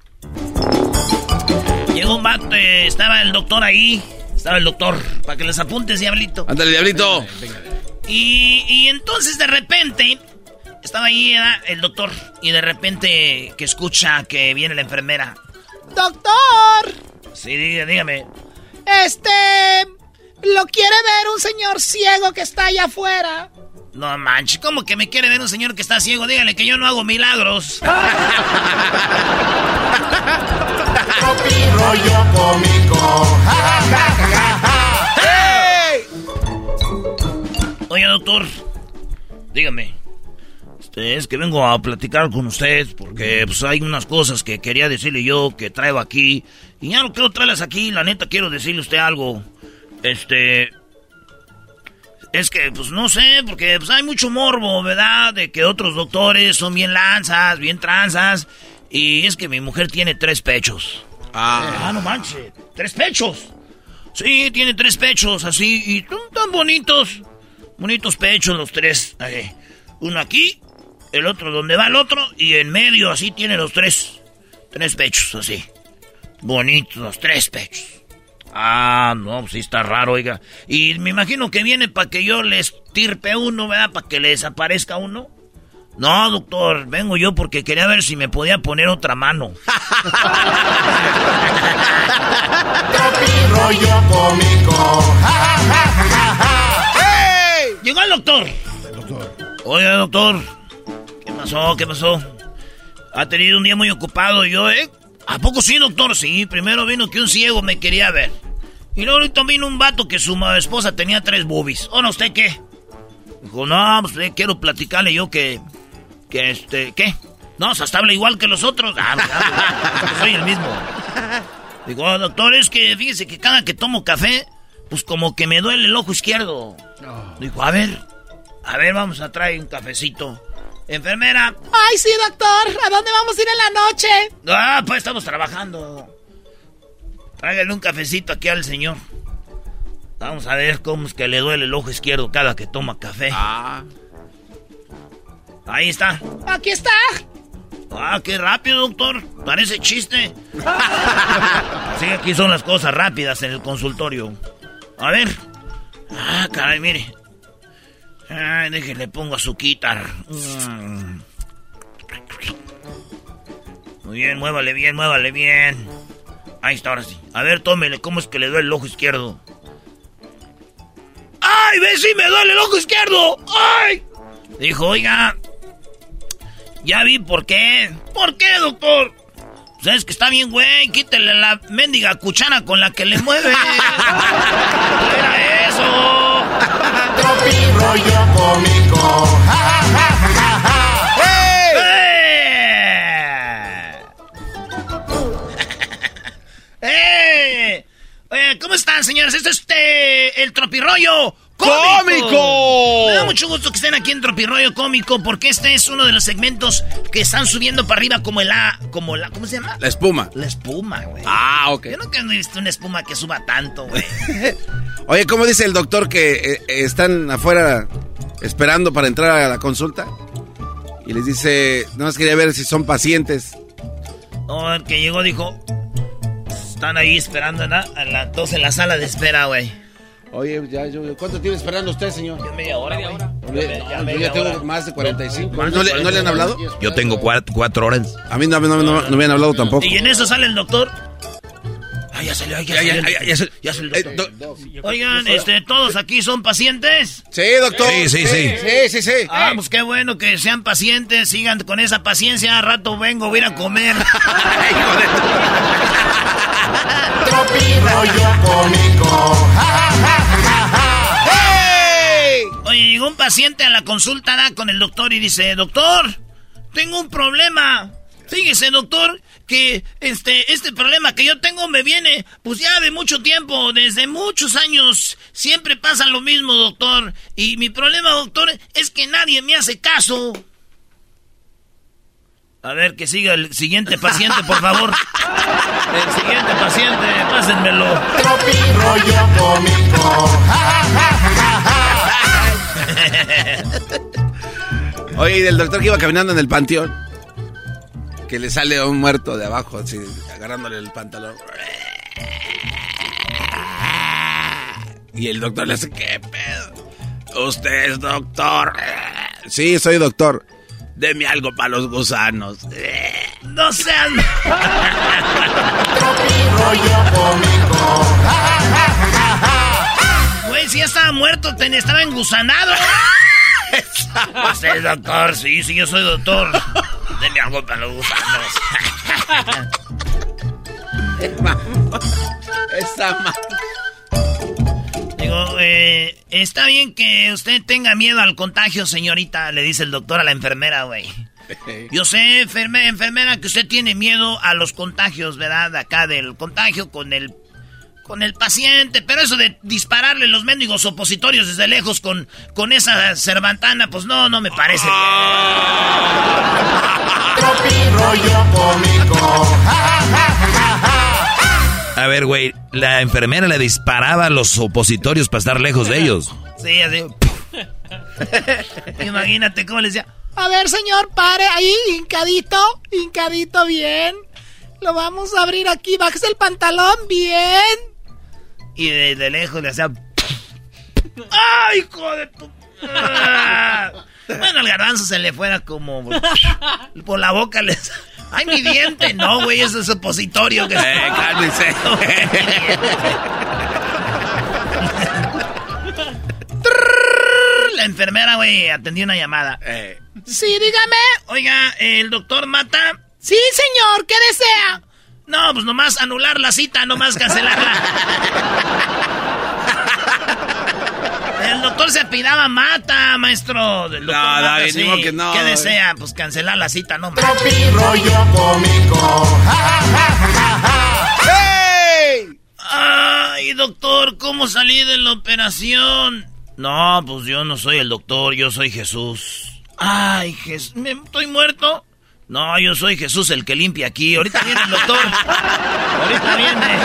Llegó 1.93 2.15
un 2.15 2.23
vato, 2.23 2.53
eh, 2.55 2.87
estaba 2.87 3.21
el 3.21 3.31
doctor 3.31 3.63
ahí. 3.63 4.01
Estaba 4.35 4.57
el 4.57 4.63
doctor, 4.63 4.97
para 5.23 5.37
que 5.37 5.43
les 5.43 5.59
apuntes, 5.59 5.99
diablito. 5.99 6.45
Ándale, 6.47 6.71
diablito. 6.71 7.25
Y, 8.07 8.65
y 8.67 8.87
entonces 8.87 9.37
de 9.37 9.45
repente 9.47 10.17
estaba 10.83 11.05
ahí 11.05 11.33
era 11.33 11.61
el 11.67 11.79
doctor 11.79 12.09
y 12.41 12.49
de 12.51 12.59
repente 12.61 13.53
que 13.55 13.63
escucha 13.63 14.23
que 14.23 14.53
viene 14.55 14.73
la 14.73 14.81
enfermera. 14.81 15.35
Doctor, 15.95 16.91
Sí, 17.33 17.55
dígame. 17.55 18.25
este, 19.05 19.29
lo 20.43 20.65
quiere 20.65 20.89
ver 20.95 21.27
un 21.33 21.39
señor 21.39 21.79
ciego 21.79 22.31
que 22.33 22.41
está 22.41 22.65
allá 22.65 22.85
afuera. 22.85 23.49
No 23.93 24.17
manches, 24.17 24.59
¿cómo 24.59 24.85
que 24.85 24.95
me 24.95 25.09
quiere 25.09 25.27
ver 25.27 25.41
un 25.41 25.49
señor 25.49 25.75
que 25.75 25.81
está 25.81 25.99
ciego? 25.99 26.25
Dígale 26.25 26.55
que 26.55 26.65
yo 26.65 26.77
no 26.77 26.87
hago 26.87 27.03
milagros. 27.03 27.81
Rollo 31.73 32.25
cómico. 32.33 33.27
Oye, 37.89 38.05
doctor, 38.05 38.45
dígame. 39.53 39.93
Este, 40.79 41.15
es 41.15 41.27
que 41.27 41.35
vengo 41.35 41.65
a 41.65 41.81
platicar 41.81 42.29
con 42.29 42.47
usted 42.47 42.87
porque 42.95 43.43
pues, 43.45 43.61
hay 43.63 43.81
unas 43.81 44.05
cosas 44.05 44.43
que 44.43 44.59
quería 44.59 44.87
decirle 44.87 45.23
yo 45.23 45.55
que 45.57 45.69
traigo 45.69 45.99
aquí. 45.99 46.45
Y 46.79 46.91
ya 46.91 47.03
no 47.03 47.11
quiero 47.11 47.29
traerlas 47.29 47.61
aquí, 47.61 47.91
la 47.91 48.05
neta 48.05 48.27
quiero 48.27 48.49
decirle 48.49 48.79
a 48.79 48.83
usted 48.83 48.97
algo. 48.97 49.43
Este... 50.01 50.69
Es 52.33 52.49
que, 52.49 52.71
pues 52.71 52.91
no 52.91 53.09
sé, 53.09 53.43
porque 53.45 53.77
pues, 53.77 53.89
hay 53.89 54.03
mucho 54.03 54.29
morbo, 54.29 54.81
¿verdad? 54.83 55.33
De 55.33 55.51
que 55.51 55.65
otros 55.65 55.95
doctores 55.95 56.55
son 56.55 56.73
bien 56.73 56.93
lanzas, 56.93 57.59
bien 57.59 57.79
tranzas. 57.79 58.47
Y 58.89 59.25
es 59.25 59.35
que 59.35 59.47
mi 59.47 59.59
mujer 59.59 59.89
tiene 59.89 60.15
tres 60.15 60.41
pechos. 60.41 61.05
Ah, 61.33 61.91
no 61.93 62.01
manches. 62.01 62.51
¿Tres 62.75 62.93
pechos? 62.93 63.49
Sí, 64.13 64.51
tiene 64.51 64.73
tres 64.73 64.97
pechos 64.97 65.45
así 65.45 65.83
y 65.85 66.05
son 66.09 66.19
tan 66.33 66.51
bonitos. 66.51 67.21
Bonitos 67.77 68.17
pechos 68.17 68.55
los 68.57 68.71
tres. 68.71 69.15
Ahí. 69.19 69.51
Uno 69.99 70.19
aquí, 70.19 70.59
el 71.11 71.25
otro 71.25 71.51
donde 71.51 71.77
va 71.77 71.87
el 71.87 71.95
otro 71.95 72.25
y 72.37 72.55
en 72.55 72.69
medio 72.69 73.11
así 73.11 73.31
tiene 73.31 73.57
los 73.57 73.73
tres. 73.73 74.19
Tres 74.71 74.95
pechos 74.95 75.35
así. 75.35 75.63
Bonitos 76.41 76.97
los 76.97 77.19
tres 77.19 77.49
pechos. 77.49 78.00
Ah, 78.53 79.13
no, 79.17 79.41
pues 79.41 79.53
sí 79.53 79.59
está 79.59 79.83
raro, 79.83 80.13
oiga. 80.13 80.41
Y 80.67 80.97
me 80.99 81.09
imagino 81.11 81.51
que 81.51 81.63
viene 81.63 81.87
para 81.87 82.09
que 82.09 82.23
yo 82.23 82.43
le 82.43 82.59
estirpe 82.59 83.35
uno, 83.35 83.67
¿verdad? 83.67 83.91
Para 83.91 84.07
que 84.07 84.19
le 84.19 84.29
desaparezca 84.29 84.97
uno. 84.97 85.27
No, 85.97 86.31
doctor, 86.31 86.87
vengo 86.87 87.17
yo 87.17 87.35
porque 87.35 87.63
quería 87.63 87.87
ver 87.87 88.01
si 88.03 88.15
me 88.15 88.29
podía 88.29 88.59
poner 88.59 88.87
otra 88.87 89.15
mano. 89.15 89.51
Rollo 93.49 94.01
cómico. 94.09 95.15
Llegó 97.83 98.01
el 98.01 98.09
doctor 98.09 98.47
doctor. 98.91 99.55
Oiga, 99.65 99.93
doctor. 99.93 100.41
¿Qué 101.25 101.31
pasó? 101.31 101.75
¿Qué 101.75 101.87
pasó? 101.87 102.21
Ha 103.13 103.25
tenido 103.27 103.57
un 103.57 103.63
día 103.63 103.75
muy 103.75 103.89
ocupado 103.89 104.45
yo, 104.45 104.69
¿eh? 104.69 104.89
¿A 105.31 105.39
poco 105.39 105.61
sí, 105.61 105.77
doctor? 105.77 106.15
Sí, 106.15 106.45
primero 106.45 106.85
vino 106.85 107.09
que 107.09 107.21
un 107.21 107.27
ciego 107.29 107.61
me 107.61 107.79
quería 107.79 108.11
ver. 108.11 108.31
Y 108.95 109.03
luego 109.03 109.19
ahorita 109.19 109.43
vino 109.43 109.65
un 109.65 109.79
vato 109.79 110.07
que 110.07 110.19
su 110.19 110.35
esposa 110.57 110.93
tenía 110.95 111.21
tres 111.21 111.45
boobies. 111.45 111.87
¿O 111.91 112.01
no, 112.01 112.09
usted 112.09 112.33
qué? 112.33 112.59
Dijo, 113.41 113.65
no, 113.65 113.99
pues 114.01 114.17
eh, 114.17 114.33
quiero 114.35 114.59
platicarle 114.59 115.13
yo 115.13 115.29
que... 115.29 115.61
Que 116.29 116.51
este... 116.51 116.91
¿Qué? 116.91 117.15
No, 117.57 117.73
se 117.75 117.97
habla 117.97 118.11
igual 118.11 118.37
que 118.37 118.47
los 118.47 118.63
otros. 118.63 118.93
Ah, 118.97 119.13
pues, 119.15 119.29
ah, 119.31 119.97
pues, 120.01 120.17
soy 120.19 120.33
el 120.33 120.43
mismo. 120.43 120.67
Digo, 121.87 122.03
"Oh, 122.03 122.17
doctor, 122.17 122.53
es 122.55 122.69
que 122.69 122.95
fíjese 122.97 123.25
que 123.27 123.39
cada 123.39 123.63
que 123.63 123.73
tomo 123.73 124.03
café, 124.03 124.45
pues 124.89 125.03
como 125.03 125.35
que 125.35 125.47
me 125.47 125.61
duele 125.61 125.85
el 125.85 125.95
ojo 125.95 126.11
izquierdo. 126.11 126.75
Dijo, 127.39 127.63
a 127.63 127.71
ver, 127.71 127.99
a 128.63 128.77
ver, 128.77 128.93
vamos 128.93 129.21
a 129.21 129.31
traer 129.31 129.59
un 129.59 129.67
cafecito. 129.67 130.41
Enfermera. 130.87 131.55
Ay, 131.71 131.97
sí, 131.97 132.09
doctor. 132.27 132.83
¿A 132.85 132.89
dónde 132.89 133.11
vamos 133.11 133.37
a 133.37 133.41
ir 133.41 133.47
en 133.47 133.57
la 133.57 133.81
noche? 133.81 134.07
Ah, 134.47 134.83
pues 134.85 134.97
estamos 134.97 135.23
trabajando. 135.23 136.07
Tráigale 137.37 137.73
un 137.73 137.79
cafecito 137.79 138.33
aquí 138.33 138.49
al 138.49 138.63
señor. 138.63 138.97
Vamos 140.19 140.45
a 140.47 140.55
ver 140.55 140.81
cómo 140.81 141.07
es 141.07 141.13
que 141.13 141.27
le 141.27 141.39
duele 141.39 141.65
el 141.65 141.73
ojo 141.73 141.89
izquierdo 141.89 142.31
cada 142.31 142.55
que 142.55 142.67
toma 142.67 142.99
café. 142.99 143.29
Ah. 143.33 143.83
Ahí 145.65 145.89
está. 145.89 146.19
Aquí 146.47 146.69
está. 146.69 146.91
Ah, 147.91 148.19
qué 148.23 148.37
rápido, 148.37 148.87
doctor. 148.87 149.23
Parece 149.45 149.79
chiste. 149.79 150.33
Así 150.65 152.05
que 152.05 152.13
aquí 152.13 152.35
son 152.35 152.51
las 152.51 152.63
cosas 152.63 152.93
rápidas 152.93 153.41
en 153.43 153.51
el 153.51 153.61
consultorio. 153.61 154.33
A 154.97 155.11
ver. 155.11 155.29
Ah, 156.11 156.47
caray, 156.51 156.79
mire. 156.79 157.13
Ay, 158.31 158.69
déjele, 158.69 159.07
pongo 159.07 159.35
azuquitar. 159.35 160.05
Muy 164.03 164.17
bien, 164.17 164.39
muévale 164.39 164.73
bien, 164.73 164.95
muévale 164.95 165.31
bien. 165.31 165.87
Ahí 166.61 166.75
está, 166.75 166.89
ahora 166.89 167.03
sí. 167.03 167.17
A 167.33 167.43
ver, 167.43 167.59
tómele, 167.59 167.99
¿cómo 167.99 168.19
es 168.19 168.27
que 168.27 168.39
le 168.39 168.47
duele 168.47 168.67
el 168.67 168.73
ojo 168.73 168.85
izquierdo? 168.85 169.39
¡Ay, 171.41 171.79
ve 171.79 171.97
si 171.97 172.13
me 172.15 172.27
duele 172.27 172.53
el 172.53 172.59
ojo 172.59 172.77
izquierdo! 172.77 173.37
¡Ay! 173.81 174.03
Dijo, 174.59 174.87
oiga, 174.87 175.35
ya 176.83 177.03
vi 177.03 177.19
por 177.19 177.45
qué. 177.45 177.91
¿Por 178.13 178.37
qué, 178.37 178.59
doctor? 178.59 179.13
Sabes 179.83 180.05
que 180.05 180.11
está 180.11 180.29
bien, 180.29 180.51
güey. 180.51 180.89
Quítele 180.89 181.33
la 181.33 181.59
mendiga 181.69 182.15
cuchara 182.15 182.63
con 182.63 182.79
la 182.79 182.91
que 182.91 183.05
le 183.05 183.17
mueve. 183.19 183.51
era 185.17 185.67
eso? 185.67 186.45
Rollo 187.79 188.20
cómico. 188.41 189.39
¡Eh! 196.81 197.85
Oye, 198.29 198.59
¿cómo 198.61 198.73
están, 198.73 199.03
señores? 199.03 199.35
Este 199.35 199.49
es 199.49 199.59
este, 199.59 200.43
el 200.43 200.53
tropirroyo 200.53 201.35
¡Cómico! 201.61 203.05
Me 203.07 203.13
da 203.13 203.25
mucho 203.25 203.47
gusto 203.47 203.69
que 203.69 203.75
estén 203.75 203.93
aquí 203.93 204.11
en 204.11 204.21
Tropirroyo 204.21 204.73
Cómico 204.73 205.21
porque 205.21 205.49
este 205.49 205.73
es 205.73 205.87
uno 205.87 206.05
de 206.05 206.11
los 206.11 206.23
segmentos 206.23 206.83
que 207.11 207.21
están 207.21 207.45
subiendo 207.45 207.85
para 207.85 207.99
arriba 207.99 208.23
como 208.23 208.41
el 208.41 208.51
A, 208.51 208.79
como 208.91 209.15
la, 209.15 209.29
¿cómo 209.29 209.45
se 209.45 209.57
llama? 209.57 209.77
La 209.79 209.87
espuma. 209.87 210.29
La 210.33 210.47
espuma, 210.47 211.03
güey. 211.05 211.23
Ah, 211.25 211.67
ok. 211.69 211.87
Yo 211.87 211.97
nunca 211.97 212.19
he 212.19 212.23
visto 212.23 212.59
una 212.59 212.69
espuma 212.69 213.03
que 213.03 213.15
suba 213.15 213.45
tanto, 213.45 213.87
güey. 213.87 214.03
Oye, 215.07 215.25
¿cómo 215.25 215.45
dice 215.45 215.65
el 215.65 215.73
doctor 215.73 216.09
que 216.09 216.33
eh, 216.33 216.61
eh, 216.67 216.83
están 216.83 217.29
afuera 217.29 217.87
esperando 218.41 218.93
para 218.93 219.07
entrar 219.07 219.31
a 219.31 219.47
la 219.47 219.59
consulta? 219.59 220.07
Y 221.05 221.13
les 221.13 221.25
dice, 221.25 221.87
no 221.97 222.05
más 222.05 222.17
quería 222.17 222.35
ver 222.35 222.53
si 222.53 222.63
son 222.63 222.85
pacientes. 222.85 223.57
No, 224.47 224.73
el 224.73 224.83
que 224.83 225.01
llegó 225.01 225.23
dijo, 225.23 225.57
están 226.81 226.97
ahí 226.97 227.17
esperando. 227.17 227.63
A 227.63 228.05
las 228.05 228.31
dos 228.33 228.53
en 228.53 228.61
la 228.61 228.71
sala 228.71 228.97
de 228.97 229.05
espera, 229.05 229.45
güey. 229.45 229.71
Oye, 230.33 230.61
ya, 230.69 230.87
yo, 230.87 231.01
¿cuánto 231.17 231.41
tiene 231.41 231.57
esperando 231.57 231.91
usted, 231.91 232.09
señor? 232.09 232.39
media 232.55 232.77
hora, 232.77 232.95
güey. 232.95 233.17
No, 233.17 234.11
yo 234.13 234.17
ya 234.19 234.31
tengo 234.31 234.63
más 234.63 234.85
de 234.85 234.93
45. 234.93 235.53
Más 235.55 235.71
de 235.71 235.77
¿No, 235.77 235.83
le, 235.83 235.91
¿No 236.03 236.09
le 236.09 236.19
han 236.19 236.25
45? 236.25 236.29
hablado? 236.29 236.79
Yo 236.81 236.93
tengo 236.93 237.19
cuatro, 237.19 237.53
cuatro 237.53 237.85
horas. 237.87 238.15
A 238.29 238.37
mí 238.37 238.47
no, 238.47 238.59
no, 238.61 238.81
no- 238.81 239.01
no 239.09 239.17
me 239.17 239.25
han 239.25 239.31
hablado 239.31 239.53
tampoco. 239.53 239.85
Y 239.85 239.97
en 239.97 240.07
eso 240.07 240.25
sale 240.25 240.45
el 240.45 240.55
doctor. 240.55 240.89
Ay, 242.13 242.27
ya 242.27 242.35
salió, 242.35 242.55
ay, 242.57 242.65
ya, 242.65 242.75
Ya, 242.75 242.81
ya, 242.83 242.95
salió. 243.01 243.09
ya, 243.19 243.25
ya 243.25 243.35
salió. 243.35 243.53
ya 243.61 243.73
salió 243.73 243.93
el 243.95 244.03
doctor. 244.15 244.31
Oigan, 244.83 245.27
este, 245.27 245.59
¿todos 245.61 245.95
aquí 245.97 246.21
son 246.21 246.43
pacientes? 246.43 247.23
Sí, 247.31 247.43
doctor. 247.59 247.87
Sí, 247.91 248.07
sí, 248.09 248.25
sí. 248.27 248.53
Sí, 248.61 248.89
sí, 248.89 249.01
sí. 249.01 249.27
Ah, 249.29 249.51
pues 249.55 249.67
qué 249.69 249.81
bueno 249.81 250.17
que 250.17 250.37
sean 250.37 250.63
pacientes, 250.63 251.27
sigan 251.29 251.59
con 251.61 251.79
esa 251.81 252.03
paciencia. 252.03 252.57
A 252.57 252.61
rato 252.61 252.97
vengo, 252.97 253.27
voy 253.29 253.39
a 253.39 253.41
ir 253.47 253.47
a 253.51 253.55
comer. 253.55 253.95
Tropi 257.25 257.79
rollo 257.79 258.29
cómico. 258.45 259.47
Oye, 262.65 262.89
llegó 262.89 263.07
un 263.07 263.15
paciente 263.15 263.63
a 263.63 263.69
la 263.69 263.83
consulta 263.83 264.35
da, 264.35 264.53
con 264.55 264.69
el 264.69 264.79
doctor 264.79 265.13
y 265.13 265.19
dice, 265.19 265.55
doctor, 265.55 266.15
tengo 266.73 266.99
un 266.99 267.09
problema. 267.09 267.91
Fíjese, 268.27 268.71
doctor, 268.71 269.21
que 269.45 269.83
este, 269.99 270.53
este 270.53 270.71
problema 270.71 271.13
que 271.13 271.25
yo 271.25 271.41
tengo 271.41 271.67
me 271.67 271.83
viene, 271.83 272.25
pues 272.43 272.59
ya 272.59 272.79
de 272.79 272.91
mucho 272.91 273.21
tiempo, 273.21 273.73
desde 273.73 274.07
muchos 274.07 274.55
años. 274.55 275.17
Siempre 275.33 275.75
pasa 275.75 276.07
lo 276.07 276.21
mismo, 276.21 276.53
doctor. 276.53 277.13
Y 277.35 277.57
mi 277.57 277.69
problema, 277.69 278.11
doctor, 278.11 278.49
es 278.73 278.89
que 278.89 279.07
nadie 279.07 279.41
me 279.41 279.55
hace 279.55 279.81
caso. 279.81 280.31
A 282.63 282.73
ver, 282.73 282.95
que 282.95 283.07
siga 283.07 283.33
el 283.33 283.51
siguiente 283.53 283.97
paciente, 283.97 284.43
por 284.45 284.61
favor. 284.61 284.91
El 284.91 286.13
siguiente 286.13 286.53
paciente, 286.59 287.07
pásenmelo. 287.31 287.85
Tropi 288.17 288.51
rollo 288.75 289.27
cómico. 289.37 290.29
Oye, 295.17 295.37
y 295.37 295.41
del 295.41 295.57
doctor 295.57 295.79
que 295.79 295.87
iba 295.87 295.97
caminando 295.97 296.33
en 296.33 296.39
el 296.39 296.47
panteón, 296.47 296.93
que 298.29 298.37
le 298.37 298.51
sale 298.51 298.83
un 298.83 298.99
muerto 298.99 299.37
de 299.37 299.45
abajo, 299.45 299.79
así, 299.79 299.99
agarrándole 300.33 300.77
el 300.77 300.91
pantalón. 300.91 301.35
Y 305.15 305.27
el 305.29 305.39
doctor 305.39 305.67
le 305.67 305.73
hace, 305.73 305.89
¿qué 305.89 306.19
pedo? 306.19 306.73
¿Usted 307.47 307.91
es 307.91 307.99
doctor? 307.99 308.73
Sí, 309.47 309.79
soy 309.79 309.97
doctor. 309.97 310.45
Deme 310.95 311.25
algo 311.27 311.53
para 311.55 311.69
los 311.69 311.87
gusanos. 311.89 312.57
No 313.43 313.71
sean... 313.73 314.13
Güey, 320.47 320.67
si 320.69 320.79
ya 320.79 320.85
estaba 320.85 321.11
muerto, 321.11 321.55
ten- 321.55 321.73
estaba 321.73 322.01
engusanado. 322.03 322.71
Usted 324.51 324.75
es 324.77 324.83
doctor, 324.83 325.35
sí, 325.35 325.63
sí, 325.63 325.75
yo 325.75 325.87
soy 325.87 326.03
doctor. 326.03 326.51
Deme 327.21 327.39
algo 327.39 327.65
para 327.65 327.79
los 327.81 327.93
gusanos. 327.93 328.47
Esa 332.77 333.11
ma- 333.19 333.33
Digo, 335.31 335.57
eh, 335.61 336.21
está 336.29 336.65
bien 336.65 336.93
que 336.93 337.31
usted 337.31 337.61
tenga 337.65 337.95
miedo 337.95 338.19
al 338.19 338.35
contagio, 338.35 338.85
señorita, 338.85 339.53
le 339.53 339.61
dice 339.61 339.83
el 339.83 339.91
doctor 339.91 340.19
a 340.19 340.23
la 340.25 340.31
enfermera, 340.31 340.83
güey. 340.83 341.05
Yo 341.91 342.03
sé, 342.03 342.43
enferme- 342.45 342.87
enfermera, 342.89 343.37
que 343.37 343.47
usted 343.47 343.65
tiene 343.67 343.95
miedo 343.95 344.39
a 344.43 344.53
los 344.55 344.73
contagios, 344.73 345.37
¿verdad? 345.37 345.73
Acá 345.77 346.05
del 346.07 346.35
contagio 346.35 346.91
con 346.91 347.13
el 347.13 347.33
con 348.03 348.23
el 348.23 348.33
paciente, 348.33 349.01
pero 349.01 349.21
eso 349.21 349.37
de 349.37 349.57
dispararle 349.61 350.27
los 350.27 350.43
mendigos 350.43 350.83
opositorios 350.83 351.47
desde 351.47 351.67
lejos 351.69 352.01
con, 352.01 352.27
con 352.53 352.73
esa 352.73 353.15
cervantana, 353.15 353.87
pues 353.89 354.05
no, 354.05 354.27
no 354.27 354.41
me 354.41 354.51
parece 354.51 354.85
Tropi 357.37 357.89
rollo 357.93 358.45
cómico. 358.53 359.47
A 362.01 362.07
ver, 362.07 362.25
güey, 362.25 362.51
la 362.71 363.01
enfermera 363.01 363.47
le 363.47 363.59
disparaba 363.59 364.25
a 364.25 364.29
los 364.31 364.57
opositorios 364.57 365.29
para 365.29 365.37
estar 365.37 365.61
lejos 365.61 365.87
de 365.87 365.99
ellos. 365.99 366.33
Sí, 366.61 366.79
así. 366.79 367.03
Imagínate 369.03 369.65
cómo 369.65 369.81
le 369.81 369.87
decía. 369.87 370.05
A 370.35 370.47
ver, 370.47 370.69
señor, 370.69 371.09
pare 371.15 371.43
ahí, 371.55 371.73
hincadito, 371.95 372.55
hincadito 372.91 373.65
bien. 373.65 374.15
Lo 374.79 374.93
vamos 374.93 375.33
a 375.33 375.41
abrir 375.41 375.67
aquí, 375.67 375.97
bájese 375.97 376.27
el 376.27 376.35
pantalón, 376.35 376.95
bien. 377.09 377.79
Y 378.75 378.89
de, 378.89 379.15
de 379.15 379.31
lejos 379.31 379.63
le 379.63 379.69
hacía. 379.69 379.89
¡Ay, 381.31 381.79
hijo 381.79 382.15
de 382.15 382.27
tu! 382.27 382.51
Bueno, 384.27 384.59
al 384.59 384.67
garbanzo 384.67 385.03
se 385.03 385.19
le 385.19 385.33
fuera 385.33 385.59
como. 385.61 386.07
Por 387.05 387.19
la 387.19 387.31
boca 387.31 387.61
le. 387.61 387.77
¡Ay, 388.31 388.45
mi 388.45 388.61
diente! 388.61 389.13
No, 389.13 389.43
güey, 389.43 389.61
eso 389.61 389.79
es 389.79 389.89
opositorio. 389.89 390.67
Que... 390.67 390.75
Eh, 390.75 391.11
cálmese. 391.15 391.75
La 397.75 397.85
enfermera, 397.85 398.35
güey, 398.35 398.69
atendí 398.69 399.03
una 399.03 399.15
llamada. 399.15 399.59
Eh. 399.63 399.99
Sí, 400.25 400.45
dígame. 400.45 400.95
Oiga, 401.27 401.75
¿el 401.79 402.09
doctor 402.09 402.45
Mata? 402.47 402.99
Sí, 403.19 403.37
señor, 403.53 404.05
¿qué 404.07 404.15
desea? 404.29 404.81
No, 405.27 405.53
pues 405.53 405.65
nomás 405.65 405.99
anular 406.01 406.39
la 406.39 406.51
cita, 406.51 406.85
nomás 406.85 407.15
cancelarla. 407.17 409.00
El 411.61 411.69
doctor 411.69 411.91
se 411.91 411.99
apidaba 411.99 412.47
Mata, 412.47 413.19
maestro. 413.19 413.87
Del 413.87 414.07
doctor 414.07 414.23
No, 414.23 414.29
Mata, 414.31 414.41
David, 414.41 414.71
sí. 414.71 414.81
digo 414.81 414.95
que 414.97 415.11
no. 415.11 415.31
¿Qué 415.31 415.43
desea? 415.43 415.93
Pues 415.95 416.11
cancelar 416.13 416.57
la 416.57 416.69
cita, 416.69 416.97
no. 416.97 417.13
Tropi 417.13 417.69
rollo 417.71 418.25
cómico. 418.35 419.25
Ja, 419.45 419.51
ja, 419.51 419.81
ja, 419.91 420.59
ja, 420.63 421.17
ja. 421.23 422.09
¡Ey! 422.09 422.39
Ay, 422.57 423.53
doctor, 423.53 424.17
¿cómo 424.17 424.47
salí 424.47 424.83
de 424.85 424.97
la 424.97 425.11
operación? 425.11 426.25
No, 426.57 427.03
pues 427.05 427.25
yo 427.27 427.45
no 427.45 427.57
soy 427.57 427.77
el 427.77 427.89
doctor, 427.89 428.33
yo 428.33 428.49
soy 428.49 428.71
Jesús. 428.71 429.61
Ay, 429.77 430.33
Jesús, 430.33 430.75
¿me 430.77 430.91
estoy 430.93 431.27
muerto? 431.27 431.85
No, 432.27 432.57
yo 432.59 432.73
soy 432.73 432.97
Jesús 432.97 433.29
el 433.29 433.45
que 433.45 433.55
limpia 433.55 433.85
aquí. 433.87 434.15
Ahorita 434.15 434.41
viene 434.43 434.61
el 434.63 434.69
doctor. 434.71 434.97
Ahorita 436.01 436.35
viene. 436.37 436.79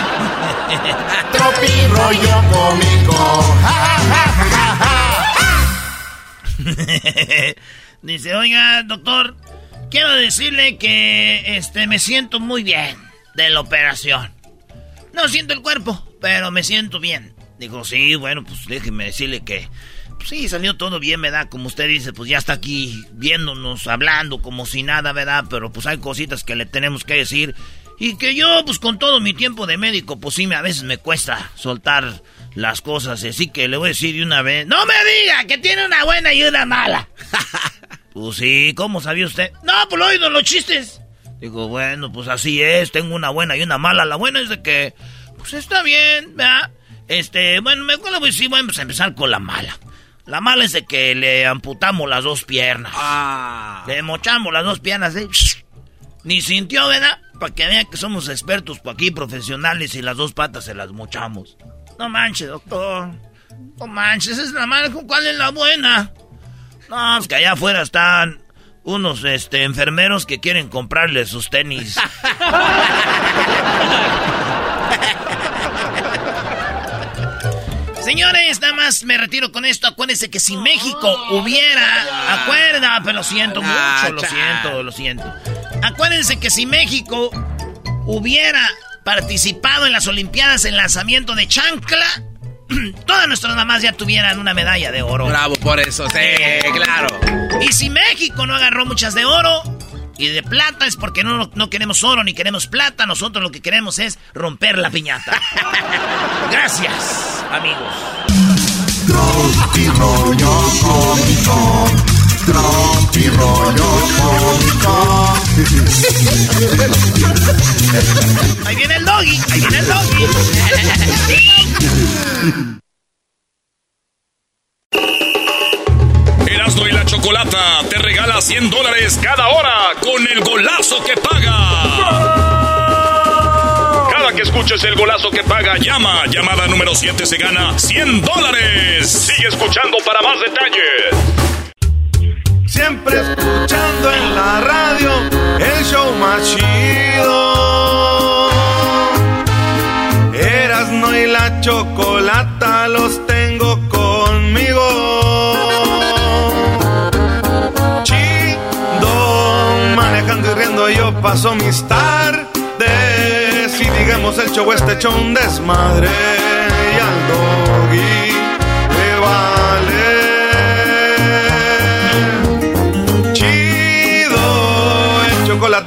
Tropi 1.31 1.87
rollo 1.87 2.43
cómico. 2.51 3.55
Ja, 3.63 3.71
ja, 3.71 3.97
ja, 3.97 4.23
ja, 4.27 4.49
ja. 4.51 4.66
Dice, 8.01 8.35
oiga, 8.35 8.83
doctor, 8.83 9.35
quiero 9.89 10.13
decirle 10.13 10.77
que 10.77 11.57
este 11.57 11.87
me 11.87 11.99
siento 11.99 12.39
muy 12.39 12.63
bien 12.63 12.95
de 13.35 13.49
la 13.49 13.61
operación. 13.61 14.31
No 15.13 15.27
siento 15.27 15.53
el 15.53 15.61
cuerpo, 15.61 16.07
pero 16.21 16.51
me 16.51 16.63
siento 16.63 16.99
bien. 16.99 17.33
Digo, 17.59 17.83
sí, 17.83 18.15
bueno, 18.15 18.43
pues 18.43 18.65
déjeme 18.67 19.05
decirle 19.05 19.43
que 19.43 19.67
pues, 20.17 20.29
sí, 20.29 20.47
salió 20.49 20.77
todo 20.77 20.99
bien, 20.99 21.21
¿verdad? 21.21 21.49
Como 21.49 21.67
usted 21.67 21.87
dice, 21.87 22.13
pues 22.13 22.29
ya 22.29 22.37
está 22.37 22.53
aquí 22.53 23.03
viéndonos, 23.13 23.87
hablando 23.87 24.41
como 24.41 24.65
si 24.65 24.83
nada, 24.83 25.11
¿verdad? 25.13 25.45
Pero 25.49 25.71
pues 25.71 25.85
hay 25.87 25.97
cositas 25.97 26.43
que 26.43 26.55
le 26.55 26.65
tenemos 26.65 27.03
que 27.03 27.15
decir. 27.15 27.55
Y 27.99 28.17
que 28.17 28.35
yo, 28.35 28.63
pues 28.65 28.77
con 28.77 28.99
todo 28.99 29.19
mi 29.19 29.33
tiempo 29.33 29.65
de 29.65 29.77
médico, 29.77 30.19
pues 30.19 30.35
sí, 30.35 30.51
a 30.53 30.61
veces 30.61 30.83
me 30.83 30.97
cuesta 30.97 31.51
soltar 31.55 32.21
las 32.57 32.81
cosas. 32.81 33.23
Así 33.23 33.47
que 33.47 33.67
le 33.67 33.77
voy 33.77 33.87
a 33.87 33.89
decir 33.89 34.15
de 34.15 34.23
una 34.23 34.41
vez, 34.41 34.65
no 34.67 34.85
me 34.85 34.93
diga 35.21 35.45
que 35.45 35.57
tiene 35.57 35.85
una 35.85 36.03
buena 36.03 36.33
y 36.33 36.43
una 36.43 36.65
mala. 36.65 37.07
pues 38.13 38.37
sí, 38.37 38.73
¿cómo 38.75 38.99
sabía 38.99 39.25
usted? 39.27 39.51
No, 39.63 39.73
pues 39.89 39.99
lo 39.99 40.07
oído 40.07 40.29
los 40.29 40.43
chistes. 40.43 41.01
Digo, 41.39 41.67
bueno, 41.67 42.11
pues 42.11 42.27
así 42.27 42.61
es, 42.61 42.91
tengo 42.91 43.15
una 43.15 43.29
buena 43.29 43.55
y 43.55 43.61
una 43.61 43.77
mala. 43.77 44.05
La 44.05 44.15
buena 44.15 44.39
es 44.39 44.49
de 44.49 44.61
que, 44.63 44.95
pues 45.37 45.53
está 45.53 45.83
bien, 45.83 46.35
¿verdad? 46.35 46.71
Este, 47.07 47.59
bueno, 47.59 47.85
me 47.85 47.93
acuerdo, 47.93 48.19
pues 48.19 48.35
sí, 48.35 48.47
vamos 48.47 48.77
a 48.79 48.81
empezar 48.81 49.13
con 49.13 49.29
la 49.29 49.39
mala. 49.39 49.77
La 50.25 50.41
mala 50.41 50.65
es 50.65 50.73
de 50.73 50.83
que 50.83 51.13
le 51.15 51.45
amputamos 51.45 52.09
las 52.09 52.23
dos 52.23 52.43
piernas. 52.43 52.91
Ah. 52.95 53.85
Le 53.87 54.01
mochamos 54.01 54.51
las 54.51 54.65
dos 54.65 54.79
piernas, 54.79 55.15
¿eh? 55.15 55.27
Ni 56.23 56.41
sintió, 56.41 56.87
¿verdad? 56.87 57.21
Para 57.39 57.53
que 57.53 57.67
vean 57.67 57.85
que 57.89 57.97
somos 57.97 58.27
expertos 58.27 58.79
por 58.79 58.95
aquí, 58.95 59.11
profesionales, 59.11 59.93
y 59.95 60.01
las 60.01 60.17
dos 60.17 60.33
patas 60.33 60.65
se 60.65 60.73
las 60.73 60.91
mochamos. 60.91 61.55
No 61.99 62.09
manches, 62.09 62.47
doctor. 62.47 63.09
No 63.79 63.87
manches, 63.87 64.37
es 64.37 64.51
la 64.51 64.65
mala. 64.65 64.89
¿Cuál 64.91 65.27
es 65.27 65.35
la 65.35 65.49
buena? 65.49 66.11
No, 66.89 67.17
es 67.17 67.27
que 67.27 67.35
allá 67.35 67.53
afuera 67.53 67.81
están 67.81 68.41
unos 68.83 69.23
este, 69.23 69.63
enfermeros 69.63 70.25
que 70.25 70.39
quieren 70.39 70.69
comprarle 70.69 71.25
sus 71.25 71.49
tenis. 71.49 71.95
Señores, 78.01 78.61
nada 78.61 78.73
más 78.73 79.03
me 79.03 79.17
retiro 79.17 79.51
con 79.51 79.65
esto. 79.65 79.87
Acuérdense 79.87 80.29
que 80.29 80.39
si 80.39 80.55
México 80.55 81.13
hubiera. 81.31 82.41
Acuerda, 82.41 83.01
pero 83.03 83.17
lo 83.17 83.23
siento 83.23 83.61
mucho, 83.61 84.13
lo 84.13 84.21
siento, 84.21 84.81
lo 84.83 84.91
siento. 84.93 85.33
Acuérdense 85.83 86.39
que 86.39 86.49
si 86.49 86.65
México 86.65 87.29
hubiera 88.05 88.65
participado 89.07 89.85
en 89.85 89.93
las 89.93 90.05
Olimpiadas 90.07 90.65
en 90.65 90.75
lanzamiento 90.75 91.33
de 91.33 91.47
chancla, 91.47 92.05
todas 93.05 93.25
nuestras 93.29 93.55
mamás 93.55 93.81
ya 93.81 93.93
tuvieran 93.93 94.37
una 94.37 94.53
medalla 94.53 94.91
de 94.91 95.01
oro. 95.01 95.27
Bravo 95.27 95.55
por 95.55 95.79
eso, 95.79 96.09
sí, 96.09 96.19
claro. 96.73 97.07
Y 97.61 97.71
si 97.71 97.89
México 97.89 98.45
no 98.45 98.53
agarró 98.53 98.85
muchas 98.85 99.15
de 99.15 99.23
oro 99.23 99.63
y 100.17 100.27
de 100.27 100.43
plata 100.43 100.85
es 100.85 100.97
porque 100.97 101.23
no, 101.23 101.49
no 101.55 101.69
queremos 101.69 102.03
oro 102.03 102.25
ni 102.25 102.33
queremos 102.33 102.67
plata. 102.67 103.05
Nosotros 103.05 103.41
lo 103.41 103.49
que 103.49 103.61
queremos 103.61 103.97
es 103.97 104.19
romper 104.33 104.77
la 104.77 104.89
piñata. 104.89 105.39
Gracias, 106.51 107.45
amigos. 107.49 107.93
Rollo 112.47 113.89
cómico. 114.17 115.33
Ahí 118.65 118.75
viene 118.75 118.95
el 118.95 119.05
doggy, 119.05 119.39
ahí 119.51 119.59
viene 119.59 119.79
el 119.79 119.87
doggy. 119.87 120.25
Erasmo 126.47 126.87
y 126.87 126.91
la 126.91 127.05
Chocolata 127.05 127.81
te 127.89 127.97
regala 127.97 128.39
100 128.41 128.69
dólares 128.69 129.19
cada 129.21 129.49
hora 129.49 129.91
con 130.01 130.25
el 130.27 130.39
golazo 130.41 131.03
que 131.03 131.17
paga. 131.19 131.57
Cada 134.09 134.31
que 134.33 134.43
escuches 134.43 134.83
el 134.85 134.95
golazo 134.95 135.29
que 135.31 135.43
paga, 135.43 135.77
llama. 135.77 136.25
Llamada 136.27 136.67
número 136.67 136.95
7 136.95 137.25
se 137.25 137.37
gana 137.37 137.77
100 137.77 138.21
dólares. 138.21 139.11
Sigue 139.11 139.49
escuchando 139.49 139.97
para 140.05 140.21
más 140.21 140.39
detalles. 140.39 141.66
Siempre 142.67 143.21
escuchando 143.21 144.11
en 144.11 144.35
la 144.35 144.59
radio 144.59 145.09
el 145.57 145.85
show 145.85 146.13
más 146.15 146.43
chido. 146.43 148.49
Erasno 150.33 151.17
y 151.17 151.27
la 151.27 151.61
chocolata 151.61 152.89
los 152.89 153.25
tengo 153.25 153.79
conmigo. 153.87 154.85
Chido, 158.03 159.95
manejando 159.95 160.51
y 160.51 160.55
riendo 160.55 160.89
yo 160.89 161.13
paso 161.21 161.55
mis 161.55 161.87
tardes. 161.87 163.79
Y 163.79 163.89
digamos 163.89 164.37
el 164.39 164.51
show 164.51 164.69
este 164.73 164.99
show 164.99 165.15
un 165.15 165.33
desmadre. 165.33 166.09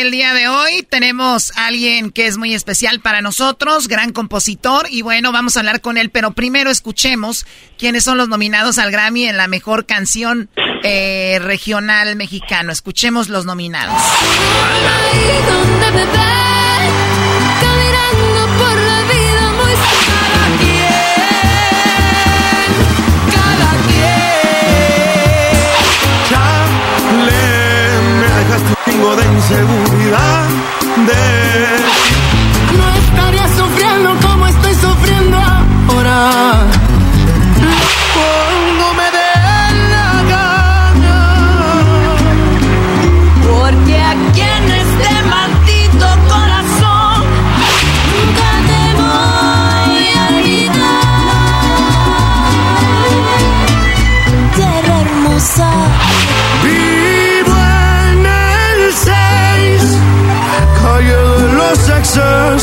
El 0.00 0.10
día 0.10 0.34
de 0.34 0.48
hoy 0.48 0.82
tenemos 0.82 1.52
a 1.56 1.66
alguien 1.66 2.10
que 2.10 2.26
es 2.26 2.36
muy 2.36 2.54
especial 2.54 3.00
para 3.00 3.22
nosotros, 3.22 3.88
gran 3.88 4.12
compositor, 4.12 4.86
y 4.90 5.02
bueno, 5.02 5.32
vamos 5.32 5.56
a 5.56 5.60
hablar 5.60 5.80
con 5.80 5.96
él, 5.96 6.10
pero 6.10 6.32
primero 6.32 6.70
escuchemos 6.70 7.46
quiénes 7.78 8.04
son 8.04 8.18
los 8.18 8.28
nominados 8.28 8.78
al 8.78 8.90
Grammy 8.90 9.24
en 9.24 9.36
la 9.36 9.48
mejor 9.48 9.86
canción 9.86 10.50
eh, 10.82 11.38
regional 11.40 12.16
mexicano. 12.16 12.72
Escuchemos 12.72 13.28
los 13.28 13.46
nominados. 13.46 14.02
De 29.14 29.24
inseguridad. 29.24 30.48
De 31.06 32.05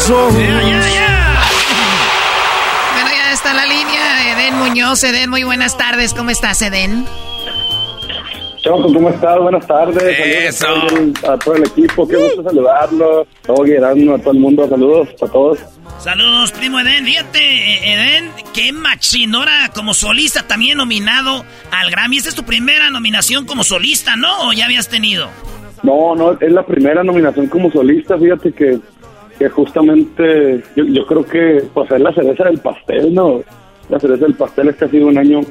Vivo 0.07 0.29
en 0.31 0.35
el 0.37 0.83
6, 0.83 0.95
calle 0.97 1.23
de 1.23 1.33
los 1.33 1.63
corazón. 1.65 1.93
Bueno, 2.93 3.09
ya 3.15 3.31
está 3.31 3.53
la 3.53 3.65
línea. 3.65 4.33
Eden 4.33 4.55
Muñoz. 4.57 5.03
Eden, 5.03 5.29
muy 5.29 5.43
buenas 5.43 5.77
tardes. 5.77 6.13
¿Cómo 6.13 6.29
estás, 6.29 6.61
Eden? 6.61 7.05
Choco, 8.61 8.93
¿cómo 8.93 9.09
estás? 9.09 9.39
Buenas 9.39 9.65
tardes. 9.65 10.19
Eso. 10.19 10.65
Saludos 10.65 11.23
a 11.23 11.37
todo 11.37 11.55
el 11.55 11.63
equipo. 11.63 12.07
Qué 12.07 12.17
gusto 12.17 12.43
saludarlo. 12.43 13.27
Todo 13.45 13.63
Guerrero, 13.63 14.15
a 14.15 14.19
todo 14.19 14.31
el 14.31 14.39
mundo. 14.39 14.67
Saludos 14.67 15.09
a 15.21 15.27
todos. 15.27 15.59
Saludos, 15.99 16.51
primo 16.51 16.79
Eden. 16.81 17.05
Fíjate, 17.05 17.39
eh, 17.39 17.93
Eden, 17.93 18.31
qué 18.53 18.73
machinora 18.73 19.69
como 19.73 19.93
solista 19.93 20.45
también 20.47 20.77
nominado 20.77 21.45
al 21.71 21.91
Grammy. 21.91 22.17
Esta 22.17 22.29
es 22.29 22.35
tu 22.35 22.43
primera 22.43 22.89
nominación 22.89 23.45
como 23.45 23.63
solista, 23.63 24.17
¿no? 24.17 24.49
¿O 24.49 24.53
ya 24.53 24.65
habías 24.65 24.89
tenido? 24.89 25.29
No, 25.81 26.15
no, 26.15 26.33
es 26.39 26.51
la 26.51 26.65
primera 26.65 27.03
nominación 27.03 27.47
como 27.47 27.71
solista. 27.71 28.17
Fíjate 28.17 28.51
que, 28.53 28.79
que 29.43 29.49
justamente 29.49 30.63
yo, 30.73 30.85
yo 30.85 31.05
creo 31.05 31.25
que 31.25 31.63
pues 31.73 31.91
es 31.91 31.99
la 31.99 32.13
cereza 32.13 32.45
del 32.45 32.59
pastel, 32.59 33.13
¿no? 33.13 33.41
La 33.89 33.99
cereza 33.99 34.23
del 34.23 34.35
pastel 34.35 34.69
es 34.69 34.77
que 34.77 34.85
ha 34.85 34.87
sido 34.87 35.07
un 35.07 35.17
año 35.17 35.41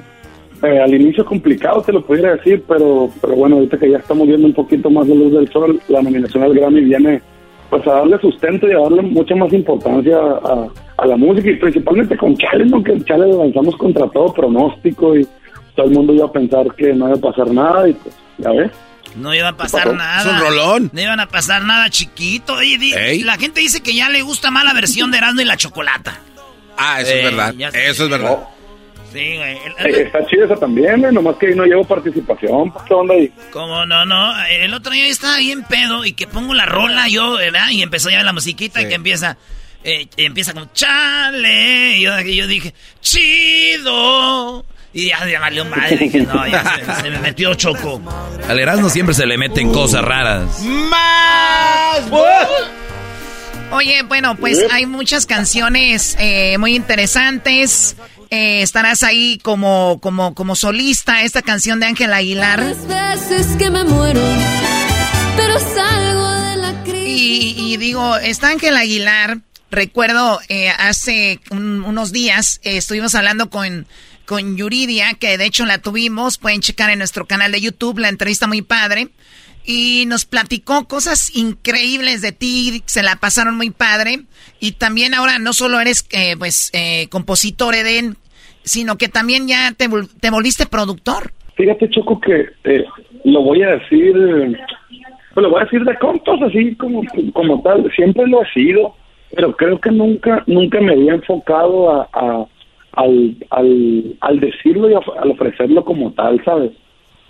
eh, 0.62 0.80
al 0.80 0.94
inicio 0.94 1.26
complicado, 1.26 1.82
te 1.82 1.92
lo 1.92 2.00
pudiera 2.00 2.34
decir, 2.34 2.64
pero, 2.66 3.10
pero 3.20 3.36
bueno, 3.36 3.56
ahorita 3.56 3.76
que 3.76 3.90
ya 3.90 3.98
estamos 3.98 4.26
viendo 4.26 4.46
un 4.46 4.54
poquito 4.54 4.88
más 4.88 5.06
de 5.06 5.14
luz 5.14 5.30
del 5.34 5.46
sol, 5.50 5.78
la 5.88 6.00
nominación 6.00 6.42
al 6.42 6.54
Grammy 6.54 6.80
viene 6.80 7.20
pues 7.68 7.86
a 7.86 7.92
darle 7.92 8.18
sustento 8.18 8.66
y 8.66 8.72
a 8.72 8.78
darle 8.78 9.02
mucha 9.02 9.34
más 9.34 9.52
importancia 9.52 10.16
a, 10.16 11.06
la 11.06 11.16
música 11.16 11.50
y 11.50 11.56
principalmente 11.56 12.16
con 12.16 12.34
Chale, 12.36 12.64
¿no? 12.64 12.82
Que 12.82 12.98
Chale 13.04 13.30
lanzamos 13.30 13.76
contra 13.76 14.08
todo 14.08 14.32
pronóstico 14.32 15.18
y 15.18 15.26
todo 15.74 15.86
el 15.86 15.92
mundo 15.92 16.14
iba 16.14 16.24
a 16.24 16.32
pensar 16.32 16.66
que 16.76 16.94
no 16.94 17.08
iba 17.08 17.16
a 17.18 17.20
pasar 17.20 17.50
nada 17.52 17.88
y 17.90 17.92
pues, 17.92 18.16
ya 18.38 18.52
ves. 18.52 18.70
No 19.16 19.34
iba 19.34 19.48
a 19.48 19.56
pasar 19.56 19.92
nada. 19.94 20.20
Es 20.20 20.26
un 20.26 20.40
rolón. 20.40 20.90
No 20.92 21.00
iban 21.00 21.20
a 21.20 21.28
pasar 21.28 21.62
nada 21.64 21.90
chiquito. 21.90 22.54
Oye, 22.54 22.78
di- 22.78 23.22
la 23.22 23.36
gente 23.36 23.60
dice 23.60 23.82
que 23.82 23.94
ya 23.94 24.08
le 24.08 24.22
gusta 24.22 24.50
más 24.50 24.64
la 24.64 24.72
versión 24.72 25.10
de 25.10 25.18
Erasmo 25.18 25.40
y 25.40 25.44
la 25.44 25.56
Chocolata. 25.56 26.18
Ah, 26.76 27.00
eso 27.00 27.10
Eh, 27.12 27.18
es 27.18 27.24
verdad. 27.24 27.54
ya 27.56 27.70
sé. 27.70 27.88
Eso 27.90 28.04
es 28.04 28.10
verdad. 28.10 28.38
Sí, 29.12 29.36
güey. 29.36 29.56
Eh, 29.56 30.02
está 30.06 30.26
chida 30.26 30.46
esa 30.46 30.56
también, 30.56 31.04
¿eh? 31.04 31.12
nomás 31.12 31.36
que 31.36 31.48
ahí 31.48 31.54
no 31.54 31.64
llevo 31.66 31.84
participación, 31.84 32.72
pues, 32.72 32.84
¿qué 32.88 32.94
onda 32.94 33.12
ahí? 33.14 33.30
¿Cómo 33.50 33.84
no, 33.84 34.06
no? 34.06 34.34
El 34.46 34.72
otro 34.72 34.90
día 34.92 35.06
estaba 35.06 35.36
bien 35.36 35.64
pedo 35.64 36.06
y 36.06 36.14
que 36.14 36.26
pongo 36.26 36.54
la 36.54 36.64
rola 36.64 37.08
yo, 37.08 37.32
¿verdad? 37.34 37.68
Y 37.70 37.82
empezó 37.82 38.08
ya 38.08 38.22
la 38.22 38.32
musiquita 38.32 38.80
y 38.80 38.88
que 38.88 38.94
empieza... 38.94 39.36
eh, 39.84 40.08
empieza 40.16 40.54
como 40.54 40.70
chale. 40.72 41.98
Y 41.98 42.02
yo, 42.04 42.18
y 42.20 42.36
yo 42.36 42.46
dije, 42.46 42.72
chido. 43.72 44.64
Y 44.94 45.08
ya, 45.08 45.26
ya 45.26 45.40
valió 45.40 45.64
madre. 45.64 45.96
Dije, 45.96 46.20
no, 46.20 46.46
ya 46.46 46.62
se, 46.76 47.02
se 47.02 47.10
me 47.10 47.18
metió 47.18 47.54
choco. 47.54 48.00
Al 48.48 48.58
Erasmo 48.58 48.88
siempre 48.90 49.14
se 49.14 49.24
le 49.26 49.38
meten 49.38 49.72
cosas 49.72 50.02
raras. 50.04 50.60
¡Más! 50.62 52.00
Oye, 53.70 54.02
bueno, 54.02 54.36
pues 54.36 54.60
hay 54.70 54.84
muchas 54.84 55.24
canciones 55.24 56.14
eh, 56.18 56.58
muy 56.58 56.76
interesantes. 56.76 57.96
Eh, 58.28 58.60
estarás 58.62 59.02
ahí 59.02 59.38
como, 59.42 59.98
como, 60.00 60.34
como 60.34 60.56
solista. 60.56 61.22
Esta 61.22 61.40
canción 61.42 61.80
de 61.80 61.86
Ángel 61.86 62.12
Aguilar. 62.12 62.60
veces 62.62 63.56
que 63.58 63.70
me 63.70 63.84
muero, 63.84 64.20
pero 65.36 65.58
salgo 65.58 66.28
de 66.30 66.56
la 66.56 66.82
crisis. 66.82 67.08
Y, 67.08 67.54
y 67.72 67.76
digo, 67.78 68.16
está 68.18 68.48
Ángel 68.50 68.76
Aguilar. 68.76 69.38
Recuerdo 69.70 70.38
eh, 70.50 70.68
hace 70.68 71.40
un- 71.50 71.82
unos 71.82 72.12
días 72.12 72.60
eh, 72.62 72.76
estuvimos 72.76 73.14
hablando 73.14 73.48
con, 73.48 73.86
con 74.26 74.56
Yuridia, 74.56 75.14
que 75.14 75.36
de 75.38 75.46
hecho 75.46 75.64
la 75.66 75.78
tuvimos. 75.78 76.38
Pueden 76.38 76.60
checar 76.60 76.90
en 76.90 76.98
nuestro 76.98 77.26
canal 77.26 77.52
de 77.52 77.60
YouTube 77.60 77.98
la 77.98 78.08
entrevista 78.08 78.46
muy 78.46 78.62
padre. 78.62 79.08
Y 79.64 80.04
nos 80.06 80.24
platicó 80.24 80.88
cosas 80.88 81.36
increíbles 81.36 82.20
de 82.20 82.32
ti, 82.32 82.82
se 82.86 83.02
la 83.02 83.16
pasaron 83.16 83.56
muy 83.56 83.70
padre. 83.70 84.22
Y 84.58 84.72
también 84.72 85.14
ahora 85.14 85.38
no 85.38 85.52
solo 85.52 85.80
eres 85.80 86.06
eh, 86.10 86.34
pues 86.36 86.70
eh, 86.72 87.06
compositor 87.10 87.74
Eden, 87.74 88.16
sino 88.64 88.98
que 88.98 89.08
también 89.08 89.46
ya 89.46 89.72
te, 89.76 89.88
te 90.20 90.30
volviste 90.30 90.66
productor. 90.66 91.32
Fíjate, 91.56 91.88
Choco, 91.90 92.20
que 92.20 92.46
eh, 92.64 92.84
lo 93.24 93.42
voy 93.42 93.62
a 93.62 93.68
decir, 93.76 94.12
pues 95.34 95.42
lo 95.44 95.50
voy 95.50 95.60
a 95.60 95.64
decir 95.64 95.84
de 95.84 95.96
contos, 95.98 96.40
así 96.42 96.74
como, 96.76 97.02
como 97.32 97.62
tal. 97.62 97.88
Siempre 97.94 98.26
lo 98.26 98.42
he 98.42 98.52
sido, 98.52 98.96
pero 99.34 99.54
creo 99.56 99.80
que 99.80 99.90
nunca 99.90 100.42
nunca 100.46 100.80
me 100.80 100.92
había 100.94 101.14
enfocado 101.14 101.90
a, 102.00 102.08
a- 102.12 102.46
al, 102.92 103.36
al, 103.50 104.16
al 104.20 104.40
decirlo 104.40 104.90
y 104.90 104.94
al 104.94 105.30
ofrecerlo 105.30 105.84
como 105.84 106.12
tal, 106.12 106.42
¿sabes? 106.44 106.72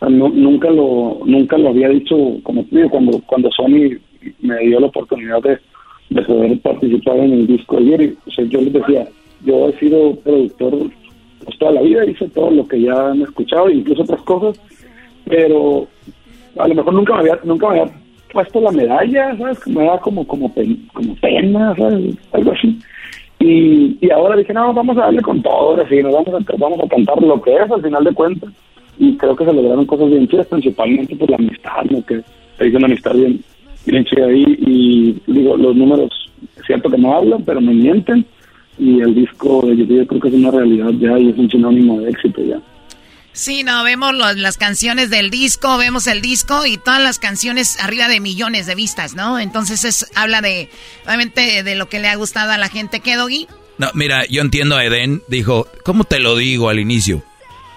No- 0.01 0.29
nunca 0.31 0.69
lo 0.71 1.21
nunca 1.25 1.57
lo 1.57 1.69
había 1.69 1.89
dicho 1.89 2.17
como 2.43 2.65
te 2.65 2.77
digo, 2.77 2.91
cuando 2.91 3.21
cuando 3.27 3.49
Sony 3.53 3.99
me 4.41 4.59
dio 4.67 4.81
la 4.81 4.89
oportunidad 4.89 5.41
de, 5.43 5.59
de 6.11 6.23
poder 6.23 6.59
participar 6.61 7.19
en 7.19 7.33
el 7.33 7.47
disco 7.47 7.79
ayer 7.79 8.15
o 8.27 8.31
sea, 8.33 8.45
yo 8.47 8.61
les 8.63 8.73
decía 8.73 9.07
yo 9.45 9.69
he 9.69 9.79
sido 9.79 10.17
productor 10.17 10.75
pues, 11.45 11.59
toda 11.59 11.71
la 11.73 11.83
vida 11.83 12.05
hice 12.05 12.29
todo 12.31 12.51
lo 12.51 12.67
que 12.67 12.81
ya 12.81 13.11
han 13.11 13.23
escuchado 13.23 13.71
incluso 13.71 14.03
otras 14.03 14.23
cosas 14.23 14.61
pero 15.27 15.87
a 16.59 16.67
lo 16.67 16.75
mejor 16.75 16.95
nunca 16.95 17.15
me 17.15 17.21
había 17.21 17.39
nunca 17.45 17.69
me 17.69 17.81
había 17.81 17.95
puesto 18.33 18.61
la 18.61 18.73
medalla 18.73 19.37
sabes 19.39 19.67
me 19.69 19.85
da 19.85 19.99
como 20.01 20.27
como 20.27 20.53
pen- 20.53 20.89
como 20.93 21.15
pena 21.17 21.77
sabes 21.77 22.17
algo 22.33 22.51
así 22.51 22.77
y, 23.43 23.99
y 24.01 24.11
ahora 24.11 24.37
dije 24.37 24.53
no 24.53 24.73
vamos 24.73 24.97
a 24.97 25.03
darle 25.03 25.23
con 25.23 25.43
todo 25.43 25.53
ahora 25.53 25.85
nos 25.91 26.13
vamos 26.13 26.29
a 26.29 26.57
vamos 26.57 26.81
a 26.81 26.89
cantar 26.89 27.23
lo 27.23 27.41
que 27.41 27.55
es 27.55 27.71
al 27.71 27.83
final 27.83 28.05
de 28.05 28.15
cuentas 28.15 28.51
y 28.99 29.17
creo 29.17 29.35
que 29.35 29.45
se 29.45 29.53
lograron 29.53 29.87
cosas 29.87 30.11
bien 30.11 30.29
chidas 30.29 30.47
principalmente 30.47 31.17
por 31.17 31.31
la 31.31 31.37
amistad 31.37 31.85
¿no? 31.91 32.05
que 32.05 32.23
se 32.59 32.69
hizo 32.69 32.79
una 32.79 32.87
amistad 32.87 33.15
bien 33.15 33.43
bien 33.87 34.05
chida 34.05 34.27
ahí. 34.27 34.45
Y 34.61 35.17
digo 35.27 35.57
los 35.57 35.75
números 35.75 36.11
es 36.57 36.67
cierto 36.67 36.91
que 36.91 36.99
no 36.99 37.15
hablan 37.15 37.43
pero 37.45 37.61
me 37.61 37.75
mienten. 37.75 38.25
Y 38.79 39.01
el 39.01 39.15
disco 39.15 39.61
de 39.67 39.77
YouTube 39.77 39.99
yo 39.99 40.07
creo 40.07 40.21
que 40.21 40.29
es 40.29 40.35
una 40.35 40.51
realidad 40.51 40.91
ya 40.99 41.19
y 41.19 41.29
es 41.29 41.39
un 41.39 41.51
sinónimo 41.51 42.01
de 42.01 42.11
éxito 42.11 42.43
ya 42.43 42.59
Sí, 43.35 43.63
no, 43.63 43.83
vemos 43.83 44.13
las 44.15 44.59
canciones 44.59 45.09
del 45.09 45.31
disco, 45.31 45.79
vemos 45.79 46.07
el 46.07 46.21
disco 46.21 46.67
y 46.67 46.77
todas 46.77 47.01
las 47.01 47.19
canciones 47.19 47.79
arriba 47.81 48.07
de 48.09 48.21
millones 48.21 48.67
de 48.67 48.75
vistas, 48.75 49.15
¿no? 49.15 49.39
Entonces 49.39 49.85
es, 49.85 50.07
habla 50.15 50.43
de, 50.43 50.69
obviamente, 51.07 51.63
de 51.63 51.75
lo 51.75 51.89
que 51.89 51.99
le 51.99 52.09
ha 52.09 52.15
gustado 52.17 52.53
a 52.53 52.59
la 52.59 52.69
gente. 52.69 53.01
¿Qué, 53.01 53.17
Doggy? 53.17 53.49
No, 53.79 53.91
mira, 53.95 54.27
yo 54.27 54.43
entiendo 54.43 54.77
a 54.77 54.85
Eden. 54.85 55.23
Dijo, 55.29 55.67
¿cómo 55.83 56.05
te 56.05 56.19
lo 56.19 56.37
digo 56.37 56.69
al 56.69 56.79
inicio? 56.79 57.25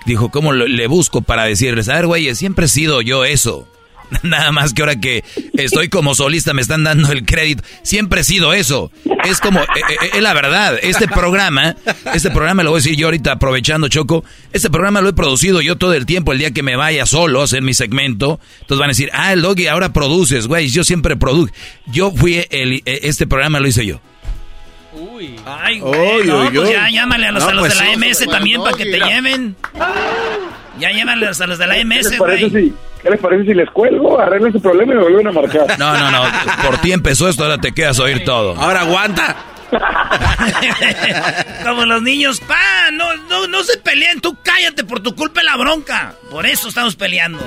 Dijo, 0.06 0.30
¿cómo 0.30 0.52
lo- 0.52 0.68
le 0.68 0.88
busco 0.88 1.22
para 1.22 1.45
decirles? 1.45 1.88
A 1.88 1.95
ver, 1.95 2.06
güey, 2.07 2.36
siempre 2.36 2.65
he 2.65 2.69
sido 2.69 3.02
yo 3.02 3.23
eso. 3.23 3.65
Nada 4.23 4.52
más 4.52 4.73
que 4.73 4.82
ahora 4.82 4.95
que 4.99 5.23
estoy 5.53 5.90
como 5.90 6.15
solista 6.15 6.53
me 6.53 6.61
están 6.61 6.84
dando 6.84 7.11
el 7.11 7.26
crédito. 7.26 7.64
Siempre 7.84 8.22
he 8.22 8.23
sido 8.23 8.53
eso. 8.53 8.91
Es 9.23 9.40
como, 9.40 9.61
eh, 9.61 9.65
eh, 10.02 10.10
es 10.15 10.22
la 10.22 10.34
verdad. 10.34 10.77
Este 10.82 11.07
programa, 11.07 11.76
este 12.14 12.32
programa 12.32 12.64
lo 12.64 12.72
voy 12.72 12.80
a 12.80 12.82
decir 12.84 12.95
yo 12.98 13.07
ahorita 13.07 13.34
aprovechando 13.34 13.88
Choco. 13.88 14.23
Este 14.53 14.69
programa 14.69 15.02
lo 15.02 15.10
he 15.10 15.14
producido 15.14 15.61
yo 15.61 15.77
todo 15.77 15.94
el 15.94 16.06
tiempo. 16.06 16.32
El 16.32 16.40
día 16.40 16.52
que 16.52 16.64
me 16.64 16.76
vaya 16.76 17.06
solo 17.06 17.41
a 17.41 17.45
hacer 17.45 17.61
mi 17.61 17.73
segmento, 17.73 18.40
entonces 18.61 18.80
van 18.80 18.90
a 18.90 18.91
decir, 18.91 19.10
ah, 19.14 19.34
el 19.34 19.41
doggy 19.41 19.68
ahora 19.68 19.94
produces, 19.94 20.48
güey. 20.48 20.68
Yo 20.69 20.84
siempre 20.84 21.15
produjo. 21.15 21.52
Yo 21.88 22.11
fui 22.11 22.45
el, 22.49 22.82
eh, 22.86 22.99
este 23.03 23.27
programa 23.27 23.60
lo 23.60 23.68
hice 23.68 23.86
yo. 23.86 23.99
Ay, 25.45 25.82
Uy, 25.82 25.90
güey, 25.90 26.23
no, 26.27 26.41
uy, 26.44 26.49
pues 26.53 26.69
uy. 26.69 26.73
ya 26.73 26.90
llámale 26.90 27.27
a 27.27 27.32
los, 27.34 27.44
No, 27.44 27.49
a 27.49 27.53
los 27.53 27.61
pues 27.68 27.77
de 27.77 27.84
la 27.86 27.91
sí, 27.91 27.98
MS 28.23 28.32
también 28.32 28.61
para 28.64 28.77
que 28.77 28.86
te 28.86 28.99
lleven. 28.99 29.56
Ya 30.80 30.91
llámale 30.91 31.26
a 31.26 31.30
los, 31.30 31.41
a 31.41 31.48
los 31.48 31.57
de 31.57 31.68
la 31.68 31.76
¿Qué 31.76 31.86
MS, 31.86 32.10
les 32.11 32.19
parece 32.19 32.48
güey. 32.49 32.64
si, 32.69 32.73
¿Qué 33.06 33.11
les 33.11 33.19
parece 33.19 33.44
si 33.45 33.53
les 33.53 33.69
cuelgo, 33.69 34.19
arreglen 34.19 34.52
su 34.52 34.60
problema 34.60 34.94
y 34.94 34.95
me 34.95 35.03
vuelven 35.03 35.27
a 35.27 35.32
marcar? 35.32 35.77
No, 35.77 35.94
no, 35.95 36.10
no. 36.10 36.23
Por 36.65 36.80
ti 36.80 36.91
empezó 36.91 37.30
esto, 37.30 37.44
ahora 37.44 37.60
te 37.60 37.72
quedas 37.72 37.99
a 37.99 38.03
oír 38.03 38.23
todo. 38.26 38.56
Ahora 38.60 38.82
aguanta. 38.82 39.36
Como 41.64 41.86
los 41.86 42.02
niños, 42.02 42.40
pa, 42.41 42.90
no, 42.94 43.06
no, 43.30 43.45
no 43.48 43.64
se 43.64 43.77
peleen, 43.80 44.22
tú 44.22 44.36
cállate 44.41 44.84
por 44.84 45.02
tu 45.02 45.14
culpa 45.15 45.44
la 45.44 45.56
bronca. 45.56 46.15
Por 46.32 46.48
eso 46.48 46.68
estamos 46.68 46.95
peleando. 46.95 47.38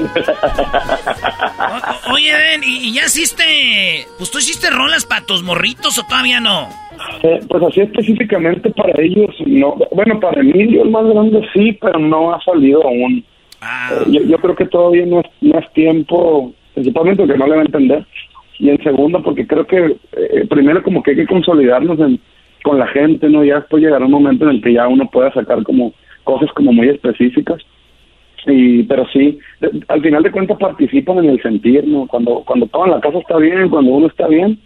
O- 2.07 2.13
oye, 2.13 2.33
Ben, 2.33 2.63
¿y, 2.65 2.89
y 2.89 2.93
ya 2.95 3.07
hiciste, 3.07 4.07
pues 4.17 4.31
tú 4.31 4.39
hiciste 4.39 4.71
rolas 4.71 5.05
para 5.05 5.27
tus 5.27 5.43
morritos 5.43 5.99
o 5.99 6.05
todavía 6.05 6.39
no? 6.41 6.69
Eh, 7.23 7.41
pues 7.49 7.63
así 7.69 7.81
específicamente 7.81 8.71
para 8.71 8.93
ellos, 9.03 9.35
no. 9.47 9.75
Bueno, 9.93 10.21
para 10.21 10.41
Emilio, 10.41 10.83
el 10.85 10.91
más 10.91 11.05
grande, 11.07 11.41
sí, 11.53 11.77
pero 11.81 11.99
no 11.99 12.33
ha 12.35 12.41
salido 12.45 12.83
aún. 12.85 13.25
Eh, 13.63 14.05
yo, 14.11 14.23
yo 14.23 14.39
creo 14.39 14.55
que 14.55 14.67
todavía 14.67 15.07
no 15.07 15.21
es, 15.21 15.27
no 15.41 15.61
tiempo, 15.75 16.53
principalmente 16.75 17.23
porque 17.23 17.39
no 17.39 17.47
le 17.47 17.55
va 17.57 17.63
a 17.63 17.65
entender. 17.65 18.07
Y 18.59 18.71
en 18.71 18.83
segundo, 18.83 19.23
porque 19.23 19.47
creo 19.47 19.67
que 19.67 19.97
eh, 20.17 20.47
primero 20.49 20.83
como 20.83 21.03
que 21.03 21.13
hay 21.13 21.17
que 21.19 21.27
consolidarnos 21.27 21.99
en- 22.01 22.21
con 22.65 22.79
la 22.79 22.87
gente, 22.89 23.29
¿no? 23.29 23.45
Ya 23.45 23.57
después 23.61 23.83
llegará 23.83 24.05
un 24.05 24.11
momento 24.11 24.45
en 24.45 24.57
el 24.57 24.63
que 24.63 24.73
ya 24.73 24.89
uno 24.89 25.09
pueda 25.11 25.33
sacar 25.33 25.63
como 25.63 25.93
cosas 26.25 26.51
como 26.53 26.73
muy 26.73 26.89
específicas. 26.89 27.61
Y, 28.47 28.83
pero 28.85 29.07
sí, 29.13 29.39
al 29.89 30.01
final 30.03 30.23
de 30.23 30.31
cuentas 30.31 30.59
participan 30.59 31.19
en 31.19 31.31
el 31.31 31.43
sentir, 31.43 31.87
¿no? 31.87 32.07
Cuando, 32.07 32.43
cuando 32.47 32.67
todo 32.67 32.87
en 32.87 32.93
la 32.93 33.01
casa 33.01 33.19
está 33.19 33.37
bien, 33.39 33.69
cuando 33.69 33.91
uno 33.93 34.07
está 34.07 34.27
bien, 34.29 34.59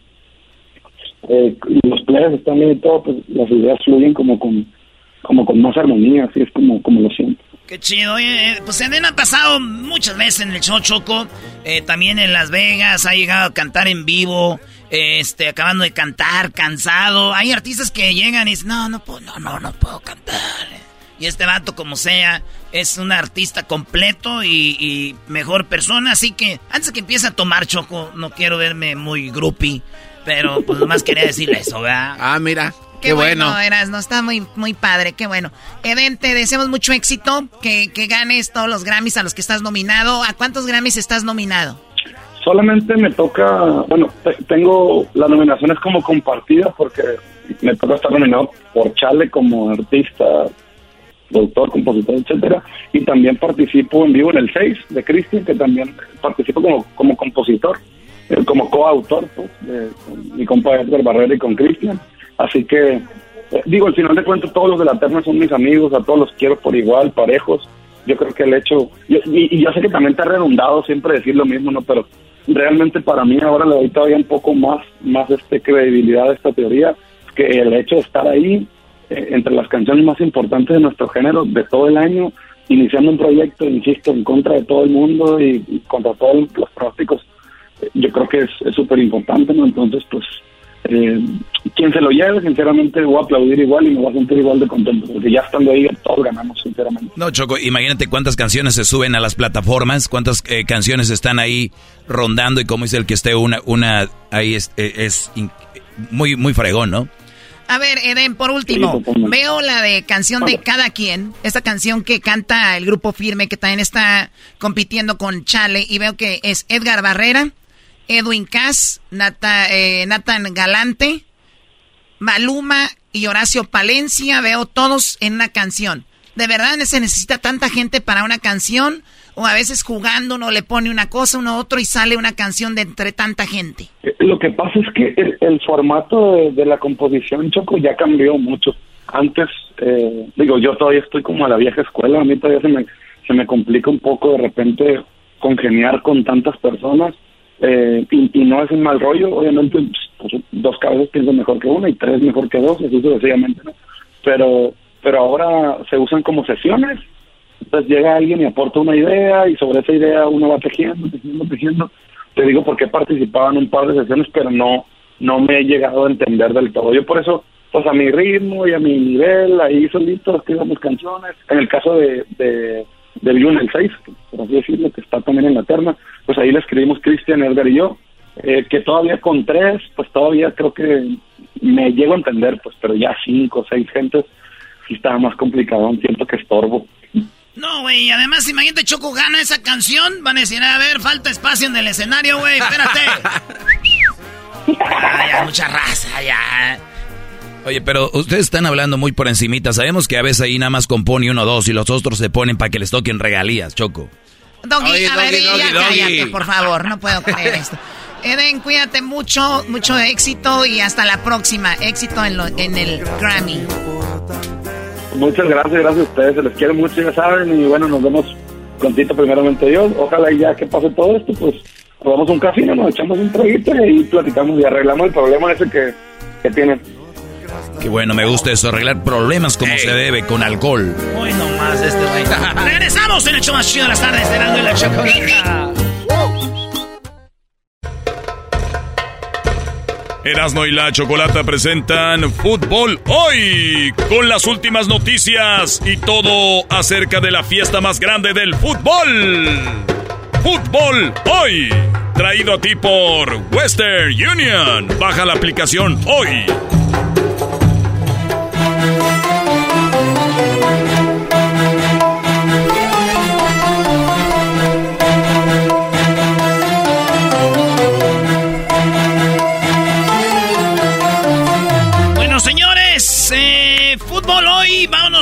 eh, 1.28 1.54
los 1.84 2.02
players 2.02 2.34
están 2.34 2.58
bien 2.58 2.72
y 2.72 2.76
todo, 2.76 3.02
pues 3.02 3.16
las 3.28 3.50
ideas 3.50 3.78
fluyen 3.84 4.14
como 4.14 4.38
con, 4.38 4.66
como 5.22 5.44
con 5.44 5.60
más 5.60 5.76
armonía, 5.76 6.24
así 6.24 6.42
es 6.42 6.50
como, 6.52 6.82
como 6.82 7.00
lo 7.00 7.10
siento. 7.10 7.42
Qué 7.66 7.78
chido, 7.78 8.14
oye, 8.14 8.52
eh, 8.52 8.62
pues 8.64 8.80
Eden 8.80 9.04
ha 9.04 9.16
pasado 9.16 9.60
muchas 9.60 10.16
veces 10.16 10.40
en 10.40 10.52
el 10.52 10.60
show 10.60 10.80
Choco, 10.80 11.26
eh, 11.64 11.80
también 11.80 12.18
en 12.18 12.32
Las 12.32 12.50
Vegas, 12.50 13.06
ha 13.06 13.12
llegado 13.12 13.46
a 13.46 13.54
cantar 13.54 13.88
en 13.88 14.04
vivo, 14.04 14.60
este, 14.90 15.48
acabando 15.48 15.84
de 15.84 15.92
cantar, 15.92 16.52
cansado. 16.52 17.34
Hay 17.34 17.52
artistas 17.52 17.90
que 17.90 18.14
llegan 18.14 18.46
y 18.48 18.52
dicen, 18.52 18.68
no, 18.68 18.88
no 18.88 19.02
puedo, 19.02 19.20
no, 19.20 19.38
no, 19.38 19.58
no 19.58 19.72
puedo 19.72 20.00
cantar. 20.00 20.36
Y 21.18 21.26
este 21.26 21.46
vato, 21.46 21.76
como 21.76 21.94
sea, 21.94 22.42
es 22.72 22.98
un 22.98 23.12
artista 23.12 23.62
completo 23.62 24.42
y, 24.42 25.16
mejor 25.28 25.66
persona. 25.66 26.12
Así 26.12 26.32
que 26.32 26.58
antes 26.68 26.90
que 26.90 26.98
empiece 27.00 27.28
a 27.28 27.30
tomar 27.30 27.66
choco, 27.66 28.10
no 28.16 28.30
quiero 28.30 28.58
verme 28.58 28.96
muy 28.96 29.30
groupie. 29.30 29.82
Pero 30.24 30.62
pues 30.62 30.80
nomás 30.80 31.02
quería 31.04 31.24
decirle 31.24 31.60
eso, 31.60 31.80
¿verdad? 31.80 32.16
Ah, 32.18 32.38
mira. 32.40 32.74
Qué, 33.02 33.12
bueno, 33.12 33.58
Eras, 33.58 33.90
no 33.90 33.98
está 33.98 34.22
muy, 34.22 34.46
muy 34.54 34.74
padre, 34.74 35.12
qué 35.12 35.26
bueno. 35.26 35.50
Eden, 35.82 36.16
te 36.16 36.34
deseamos 36.34 36.68
mucho 36.68 36.92
éxito, 36.92 37.48
que, 37.60 37.92
que 37.92 38.06
ganes 38.06 38.52
todos 38.52 38.68
los 38.68 38.84
Grammys 38.84 39.16
a 39.16 39.24
los 39.24 39.34
que 39.34 39.40
estás 39.40 39.60
nominado. 39.60 40.22
¿A 40.22 40.32
cuántos 40.34 40.66
Grammys 40.66 40.96
estás 40.96 41.24
nominado? 41.24 41.80
Solamente 42.44 42.96
me 42.96 43.10
toca, 43.10 43.84
bueno, 43.88 44.08
tengo 44.48 45.06
las 45.14 45.28
nominaciones 45.28 45.78
como 45.80 46.02
compartidas 46.02 46.72
porque 46.76 47.02
me 47.60 47.76
toca 47.76 47.94
estar 47.94 48.10
nominado 48.10 48.50
por 48.72 48.94
Chale 48.94 49.30
como 49.30 49.70
artista, 49.70 50.24
productor, 51.30 51.70
compositor, 51.70 52.16
etcétera, 52.16 52.62
y 52.92 53.04
también 53.04 53.36
participo 53.36 54.04
en 54.04 54.12
vivo 54.12 54.30
en 54.30 54.38
el 54.38 54.52
6 54.52 54.78
de 54.90 55.04
Cristian, 55.04 55.44
que 55.44 55.54
también 55.54 55.94
participo 56.20 56.62
como, 56.62 56.84
como 56.94 57.16
compositor, 57.16 57.78
eh, 58.28 58.44
como 58.44 58.70
coautor, 58.70 59.26
pues, 59.34 59.50
de, 59.60 59.88
con 60.04 60.36
mi 60.36 60.44
compa 60.44 60.76
Edgar 60.76 61.02
Barrera 61.02 61.34
y 61.34 61.38
con 61.38 61.54
Cristian. 61.54 62.00
Así 62.42 62.64
que, 62.64 62.94
eh, 62.94 63.62
digo, 63.66 63.86
al 63.86 63.94
final 63.94 64.16
de 64.16 64.24
cuentas, 64.24 64.52
todos 64.52 64.70
los 64.70 64.78
de 64.78 64.84
la 64.84 64.98
terna 64.98 65.22
son 65.22 65.38
mis 65.38 65.52
amigos, 65.52 65.92
a 65.94 66.02
todos 66.02 66.18
los 66.18 66.32
quiero 66.32 66.58
por 66.58 66.74
igual, 66.74 67.12
parejos. 67.12 67.68
Yo 68.04 68.16
creo 68.16 68.34
que 68.34 68.42
el 68.42 68.54
hecho, 68.54 68.90
y, 69.08 69.16
y, 69.26 69.62
yo 69.62 69.72
sé 69.72 69.80
que 69.80 69.88
también 69.88 70.12
está 70.12 70.24
redundado 70.24 70.82
siempre 70.82 71.14
decir 71.14 71.36
lo 71.36 71.44
mismo, 71.44 71.70
¿no? 71.70 71.82
Pero 71.82 72.04
realmente 72.48 73.00
para 73.00 73.24
mí 73.24 73.38
ahora 73.40 73.64
le 73.64 73.76
doy 73.76 73.88
todavía 73.90 74.16
un 74.16 74.24
poco 74.24 74.54
más, 74.54 74.84
más 75.02 75.30
este 75.30 75.60
credibilidad 75.60 76.30
a 76.30 76.34
esta 76.34 76.52
teoría, 76.52 76.96
que 77.36 77.46
el 77.46 77.72
hecho 77.74 77.94
de 77.94 78.00
estar 78.00 78.26
ahí 78.26 78.66
eh, 79.08 79.28
entre 79.30 79.54
las 79.54 79.68
canciones 79.68 80.04
más 80.04 80.20
importantes 80.20 80.74
de 80.74 80.80
nuestro 80.80 81.06
género 81.08 81.44
de 81.44 81.62
todo 81.64 81.86
el 81.86 81.96
año, 81.96 82.32
iniciando 82.68 83.12
un 83.12 83.18
proyecto, 83.18 83.64
insisto, 83.64 84.10
en 84.10 84.24
contra 84.24 84.54
de 84.54 84.64
todo 84.64 84.82
el 84.82 84.90
mundo 84.90 85.40
y, 85.40 85.80
contra 85.86 86.12
todos 86.14 86.48
los 86.56 86.70
pronósticos, 86.70 87.24
eh, 87.82 87.88
yo 87.94 88.10
creo 88.10 88.28
que 88.28 88.38
es 88.40 88.74
súper 88.74 88.98
importante, 88.98 89.54
¿no? 89.54 89.64
Entonces, 89.64 90.02
pues, 90.10 90.24
eh, 90.84 91.20
quien 91.76 91.92
se 91.92 92.00
lo 92.00 92.10
lleve, 92.10 92.40
sinceramente, 92.40 93.02
voy 93.02 93.16
a 93.16 93.24
aplaudir 93.24 93.58
igual 93.58 93.86
y 93.86 93.90
me 93.90 94.00
voy 94.00 94.10
a 94.10 94.14
sentir 94.14 94.38
igual 94.38 94.60
de 94.60 94.66
contento, 94.66 95.12
porque 95.12 95.30
ya 95.30 95.40
estando 95.40 95.70
ahí, 95.70 95.86
todos 96.02 96.24
ganamos, 96.24 96.60
sinceramente. 96.62 97.12
No, 97.16 97.30
Choco, 97.30 97.56
imagínate 97.56 98.08
cuántas 98.08 98.36
canciones 98.36 98.74
se 98.74 98.84
suben 98.84 99.14
a 99.14 99.20
las 99.20 99.34
plataformas, 99.34 100.08
cuántas 100.08 100.42
eh, 100.48 100.64
canciones 100.64 101.10
están 101.10 101.38
ahí 101.38 101.70
rondando 102.08 102.60
y 102.60 102.64
como 102.64 102.84
dice 102.84 102.96
el 102.96 103.06
que 103.06 103.14
esté 103.14 103.34
una, 103.34 103.60
una 103.64 104.08
ahí 104.30 104.54
es, 104.54 104.72
eh, 104.76 104.92
es, 104.96 105.30
muy, 106.10 106.36
muy 106.36 106.54
fregón, 106.54 106.90
¿no? 106.90 107.08
A 107.68 107.78
ver, 107.78 107.98
Eden, 108.02 108.34
por 108.34 108.50
último, 108.50 109.02
veo 109.16 109.60
la 109.62 109.80
de 109.80 110.02
canción 110.02 110.44
de 110.44 110.58
cada 110.58 110.90
quien, 110.90 111.32
esta 111.42 111.62
canción 111.62 112.02
que 112.02 112.20
canta 112.20 112.76
el 112.76 112.84
grupo 112.84 113.12
Firme, 113.12 113.48
que 113.48 113.56
también 113.56 113.80
está 113.80 114.30
compitiendo 114.58 115.16
con 115.16 115.44
Chale, 115.44 115.86
y 115.88 115.98
veo 115.98 116.16
que 116.16 116.40
es 116.42 116.66
Edgar 116.68 117.02
Barrera, 117.02 117.50
Edwin 118.08 118.44
Cass, 118.44 119.00
eh, 119.70 120.04
Nathan 120.06 120.54
Galante, 120.54 121.22
Maluma 122.18 122.88
y 123.12 123.26
Horacio 123.26 123.64
Palencia, 123.64 124.40
veo 124.40 124.66
todos 124.66 125.18
en 125.20 125.34
una 125.34 125.48
canción. 125.48 126.04
¿De 126.34 126.46
verdad 126.46 126.76
se 126.84 127.00
necesita 127.00 127.38
tanta 127.38 127.68
gente 127.68 128.00
para 128.00 128.24
una 128.24 128.38
canción? 128.38 129.02
¿O 129.34 129.46
a 129.46 129.54
veces 129.54 129.82
jugando 129.82 130.34
uno 130.34 130.50
le 130.50 130.62
pone 130.62 130.90
una 130.90 131.08
cosa, 131.08 131.38
uno 131.38 131.58
otro 131.58 131.78
y 131.78 131.84
sale 131.84 132.16
una 132.16 132.32
canción 132.32 132.74
de 132.74 132.82
entre 132.82 133.12
tanta 133.12 133.46
gente? 133.46 133.84
Eh, 134.02 134.14
lo 134.20 134.38
que 134.38 134.50
pasa 134.50 134.78
es 134.78 134.86
que 134.94 135.14
el, 135.40 135.60
formato 135.60 136.50
de, 136.52 136.66
la 136.66 136.78
composición, 136.78 137.50
Choco, 137.50 137.78
ya 137.78 137.96
cambió 137.96 138.36
mucho. 138.38 138.74
Antes, 139.06 139.48
eh, 139.78 140.28
digo, 140.36 140.58
yo 140.58 140.76
todavía 140.76 141.00
estoy 141.00 141.22
como 141.22 141.44
a 141.44 141.48
la 141.48 141.56
vieja 141.56 141.82
escuela, 141.82 142.20
a 142.20 142.24
mí 142.24 142.36
todavía 142.36 142.60
se 142.60 142.68
me, 142.68 142.86
se 143.26 143.32
me 143.34 143.46
complica 143.46 143.90
un 143.90 143.98
poco 143.98 144.32
de 144.32 144.38
repente 144.38 145.02
congeniar 145.38 146.02
con 146.02 146.24
tantas 146.24 146.56
personas 146.58 147.14
eh, 147.60 148.06
y, 148.10 148.44
no 148.44 148.62
es 148.62 148.70
un 148.70 148.82
mal 148.82 148.98
rollo, 148.98 149.36
obviamente 149.36 149.78
pues, 150.18 150.32
dos 150.50 150.78
cabezas 150.78 151.08
piensan 151.08 151.36
mejor 151.36 151.58
que 151.58 151.68
una 151.68 151.88
y 151.88 151.94
tres 151.94 152.20
mejor 152.20 152.48
que 152.48 152.58
dos, 152.58 152.78
así 152.78 153.00
sucesivamente, 153.00 153.60
¿no? 153.64 153.72
Pero, 154.24 154.72
pero 155.02 155.18
ahora 155.18 155.78
se 155.88 155.98
usan 155.98 156.22
como 156.22 156.44
sesiones, 156.44 156.98
entonces 157.60 157.90
llega 157.90 158.16
alguien 158.16 158.40
y 158.40 158.44
aporta 158.44 158.80
una 158.80 158.96
idea 158.96 159.48
y 159.48 159.56
sobre 159.56 159.80
esa 159.80 159.92
idea 159.92 160.26
uno 160.26 160.48
va 160.48 160.58
tejiendo, 160.58 161.08
tejiendo, 161.08 161.44
tejiendo. 161.46 161.90
Te 162.34 162.42
digo 162.44 162.64
porque 162.64 162.84
he 162.84 162.88
participado 162.88 163.50
en 163.50 163.58
un 163.58 163.70
par 163.70 163.86
de 163.86 164.00
sesiones, 164.00 164.26
pero 164.32 164.50
no, 164.50 164.86
no 165.20 165.38
me 165.38 165.60
he 165.60 165.64
llegado 165.64 166.06
a 166.06 166.10
entender 166.10 166.52
del 166.52 166.72
todo. 166.72 166.92
Yo 166.92 167.04
por 167.04 167.20
eso, 167.20 167.44
pues 167.70 167.86
a 167.86 167.92
mi 167.92 168.10
ritmo 168.10 168.66
y 168.66 168.72
a 168.72 168.78
mi 168.78 168.98
nivel, 168.98 169.60
ahí 169.60 169.88
solito 169.88 170.36
escribimos 170.36 170.78
canciones. 170.78 171.32
En 171.48 171.58
el 171.58 171.68
caso 171.68 171.94
de, 171.94 172.24
de 172.38 172.86
del 173.22 173.46
el 173.46 173.70
6, 173.72 173.90
por 174.30 174.42
así 174.42 174.52
decirlo, 174.52 174.90
que 174.90 175.00
está 175.00 175.20
también 175.20 175.46
en 175.46 175.54
la 175.54 175.62
terna, 175.62 175.96
pues 176.26 176.36
ahí 176.38 176.52
le 176.52 176.58
escribimos 176.58 176.98
Cristian, 177.00 177.42
Edgar 177.42 177.66
y 177.68 177.76
yo, 177.76 177.96
eh, 178.36 178.66
que 178.68 178.80
todavía 178.80 179.20
con 179.20 179.46
tres, 179.46 179.80
pues 179.94 180.10
todavía 180.10 180.52
creo 180.52 180.74
que 180.74 181.16
me 181.60 181.92
llego 181.92 182.14
a 182.14 182.16
entender, 182.16 182.60
pues, 182.62 182.76
pero 182.80 182.94
ya 182.94 183.16
cinco 183.24 183.60
o 183.60 183.66
seis 183.68 183.88
gentes 183.90 184.24
sí 184.88 184.94
estaba 184.94 185.18
más 185.18 185.36
complicado, 185.36 185.88
un 185.88 186.00
tiempo 186.00 186.26
que 186.26 186.36
estorbo. 186.36 186.86
No, 187.54 187.82
güey, 187.82 188.10
además, 188.10 188.48
imagínate, 188.48 188.84
Choco 188.84 189.12
gana 189.12 189.40
esa 189.40 189.62
canción, 189.62 190.24
van 190.24 190.38
a 190.38 190.40
decir, 190.40 190.62
a 190.62 190.78
ver, 190.78 191.00
falta 191.00 191.30
espacio 191.30 191.68
en 191.68 191.76
el 191.76 191.86
escenario, 191.86 192.38
güey, 192.38 192.58
espérate. 192.58 193.00
ya, 195.30 195.44
mucha 195.44 195.68
raza, 195.68 196.22
ya. 196.22 196.91
Oye, 197.64 197.80
pero 197.80 198.10
ustedes 198.12 198.42
están 198.44 198.66
hablando 198.66 198.98
muy 198.98 199.12
por 199.12 199.28
encimita. 199.28 199.72
Sabemos 199.72 200.08
que 200.08 200.16
a 200.16 200.22
veces 200.22 200.40
ahí 200.40 200.58
nada 200.58 200.70
más 200.70 200.86
compone 200.86 201.30
uno 201.30 201.42
o 201.42 201.46
dos 201.46 201.68
y 201.68 201.72
los 201.72 201.88
otros 201.90 202.18
se 202.18 202.28
ponen 202.28 202.56
para 202.56 202.70
que 202.70 202.78
les 202.78 202.90
toquen 202.90 203.20
regalías, 203.20 203.74
Choco. 203.74 204.08
Doggy, 204.64 205.06
a 205.06 205.16
ver, 205.16 205.34
ya 205.40 205.72
cállate, 205.72 206.26
por 206.26 206.44
favor. 206.44 206.84
No 206.86 206.98
puedo 206.98 207.22
creer 207.22 207.54
esto. 207.54 207.76
Eden, 208.24 208.60
cuídate 208.60 209.02
mucho, 209.02 209.64
mucho 209.68 209.98
éxito 209.98 210.64
y 210.64 210.80
hasta 210.80 211.04
la 211.04 211.22
próxima. 211.24 211.74
Éxito 211.74 212.24
en, 212.24 212.36
lo, 212.36 212.46
en 212.46 212.76
el 212.76 213.02
Grammy. 213.20 213.60
Muchas 215.16 215.48
gracias, 215.48 215.82
gracias 215.82 216.06
a 216.06 216.10
ustedes. 216.10 216.34
Se 216.36 216.42
les 216.42 216.52
quiere 216.54 216.72
mucho, 216.72 217.02
ya 217.02 217.12
saben. 217.12 217.60
Y 217.60 217.64
bueno, 217.64 217.88
nos 217.88 218.02
vemos 218.02 218.26
prontito, 218.78 219.14
primeramente 219.16 219.66
Dios. 219.66 219.92
Ojalá 219.98 220.30
y 220.32 220.38
ya 220.38 220.54
que 220.54 220.66
pase 220.66 220.90
todo 220.90 221.16
esto, 221.16 221.32
pues 221.34 221.54
nos 222.04 222.14
vamos 222.14 222.28
a 222.28 222.32
un 222.32 222.40
casino, 222.40 222.74
nos 222.74 222.90
echamos 222.90 223.18
un 223.18 223.30
traguito 223.30 223.74
y 223.74 223.78
ahí 223.78 224.04
platicamos 224.04 224.60
y 224.60 224.64
arreglamos 224.64 225.06
el 225.06 225.12
problema 225.12 225.52
ese 225.52 225.68
que, 225.68 225.92
que 226.42 226.50
tienen. 226.50 226.80
Qué 227.80 227.88
bueno, 227.88 228.14
me 228.14 228.24
gusta 228.24 228.52
eso, 228.52 228.68
arreglar 228.68 229.02
problemas 229.02 229.56
como 229.56 229.76
se 229.76 229.90
debe, 229.90 230.24
con 230.24 230.42
alcohol. 230.42 230.94
Muy 231.14 231.32
nomás 231.32 231.80
este 231.80 232.04
güey. 232.04 232.24
Regresamos 232.64 233.26
en 233.26 233.34
el 233.34 233.40
show 233.40 233.54
más 233.54 233.66
chido 233.66 233.84
de 233.84 233.88
las 233.90 234.00
tardes, 234.00 234.30
de 234.30 234.36
y 234.36 234.62
la 234.62 234.74
chocolata. 234.74 235.72
Erasmo 240.24 240.66
y 240.66 240.70
la 240.70 240.92
Chocolata 240.92 241.42
presentan 241.42 242.32
Fútbol 242.32 243.00
Hoy 243.06 243.92
con 244.08 244.28
las 244.28 244.46
últimas 244.46 244.86
noticias 244.86 245.82
y 245.84 245.96
todo 245.96 246.64
acerca 246.70 247.20
de 247.20 247.32
la 247.32 247.42
fiesta 247.42 247.80
más 247.80 247.98
grande 247.98 248.32
del 248.32 248.54
fútbol. 248.54 249.58
Fútbol 250.44 251.12
Hoy, 251.28 251.70
traído 252.14 252.54
a 252.54 252.60
ti 252.60 252.76
por 252.76 253.34
Western 253.52 254.12
Union. 254.12 254.86
Baja 255.00 255.24
la 255.24 255.32
aplicación 255.32 256.00
hoy. 256.06 256.46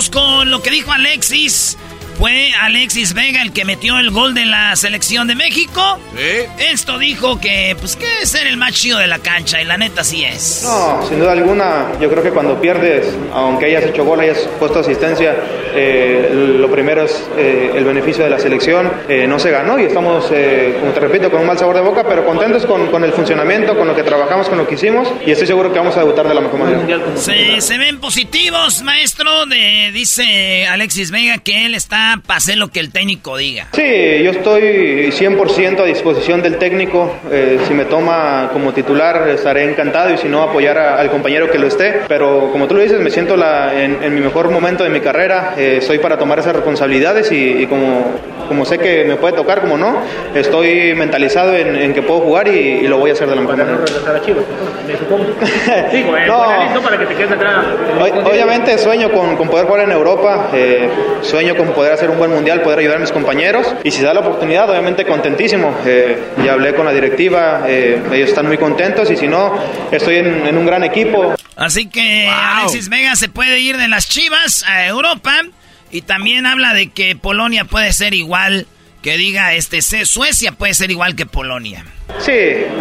Con 0.08 0.50
lo 0.50 0.62
que 0.62 0.70
dijo 0.70 0.92
Alexis 0.92 1.76
fue 2.20 2.52
Alexis 2.60 3.14
Vega 3.14 3.40
el 3.40 3.50
que 3.50 3.64
metió 3.64 3.98
el 3.98 4.10
gol 4.10 4.34
de 4.34 4.44
la 4.44 4.76
selección 4.76 5.26
de 5.26 5.34
México. 5.34 5.98
¿Sí? 6.14 6.66
Esto 6.70 6.98
dijo 6.98 7.40
que, 7.40 7.74
pues, 7.80 7.96
que 7.96 8.04
es 8.22 8.28
ser 8.28 8.46
el 8.46 8.58
más 8.58 8.72
chido 8.74 8.98
de 8.98 9.06
la 9.06 9.20
cancha, 9.20 9.62
y 9.62 9.64
la 9.64 9.78
neta 9.78 10.04
sí 10.04 10.22
es. 10.22 10.62
No, 10.62 11.02
sin 11.08 11.18
duda 11.18 11.32
alguna, 11.32 11.92
yo 11.98 12.10
creo 12.10 12.22
que 12.22 12.30
cuando 12.30 12.60
pierdes, 12.60 13.06
aunque 13.32 13.64
hayas 13.64 13.84
hecho 13.84 14.04
gol, 14.04 14.20
hayas 14.20 14.36
puesto 14.58 14.80
asistencia, 14.80 15.34
eh, 15.74 16.56
lo 16.58 16.70
primero 16.70 17.04
es 17.04 17.26
eh, 17.38 17.72
el 17.74 17.84
beneficio 17.84 18.22
de 18.22 18.28
la 18.28 18.38
selección. 18.38 18.92
Eh, 19.08 19.26
no 19.26 19.38
se 19.38 19.50
ganó 19.50 19.78
y 19.78 19.84
estamos, 19.84 20.26
como 20.26 20.92
te 20.92 21.00
repito, 21.00 21.30
con 21.30 21.40
un 21.40 21.46
mal 21.46 21.58
sabor 21.58 21.76
de 21.76 21.82
boca, 21.82 22.04
pero 22.06 22.26
contentos 22.26 22.66
con, 22.66 22.88
con, 22.88 23.02
el 23.02 23.14
funcionamiento, 23.14 23.74
con 23.78 23.88
lo 23.88 23.96
que 23.96 24.02
trabajamos, 24.02 24.46
con 24.50 24.58
lo 24.58 24.68
que 24.68 24.74
hicimos, 24.74 25.08
y 25.24 25.30
estoy 25.30 25.46
seguro 25.46 25.72
que 25.72 25.78
vamos 25.78 25.96
a 25.96 26.00
debutar 26.00 26.28
de 26.28 26.34
la 26.34 26.42
mejor 26.42 26.60
manera. 26.60 27.00
Se, 27.14 27.62
se 27.62 27.78
ven 27.78 27.98
positivos, 27.98 28.82
maestro, 28.82 29.46
de, 29.46 29.90
dice 29.94 30.66
Alexis 30.66 31.10
Vega 31.10 31.38
que 31.38 31.64
él 31.64 31.74
está 31.74 32.09
ya 32.10 32.22
pasé 32.26 32.56
lo 32.56 32.68
que 32.68 32.80
el 32.80 32.90
técnico 32.90 33.36
diga. 33.36 33.68
Sí, 33.72 34.22
yo 34.22 34.30
estoy 34.30 35.10
100% 35.10 35.80
a 35.80 35.84
disposición 35.84 36.42
del 36.42 36.58
técnico. 36.58 37.14
Eh, 37.30 37.58
si 37.66 37.74
me 37.74 37.84
toma 37.84 38.50
como 38.52 38.72
titular, 38.72 39.28
estaré 39.28 39.70
encantado 39.70 40.12
y 40.12 40.18
si 40.18 40.28
no, 40.28 40.42
apoyar 40.42 40.78
al 40.78 41.10
compañero 41.10 41.50
que 41.50 41.58
lo 41.58 41.66
esté. 41.66 42.02
Pero 42.08 42.50
como 42.52 42.66
tú 42.66 42.74
lo 42.74 42.82
dices, 42.82 43.00
me 43.00 43.10
siento 43.10 43.36
la, 43.36 43.82
en, 43.82 44.14
mi 44.14 44.20
mejor 44.20 44.50
momento 44.50 44.84
de 44.84 44.90
mi 44.90 45.00
carrera. 45.00 45.54
Eh, 45.56 45.80
soy 45.82 45.98
para 45.98 46.18
tomar 46.18 46.38
esas 46.38 46.54
responsabilidades 46.54 47.30
y, 47.32 47.66
como, 47.66 48.04
como 48.48 48.64
sé 48.64 48.78
que 48.78 49.04
me 49.04 49.16
puede 49.16 49.34
tocar, 49.34 49.60
como 49.60 49.76
no, 49.76 50.02
estoy 50.34 50.94
mentalizado 50.94 51.54
en, 51.54 51.94
que 51.94 52.02
puedo 52.02 52.20
jugar 52.20 52.48
y, 52.48 52.88
lo 52.90 52.98
voy 52.98 53.10
a 53.10 53.12
hacer 53.12 53.28
de 53.28 53.36
la 53.36 53.42
mejor 53.42 53.56
manera. 53.56 53.78
Obviamente 58.24 58.76
sueño 58.78 59.12
con, 59.12 59.36
con, 59.36 59.48
poder 59.48 59.66
jugar 59.66 59.84
en 59.84 59.92
Europa, 59.92 60.48
eh, 60.52 60.88
sueño 61.22 61.56
con 61.56 61.68
poder 61.68 61.92
hacer 62.00 62.10
un 62.10 62.18
buen 62.18 62.30
mundial, 62.30 62.62
poder 62.62 62.78
ayudar 62.78 62.96
a 62.96 63.00
mis 63.00 63.12
compañeros 63.12 63.66
y 63.84 63.90
si 63.90 64.00
da 64.00 64.14
la 64.14 64.20
oportunidad, 64.20 64.70
obviamente 64.70 65.04
contentísimo. 65.04 65.76
Eh, 65.84 66.18
ya 66.42 66.54
hablé 66.54 66.74
con 66.74 66.86
la 66.86 66.92
directiva, 66.92 67.64
eh, 67.66 68.02
ellos 68.10 68.30
están 68.30 68.46
muy 68.46 68.56
contentos 68.56 69.10
y 69.10 69.16
si 69.16 69.28
no, 69.28 69.54
estoy 69.90 70.16
en, 70.16 70.56
un 70.56 70.64
gran 70.64 70.82
equipo. 70.82 71.34
Así 71.56 71.86
que 71.86 72.26
Alexis 72.26 72.88
Vega 72.88 73.16
se 73.16 73.28
puede 73.28 73.60
ir 73.60 73.76
de 73.76 73.88
las 73.88 74.08
Chivas 74.08 74.64
a 74.66 74.86
Europa 74.86 75.42
y 75.90 76.02
también 76.02 76.46
habla 76.46 76.72
de 76.72 76.88
que 76.88 77.16
Polonia 77.16 77.66
puede 77.66 77.92
ser 77.92 78.14
igual, 78.14 78.66
que 79.02 79.16
diga 79.16 79.54
este 79.54 79.80
Suecia 79.82 80.52
puede 80.52 80.74
ser 80.74 80.90
igual 80.90 81.16
que 81.16 81.26
Polonia. 81.26 81.84
Sí, 82.18 82.32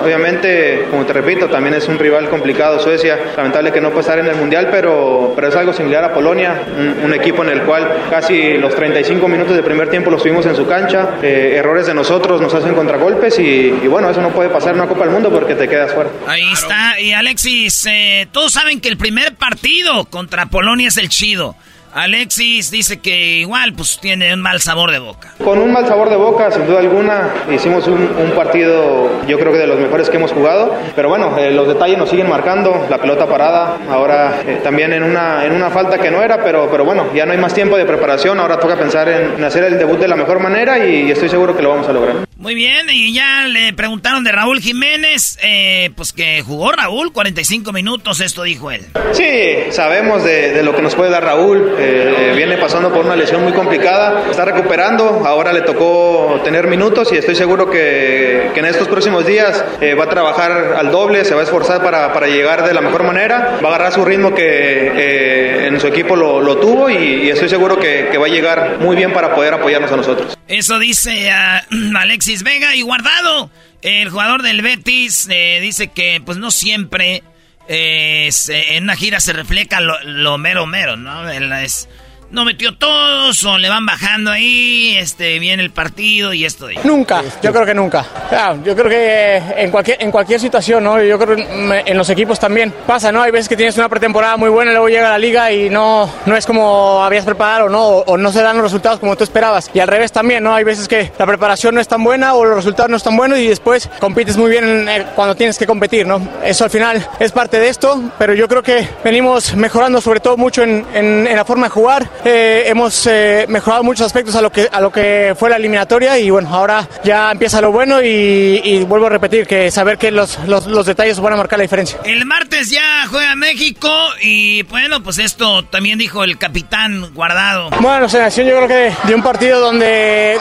obviamente, 0.03 0.87
como 0.89 1.05
te 1.05 1.13
repito, 1.13 1.47
también 1.47 1.75
es 1.75 1.87
un 1.87 1.97
rival 1.97 2.29
complicado 2.29 2.79
Suecia. 2.79 3.17
Lamentable 3.37 3.71
que 3.71 3.79
no 3.79 3.89
pueda 3.89 4.01
estar 4.01 4.19
en 4.19 4.27
el 4.27 4.35
Mundial, 4.35 4.67
pero, 4.71 5.33
pero 5.35 5.47
es 5.47 5.55
algo 5.55 5.71
similar 5.71 6.03
a 6.03 6.13
Polonia, 6.13 6.63
un, 7.03 7.13
equipo 7.13 7.43
en 7.43 7.49
el 7.49 7.61
cual 7.63 8.05
casi 8.09 8.57
los 8.57 8.75
35 8.75 9.27
minutos 9.27 9.55
del 9.55 9.63
primer 9.63 9.89
tiempo 9.89 10.09
los 10.09 10.21
tuvimos 10.21 10.45
en 10.45 10.55
su 10.55 10.67
cancha. 10.67 11.17
Eh, 11.21 11.55
errores 11.57 11.87
de 11.87 11.93
nosotros 11.93 12.41
nos 12.41 12.53
hacen 12.53 12.73
contragolpes 12.73 13.39
y, 13.39 13.43
y, 13.81 13.87
bueno, 13.87 14.09
eso 14.09 14.21
no 14.21 14.29
puede 14.29 14.49
pasar 14.49 14.71
en 14.71 14.81
una 14.81 14.87
Copa 14.89 15.03
del 15.05 15.11
Mundo 15.11 15.29
porque 15.29 15.55
te 15.55 15.67
quedas 15.67 15.93
fuera. 15.93 16.09
Ahí 16.27 16.51
está. 16.51 16.99
Y 16.99 17.13
Alexis, 17.13 17.85
eh, 17.89 18.27
todos 18.31 18.51
saben 18.53 18.81
que 18.81 18.89
el 18.89 18.97
primer 18.97 19.35
partido 19.35 20.05
contra 20.05 20.47
Polonia 20.47 20.87
es 20.87 20.97
el 20.97 21.09
chido. 21.09 21.55
Alexis 21.93 22.71
dice 22.71 22.99
que 22.99 23.37
igual 23.39 23.73
pues 23.73 23.99
tiene 23.99 24.33
un 24.33 24.41
mal 24.41 24.61
sabor 24.61 24.91
de 24.91 24.99
boca. 24.99 25.33
Con 25.43 25.59
un 25.59 25.71
mal 25.71 25.87
sabor 25.87 26.09
de 26.09 26.15
boca, 26.15 26.51
sin 26.51 26.65
duda 26.65 26.79
alguna. 26.79 27.29
Hicimos 27.51 27.87
un, 27.87 28.09
partido 28.35 29.25
yo 29.27 29.39
creo 29.39 29.51
que 29.51 29.57
de 29.57 29.67
los 29.67 29.79
mejores 29.79 30.09
que 30.09 30.17
hemos 30.17 30.31
jugado. 30.31 30.75
Pero 30.95 31.09
bueno, 31.09 31.37
eh, 31.37 31.51
los 31.51 31.67
detalles 31.67 31.97
nos 31.97 32.09
siguen 32.09 32.29
marcando. 32.29 32.85
La 32.89 32.99
pelota 32.99 33.25
parada, 33.25 33.77
ahora 33.89 34.41
eh, 34.45 34.59
también 34.63 34.93
en 34.93 35.03
una, 35.03 35.45
en 35.45 35.53
una 35.53 35.69
falta 35.69 35.97
que 35.97 36.11
no 36.11 36.21
era, 36.21 36.43
pero, 36.43 36.69
pero 36.69 36.85
bueno, 36.85 37.11
ya 37.13 37.25
no 37.25 37.31
hay 37.31 37.37
más 37.37 37.53
tiempo 37.53 37.77
de 37.77 37.85
preparación. 37.85 38.39
Ahora 38.39 38.59
toca 38.59 38.77
pensar 38.77 39.09
en, 39.09 39.43
hacer 39.43 39.63
el 39.63 39.77
debut 39.77 39.99
de 39.99 40.07
la 40.07 40.15
mejor 40.15 40.39
manera 40.39 40.85
y, 40.85 41.09
estoy 41.09 41.29
seguro 41.29 41.55
que 41.55 41.63
lo 41.63 41.69
vamos 41.69 41.87
a 41.87 41.93
lograr. 41.93 42.15
Muy 42.37 42.55
bien, 42.55 42.87
y 42.89 43.13
ya 43.13 43.47
le 43.47 43.73
preguntaron 43.73 44.23
de 44.23 44.31
Raúl 44.31 44.61
Jiménez, 44.61 45.37
eh, 45.41 45.89
pues 45.95 46.13
que 46.13 46.41
jugó 46.41 46.71
Raúl 46.71 47.11
45 47.11 47.73
minutos, 47.73 48.21
esto 48.21 48.43
dijo 48.43 48.71
él. 48.71 48.85
Sí, 49.11 49.25
sabemos 49.71 50.23
de, 50.23 50.53
de 50.53 50.63
lo 50.63 50.73
que 50.73 50.81
nos 50.81 50.95
puede 50.95 51.09
dar 51.09 51.23
Raúl. 51.23 51.75
Eh, 51.79 52.33
viene 52.35 52.57
pasando 52.57 52.91
por 52.91 53.05
una 53.05 53.15
lesión 53.15 53.43
muy 53.43 53.53
complicada, 53.53 54.29
está 54.29 54.45
recuperando, 54.45 55.23
ahora 55.25 55.53
le 55.53 55.61
tocó 55.61 56.41
tener 56.43 56.67
minutos 56.67 57.11
y 57.13 57.17
estoy 57.17 57.35
seguro 57.35 57.69
que, 57.69 58.51
en 58.55 58.65
estos 58.65 58.89
próximos 58.89 59.25
días 59.25 59.63
eh, 59.79 59.93
va 59.93 60.03
a 60.03 60.09
trabajar 60.09 60.51
al 60.77 60.91
doble, 60.91 61.23
se 61.23 61.33
va 61.33 61.41
a 61.41 61.43
esforzar 61.43 61.81
para, 61.81 62.27
llegar 62.27 62.65
de 62.67 62.73
la 62.73 62.81
mejor 62.81 63.03
manera, 63.03 63.59
va 63.63 63.69
a 63.69 63.75
agarrar 63.75 63.93
su 63.93 64.03
ritmo 64.03 64.33
que 64.33 64.43
eh, 64.43 65.67
en 65.67 65.79
su 65.79 65.87
equipo 65.87 66.15
lo, 66.15 66.57
tuvo 66.57 66.89
y, 66.89 67.29
estoy 67.29 67.47
seguro 67.47 67.79
que, 67.79 68.17
va 68.17 68.25
a 68.25 68.29
llegar 68.29 68.79
muy 68.79 68.97
bien 68.97 69.13
para 69.13 69.33
poder 69.33 69.53
apoyarnos 69.53 69.91
a 69.91 69.95
nosotros. 69.95 70.37
Eso 70.47 70.77
dice 70.77 71.31
Alexis 71.97 72.43
Vega 72.43 72.75
y 72.75 72.81
Guardado, 72.81 73.49
el 73.81 74.09
jugador 74.09 74.41
del 74.41 74.61
Betis, 74.61 75.29
dice 75.61 75.87
que 75.87 76.21
pues 76.25 76.37
no 76.37 76.51
siempre 76.51 77.23
eh, 77.71 78.29
en 78.49 78.83
una 78.83 78.95
gira 78.95 79.19
se 79.19 79.31
refleja 79.31 79.79
lo, 79.79 80.37
mero 80.39 80.65
mero, 80.65 80.97
¿no? 80.97 81.29
Es, 81.29 81.87
no 82.31 82.45
metió 82.45 82.75
todos 82.75 83.43
o 83.43 83.57
le 83.57 83.69
van 83.69 83.85
bajando 83.85 84.31
ahí, 84.31 84.95
este, 84.97 85.39
viene 85.39 85.63
el 85.63 85.71
partido 85.71 86.33
y 86.33 86.45
esto. 86.45 86.67
Nunca, 86.83 87.23
yo 87.41 87.51
creo 87.51 87.65
que 87.65 87.73
nunca. 87.73 88.05
yo 88.63 88.75
creo 88.75 88.89
que 88.89 89.37
en 89.63 89.71
cualquier, 89.71 90.01
en 90.01 90.11
cualquier 90.11 90.39
situación, 90.39 90.83
¿no? 90.83 91.01
Yo 91.01 91.17
creo 91.17 91.35
que 91.35 91.83
en 91.85 91.97
los 91.97 92.09
equipos 92.09 92.39
también 92.39 92.73
pasa, 92.85 93.11
¿no? 93.11 93.21
Hay 93.21 93.31
veces 93.31 93.49
que 93.49 93.55
tienes 93.55 93.77
una 93.77 93.89
pretemporada 93.89 94.37
muy 94.37 94.49
buena, 94.49 94.71
y 94.71 94.73
luego 94.73 94.89
llega 94.89 95.09
la 95.09 95.17
liga 95.17 95.51
y 95.51 95.69
no, 95.69 96.09
no 96.25 96.35
es 96.35 96.45
como 96.45 97.03
habías 97.03 97.25
preparado, 97.25 97.69
¿no? 97.69 97.87
O, 97.87 98.17
no 98.17 98.31
se 98.31 98.41
dan 98.41 98.57
los 98.57 98.63
resultados 98.63 98.99
como 98.99 99.15
tú 99.15 99.23
esperabas. 99.23 99.69
Y 99.73 99.79
al 99.79 99.87
revés 99.87 100.11
también, 100.11 100.43
¿no? 100.43 100.53
Hay 100.53 100.63
veces 100.63 100.87
que 100.87 101.11
la 101.17 101.25
preparación 101.25 101.75
no 101.75 101.81
es 101.81 101.87
tan 101.87 102.03
buena 102.03 102.33
o 102.33 102.45
los 102.45 102.57
resultados 102.57 102.89
no 102.89 102.97
están 102.97 103.15
buenos 103.17 103.39
y 103.39 103.47
después 103.47 103.89
compites 103.99 104.37
muy 104.37 104.51
bien 104.51 104.87
eh, 104.87 105.05
cuando 105.15 105.35
tienes 105.35 105.57
que 105.57 105.65
competir, 105.65 106.05
¿no? 106.05 106.21
Eso 106.43 106.63
al 106.63 106.69
final 106.69 107.07
es 107.19 107.31
parte 107.31 107.59
de 107.59 107.69
esto, 107.69 108.01
pero 108.17 108.33
yo 108.33 108.47
creo 108.47 108.61
que 108.61 108.87
venimos 109.03 109.55
mejorando 109.55 110.01
sobre 110.01 110.19
todo 110.19 110.37
mucho 110.37 110.63
en, 110.63 110.85
en, 110.93 111.27
en 111.27 111.35
la 111.35 111.45
forma 111.45 111.67
de 111.67 111.71
jugar 111.71 112.09
eh, 112.25 112.63
hemos 112.67 113.07
eh, 113.07 113.45
mejorado 113.47 113.83
muchos 113.83 114.05
aspectos 114.05 114.35
a 114.35 114.41
lo 114.41 114.51
que 114.51 114.67
a 114.71 114.81
lo 114.81 114.91
que 114.91 115.35
fue 115.37 115.49
la 115.49 115.55
eliminatoria 115.55 116.17
y 116.17 116.29
bueno, 116.29 116.49
ahora 116.53 116.87
ya 117.03 117.31
empieza 117.31 117.61
lo 117.61 117.71
bueno 117.71 118.01
y, 118.01 118.83
vuelvo 118.87 119.07
a 119.07 119.09
repetir 119.09 119.45
que 119.45 119.69
saber 119.71 119.97
que 119.97 120.11
los, 120.11 120.39
los, 120.47 120.85
detalles 120.85 121.19
van 121.19 121.33
a 121.33 121.35
marcar 121.35 121.59
la 121.59 121.63
diferencia. 121.63 121.99
El 122.05 122.25
martes 122.25 122.69
ya 122.69 123.05
juega 123.09 123.35
México 123.35 123.91
y 124.21 124.63
bueno, 124.63 125.03
pues 125.03 125.19
esto 125.19 125.63
también 125.65 125.99
dijo 125.99 126.23
el 126.23 126.37
capitán 126.37 127.13
Guardado. 127.13 127.69
Bueno, 127.79 128.09
selección 128.09 128.47
yo 128.47 128.55
creo 128.55 128.67
que 128.67 129.07
de 129.07 129.15
un 129.15 129.21
partido 129.21 129.59
donde 129.59 130.37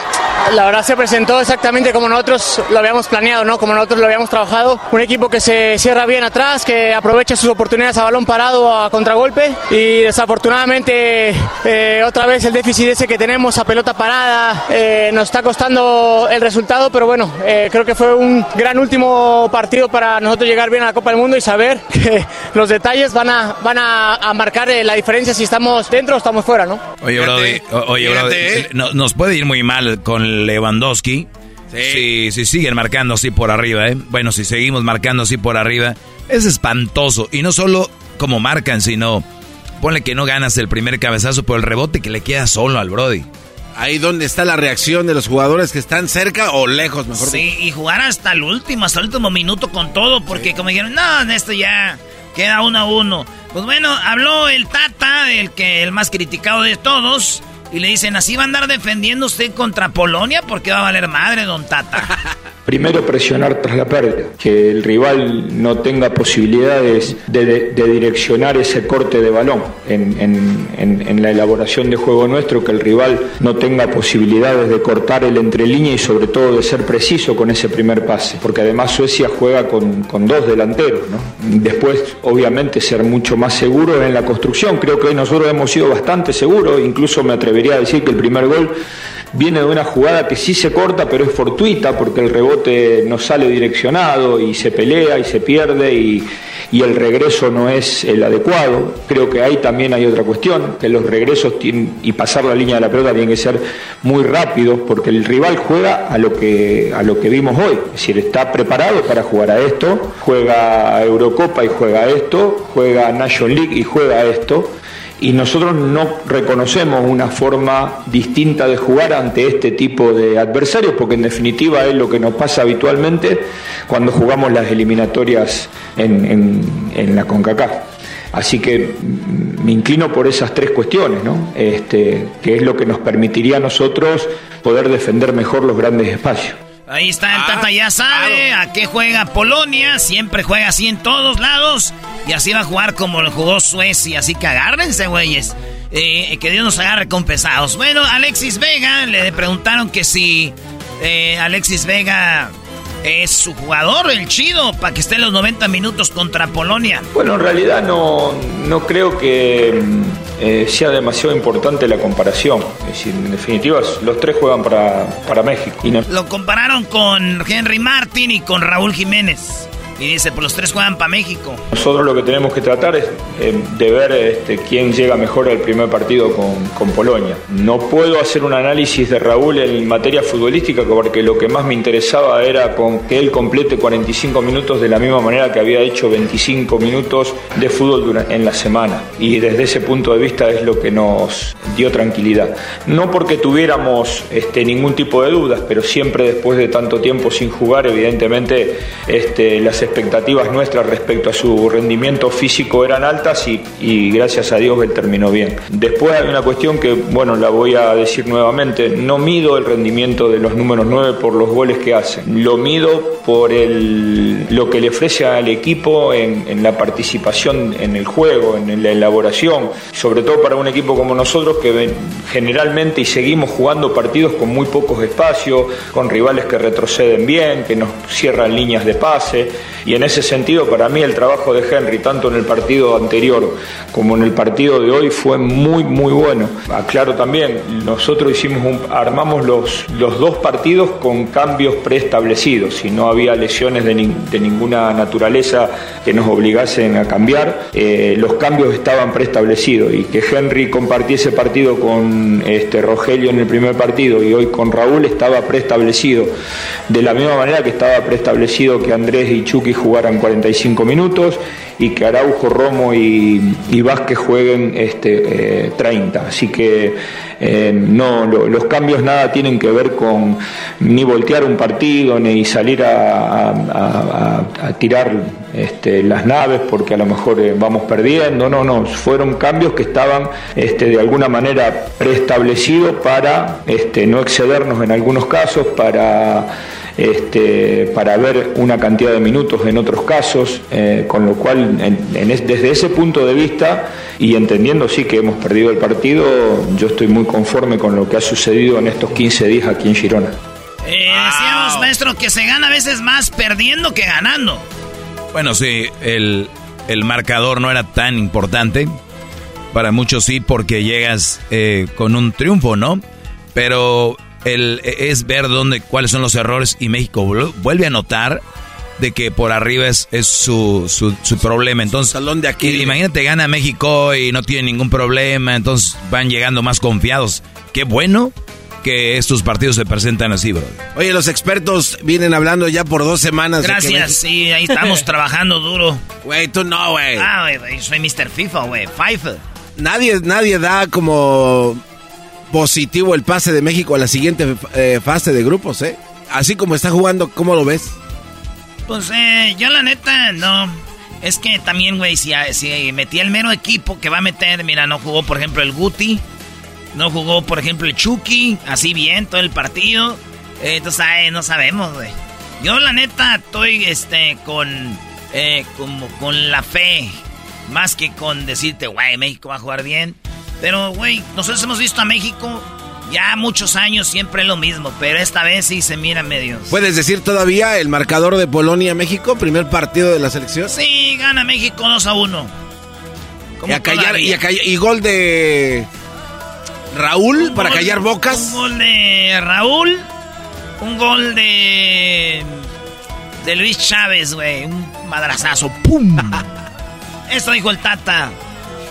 la 0.53 0.65
verdad 0.65 0.83
se 0.83 0.95
presentó 0.95 1.39
exactamente 1.39 1.91
como 1.93 2.09
nosotros 2.09 2.61
lo 2.69 2.79
habíamos 2.79 3.07
planeado, 3.07 3.45
¿no? 3.45 3.57
Como 3.57 3.73
nosotros 3.73 3.99
lo 3.99 4.05
habíamos 4.05 4.29
trabajado. 4.29 4.79
Un 4.91 5.01
equipo 5.01 5.29
que 5.29 5.39
se 5.39 5.77
cierra 5.77 6.05
bien 6.05 6.23
atrás, 6.23 6.65
que 6.65 6.93
aprovecha 6.93 7.35
sus 7.35 7.49
oportunidades 7.49 7.97
a 7.97 8.03
balón 8.03 8.25
parado 8.25 8.73
a 8.73 8.89
contragolpe 8.89 9.51
y 9.69 10.01
desafortunadamente 10.01 11.33
eh, 11.71 12.03
otra 12.03 12.25
vez 12.25 12.43
el 12.45 12.53
déficit 12.53 12.87
ese 12.87 13.07
que 13.07 13.15
tenemos 13.15 13.59
a 13.59 13.63
pelota 13.63 13.93
parada 13.93 14.65
eh, 14.71 15.11
nos 15.13 15.25
está 15.25 15.43
costando 15.43 16.27
el 16.31 16.41
resultado, 16.41 16.91
pero 16.91 17.05
bueno, 17.05 17.31
eh, 17.45 17.69
creo 17.71 17.85
que 17.85 17.93
fue 17.93 18.15
un 18.15 18.43
gran 18.55 18.79
último 18.79 19.47
partido 19.51 19.87
para 19.87 20.19
nosotros 20.19 20.49
llegar 20.49 20.71
bien 20.71 20.81
a 20.81 20.87
la 20.87 20.93
Copa 20.93 21.11
del 21.11 21.19
Mundo 21.19 21.37
y 21.37 21.41
saber 21.41 21.79
que 21.93 22.25
los 22.55 22.69
detalles 22.69 23.13
van 23.13 23.29
a, 23.29 23.55
van 23.61 23.77
a, 23.77 24.33
marcar 24.33 24.67
la 24.83 24.95
diferencia 24.95 25.31
si 25.35 25.43
estamos 25.43 25.91
dentro 25.91 26.15
o 26.15 26.17
estamos 26.17 26.43
fuera, 26.43 26.65
¿no? 26.65 26.79
Oye, 27.03 27.19
Brody, 27.19 27.61
oye, 27.87 28.09
Brody, 28.09 28.93
nos 28.95 29.13
puede 29.13 29.35
ir 29.35 29.45
muy 29.45 29.61
mal 29.61 30.01
con 30.01 30.47
Lewandowski. 30.47 31.27
Si, 31.71 32.31
si 32.31 32.45
siguen 32.47 32.73
marcando 32.73 33.13
así 33.13 33.29
por 33.29 33.51
arriba, 33.51 33.87
¿eh? 33.89 33.95
Bueno, 33.95 34.31
si 34.31 34.43
seguimos 34.43 34.83
marcando 34.83 35.21
así 35.21 35.37
por 35.37 35.55
arriba, 35.55 35.93
es 36.29 36.45
espantoso. 36.45 37.29
Y 37.31 37.43
no 37.43 37.51
solo 37.51 37.91
como 38.17 38.39
marcan, 38.39 38.81
sino 38.81 39.23
Ponle 39.81 40.01
que 40.01 40.15
no 40.15 40.25
ganas 40.25 40.57
el 40.57 40.67
primer 40.67 40.99
cabezazo 40.99 41.43
por 41.43 41.57
el 41.57 41.63
rebote 41.63 42.01
que 42.01 42.09
le 42.09 42.21
queda 42.21 42.47
solo 42.47 42.79
al 42.79 42.89
Brody. 42.89 43.23
Ahí 43.77 43.97
donde 43.97 44.25
está 44.25 44.43
la 44.43 44.57
reacción 44.57 45.07
de 45.07 45.13
los 45.13 45.27
jugadores 45.27 45.71
que 45.71 45.79
están 45.79 46.09
cerca 46.09 46.51
o 46.51 46.67
lejos, 46.67 47.07
mejor 47.07 47.29
Sí, 47.29 47.55
y 47.61 47.71
jugar 47.71 48.01
hasta 48.01 48.33
el 48.33 48.43
último, 48.43 48.83
hasta 48.83 48.99
el 48.99 49.05
último 49.05 49.29
minuto 49.29 49.69
con 49.69 49.93
todo, 49.93 50.19
porque 50.25 50.53
como 50.53 50.67
dijeron, 50.67 50.93
no, 50.93 51.21
en 51.21 51.31
esto 51.31 51.53
ya 51.53 51.97
queda 52.35 52.61
uno 52.61 52.79
a 52.79 52.85
uno. 52.85 53.25
Pues 53.53 53.63
bueno, 53.63 53.89
habló 53.89 54.49
el 54.49 54.67
Tata, 54.67 55.31
el 55.31 55.51
que 55.51 55.81
el 55.81 55.93
más 55.93 56.09
criticado 56.09 56.61
de 56.61 56.75
todos, 56.75 57.41
y 57.71 57.79
le 57.79 57.87
dicen, 57.87 58.17
¿así 58.17 58.35
va 58.35 58.41
a 58.41 58.45
andar 58.45 58.67
defendiendo 58.67 59.27
usted 59.27 59.53
contra 59.53 59.89
Polonia? 59.89 60.41
porque 60.41 60.71
va 60.71 60.79
a 60.79 60.83
valer 60.83 61.07
madre, 61.07 61.45
don 61.45 61.65
Tata? 61.65 62.05
Primero 62.69 63.03
presionar 63.03 63.63
tras 63.63 63.75
la 63.75 63.85
pérdida, 63.85 64.27
que 64.37 64.69
el 64.69 64.83
rival 64.83 65.59
no 65.59 65.79
tenga 65.79 66.13
posibilidades 66.13 67.15
de, 67.25 67.71
direccionar 67.73 68.57
ese 68.57 68.85
corte 68.85 69.19
de 69.23 69.31
balón 69.31 69.63
en, 69.87 71.19
la 71.19 71.31
elaboración 71.31 71.89
de 71.89 71.95
juego 71.95 72.27
nuestro, 72.27 72.63
que 72.63 72.71
el 72.71 72.79
rival 72.79 73.19
no 73.39 73.55
tenga 73.55 73.89
posibilidades 73.89 74.69
de 74.69 74.83
cortar 74.83 75.23
el 75.23 75.37
entrelínea 75.37 75.93
y 75.93 75.97
sobre 75.97 76.27
todo 76.27 76.57
de 76.57 76.61
ser 76.61 76.85
preciso 76.85 77.35
con 77.35 77.49
ese 77.49 77.69
primer 77.69 78.05
pase, 78.05 78.37
porque 78.39 78.61
además 78.61 78.91
Suecia 78.91 79.29
juega 79.29 79.67
con, 79.67 80.27
dos 80.27 80.45
delanteros. 80.45 81.01
Después, 81.41 82.17
obviamente, 82.21 82.79
ser 82.81 83.03
mucho 83.03 83.35
más 83.35 83.55
seguro 83.55 84.03
en 84.03 84.13
la 84.13 84.23
construcción. 84.23 84.77
Creo 84.77 84.99
que 84.99 85.11
nosotros 85.15 85.49
hemos 85.49 85.71
sido 85.71 85.89
bastante 85.89 86.33
seguros, 86.33 86.79
incluso 86.79 87.23
me 87.23 87.33
atrevería 87.33 87.73
a 87.73 87.79
decir 87.79 88.03
que 88.03 88.11
el 88.11 88.17
primer 88.17 88.45
gol 88.45 88.69
viene 89.33 89.59
de 89.59 89.65
una 89.65 89.83
jugada 89.83 90.27
que 90.27 90.35
sí 90.35 90.53
se 90.53 90.71
corta, 90.71 91.07
pero 91.07 91.25
es 91.25 91.31
fortuita 91.31 91.97
porque 91.97 92.21
el 92.21 92.29
rebote 92.29 93.03
no 93.05 93.17
sale 93.17 93.49
direccionado 93.49 94.39
y 94.39 94.53
se 94.53 94.71
pelea 94.71 95.17
y 95.17 95.23
se 95.23 95.39
pierde 95.39 95.93
y, 95.93 96.23
el 96.71 96.95
regreso 96.95 97.49
no 97.49 97.67
es 97.67 98.03
el 98.03 98.23
adecuado. 98.23 98.93
Creo 99.07 99.27
que 99.27 99.41
ahí 99.41 99.57
también 99.57 99.91
hay 99.93 100.05
otra 100.05 100.23
cuestión, 100.23 100.77
que 100.79 100.87
los 100.87 101.03
regresos 101.03 101.53
y 101.61 102.11
pasar 102.13 102.45
la 102.45 102.53
línea 102.53 102.75
de 102.75 102.81
la 102.81 102.91
pelota 102.91 103.09
tienen 103.09 103.29
que 103.29 103.37
ser 103.37 103.59
muy 104.03 104.23
rápidos 104.23 104.81
porque 104.87 105.09
el 105.09 105.25
rival 105.25 105.57
juega 105.57 106.07
a 106.07 106.17
lo 106.19 106.31
que, 106.31 106.93
a 106.95 107.01
lo 107.01 107.19
que 107.19 107.29
vimos 107.29 107.57
hoy. 107.57 107.79
Es 107.87 107.93
decir, 107.93 108.19
está 108.19 108.51
preparado 108.51 109.01
para 109.01 109.23
jugar 109.23 109.49
a 109.49 109.59
esto, 109.59 110.11
juega 110.19 111.03
Eurocopa 111.03 111.65
y 111.65 111.69
juega 111.69 112.01
a 112.01 112.09
esto, 112.09 112.67
juega 112.73 113.11
National 113.11 113.55
League 113.55 113.75
y 113.75 113.83
juega 113.83 114.17
a 114.17 114.25
esto 114.25 114.69
y 115.21 115.33
nosotros 115.33 115.75
no 115.75 116.19
reconocemos 116.27 117.01
una 117.05 117.27
forma 117.27 118.03
distinta 118.05 118.67
de 118.67 118.77
jugar 118.77 119.13
ante 119.13 119.47
este 119.47 119.71
tipo 119.71 120.13
de 120.13 120.39
adversarios, 120.39 120.93
porque 120.97 121.15
en 121.15 121.23
definitiva 121.23 121.85
es 121.85 121.95
lo 121.95 122.09
que 122.09 122.19
nos 122.19 122.35
pasa 122.35 122.61
habitualmente 122.61 123.39
cuando 123.87 124.11
jugamos 124.11 124.51
las 124.51 124.71
eliminatorias 124.71 125.69
en, 125.97 126.63
en, 126.95 127.15
la 127.15 127.25
CONCACAF. 127.25 127.71
Así 128.31 128.59
que 128.59 128.95
me 129.63 129.71
inclino 129.71 130.13
por 130.13 130.27
esas 130.27 130.53
tres 130.53 130.71
cuestiones, 130.71 131.23
¿no? 131.23 131.51
este, 131.55 132.27
que 132.41 132.55
es 132.55 132.61
lo 132.61 132.77
que 132.77 132.85
nos 132.85 132.99
permitiría 132.99 133.57
a 133.57 133.59
nosotros 133.59 134.27
poder 134.63 134.87
defender 134.87 135.33
mejor 135.33 135.63
los 135.63 135.75
grandes 135.75 136.07
espacios. 136.07 136.55
Ahí 136.87 137.09
está 137.09 137.35
el 137.35 137.45
Tata, 137.45 137.69
ya 137.69 137.91
sabe 137.91 138.51
a 138.51 138.73
qué 138.73 138.87
juega 138.87 139.25
Polonia, 139.25 139.99
siempre 139.99 140.41
juega 140.41 140.69
así 140.69 140.87
en 140.87 140.97
todos 140.97 141.39
lados 141.39 141.93
y 142.29 142.33
así 142.33 142.53
va 142.53 142.59
a 142.59 142.63
jugar 142.63 142.93
como 142.93 143.23
lo 143.23 143.31
jugó 143.31 143.59
Suecia, 143.59 144.19
así 144.19 144.35
que 144.35 144.45
agárrense, 144.45 145.07
güeyes. 145.07 145.55
Eh, 145.91 146.37
que 146.39 146.51
Dios 146.51 146.63
nos 146.63 146.77
haga 146.77 146.97
recompensados. 146.97 147.75
Bueno, 147.75 148.03
Alexis 148.05 148.59
Vega, 148.59 149.07
le 149.07 149.31
preguntaron 149.31 149.89
que 149.89 150.03
si 150.03 150.53
eh, 151.01 151.39
Alexis 151.39 151.87
Vega 151.87 152.51
es 153.03 153.31
su 153.31 153.55
jugador, 153.55 154.11
el 154.11 154.27
chido, 154.27 154.73
para 154.73 154.93
que 154.93 155.01
esté 155.01 155.15
en 155.15 155.21
los 155.21 155.31
90 155.31 155.67
minutos 155.69 156.11
contra 156.11 156.45
Polonia. 156.45 157.01
Bueno, 157.15 157.33
en 157.33 157.39
realidad 157.39 157.81
no, 157.81 158.33
no 158.67 158.85
creo 158.85 159.17
que 159.17 159.81
eh, 160.39 160.67
sea 160.69 160.89
demasiado 160.89 161.35
importante 161.35 161.87
la 161.87 161.97
comparación. 161.97 162.63
Es 162.81 162.87
decir, 162.89 163.15
en 163.15 163.31
definitiva, 163.31 163.81
los 164.03 164.19
tres 164.19 164.35
juegan 164.39 164.61
para, 164.61 165.07
para 165.27 165.41
México. 165.41 165.79
Y 165.83 165.89
Lo 165.89 166.27
compararon 166.27 166.83
con 166.83 167.43
Henry 167.49 167.79
Martin 167.79 168.29
y 168.29 168.41
con 168.41 168.61
Raúl 168.61 168.93
Jiménez. 168.93 169.68
Y 169.99 170.13
dice, 170.13 170.31
pues 170.31 170.43
los 170.43 170.53
tres 170.53 170.71
juegan 170.71 170.97
para 170.97 171.09
México. 171.09 171.53
Nosotros 171.71 172.05
lo 172.05 172.15
que 172.15 172.23
tenemos 172.23 172.53
que 172.53 172.61
tratar 172.61 172.95
es 172.95 173.05
eh, 173.41 173.53
de 173.77 173.91
ver 173.91 174.11
este, 174.13 174.57
quién 174.57 174.93
llega 174.93 175.17
mejor 175.17 175.49
al 175.49 175.57
primer 175.57 175.89
partido 175.89 176.33
con, 176.33 176.65
con, 176.77 176.89
Polonia. 176.91 177.35
No 177.49 177.77
puedo 177.77 178.19
hacer 178.19 178.43
un 178.43 178.53
análisis 178.53 179.09
de 179.09 179.19
Raúl 179.19 179.59
en 179.59 179.87
materia 179.87 180.23
futbolística 180.23 180.83
porque 180.83 181.21
lo 181.21 181.37
que 181.37 181.47
más 181.47 181.65
me 181.65 181.73
interesaba 181.73 182.43
era 182.43 182.75
que 183.07 183.19
él 183.19 183.29
complete 183.29 183.77
45 183.77 184.41
minutos 184.41 184.81
de 184.81 184.87
la 184.87 184.99
misma 184.99 185.19
manera 185.21 185.51
que 185.51 185.59
había 185.59 185.81
hecho 185.81 186.09
25 186.09 186.79
minutos 186.79 187.35
de 187.57 187.69
fútbol 187.69 188.25
en 188.29 188.45
la 188.45 188.53
semana. 188.53 189.03
Y 189.19 189.39
desde 189.39 189.63
ese 189.63 189.81
punto 189.81 190.13
de 190.13 190.19
vista 190.19 190.49
es 190.49 190.63
lo 190.63 190.79
que 190.79 190.91
nos 190.91 191.55
dio 191.75 191.91
tranquilidad. 191.91 192.55
No 192.87 193.11
porque 193.11 193.37
tuviéramos 193.37 194.23
este, 194.31 194.63
ningún 194.63 194.93
tipo 194.95 195.23
de 195.23 195.31
dudas, 195.31 195.61
pero 195.67 195.81
siempre 195.81 196.33
después 196.33 196.57
de 196.57 196.67
tanto 196.69 196.99
tiempo 196.99 197.31
sin 197.31 197.49
jugar, 197.49 197.87
evidentemente 197.87 198.79
este, 199.07 199.59
las 199.59 199.81
expectativas 199.89 200.51
nuestras 200.51 200.85
respecto 200.85 201.29
a 201.29 201.33
su 201.33 201.69
rendimiento 201.69 202.29
físico 202.29 202.85
eran 202.85 203.03
altas 203.03 203.47
y, 203.47 204.11
gracias 204.11 204.51
a 204.51 204.57
Dios 204.57 204.81
él 204.83 204.93
terminó 204.93 205.31
bien. 205.31 205.55
Después 205.69 206.13
hay 206.13 206.27
una 206.27 206.41
cuestión 206.41 206.79
que, 206.79 206.93
bueno, 206.93 207.35
la 207.35 207.49
voy 207.49 207.75
a 207.75 207.95
decir 207.95 208.27
nuevamente, 208.27 208.89
no 208.89 209.17
mido 209.17 209.57
el 209.57 209.65
rendimiento 209.65 210.29
de 210.29 210.39
los 210.39 210.55
números 210.55 210.85
9 210.87 211.17
por 211.19 211.33
los 211.33 211.49
goles 211.49 211.79
que 211.79 211.93
hacen, 211.93 212.43
lo 212.43 212.57
mido 212.57 213.19
por 213.25 213.51
el, 213.51 214.47
lo 214.49 214.69
que 214.69 214.79
le 214.79 214.89
ofrece 214.89 215.25
al 215.25 215.47
equipo 215.47 216.13
en, 216.13 216.45
en 216.47 216.63
la 216.63 216.77
participación 216.77 217.75
en 217.79 217.95
el 217.95 218.05
juego, 218.05 218.57
en 218.57 218.83
la 218.83 218.91
elaboración, 218.91 219.69
sobre 219.91 220.21
todo 220.21 220.41
para 220.41 220.55
un 220.55 220.67
equipo 220.67 220.95
como 220.95 221.15
nosotros 221.15 221.57
que 221.57 221.89
generalmente 222.31 223.01
y 223.01 223.05
seguimos 223.05 223.49
jugando 223.49 223.93
partidos 223.93 224.33
con 224.33 224.49
muy 224.49 224.65
pocos 224.67 225.01
espacios, 225.03 225.67
con 225.91 226.09
rivales 226.09 226.45
que 226.45 226.57
retroceden 226.57 227.25
bien, 227.25 227.63
que 227.63 227.75
nos 227.75 227.89
cierran 228.07 228.55
líneas 228.55 228.85
de 228.85 228.95
pase 228.95 229.49
y 229.85 229.95
en 229.95 230.03
ese 230.03 230.21
sentido, 230.21 230.69
para 230.69 230.89
mí 230.89 231.01
el 231.01 231.13
trabajo 231.13 231.53
de 231.53 231.63
Henry, 231.69 231.99
tanto 231.99 232.29
en 232.29 232.35
el 232.35 232.45
partido 232.45 232.95
anterior 232.95 233.55
como 233.91 234.15
en 234.15 234.23
el 234.23 234.31
partido 234.31 234.79
de 234.79 234.91
hoy, 234.91 235.09
fue 235.09 235.37
muy, 235.37 235.83
muy 235.83 236.13
bueno. 236.13 236.49
Aclaro 236.71 237.15
también, 237.15 237.61
nosotros 237.85 238.31
hicimos 238.31 238.79
armamos 238.89 239.45
los, 239.45 239.89
los 239.91 240.19
dos 240.19 240.37
partidos 240.37 240.91
con 241.01 241.27
cambios 241.27 241.75
preestablecidos. 241.75 242.83
y 242.85 242.91
no 242.91 243.07
había 243.07 243.35
lesiones 243.35 243.85
de, 243.85 243.95
ninguna 243.95 244.93
naturaleza 244.93 245.69
que 246.03 246.13
nos 246.13 246.27
obligasen 246.27 246.97
a 246.97 247.05
cambiar, 247.05 247.69
eh, 247.73 248.15
los 248.17 248.33
cambios 248.33 248.73
estaban 248.73 249.11
preestablecidos. 249.13 249.93
Y 249.93 250.03
que 250.05 250.19
Henry 250.19 250.69
compartiese 250.69 251.31
partido 251.31 251.79
con 251.79 252.43
este, 252.45 252.81
Rogelio 252.81 253.29
en 253.29 253.39
el 253.39 253.47
primer 253.47 253.75
partido 253.75 254.23
y 254.23 254.33
hoy 254.33 254.47
con 254.47 254.71
Raúl 254.71 255.05
estaba 255.05 255.41
preestablecido. 255.41 256.25
De 256.87 257.01
la 257.01 257.13
misma 257.13 257.35
manera 257.35 257.63
que 257.63 257.69
estaba 257.69 258.03
preestablecido 258.05 258.81
que 258.81 258.93
Andrés 258.93 259.29
y 259.29 259.43
Chucky 259.43 259.68
jugaran 259.73 260.17
45 260.17 260.85
minutos 260.85 261.39
y 261.79 261.91
que 261.91 262.05
Araujo, 262.05 262.49
Romo 262.49 262.93
y, 262.93 263.81
Vázquez 263.81 264.17
jueguen 264.17 264.73
este, 264.75 265.71
30. 265.77 266.19
Eh, 266.19 266.23
Así 266.27 266.49
que 266.49 266.95
eh, 267.39 267.71
no, 267.73 268.25
los 268.25 268.65
cambios 268.65 269.01
nada 269.01 269.31
tienen 269.31 269.57
que 269.57 269.71
ver 269.71 269.95
con 269.95 270.37
ni 270.81 271.05
voltear 271.05 271.45
un 271.45 271.55
partido, 271.55 272.19
ni 272.19 272.43
salir 272.43 272.83
a, 272.83 274.43
tirar 274.77 275.11
este, 275.53 276.03
las 276.03 276.25
naves 276.25 276.61
porque 276.69 276.93
a 276.93 276.97
lo 276.97 277.05
mejor 277.05 277.39
eh, 277.39 277.55
vamos 277.57 277.83
perdiendo. 277.83 278.49
No, 278.49 278.63
no, 278.63 278.85
fueron 278.85 279.35
cambios 279.35 279.73
que 279.73 279.83
estaban 279.83 280.29
este, 280.55 280.85
de 280.85 280.99
alguna 280.99 281.29
manera 281.29 281.85
preestablecidos 281.97 282.97
para 282.97 283.61
este, 283.65 284.05
no 284.05 284.19
excedernos 284.19 284.83
en 284.83 284.91
algunos 284.91 285.25
casos, 285.27 285.67
para 285.77 286.45
este, 286.99 287.91
para 287.95 288.17
ver 288.17 288.53
una 288.57 288.77
cantidad 288.77 289.13
de 289.13 289.21
minutos 289.21 289.65
en 289.65 289.77
otros 289.77 290.01
casos, 290.01 290.59
eh, 290.69 291.05
con 291.07 291.25
lo 291.25 291.35
cual 291.35 291.77
desde 292.11 292.71
ese 292.71 292.89
punto 292.89 293.25
de 293.25 293.33
vista 293.33 293.89
y 294.19 294.35
entendiendo 294.35 294.89
sí 294.89 295.05
que 295.05 295.17
hemos 295.17 295.37
perdido 295.37 295.69
el 295.69 295.77
partido, 295.77 296.25
yo 296.75 296.87
estoy 296.87 297.07
muy 297.07 297.23
conforme 297.23 297.77
con 297.77 297.95
lo 297.95 298.09
que 298.09 298.17
ha 298.17 298.21
sucedido 298.21 298.79
en 298.79 298.87
estos 298.87 299.11
15 299.11 299.47
días 299.47 299.67
aquí 299.67 299.87
en 299.87 299.95
Girona. 299.95 300.27
Eh, 300.85 301.09
decíamos, 301.25 301.79
maestro, 301.79 302.15
que 302.15 302.29
se 302.29 302.45
gana 302.45 302.67
a 302.67 302.69
veces 302.69 302.99
más 302.99 303.29
perdiendo 303.29 303.93
que 303.93 304.01
ganando. 304.01 304.61
Bueno, 305.31 305.55
sí, 305.55 305.85
el, 306.01 306.49
marcador 307.05 307.61
no 307.61 307.71
era 307.71 307.83
tan 307.83 308.17
importante. 308.17 308.89
Para 309.73 309.93
muchos 309.93 310.25
sí, 310.25 310.41
porque 310.41 310.83
llegas 310.83 311.39
eh, 311.49 311.87
con 311.95 312.15
un 312.15 312.33
triunfo, 312.33 312.75
¿no? 312.75 312.99
Pero 313.53 314.17
el, 314.45 314.81
es 314.83 315.25
ver 315.25 315.47
dónde, 315.47 315.81
cuáles 315.81 316.11
son 316.11 316.21
los 316.21 316.35
errores 316.35 316.77
y 316.79 316.89
México 316.89 317.25
vuelve 317.25 317.85
a 317.85 317.89
notar 317.89 318.41
de 318.99 319.11
que 319.11 319.31
por 319.31 319.51
arriba 319.51 319.87
es, 319.87 320.07
su, 320.23 320.85
su, 320.89 321.37
problema. 321.37 321.83
Entonces, 321.83 322.13
Salón 322.13 322.41
de 322.41 322.47
aquí. 322.47 322.69
Imagínate, 322.81 323.23
gana 323.23 323.47
México 323.47 324.13
y 324.13 324.31
no 324.31 324.43
tiene 324.43 324.63
ningún 324.63 324.89
problema, 324.89 325.55
entonces 325.55 325.97
van 326.11 326.29
llegando 326.29 326.61
más 326.61 326.79
confiados. 326.79 327.43
Qué 327.73 327.83
bueno 327.83 328.31
que 328.83 329.17
estos 329.17 329.43
partidos 329.43 329.75
se 329.75 329.85
presentan 329.85 330.31
así, 330.31 330.51
bro. 330.51 330.63
Oye, 330.95 331.11
los 331.11 331.27
expertos 331.27 331.97
vienen 332.03 332.33
hablando 332.33 332.67
ya 332.67 332.85
por 332.85 333.03
dos 333.03 333.19
semanas. 333.19 333.63
Gracias, 333.63 334.15
sí, 334.15 334.51
ahí 334.51 334.63
estamos 334.63 335.03
trabajando 335.05 335.59
duro. 335.59 335.97
Güey, 336.23 336.47
tú 336.47 336.63
no, 336.63 336.91
güey. 336.91 337.17
Ah, 337.17 337.49
güey, 337.57 337.81
soy 337.81 337.99
Mr. 337.99 338.29
FIFA, 338.29 338.63
güey, 338.65 338.87
FIFA. 338.87 339.35
Nadie, 339.77 340.19
nadie 340.21 340.59
da 340.59 340.87
como 340.87 341.81
positivo 342.51 343.15
el 343.15 343.23
pase 343.23 343.51
de 343.51 343.61
México 343.61 343.95
a 343.95 343.97
la 343.97 344.07
siguiente 344.07 344.55
eh, 344.75 344.99
fase 345.03 345.33
de 345.33 345.43
grupos, 345.43 345.81
¿eh? 345.81 345.97
Así 346.31 346.55
como 346.55 346.75
está 346.75 346.91
jugando, 346.91 347.29
¿cómo 347.29 347.55
lo 347.55 347.65
ves? 347.65 347.89
Pues 348.87 349.11
eh, 349.13 349.55
yo 349.57 349.69
la 349.69 349.83
neta, 349.83 350.31
no. 350.31 350.71
Es 351.21 351.37
que 351.37 351.59
también, 351.59 351.97
güey, 351.97 352.15
si, 352.15 352.31
si 352.53 352.91
metía 352.93 353.21
el 353.21 353.29
mero 353.29 353.51
equipo 353.51 353.99
que 353.99 354.09
va 354.09 354.19
a 354.19 354.21
meter, 354.21 354.63
mira, 354.63 354.87
no 354.87 354.99
jugó, 354.99 355.23
por 355.23 355.37
ejemplo, 355.37 355.61
el 355.61 355.73
Guti, 355.73 356.19
no 356.95 357.09
jugó, 357.11 357.41
por 357.41 357.59
ejemplo, 357.59 357.87
el 357.87 357.95
Chucky, 357.95 358.57
así 358.67 358.93
bien 358.93 359.25
todo 359.25 359.41
el 359.41 359.49
partido. 359.49 360.17
Eh, 360.61 360.77
entonces, 360.77 361.05
no 361.31 361.43
sabemos, 361.43 361.93
güey. 361.93 362.09
Yo 362.63 362.79
la 362.79 362.93
neta 362.93 363.35
estoy, 363.35 363.85
este, 363.85 364.37
con, 364.45 364.97
eh, 365.33 365.65
como 365.77 366.07
con 366.19 366.51
la 366.51 366.63
fe, 366.63 367.09
más 367.71 367.95
que 367.95 368.11
con 368.11 368.45
decirte, 368.45 368.87
güey, 368.87 369.17
México 369.17 369.49
va 369.49 369.55
a 369.55 369.59
jugar 369.59 369.83
bien. 369.83 370.15
Pero, 370.61 370.91
güey, 370.91 371.23
nosotros 371.35 371.61
hemos 371.63 371.79
visto 371.79 372.01
a 372.01 372.05
México 372.05 372.61
ya 373.11 373.35
muchos 373.35 373.75
años 373.75 374.07
siempre 374.07 374.43
lo 374.43 374.55
mismo, 374.55 374.91
pero 374.99 375.19
esta 375.19 375.43
vez 375.43 375.65
sí 375.65 375.81
se 375.81 375.97
mira 375.97 376.23
medio. 376.23 376.59
¿Puedes 376.69 376.95
decir 376.95 377.23
todavía 377.23 377.77
el 377.77 377.89
marcador 377.89 378.37
de 378.37 378.47
Polonia-México, 378.47 379.35
primer 379.37 379.69
partido 379.69 380.11
de 380.11 380.19
la 380.19 380.29
selección? 380.29 380.69
Sí, 380.69 381.17
gana 381.17 381.43
México 381.43 381.87
2 381.87 382.05
a 382.05 382.13
1. 382.13 382.47
Y, 383.67 383.71
a 383.71 383.81
callar, 383.81 384.17
y, 384.19 384.75
gol 384.77 385.01
de 385.01 385.85
Raúl 386.95 387.51
para 387.53 387.69
callar 387.71 387.99
bocas. 387.99 388.37
Un 388.37 388.53
gol 388.53 388.77
de 388.77 389.39
Raúl, 389.41 389.99
un 390.81 390.97
gol 390.97 391.35
de 391.35 392.43
de 393.45 393.55
Luis 393.55 393.77
Chávez, 393.77 394.33
güey, 394.33 394.65
un 394.65 395.09
madrazazo, 395.09 395.71
pum. 395.83 396.17
Eso 397.31 397.51
dijo 397.51 397.69
el 397.69 397.79
Tata. 397.79 398.31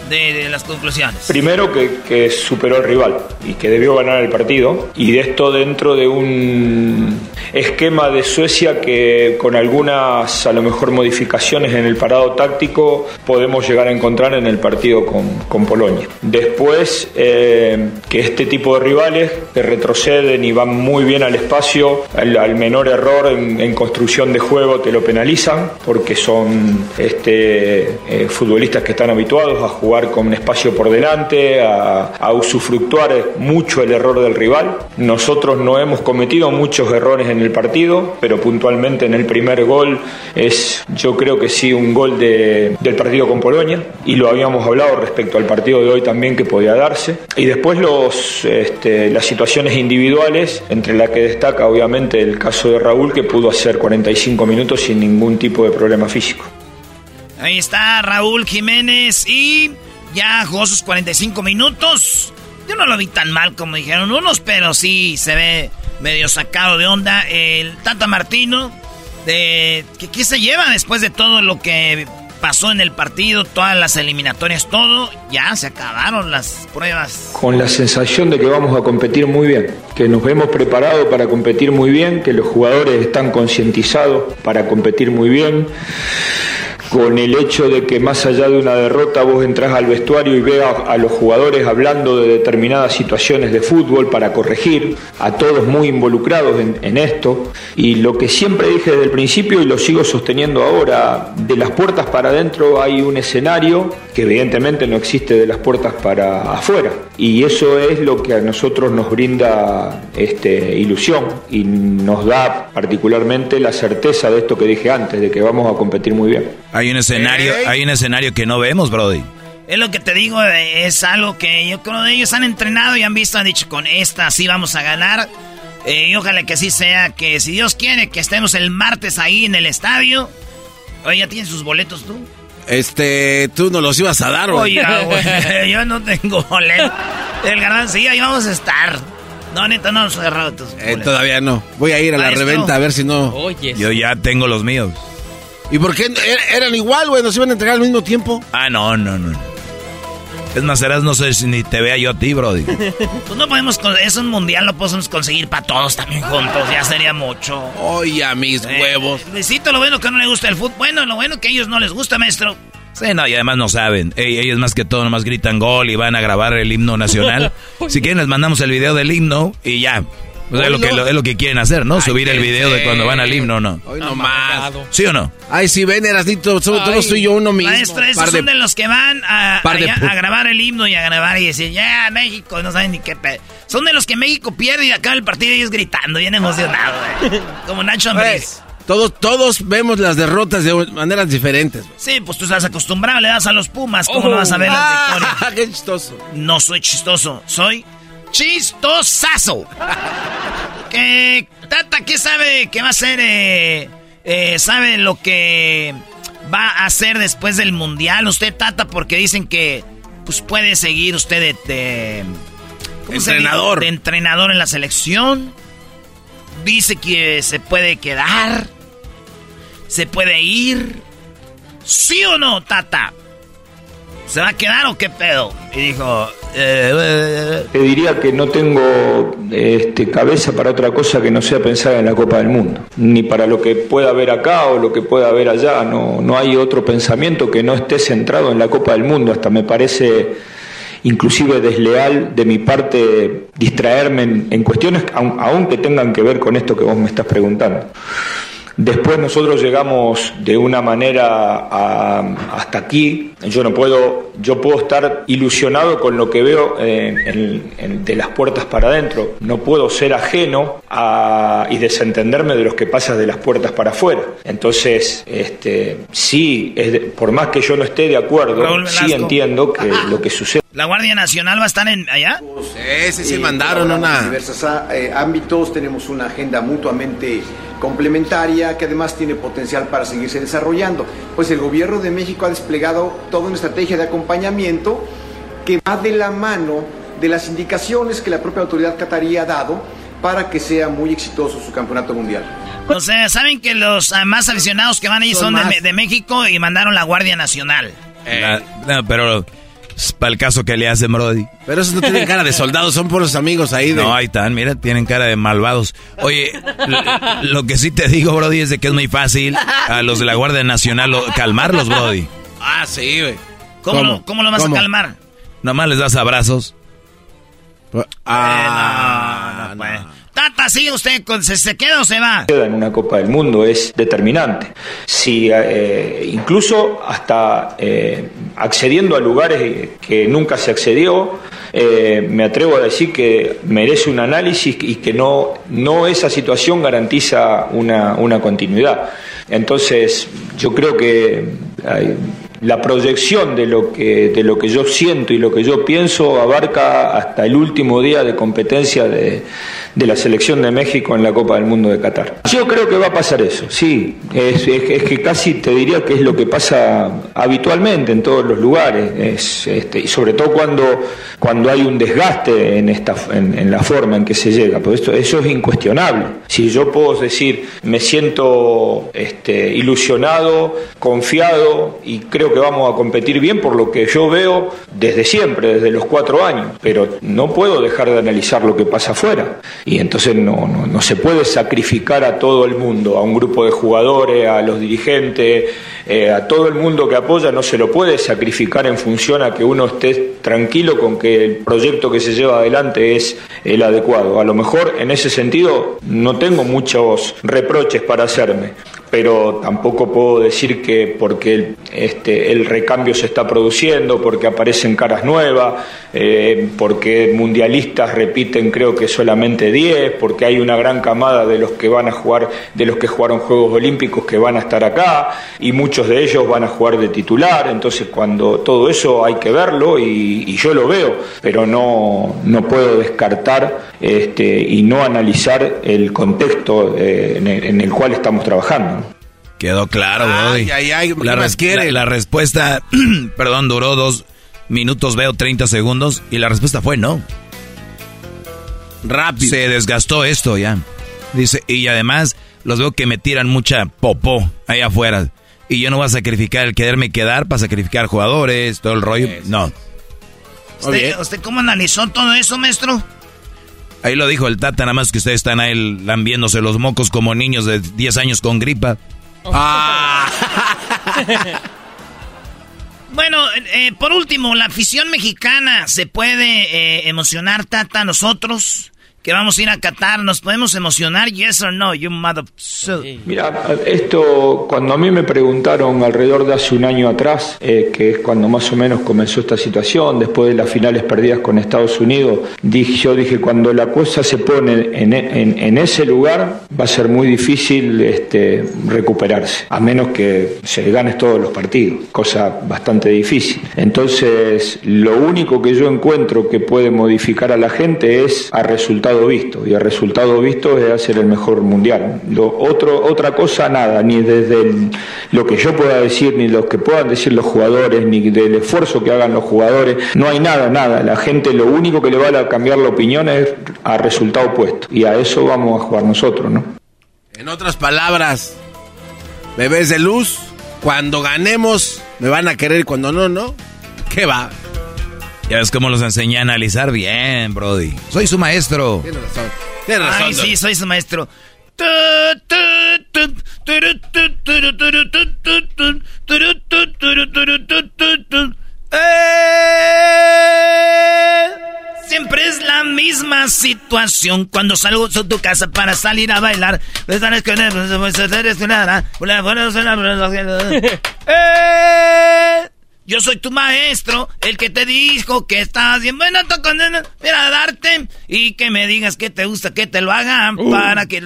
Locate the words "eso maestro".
452.35-453.03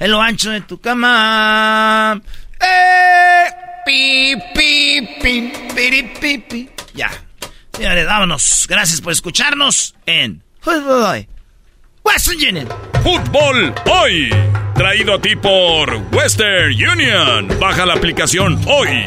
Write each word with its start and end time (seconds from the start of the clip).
en 0.00 0.10
lo 0.10 0.20
ancho 0.20 0.50
de 0.50 0.62
tu 0.62 0.80
cama. 0.80 2.20
¡Eh! 2.60 3.44
Pi, 3.86 4.34
pi, 4.52 5.08
pi, 5.22 5.52
pi, 5.76 6.02
pi, 6.20 6.38
pi. 6.38 6.70
Ya. 6.94 7.08
Señores, 7.72 8.04
vámonos. 8.04 8.66
Gracias 8.68 9.00
por 9.00 9.12
escucharnos 9.12 9.94
en 10.06 10.42
Fútbol 10.60 11.04
Hoy. 11.04 11.28
Western 12.02 12.36
Union. 12.36 12.68
Fútbol 13.04 13.72
Hoy. 13.86 14.28
Traído 14.74 15.14
a 15.14 15.20
ti 15.20 15.36
por 15.36 15.94
Western 16.12 16.72
Union. 16.72 17.46
Baja 17.60 17.86
la 17.86 17.94
aplicación 17.94 18.60
hoy. 18.66 19.06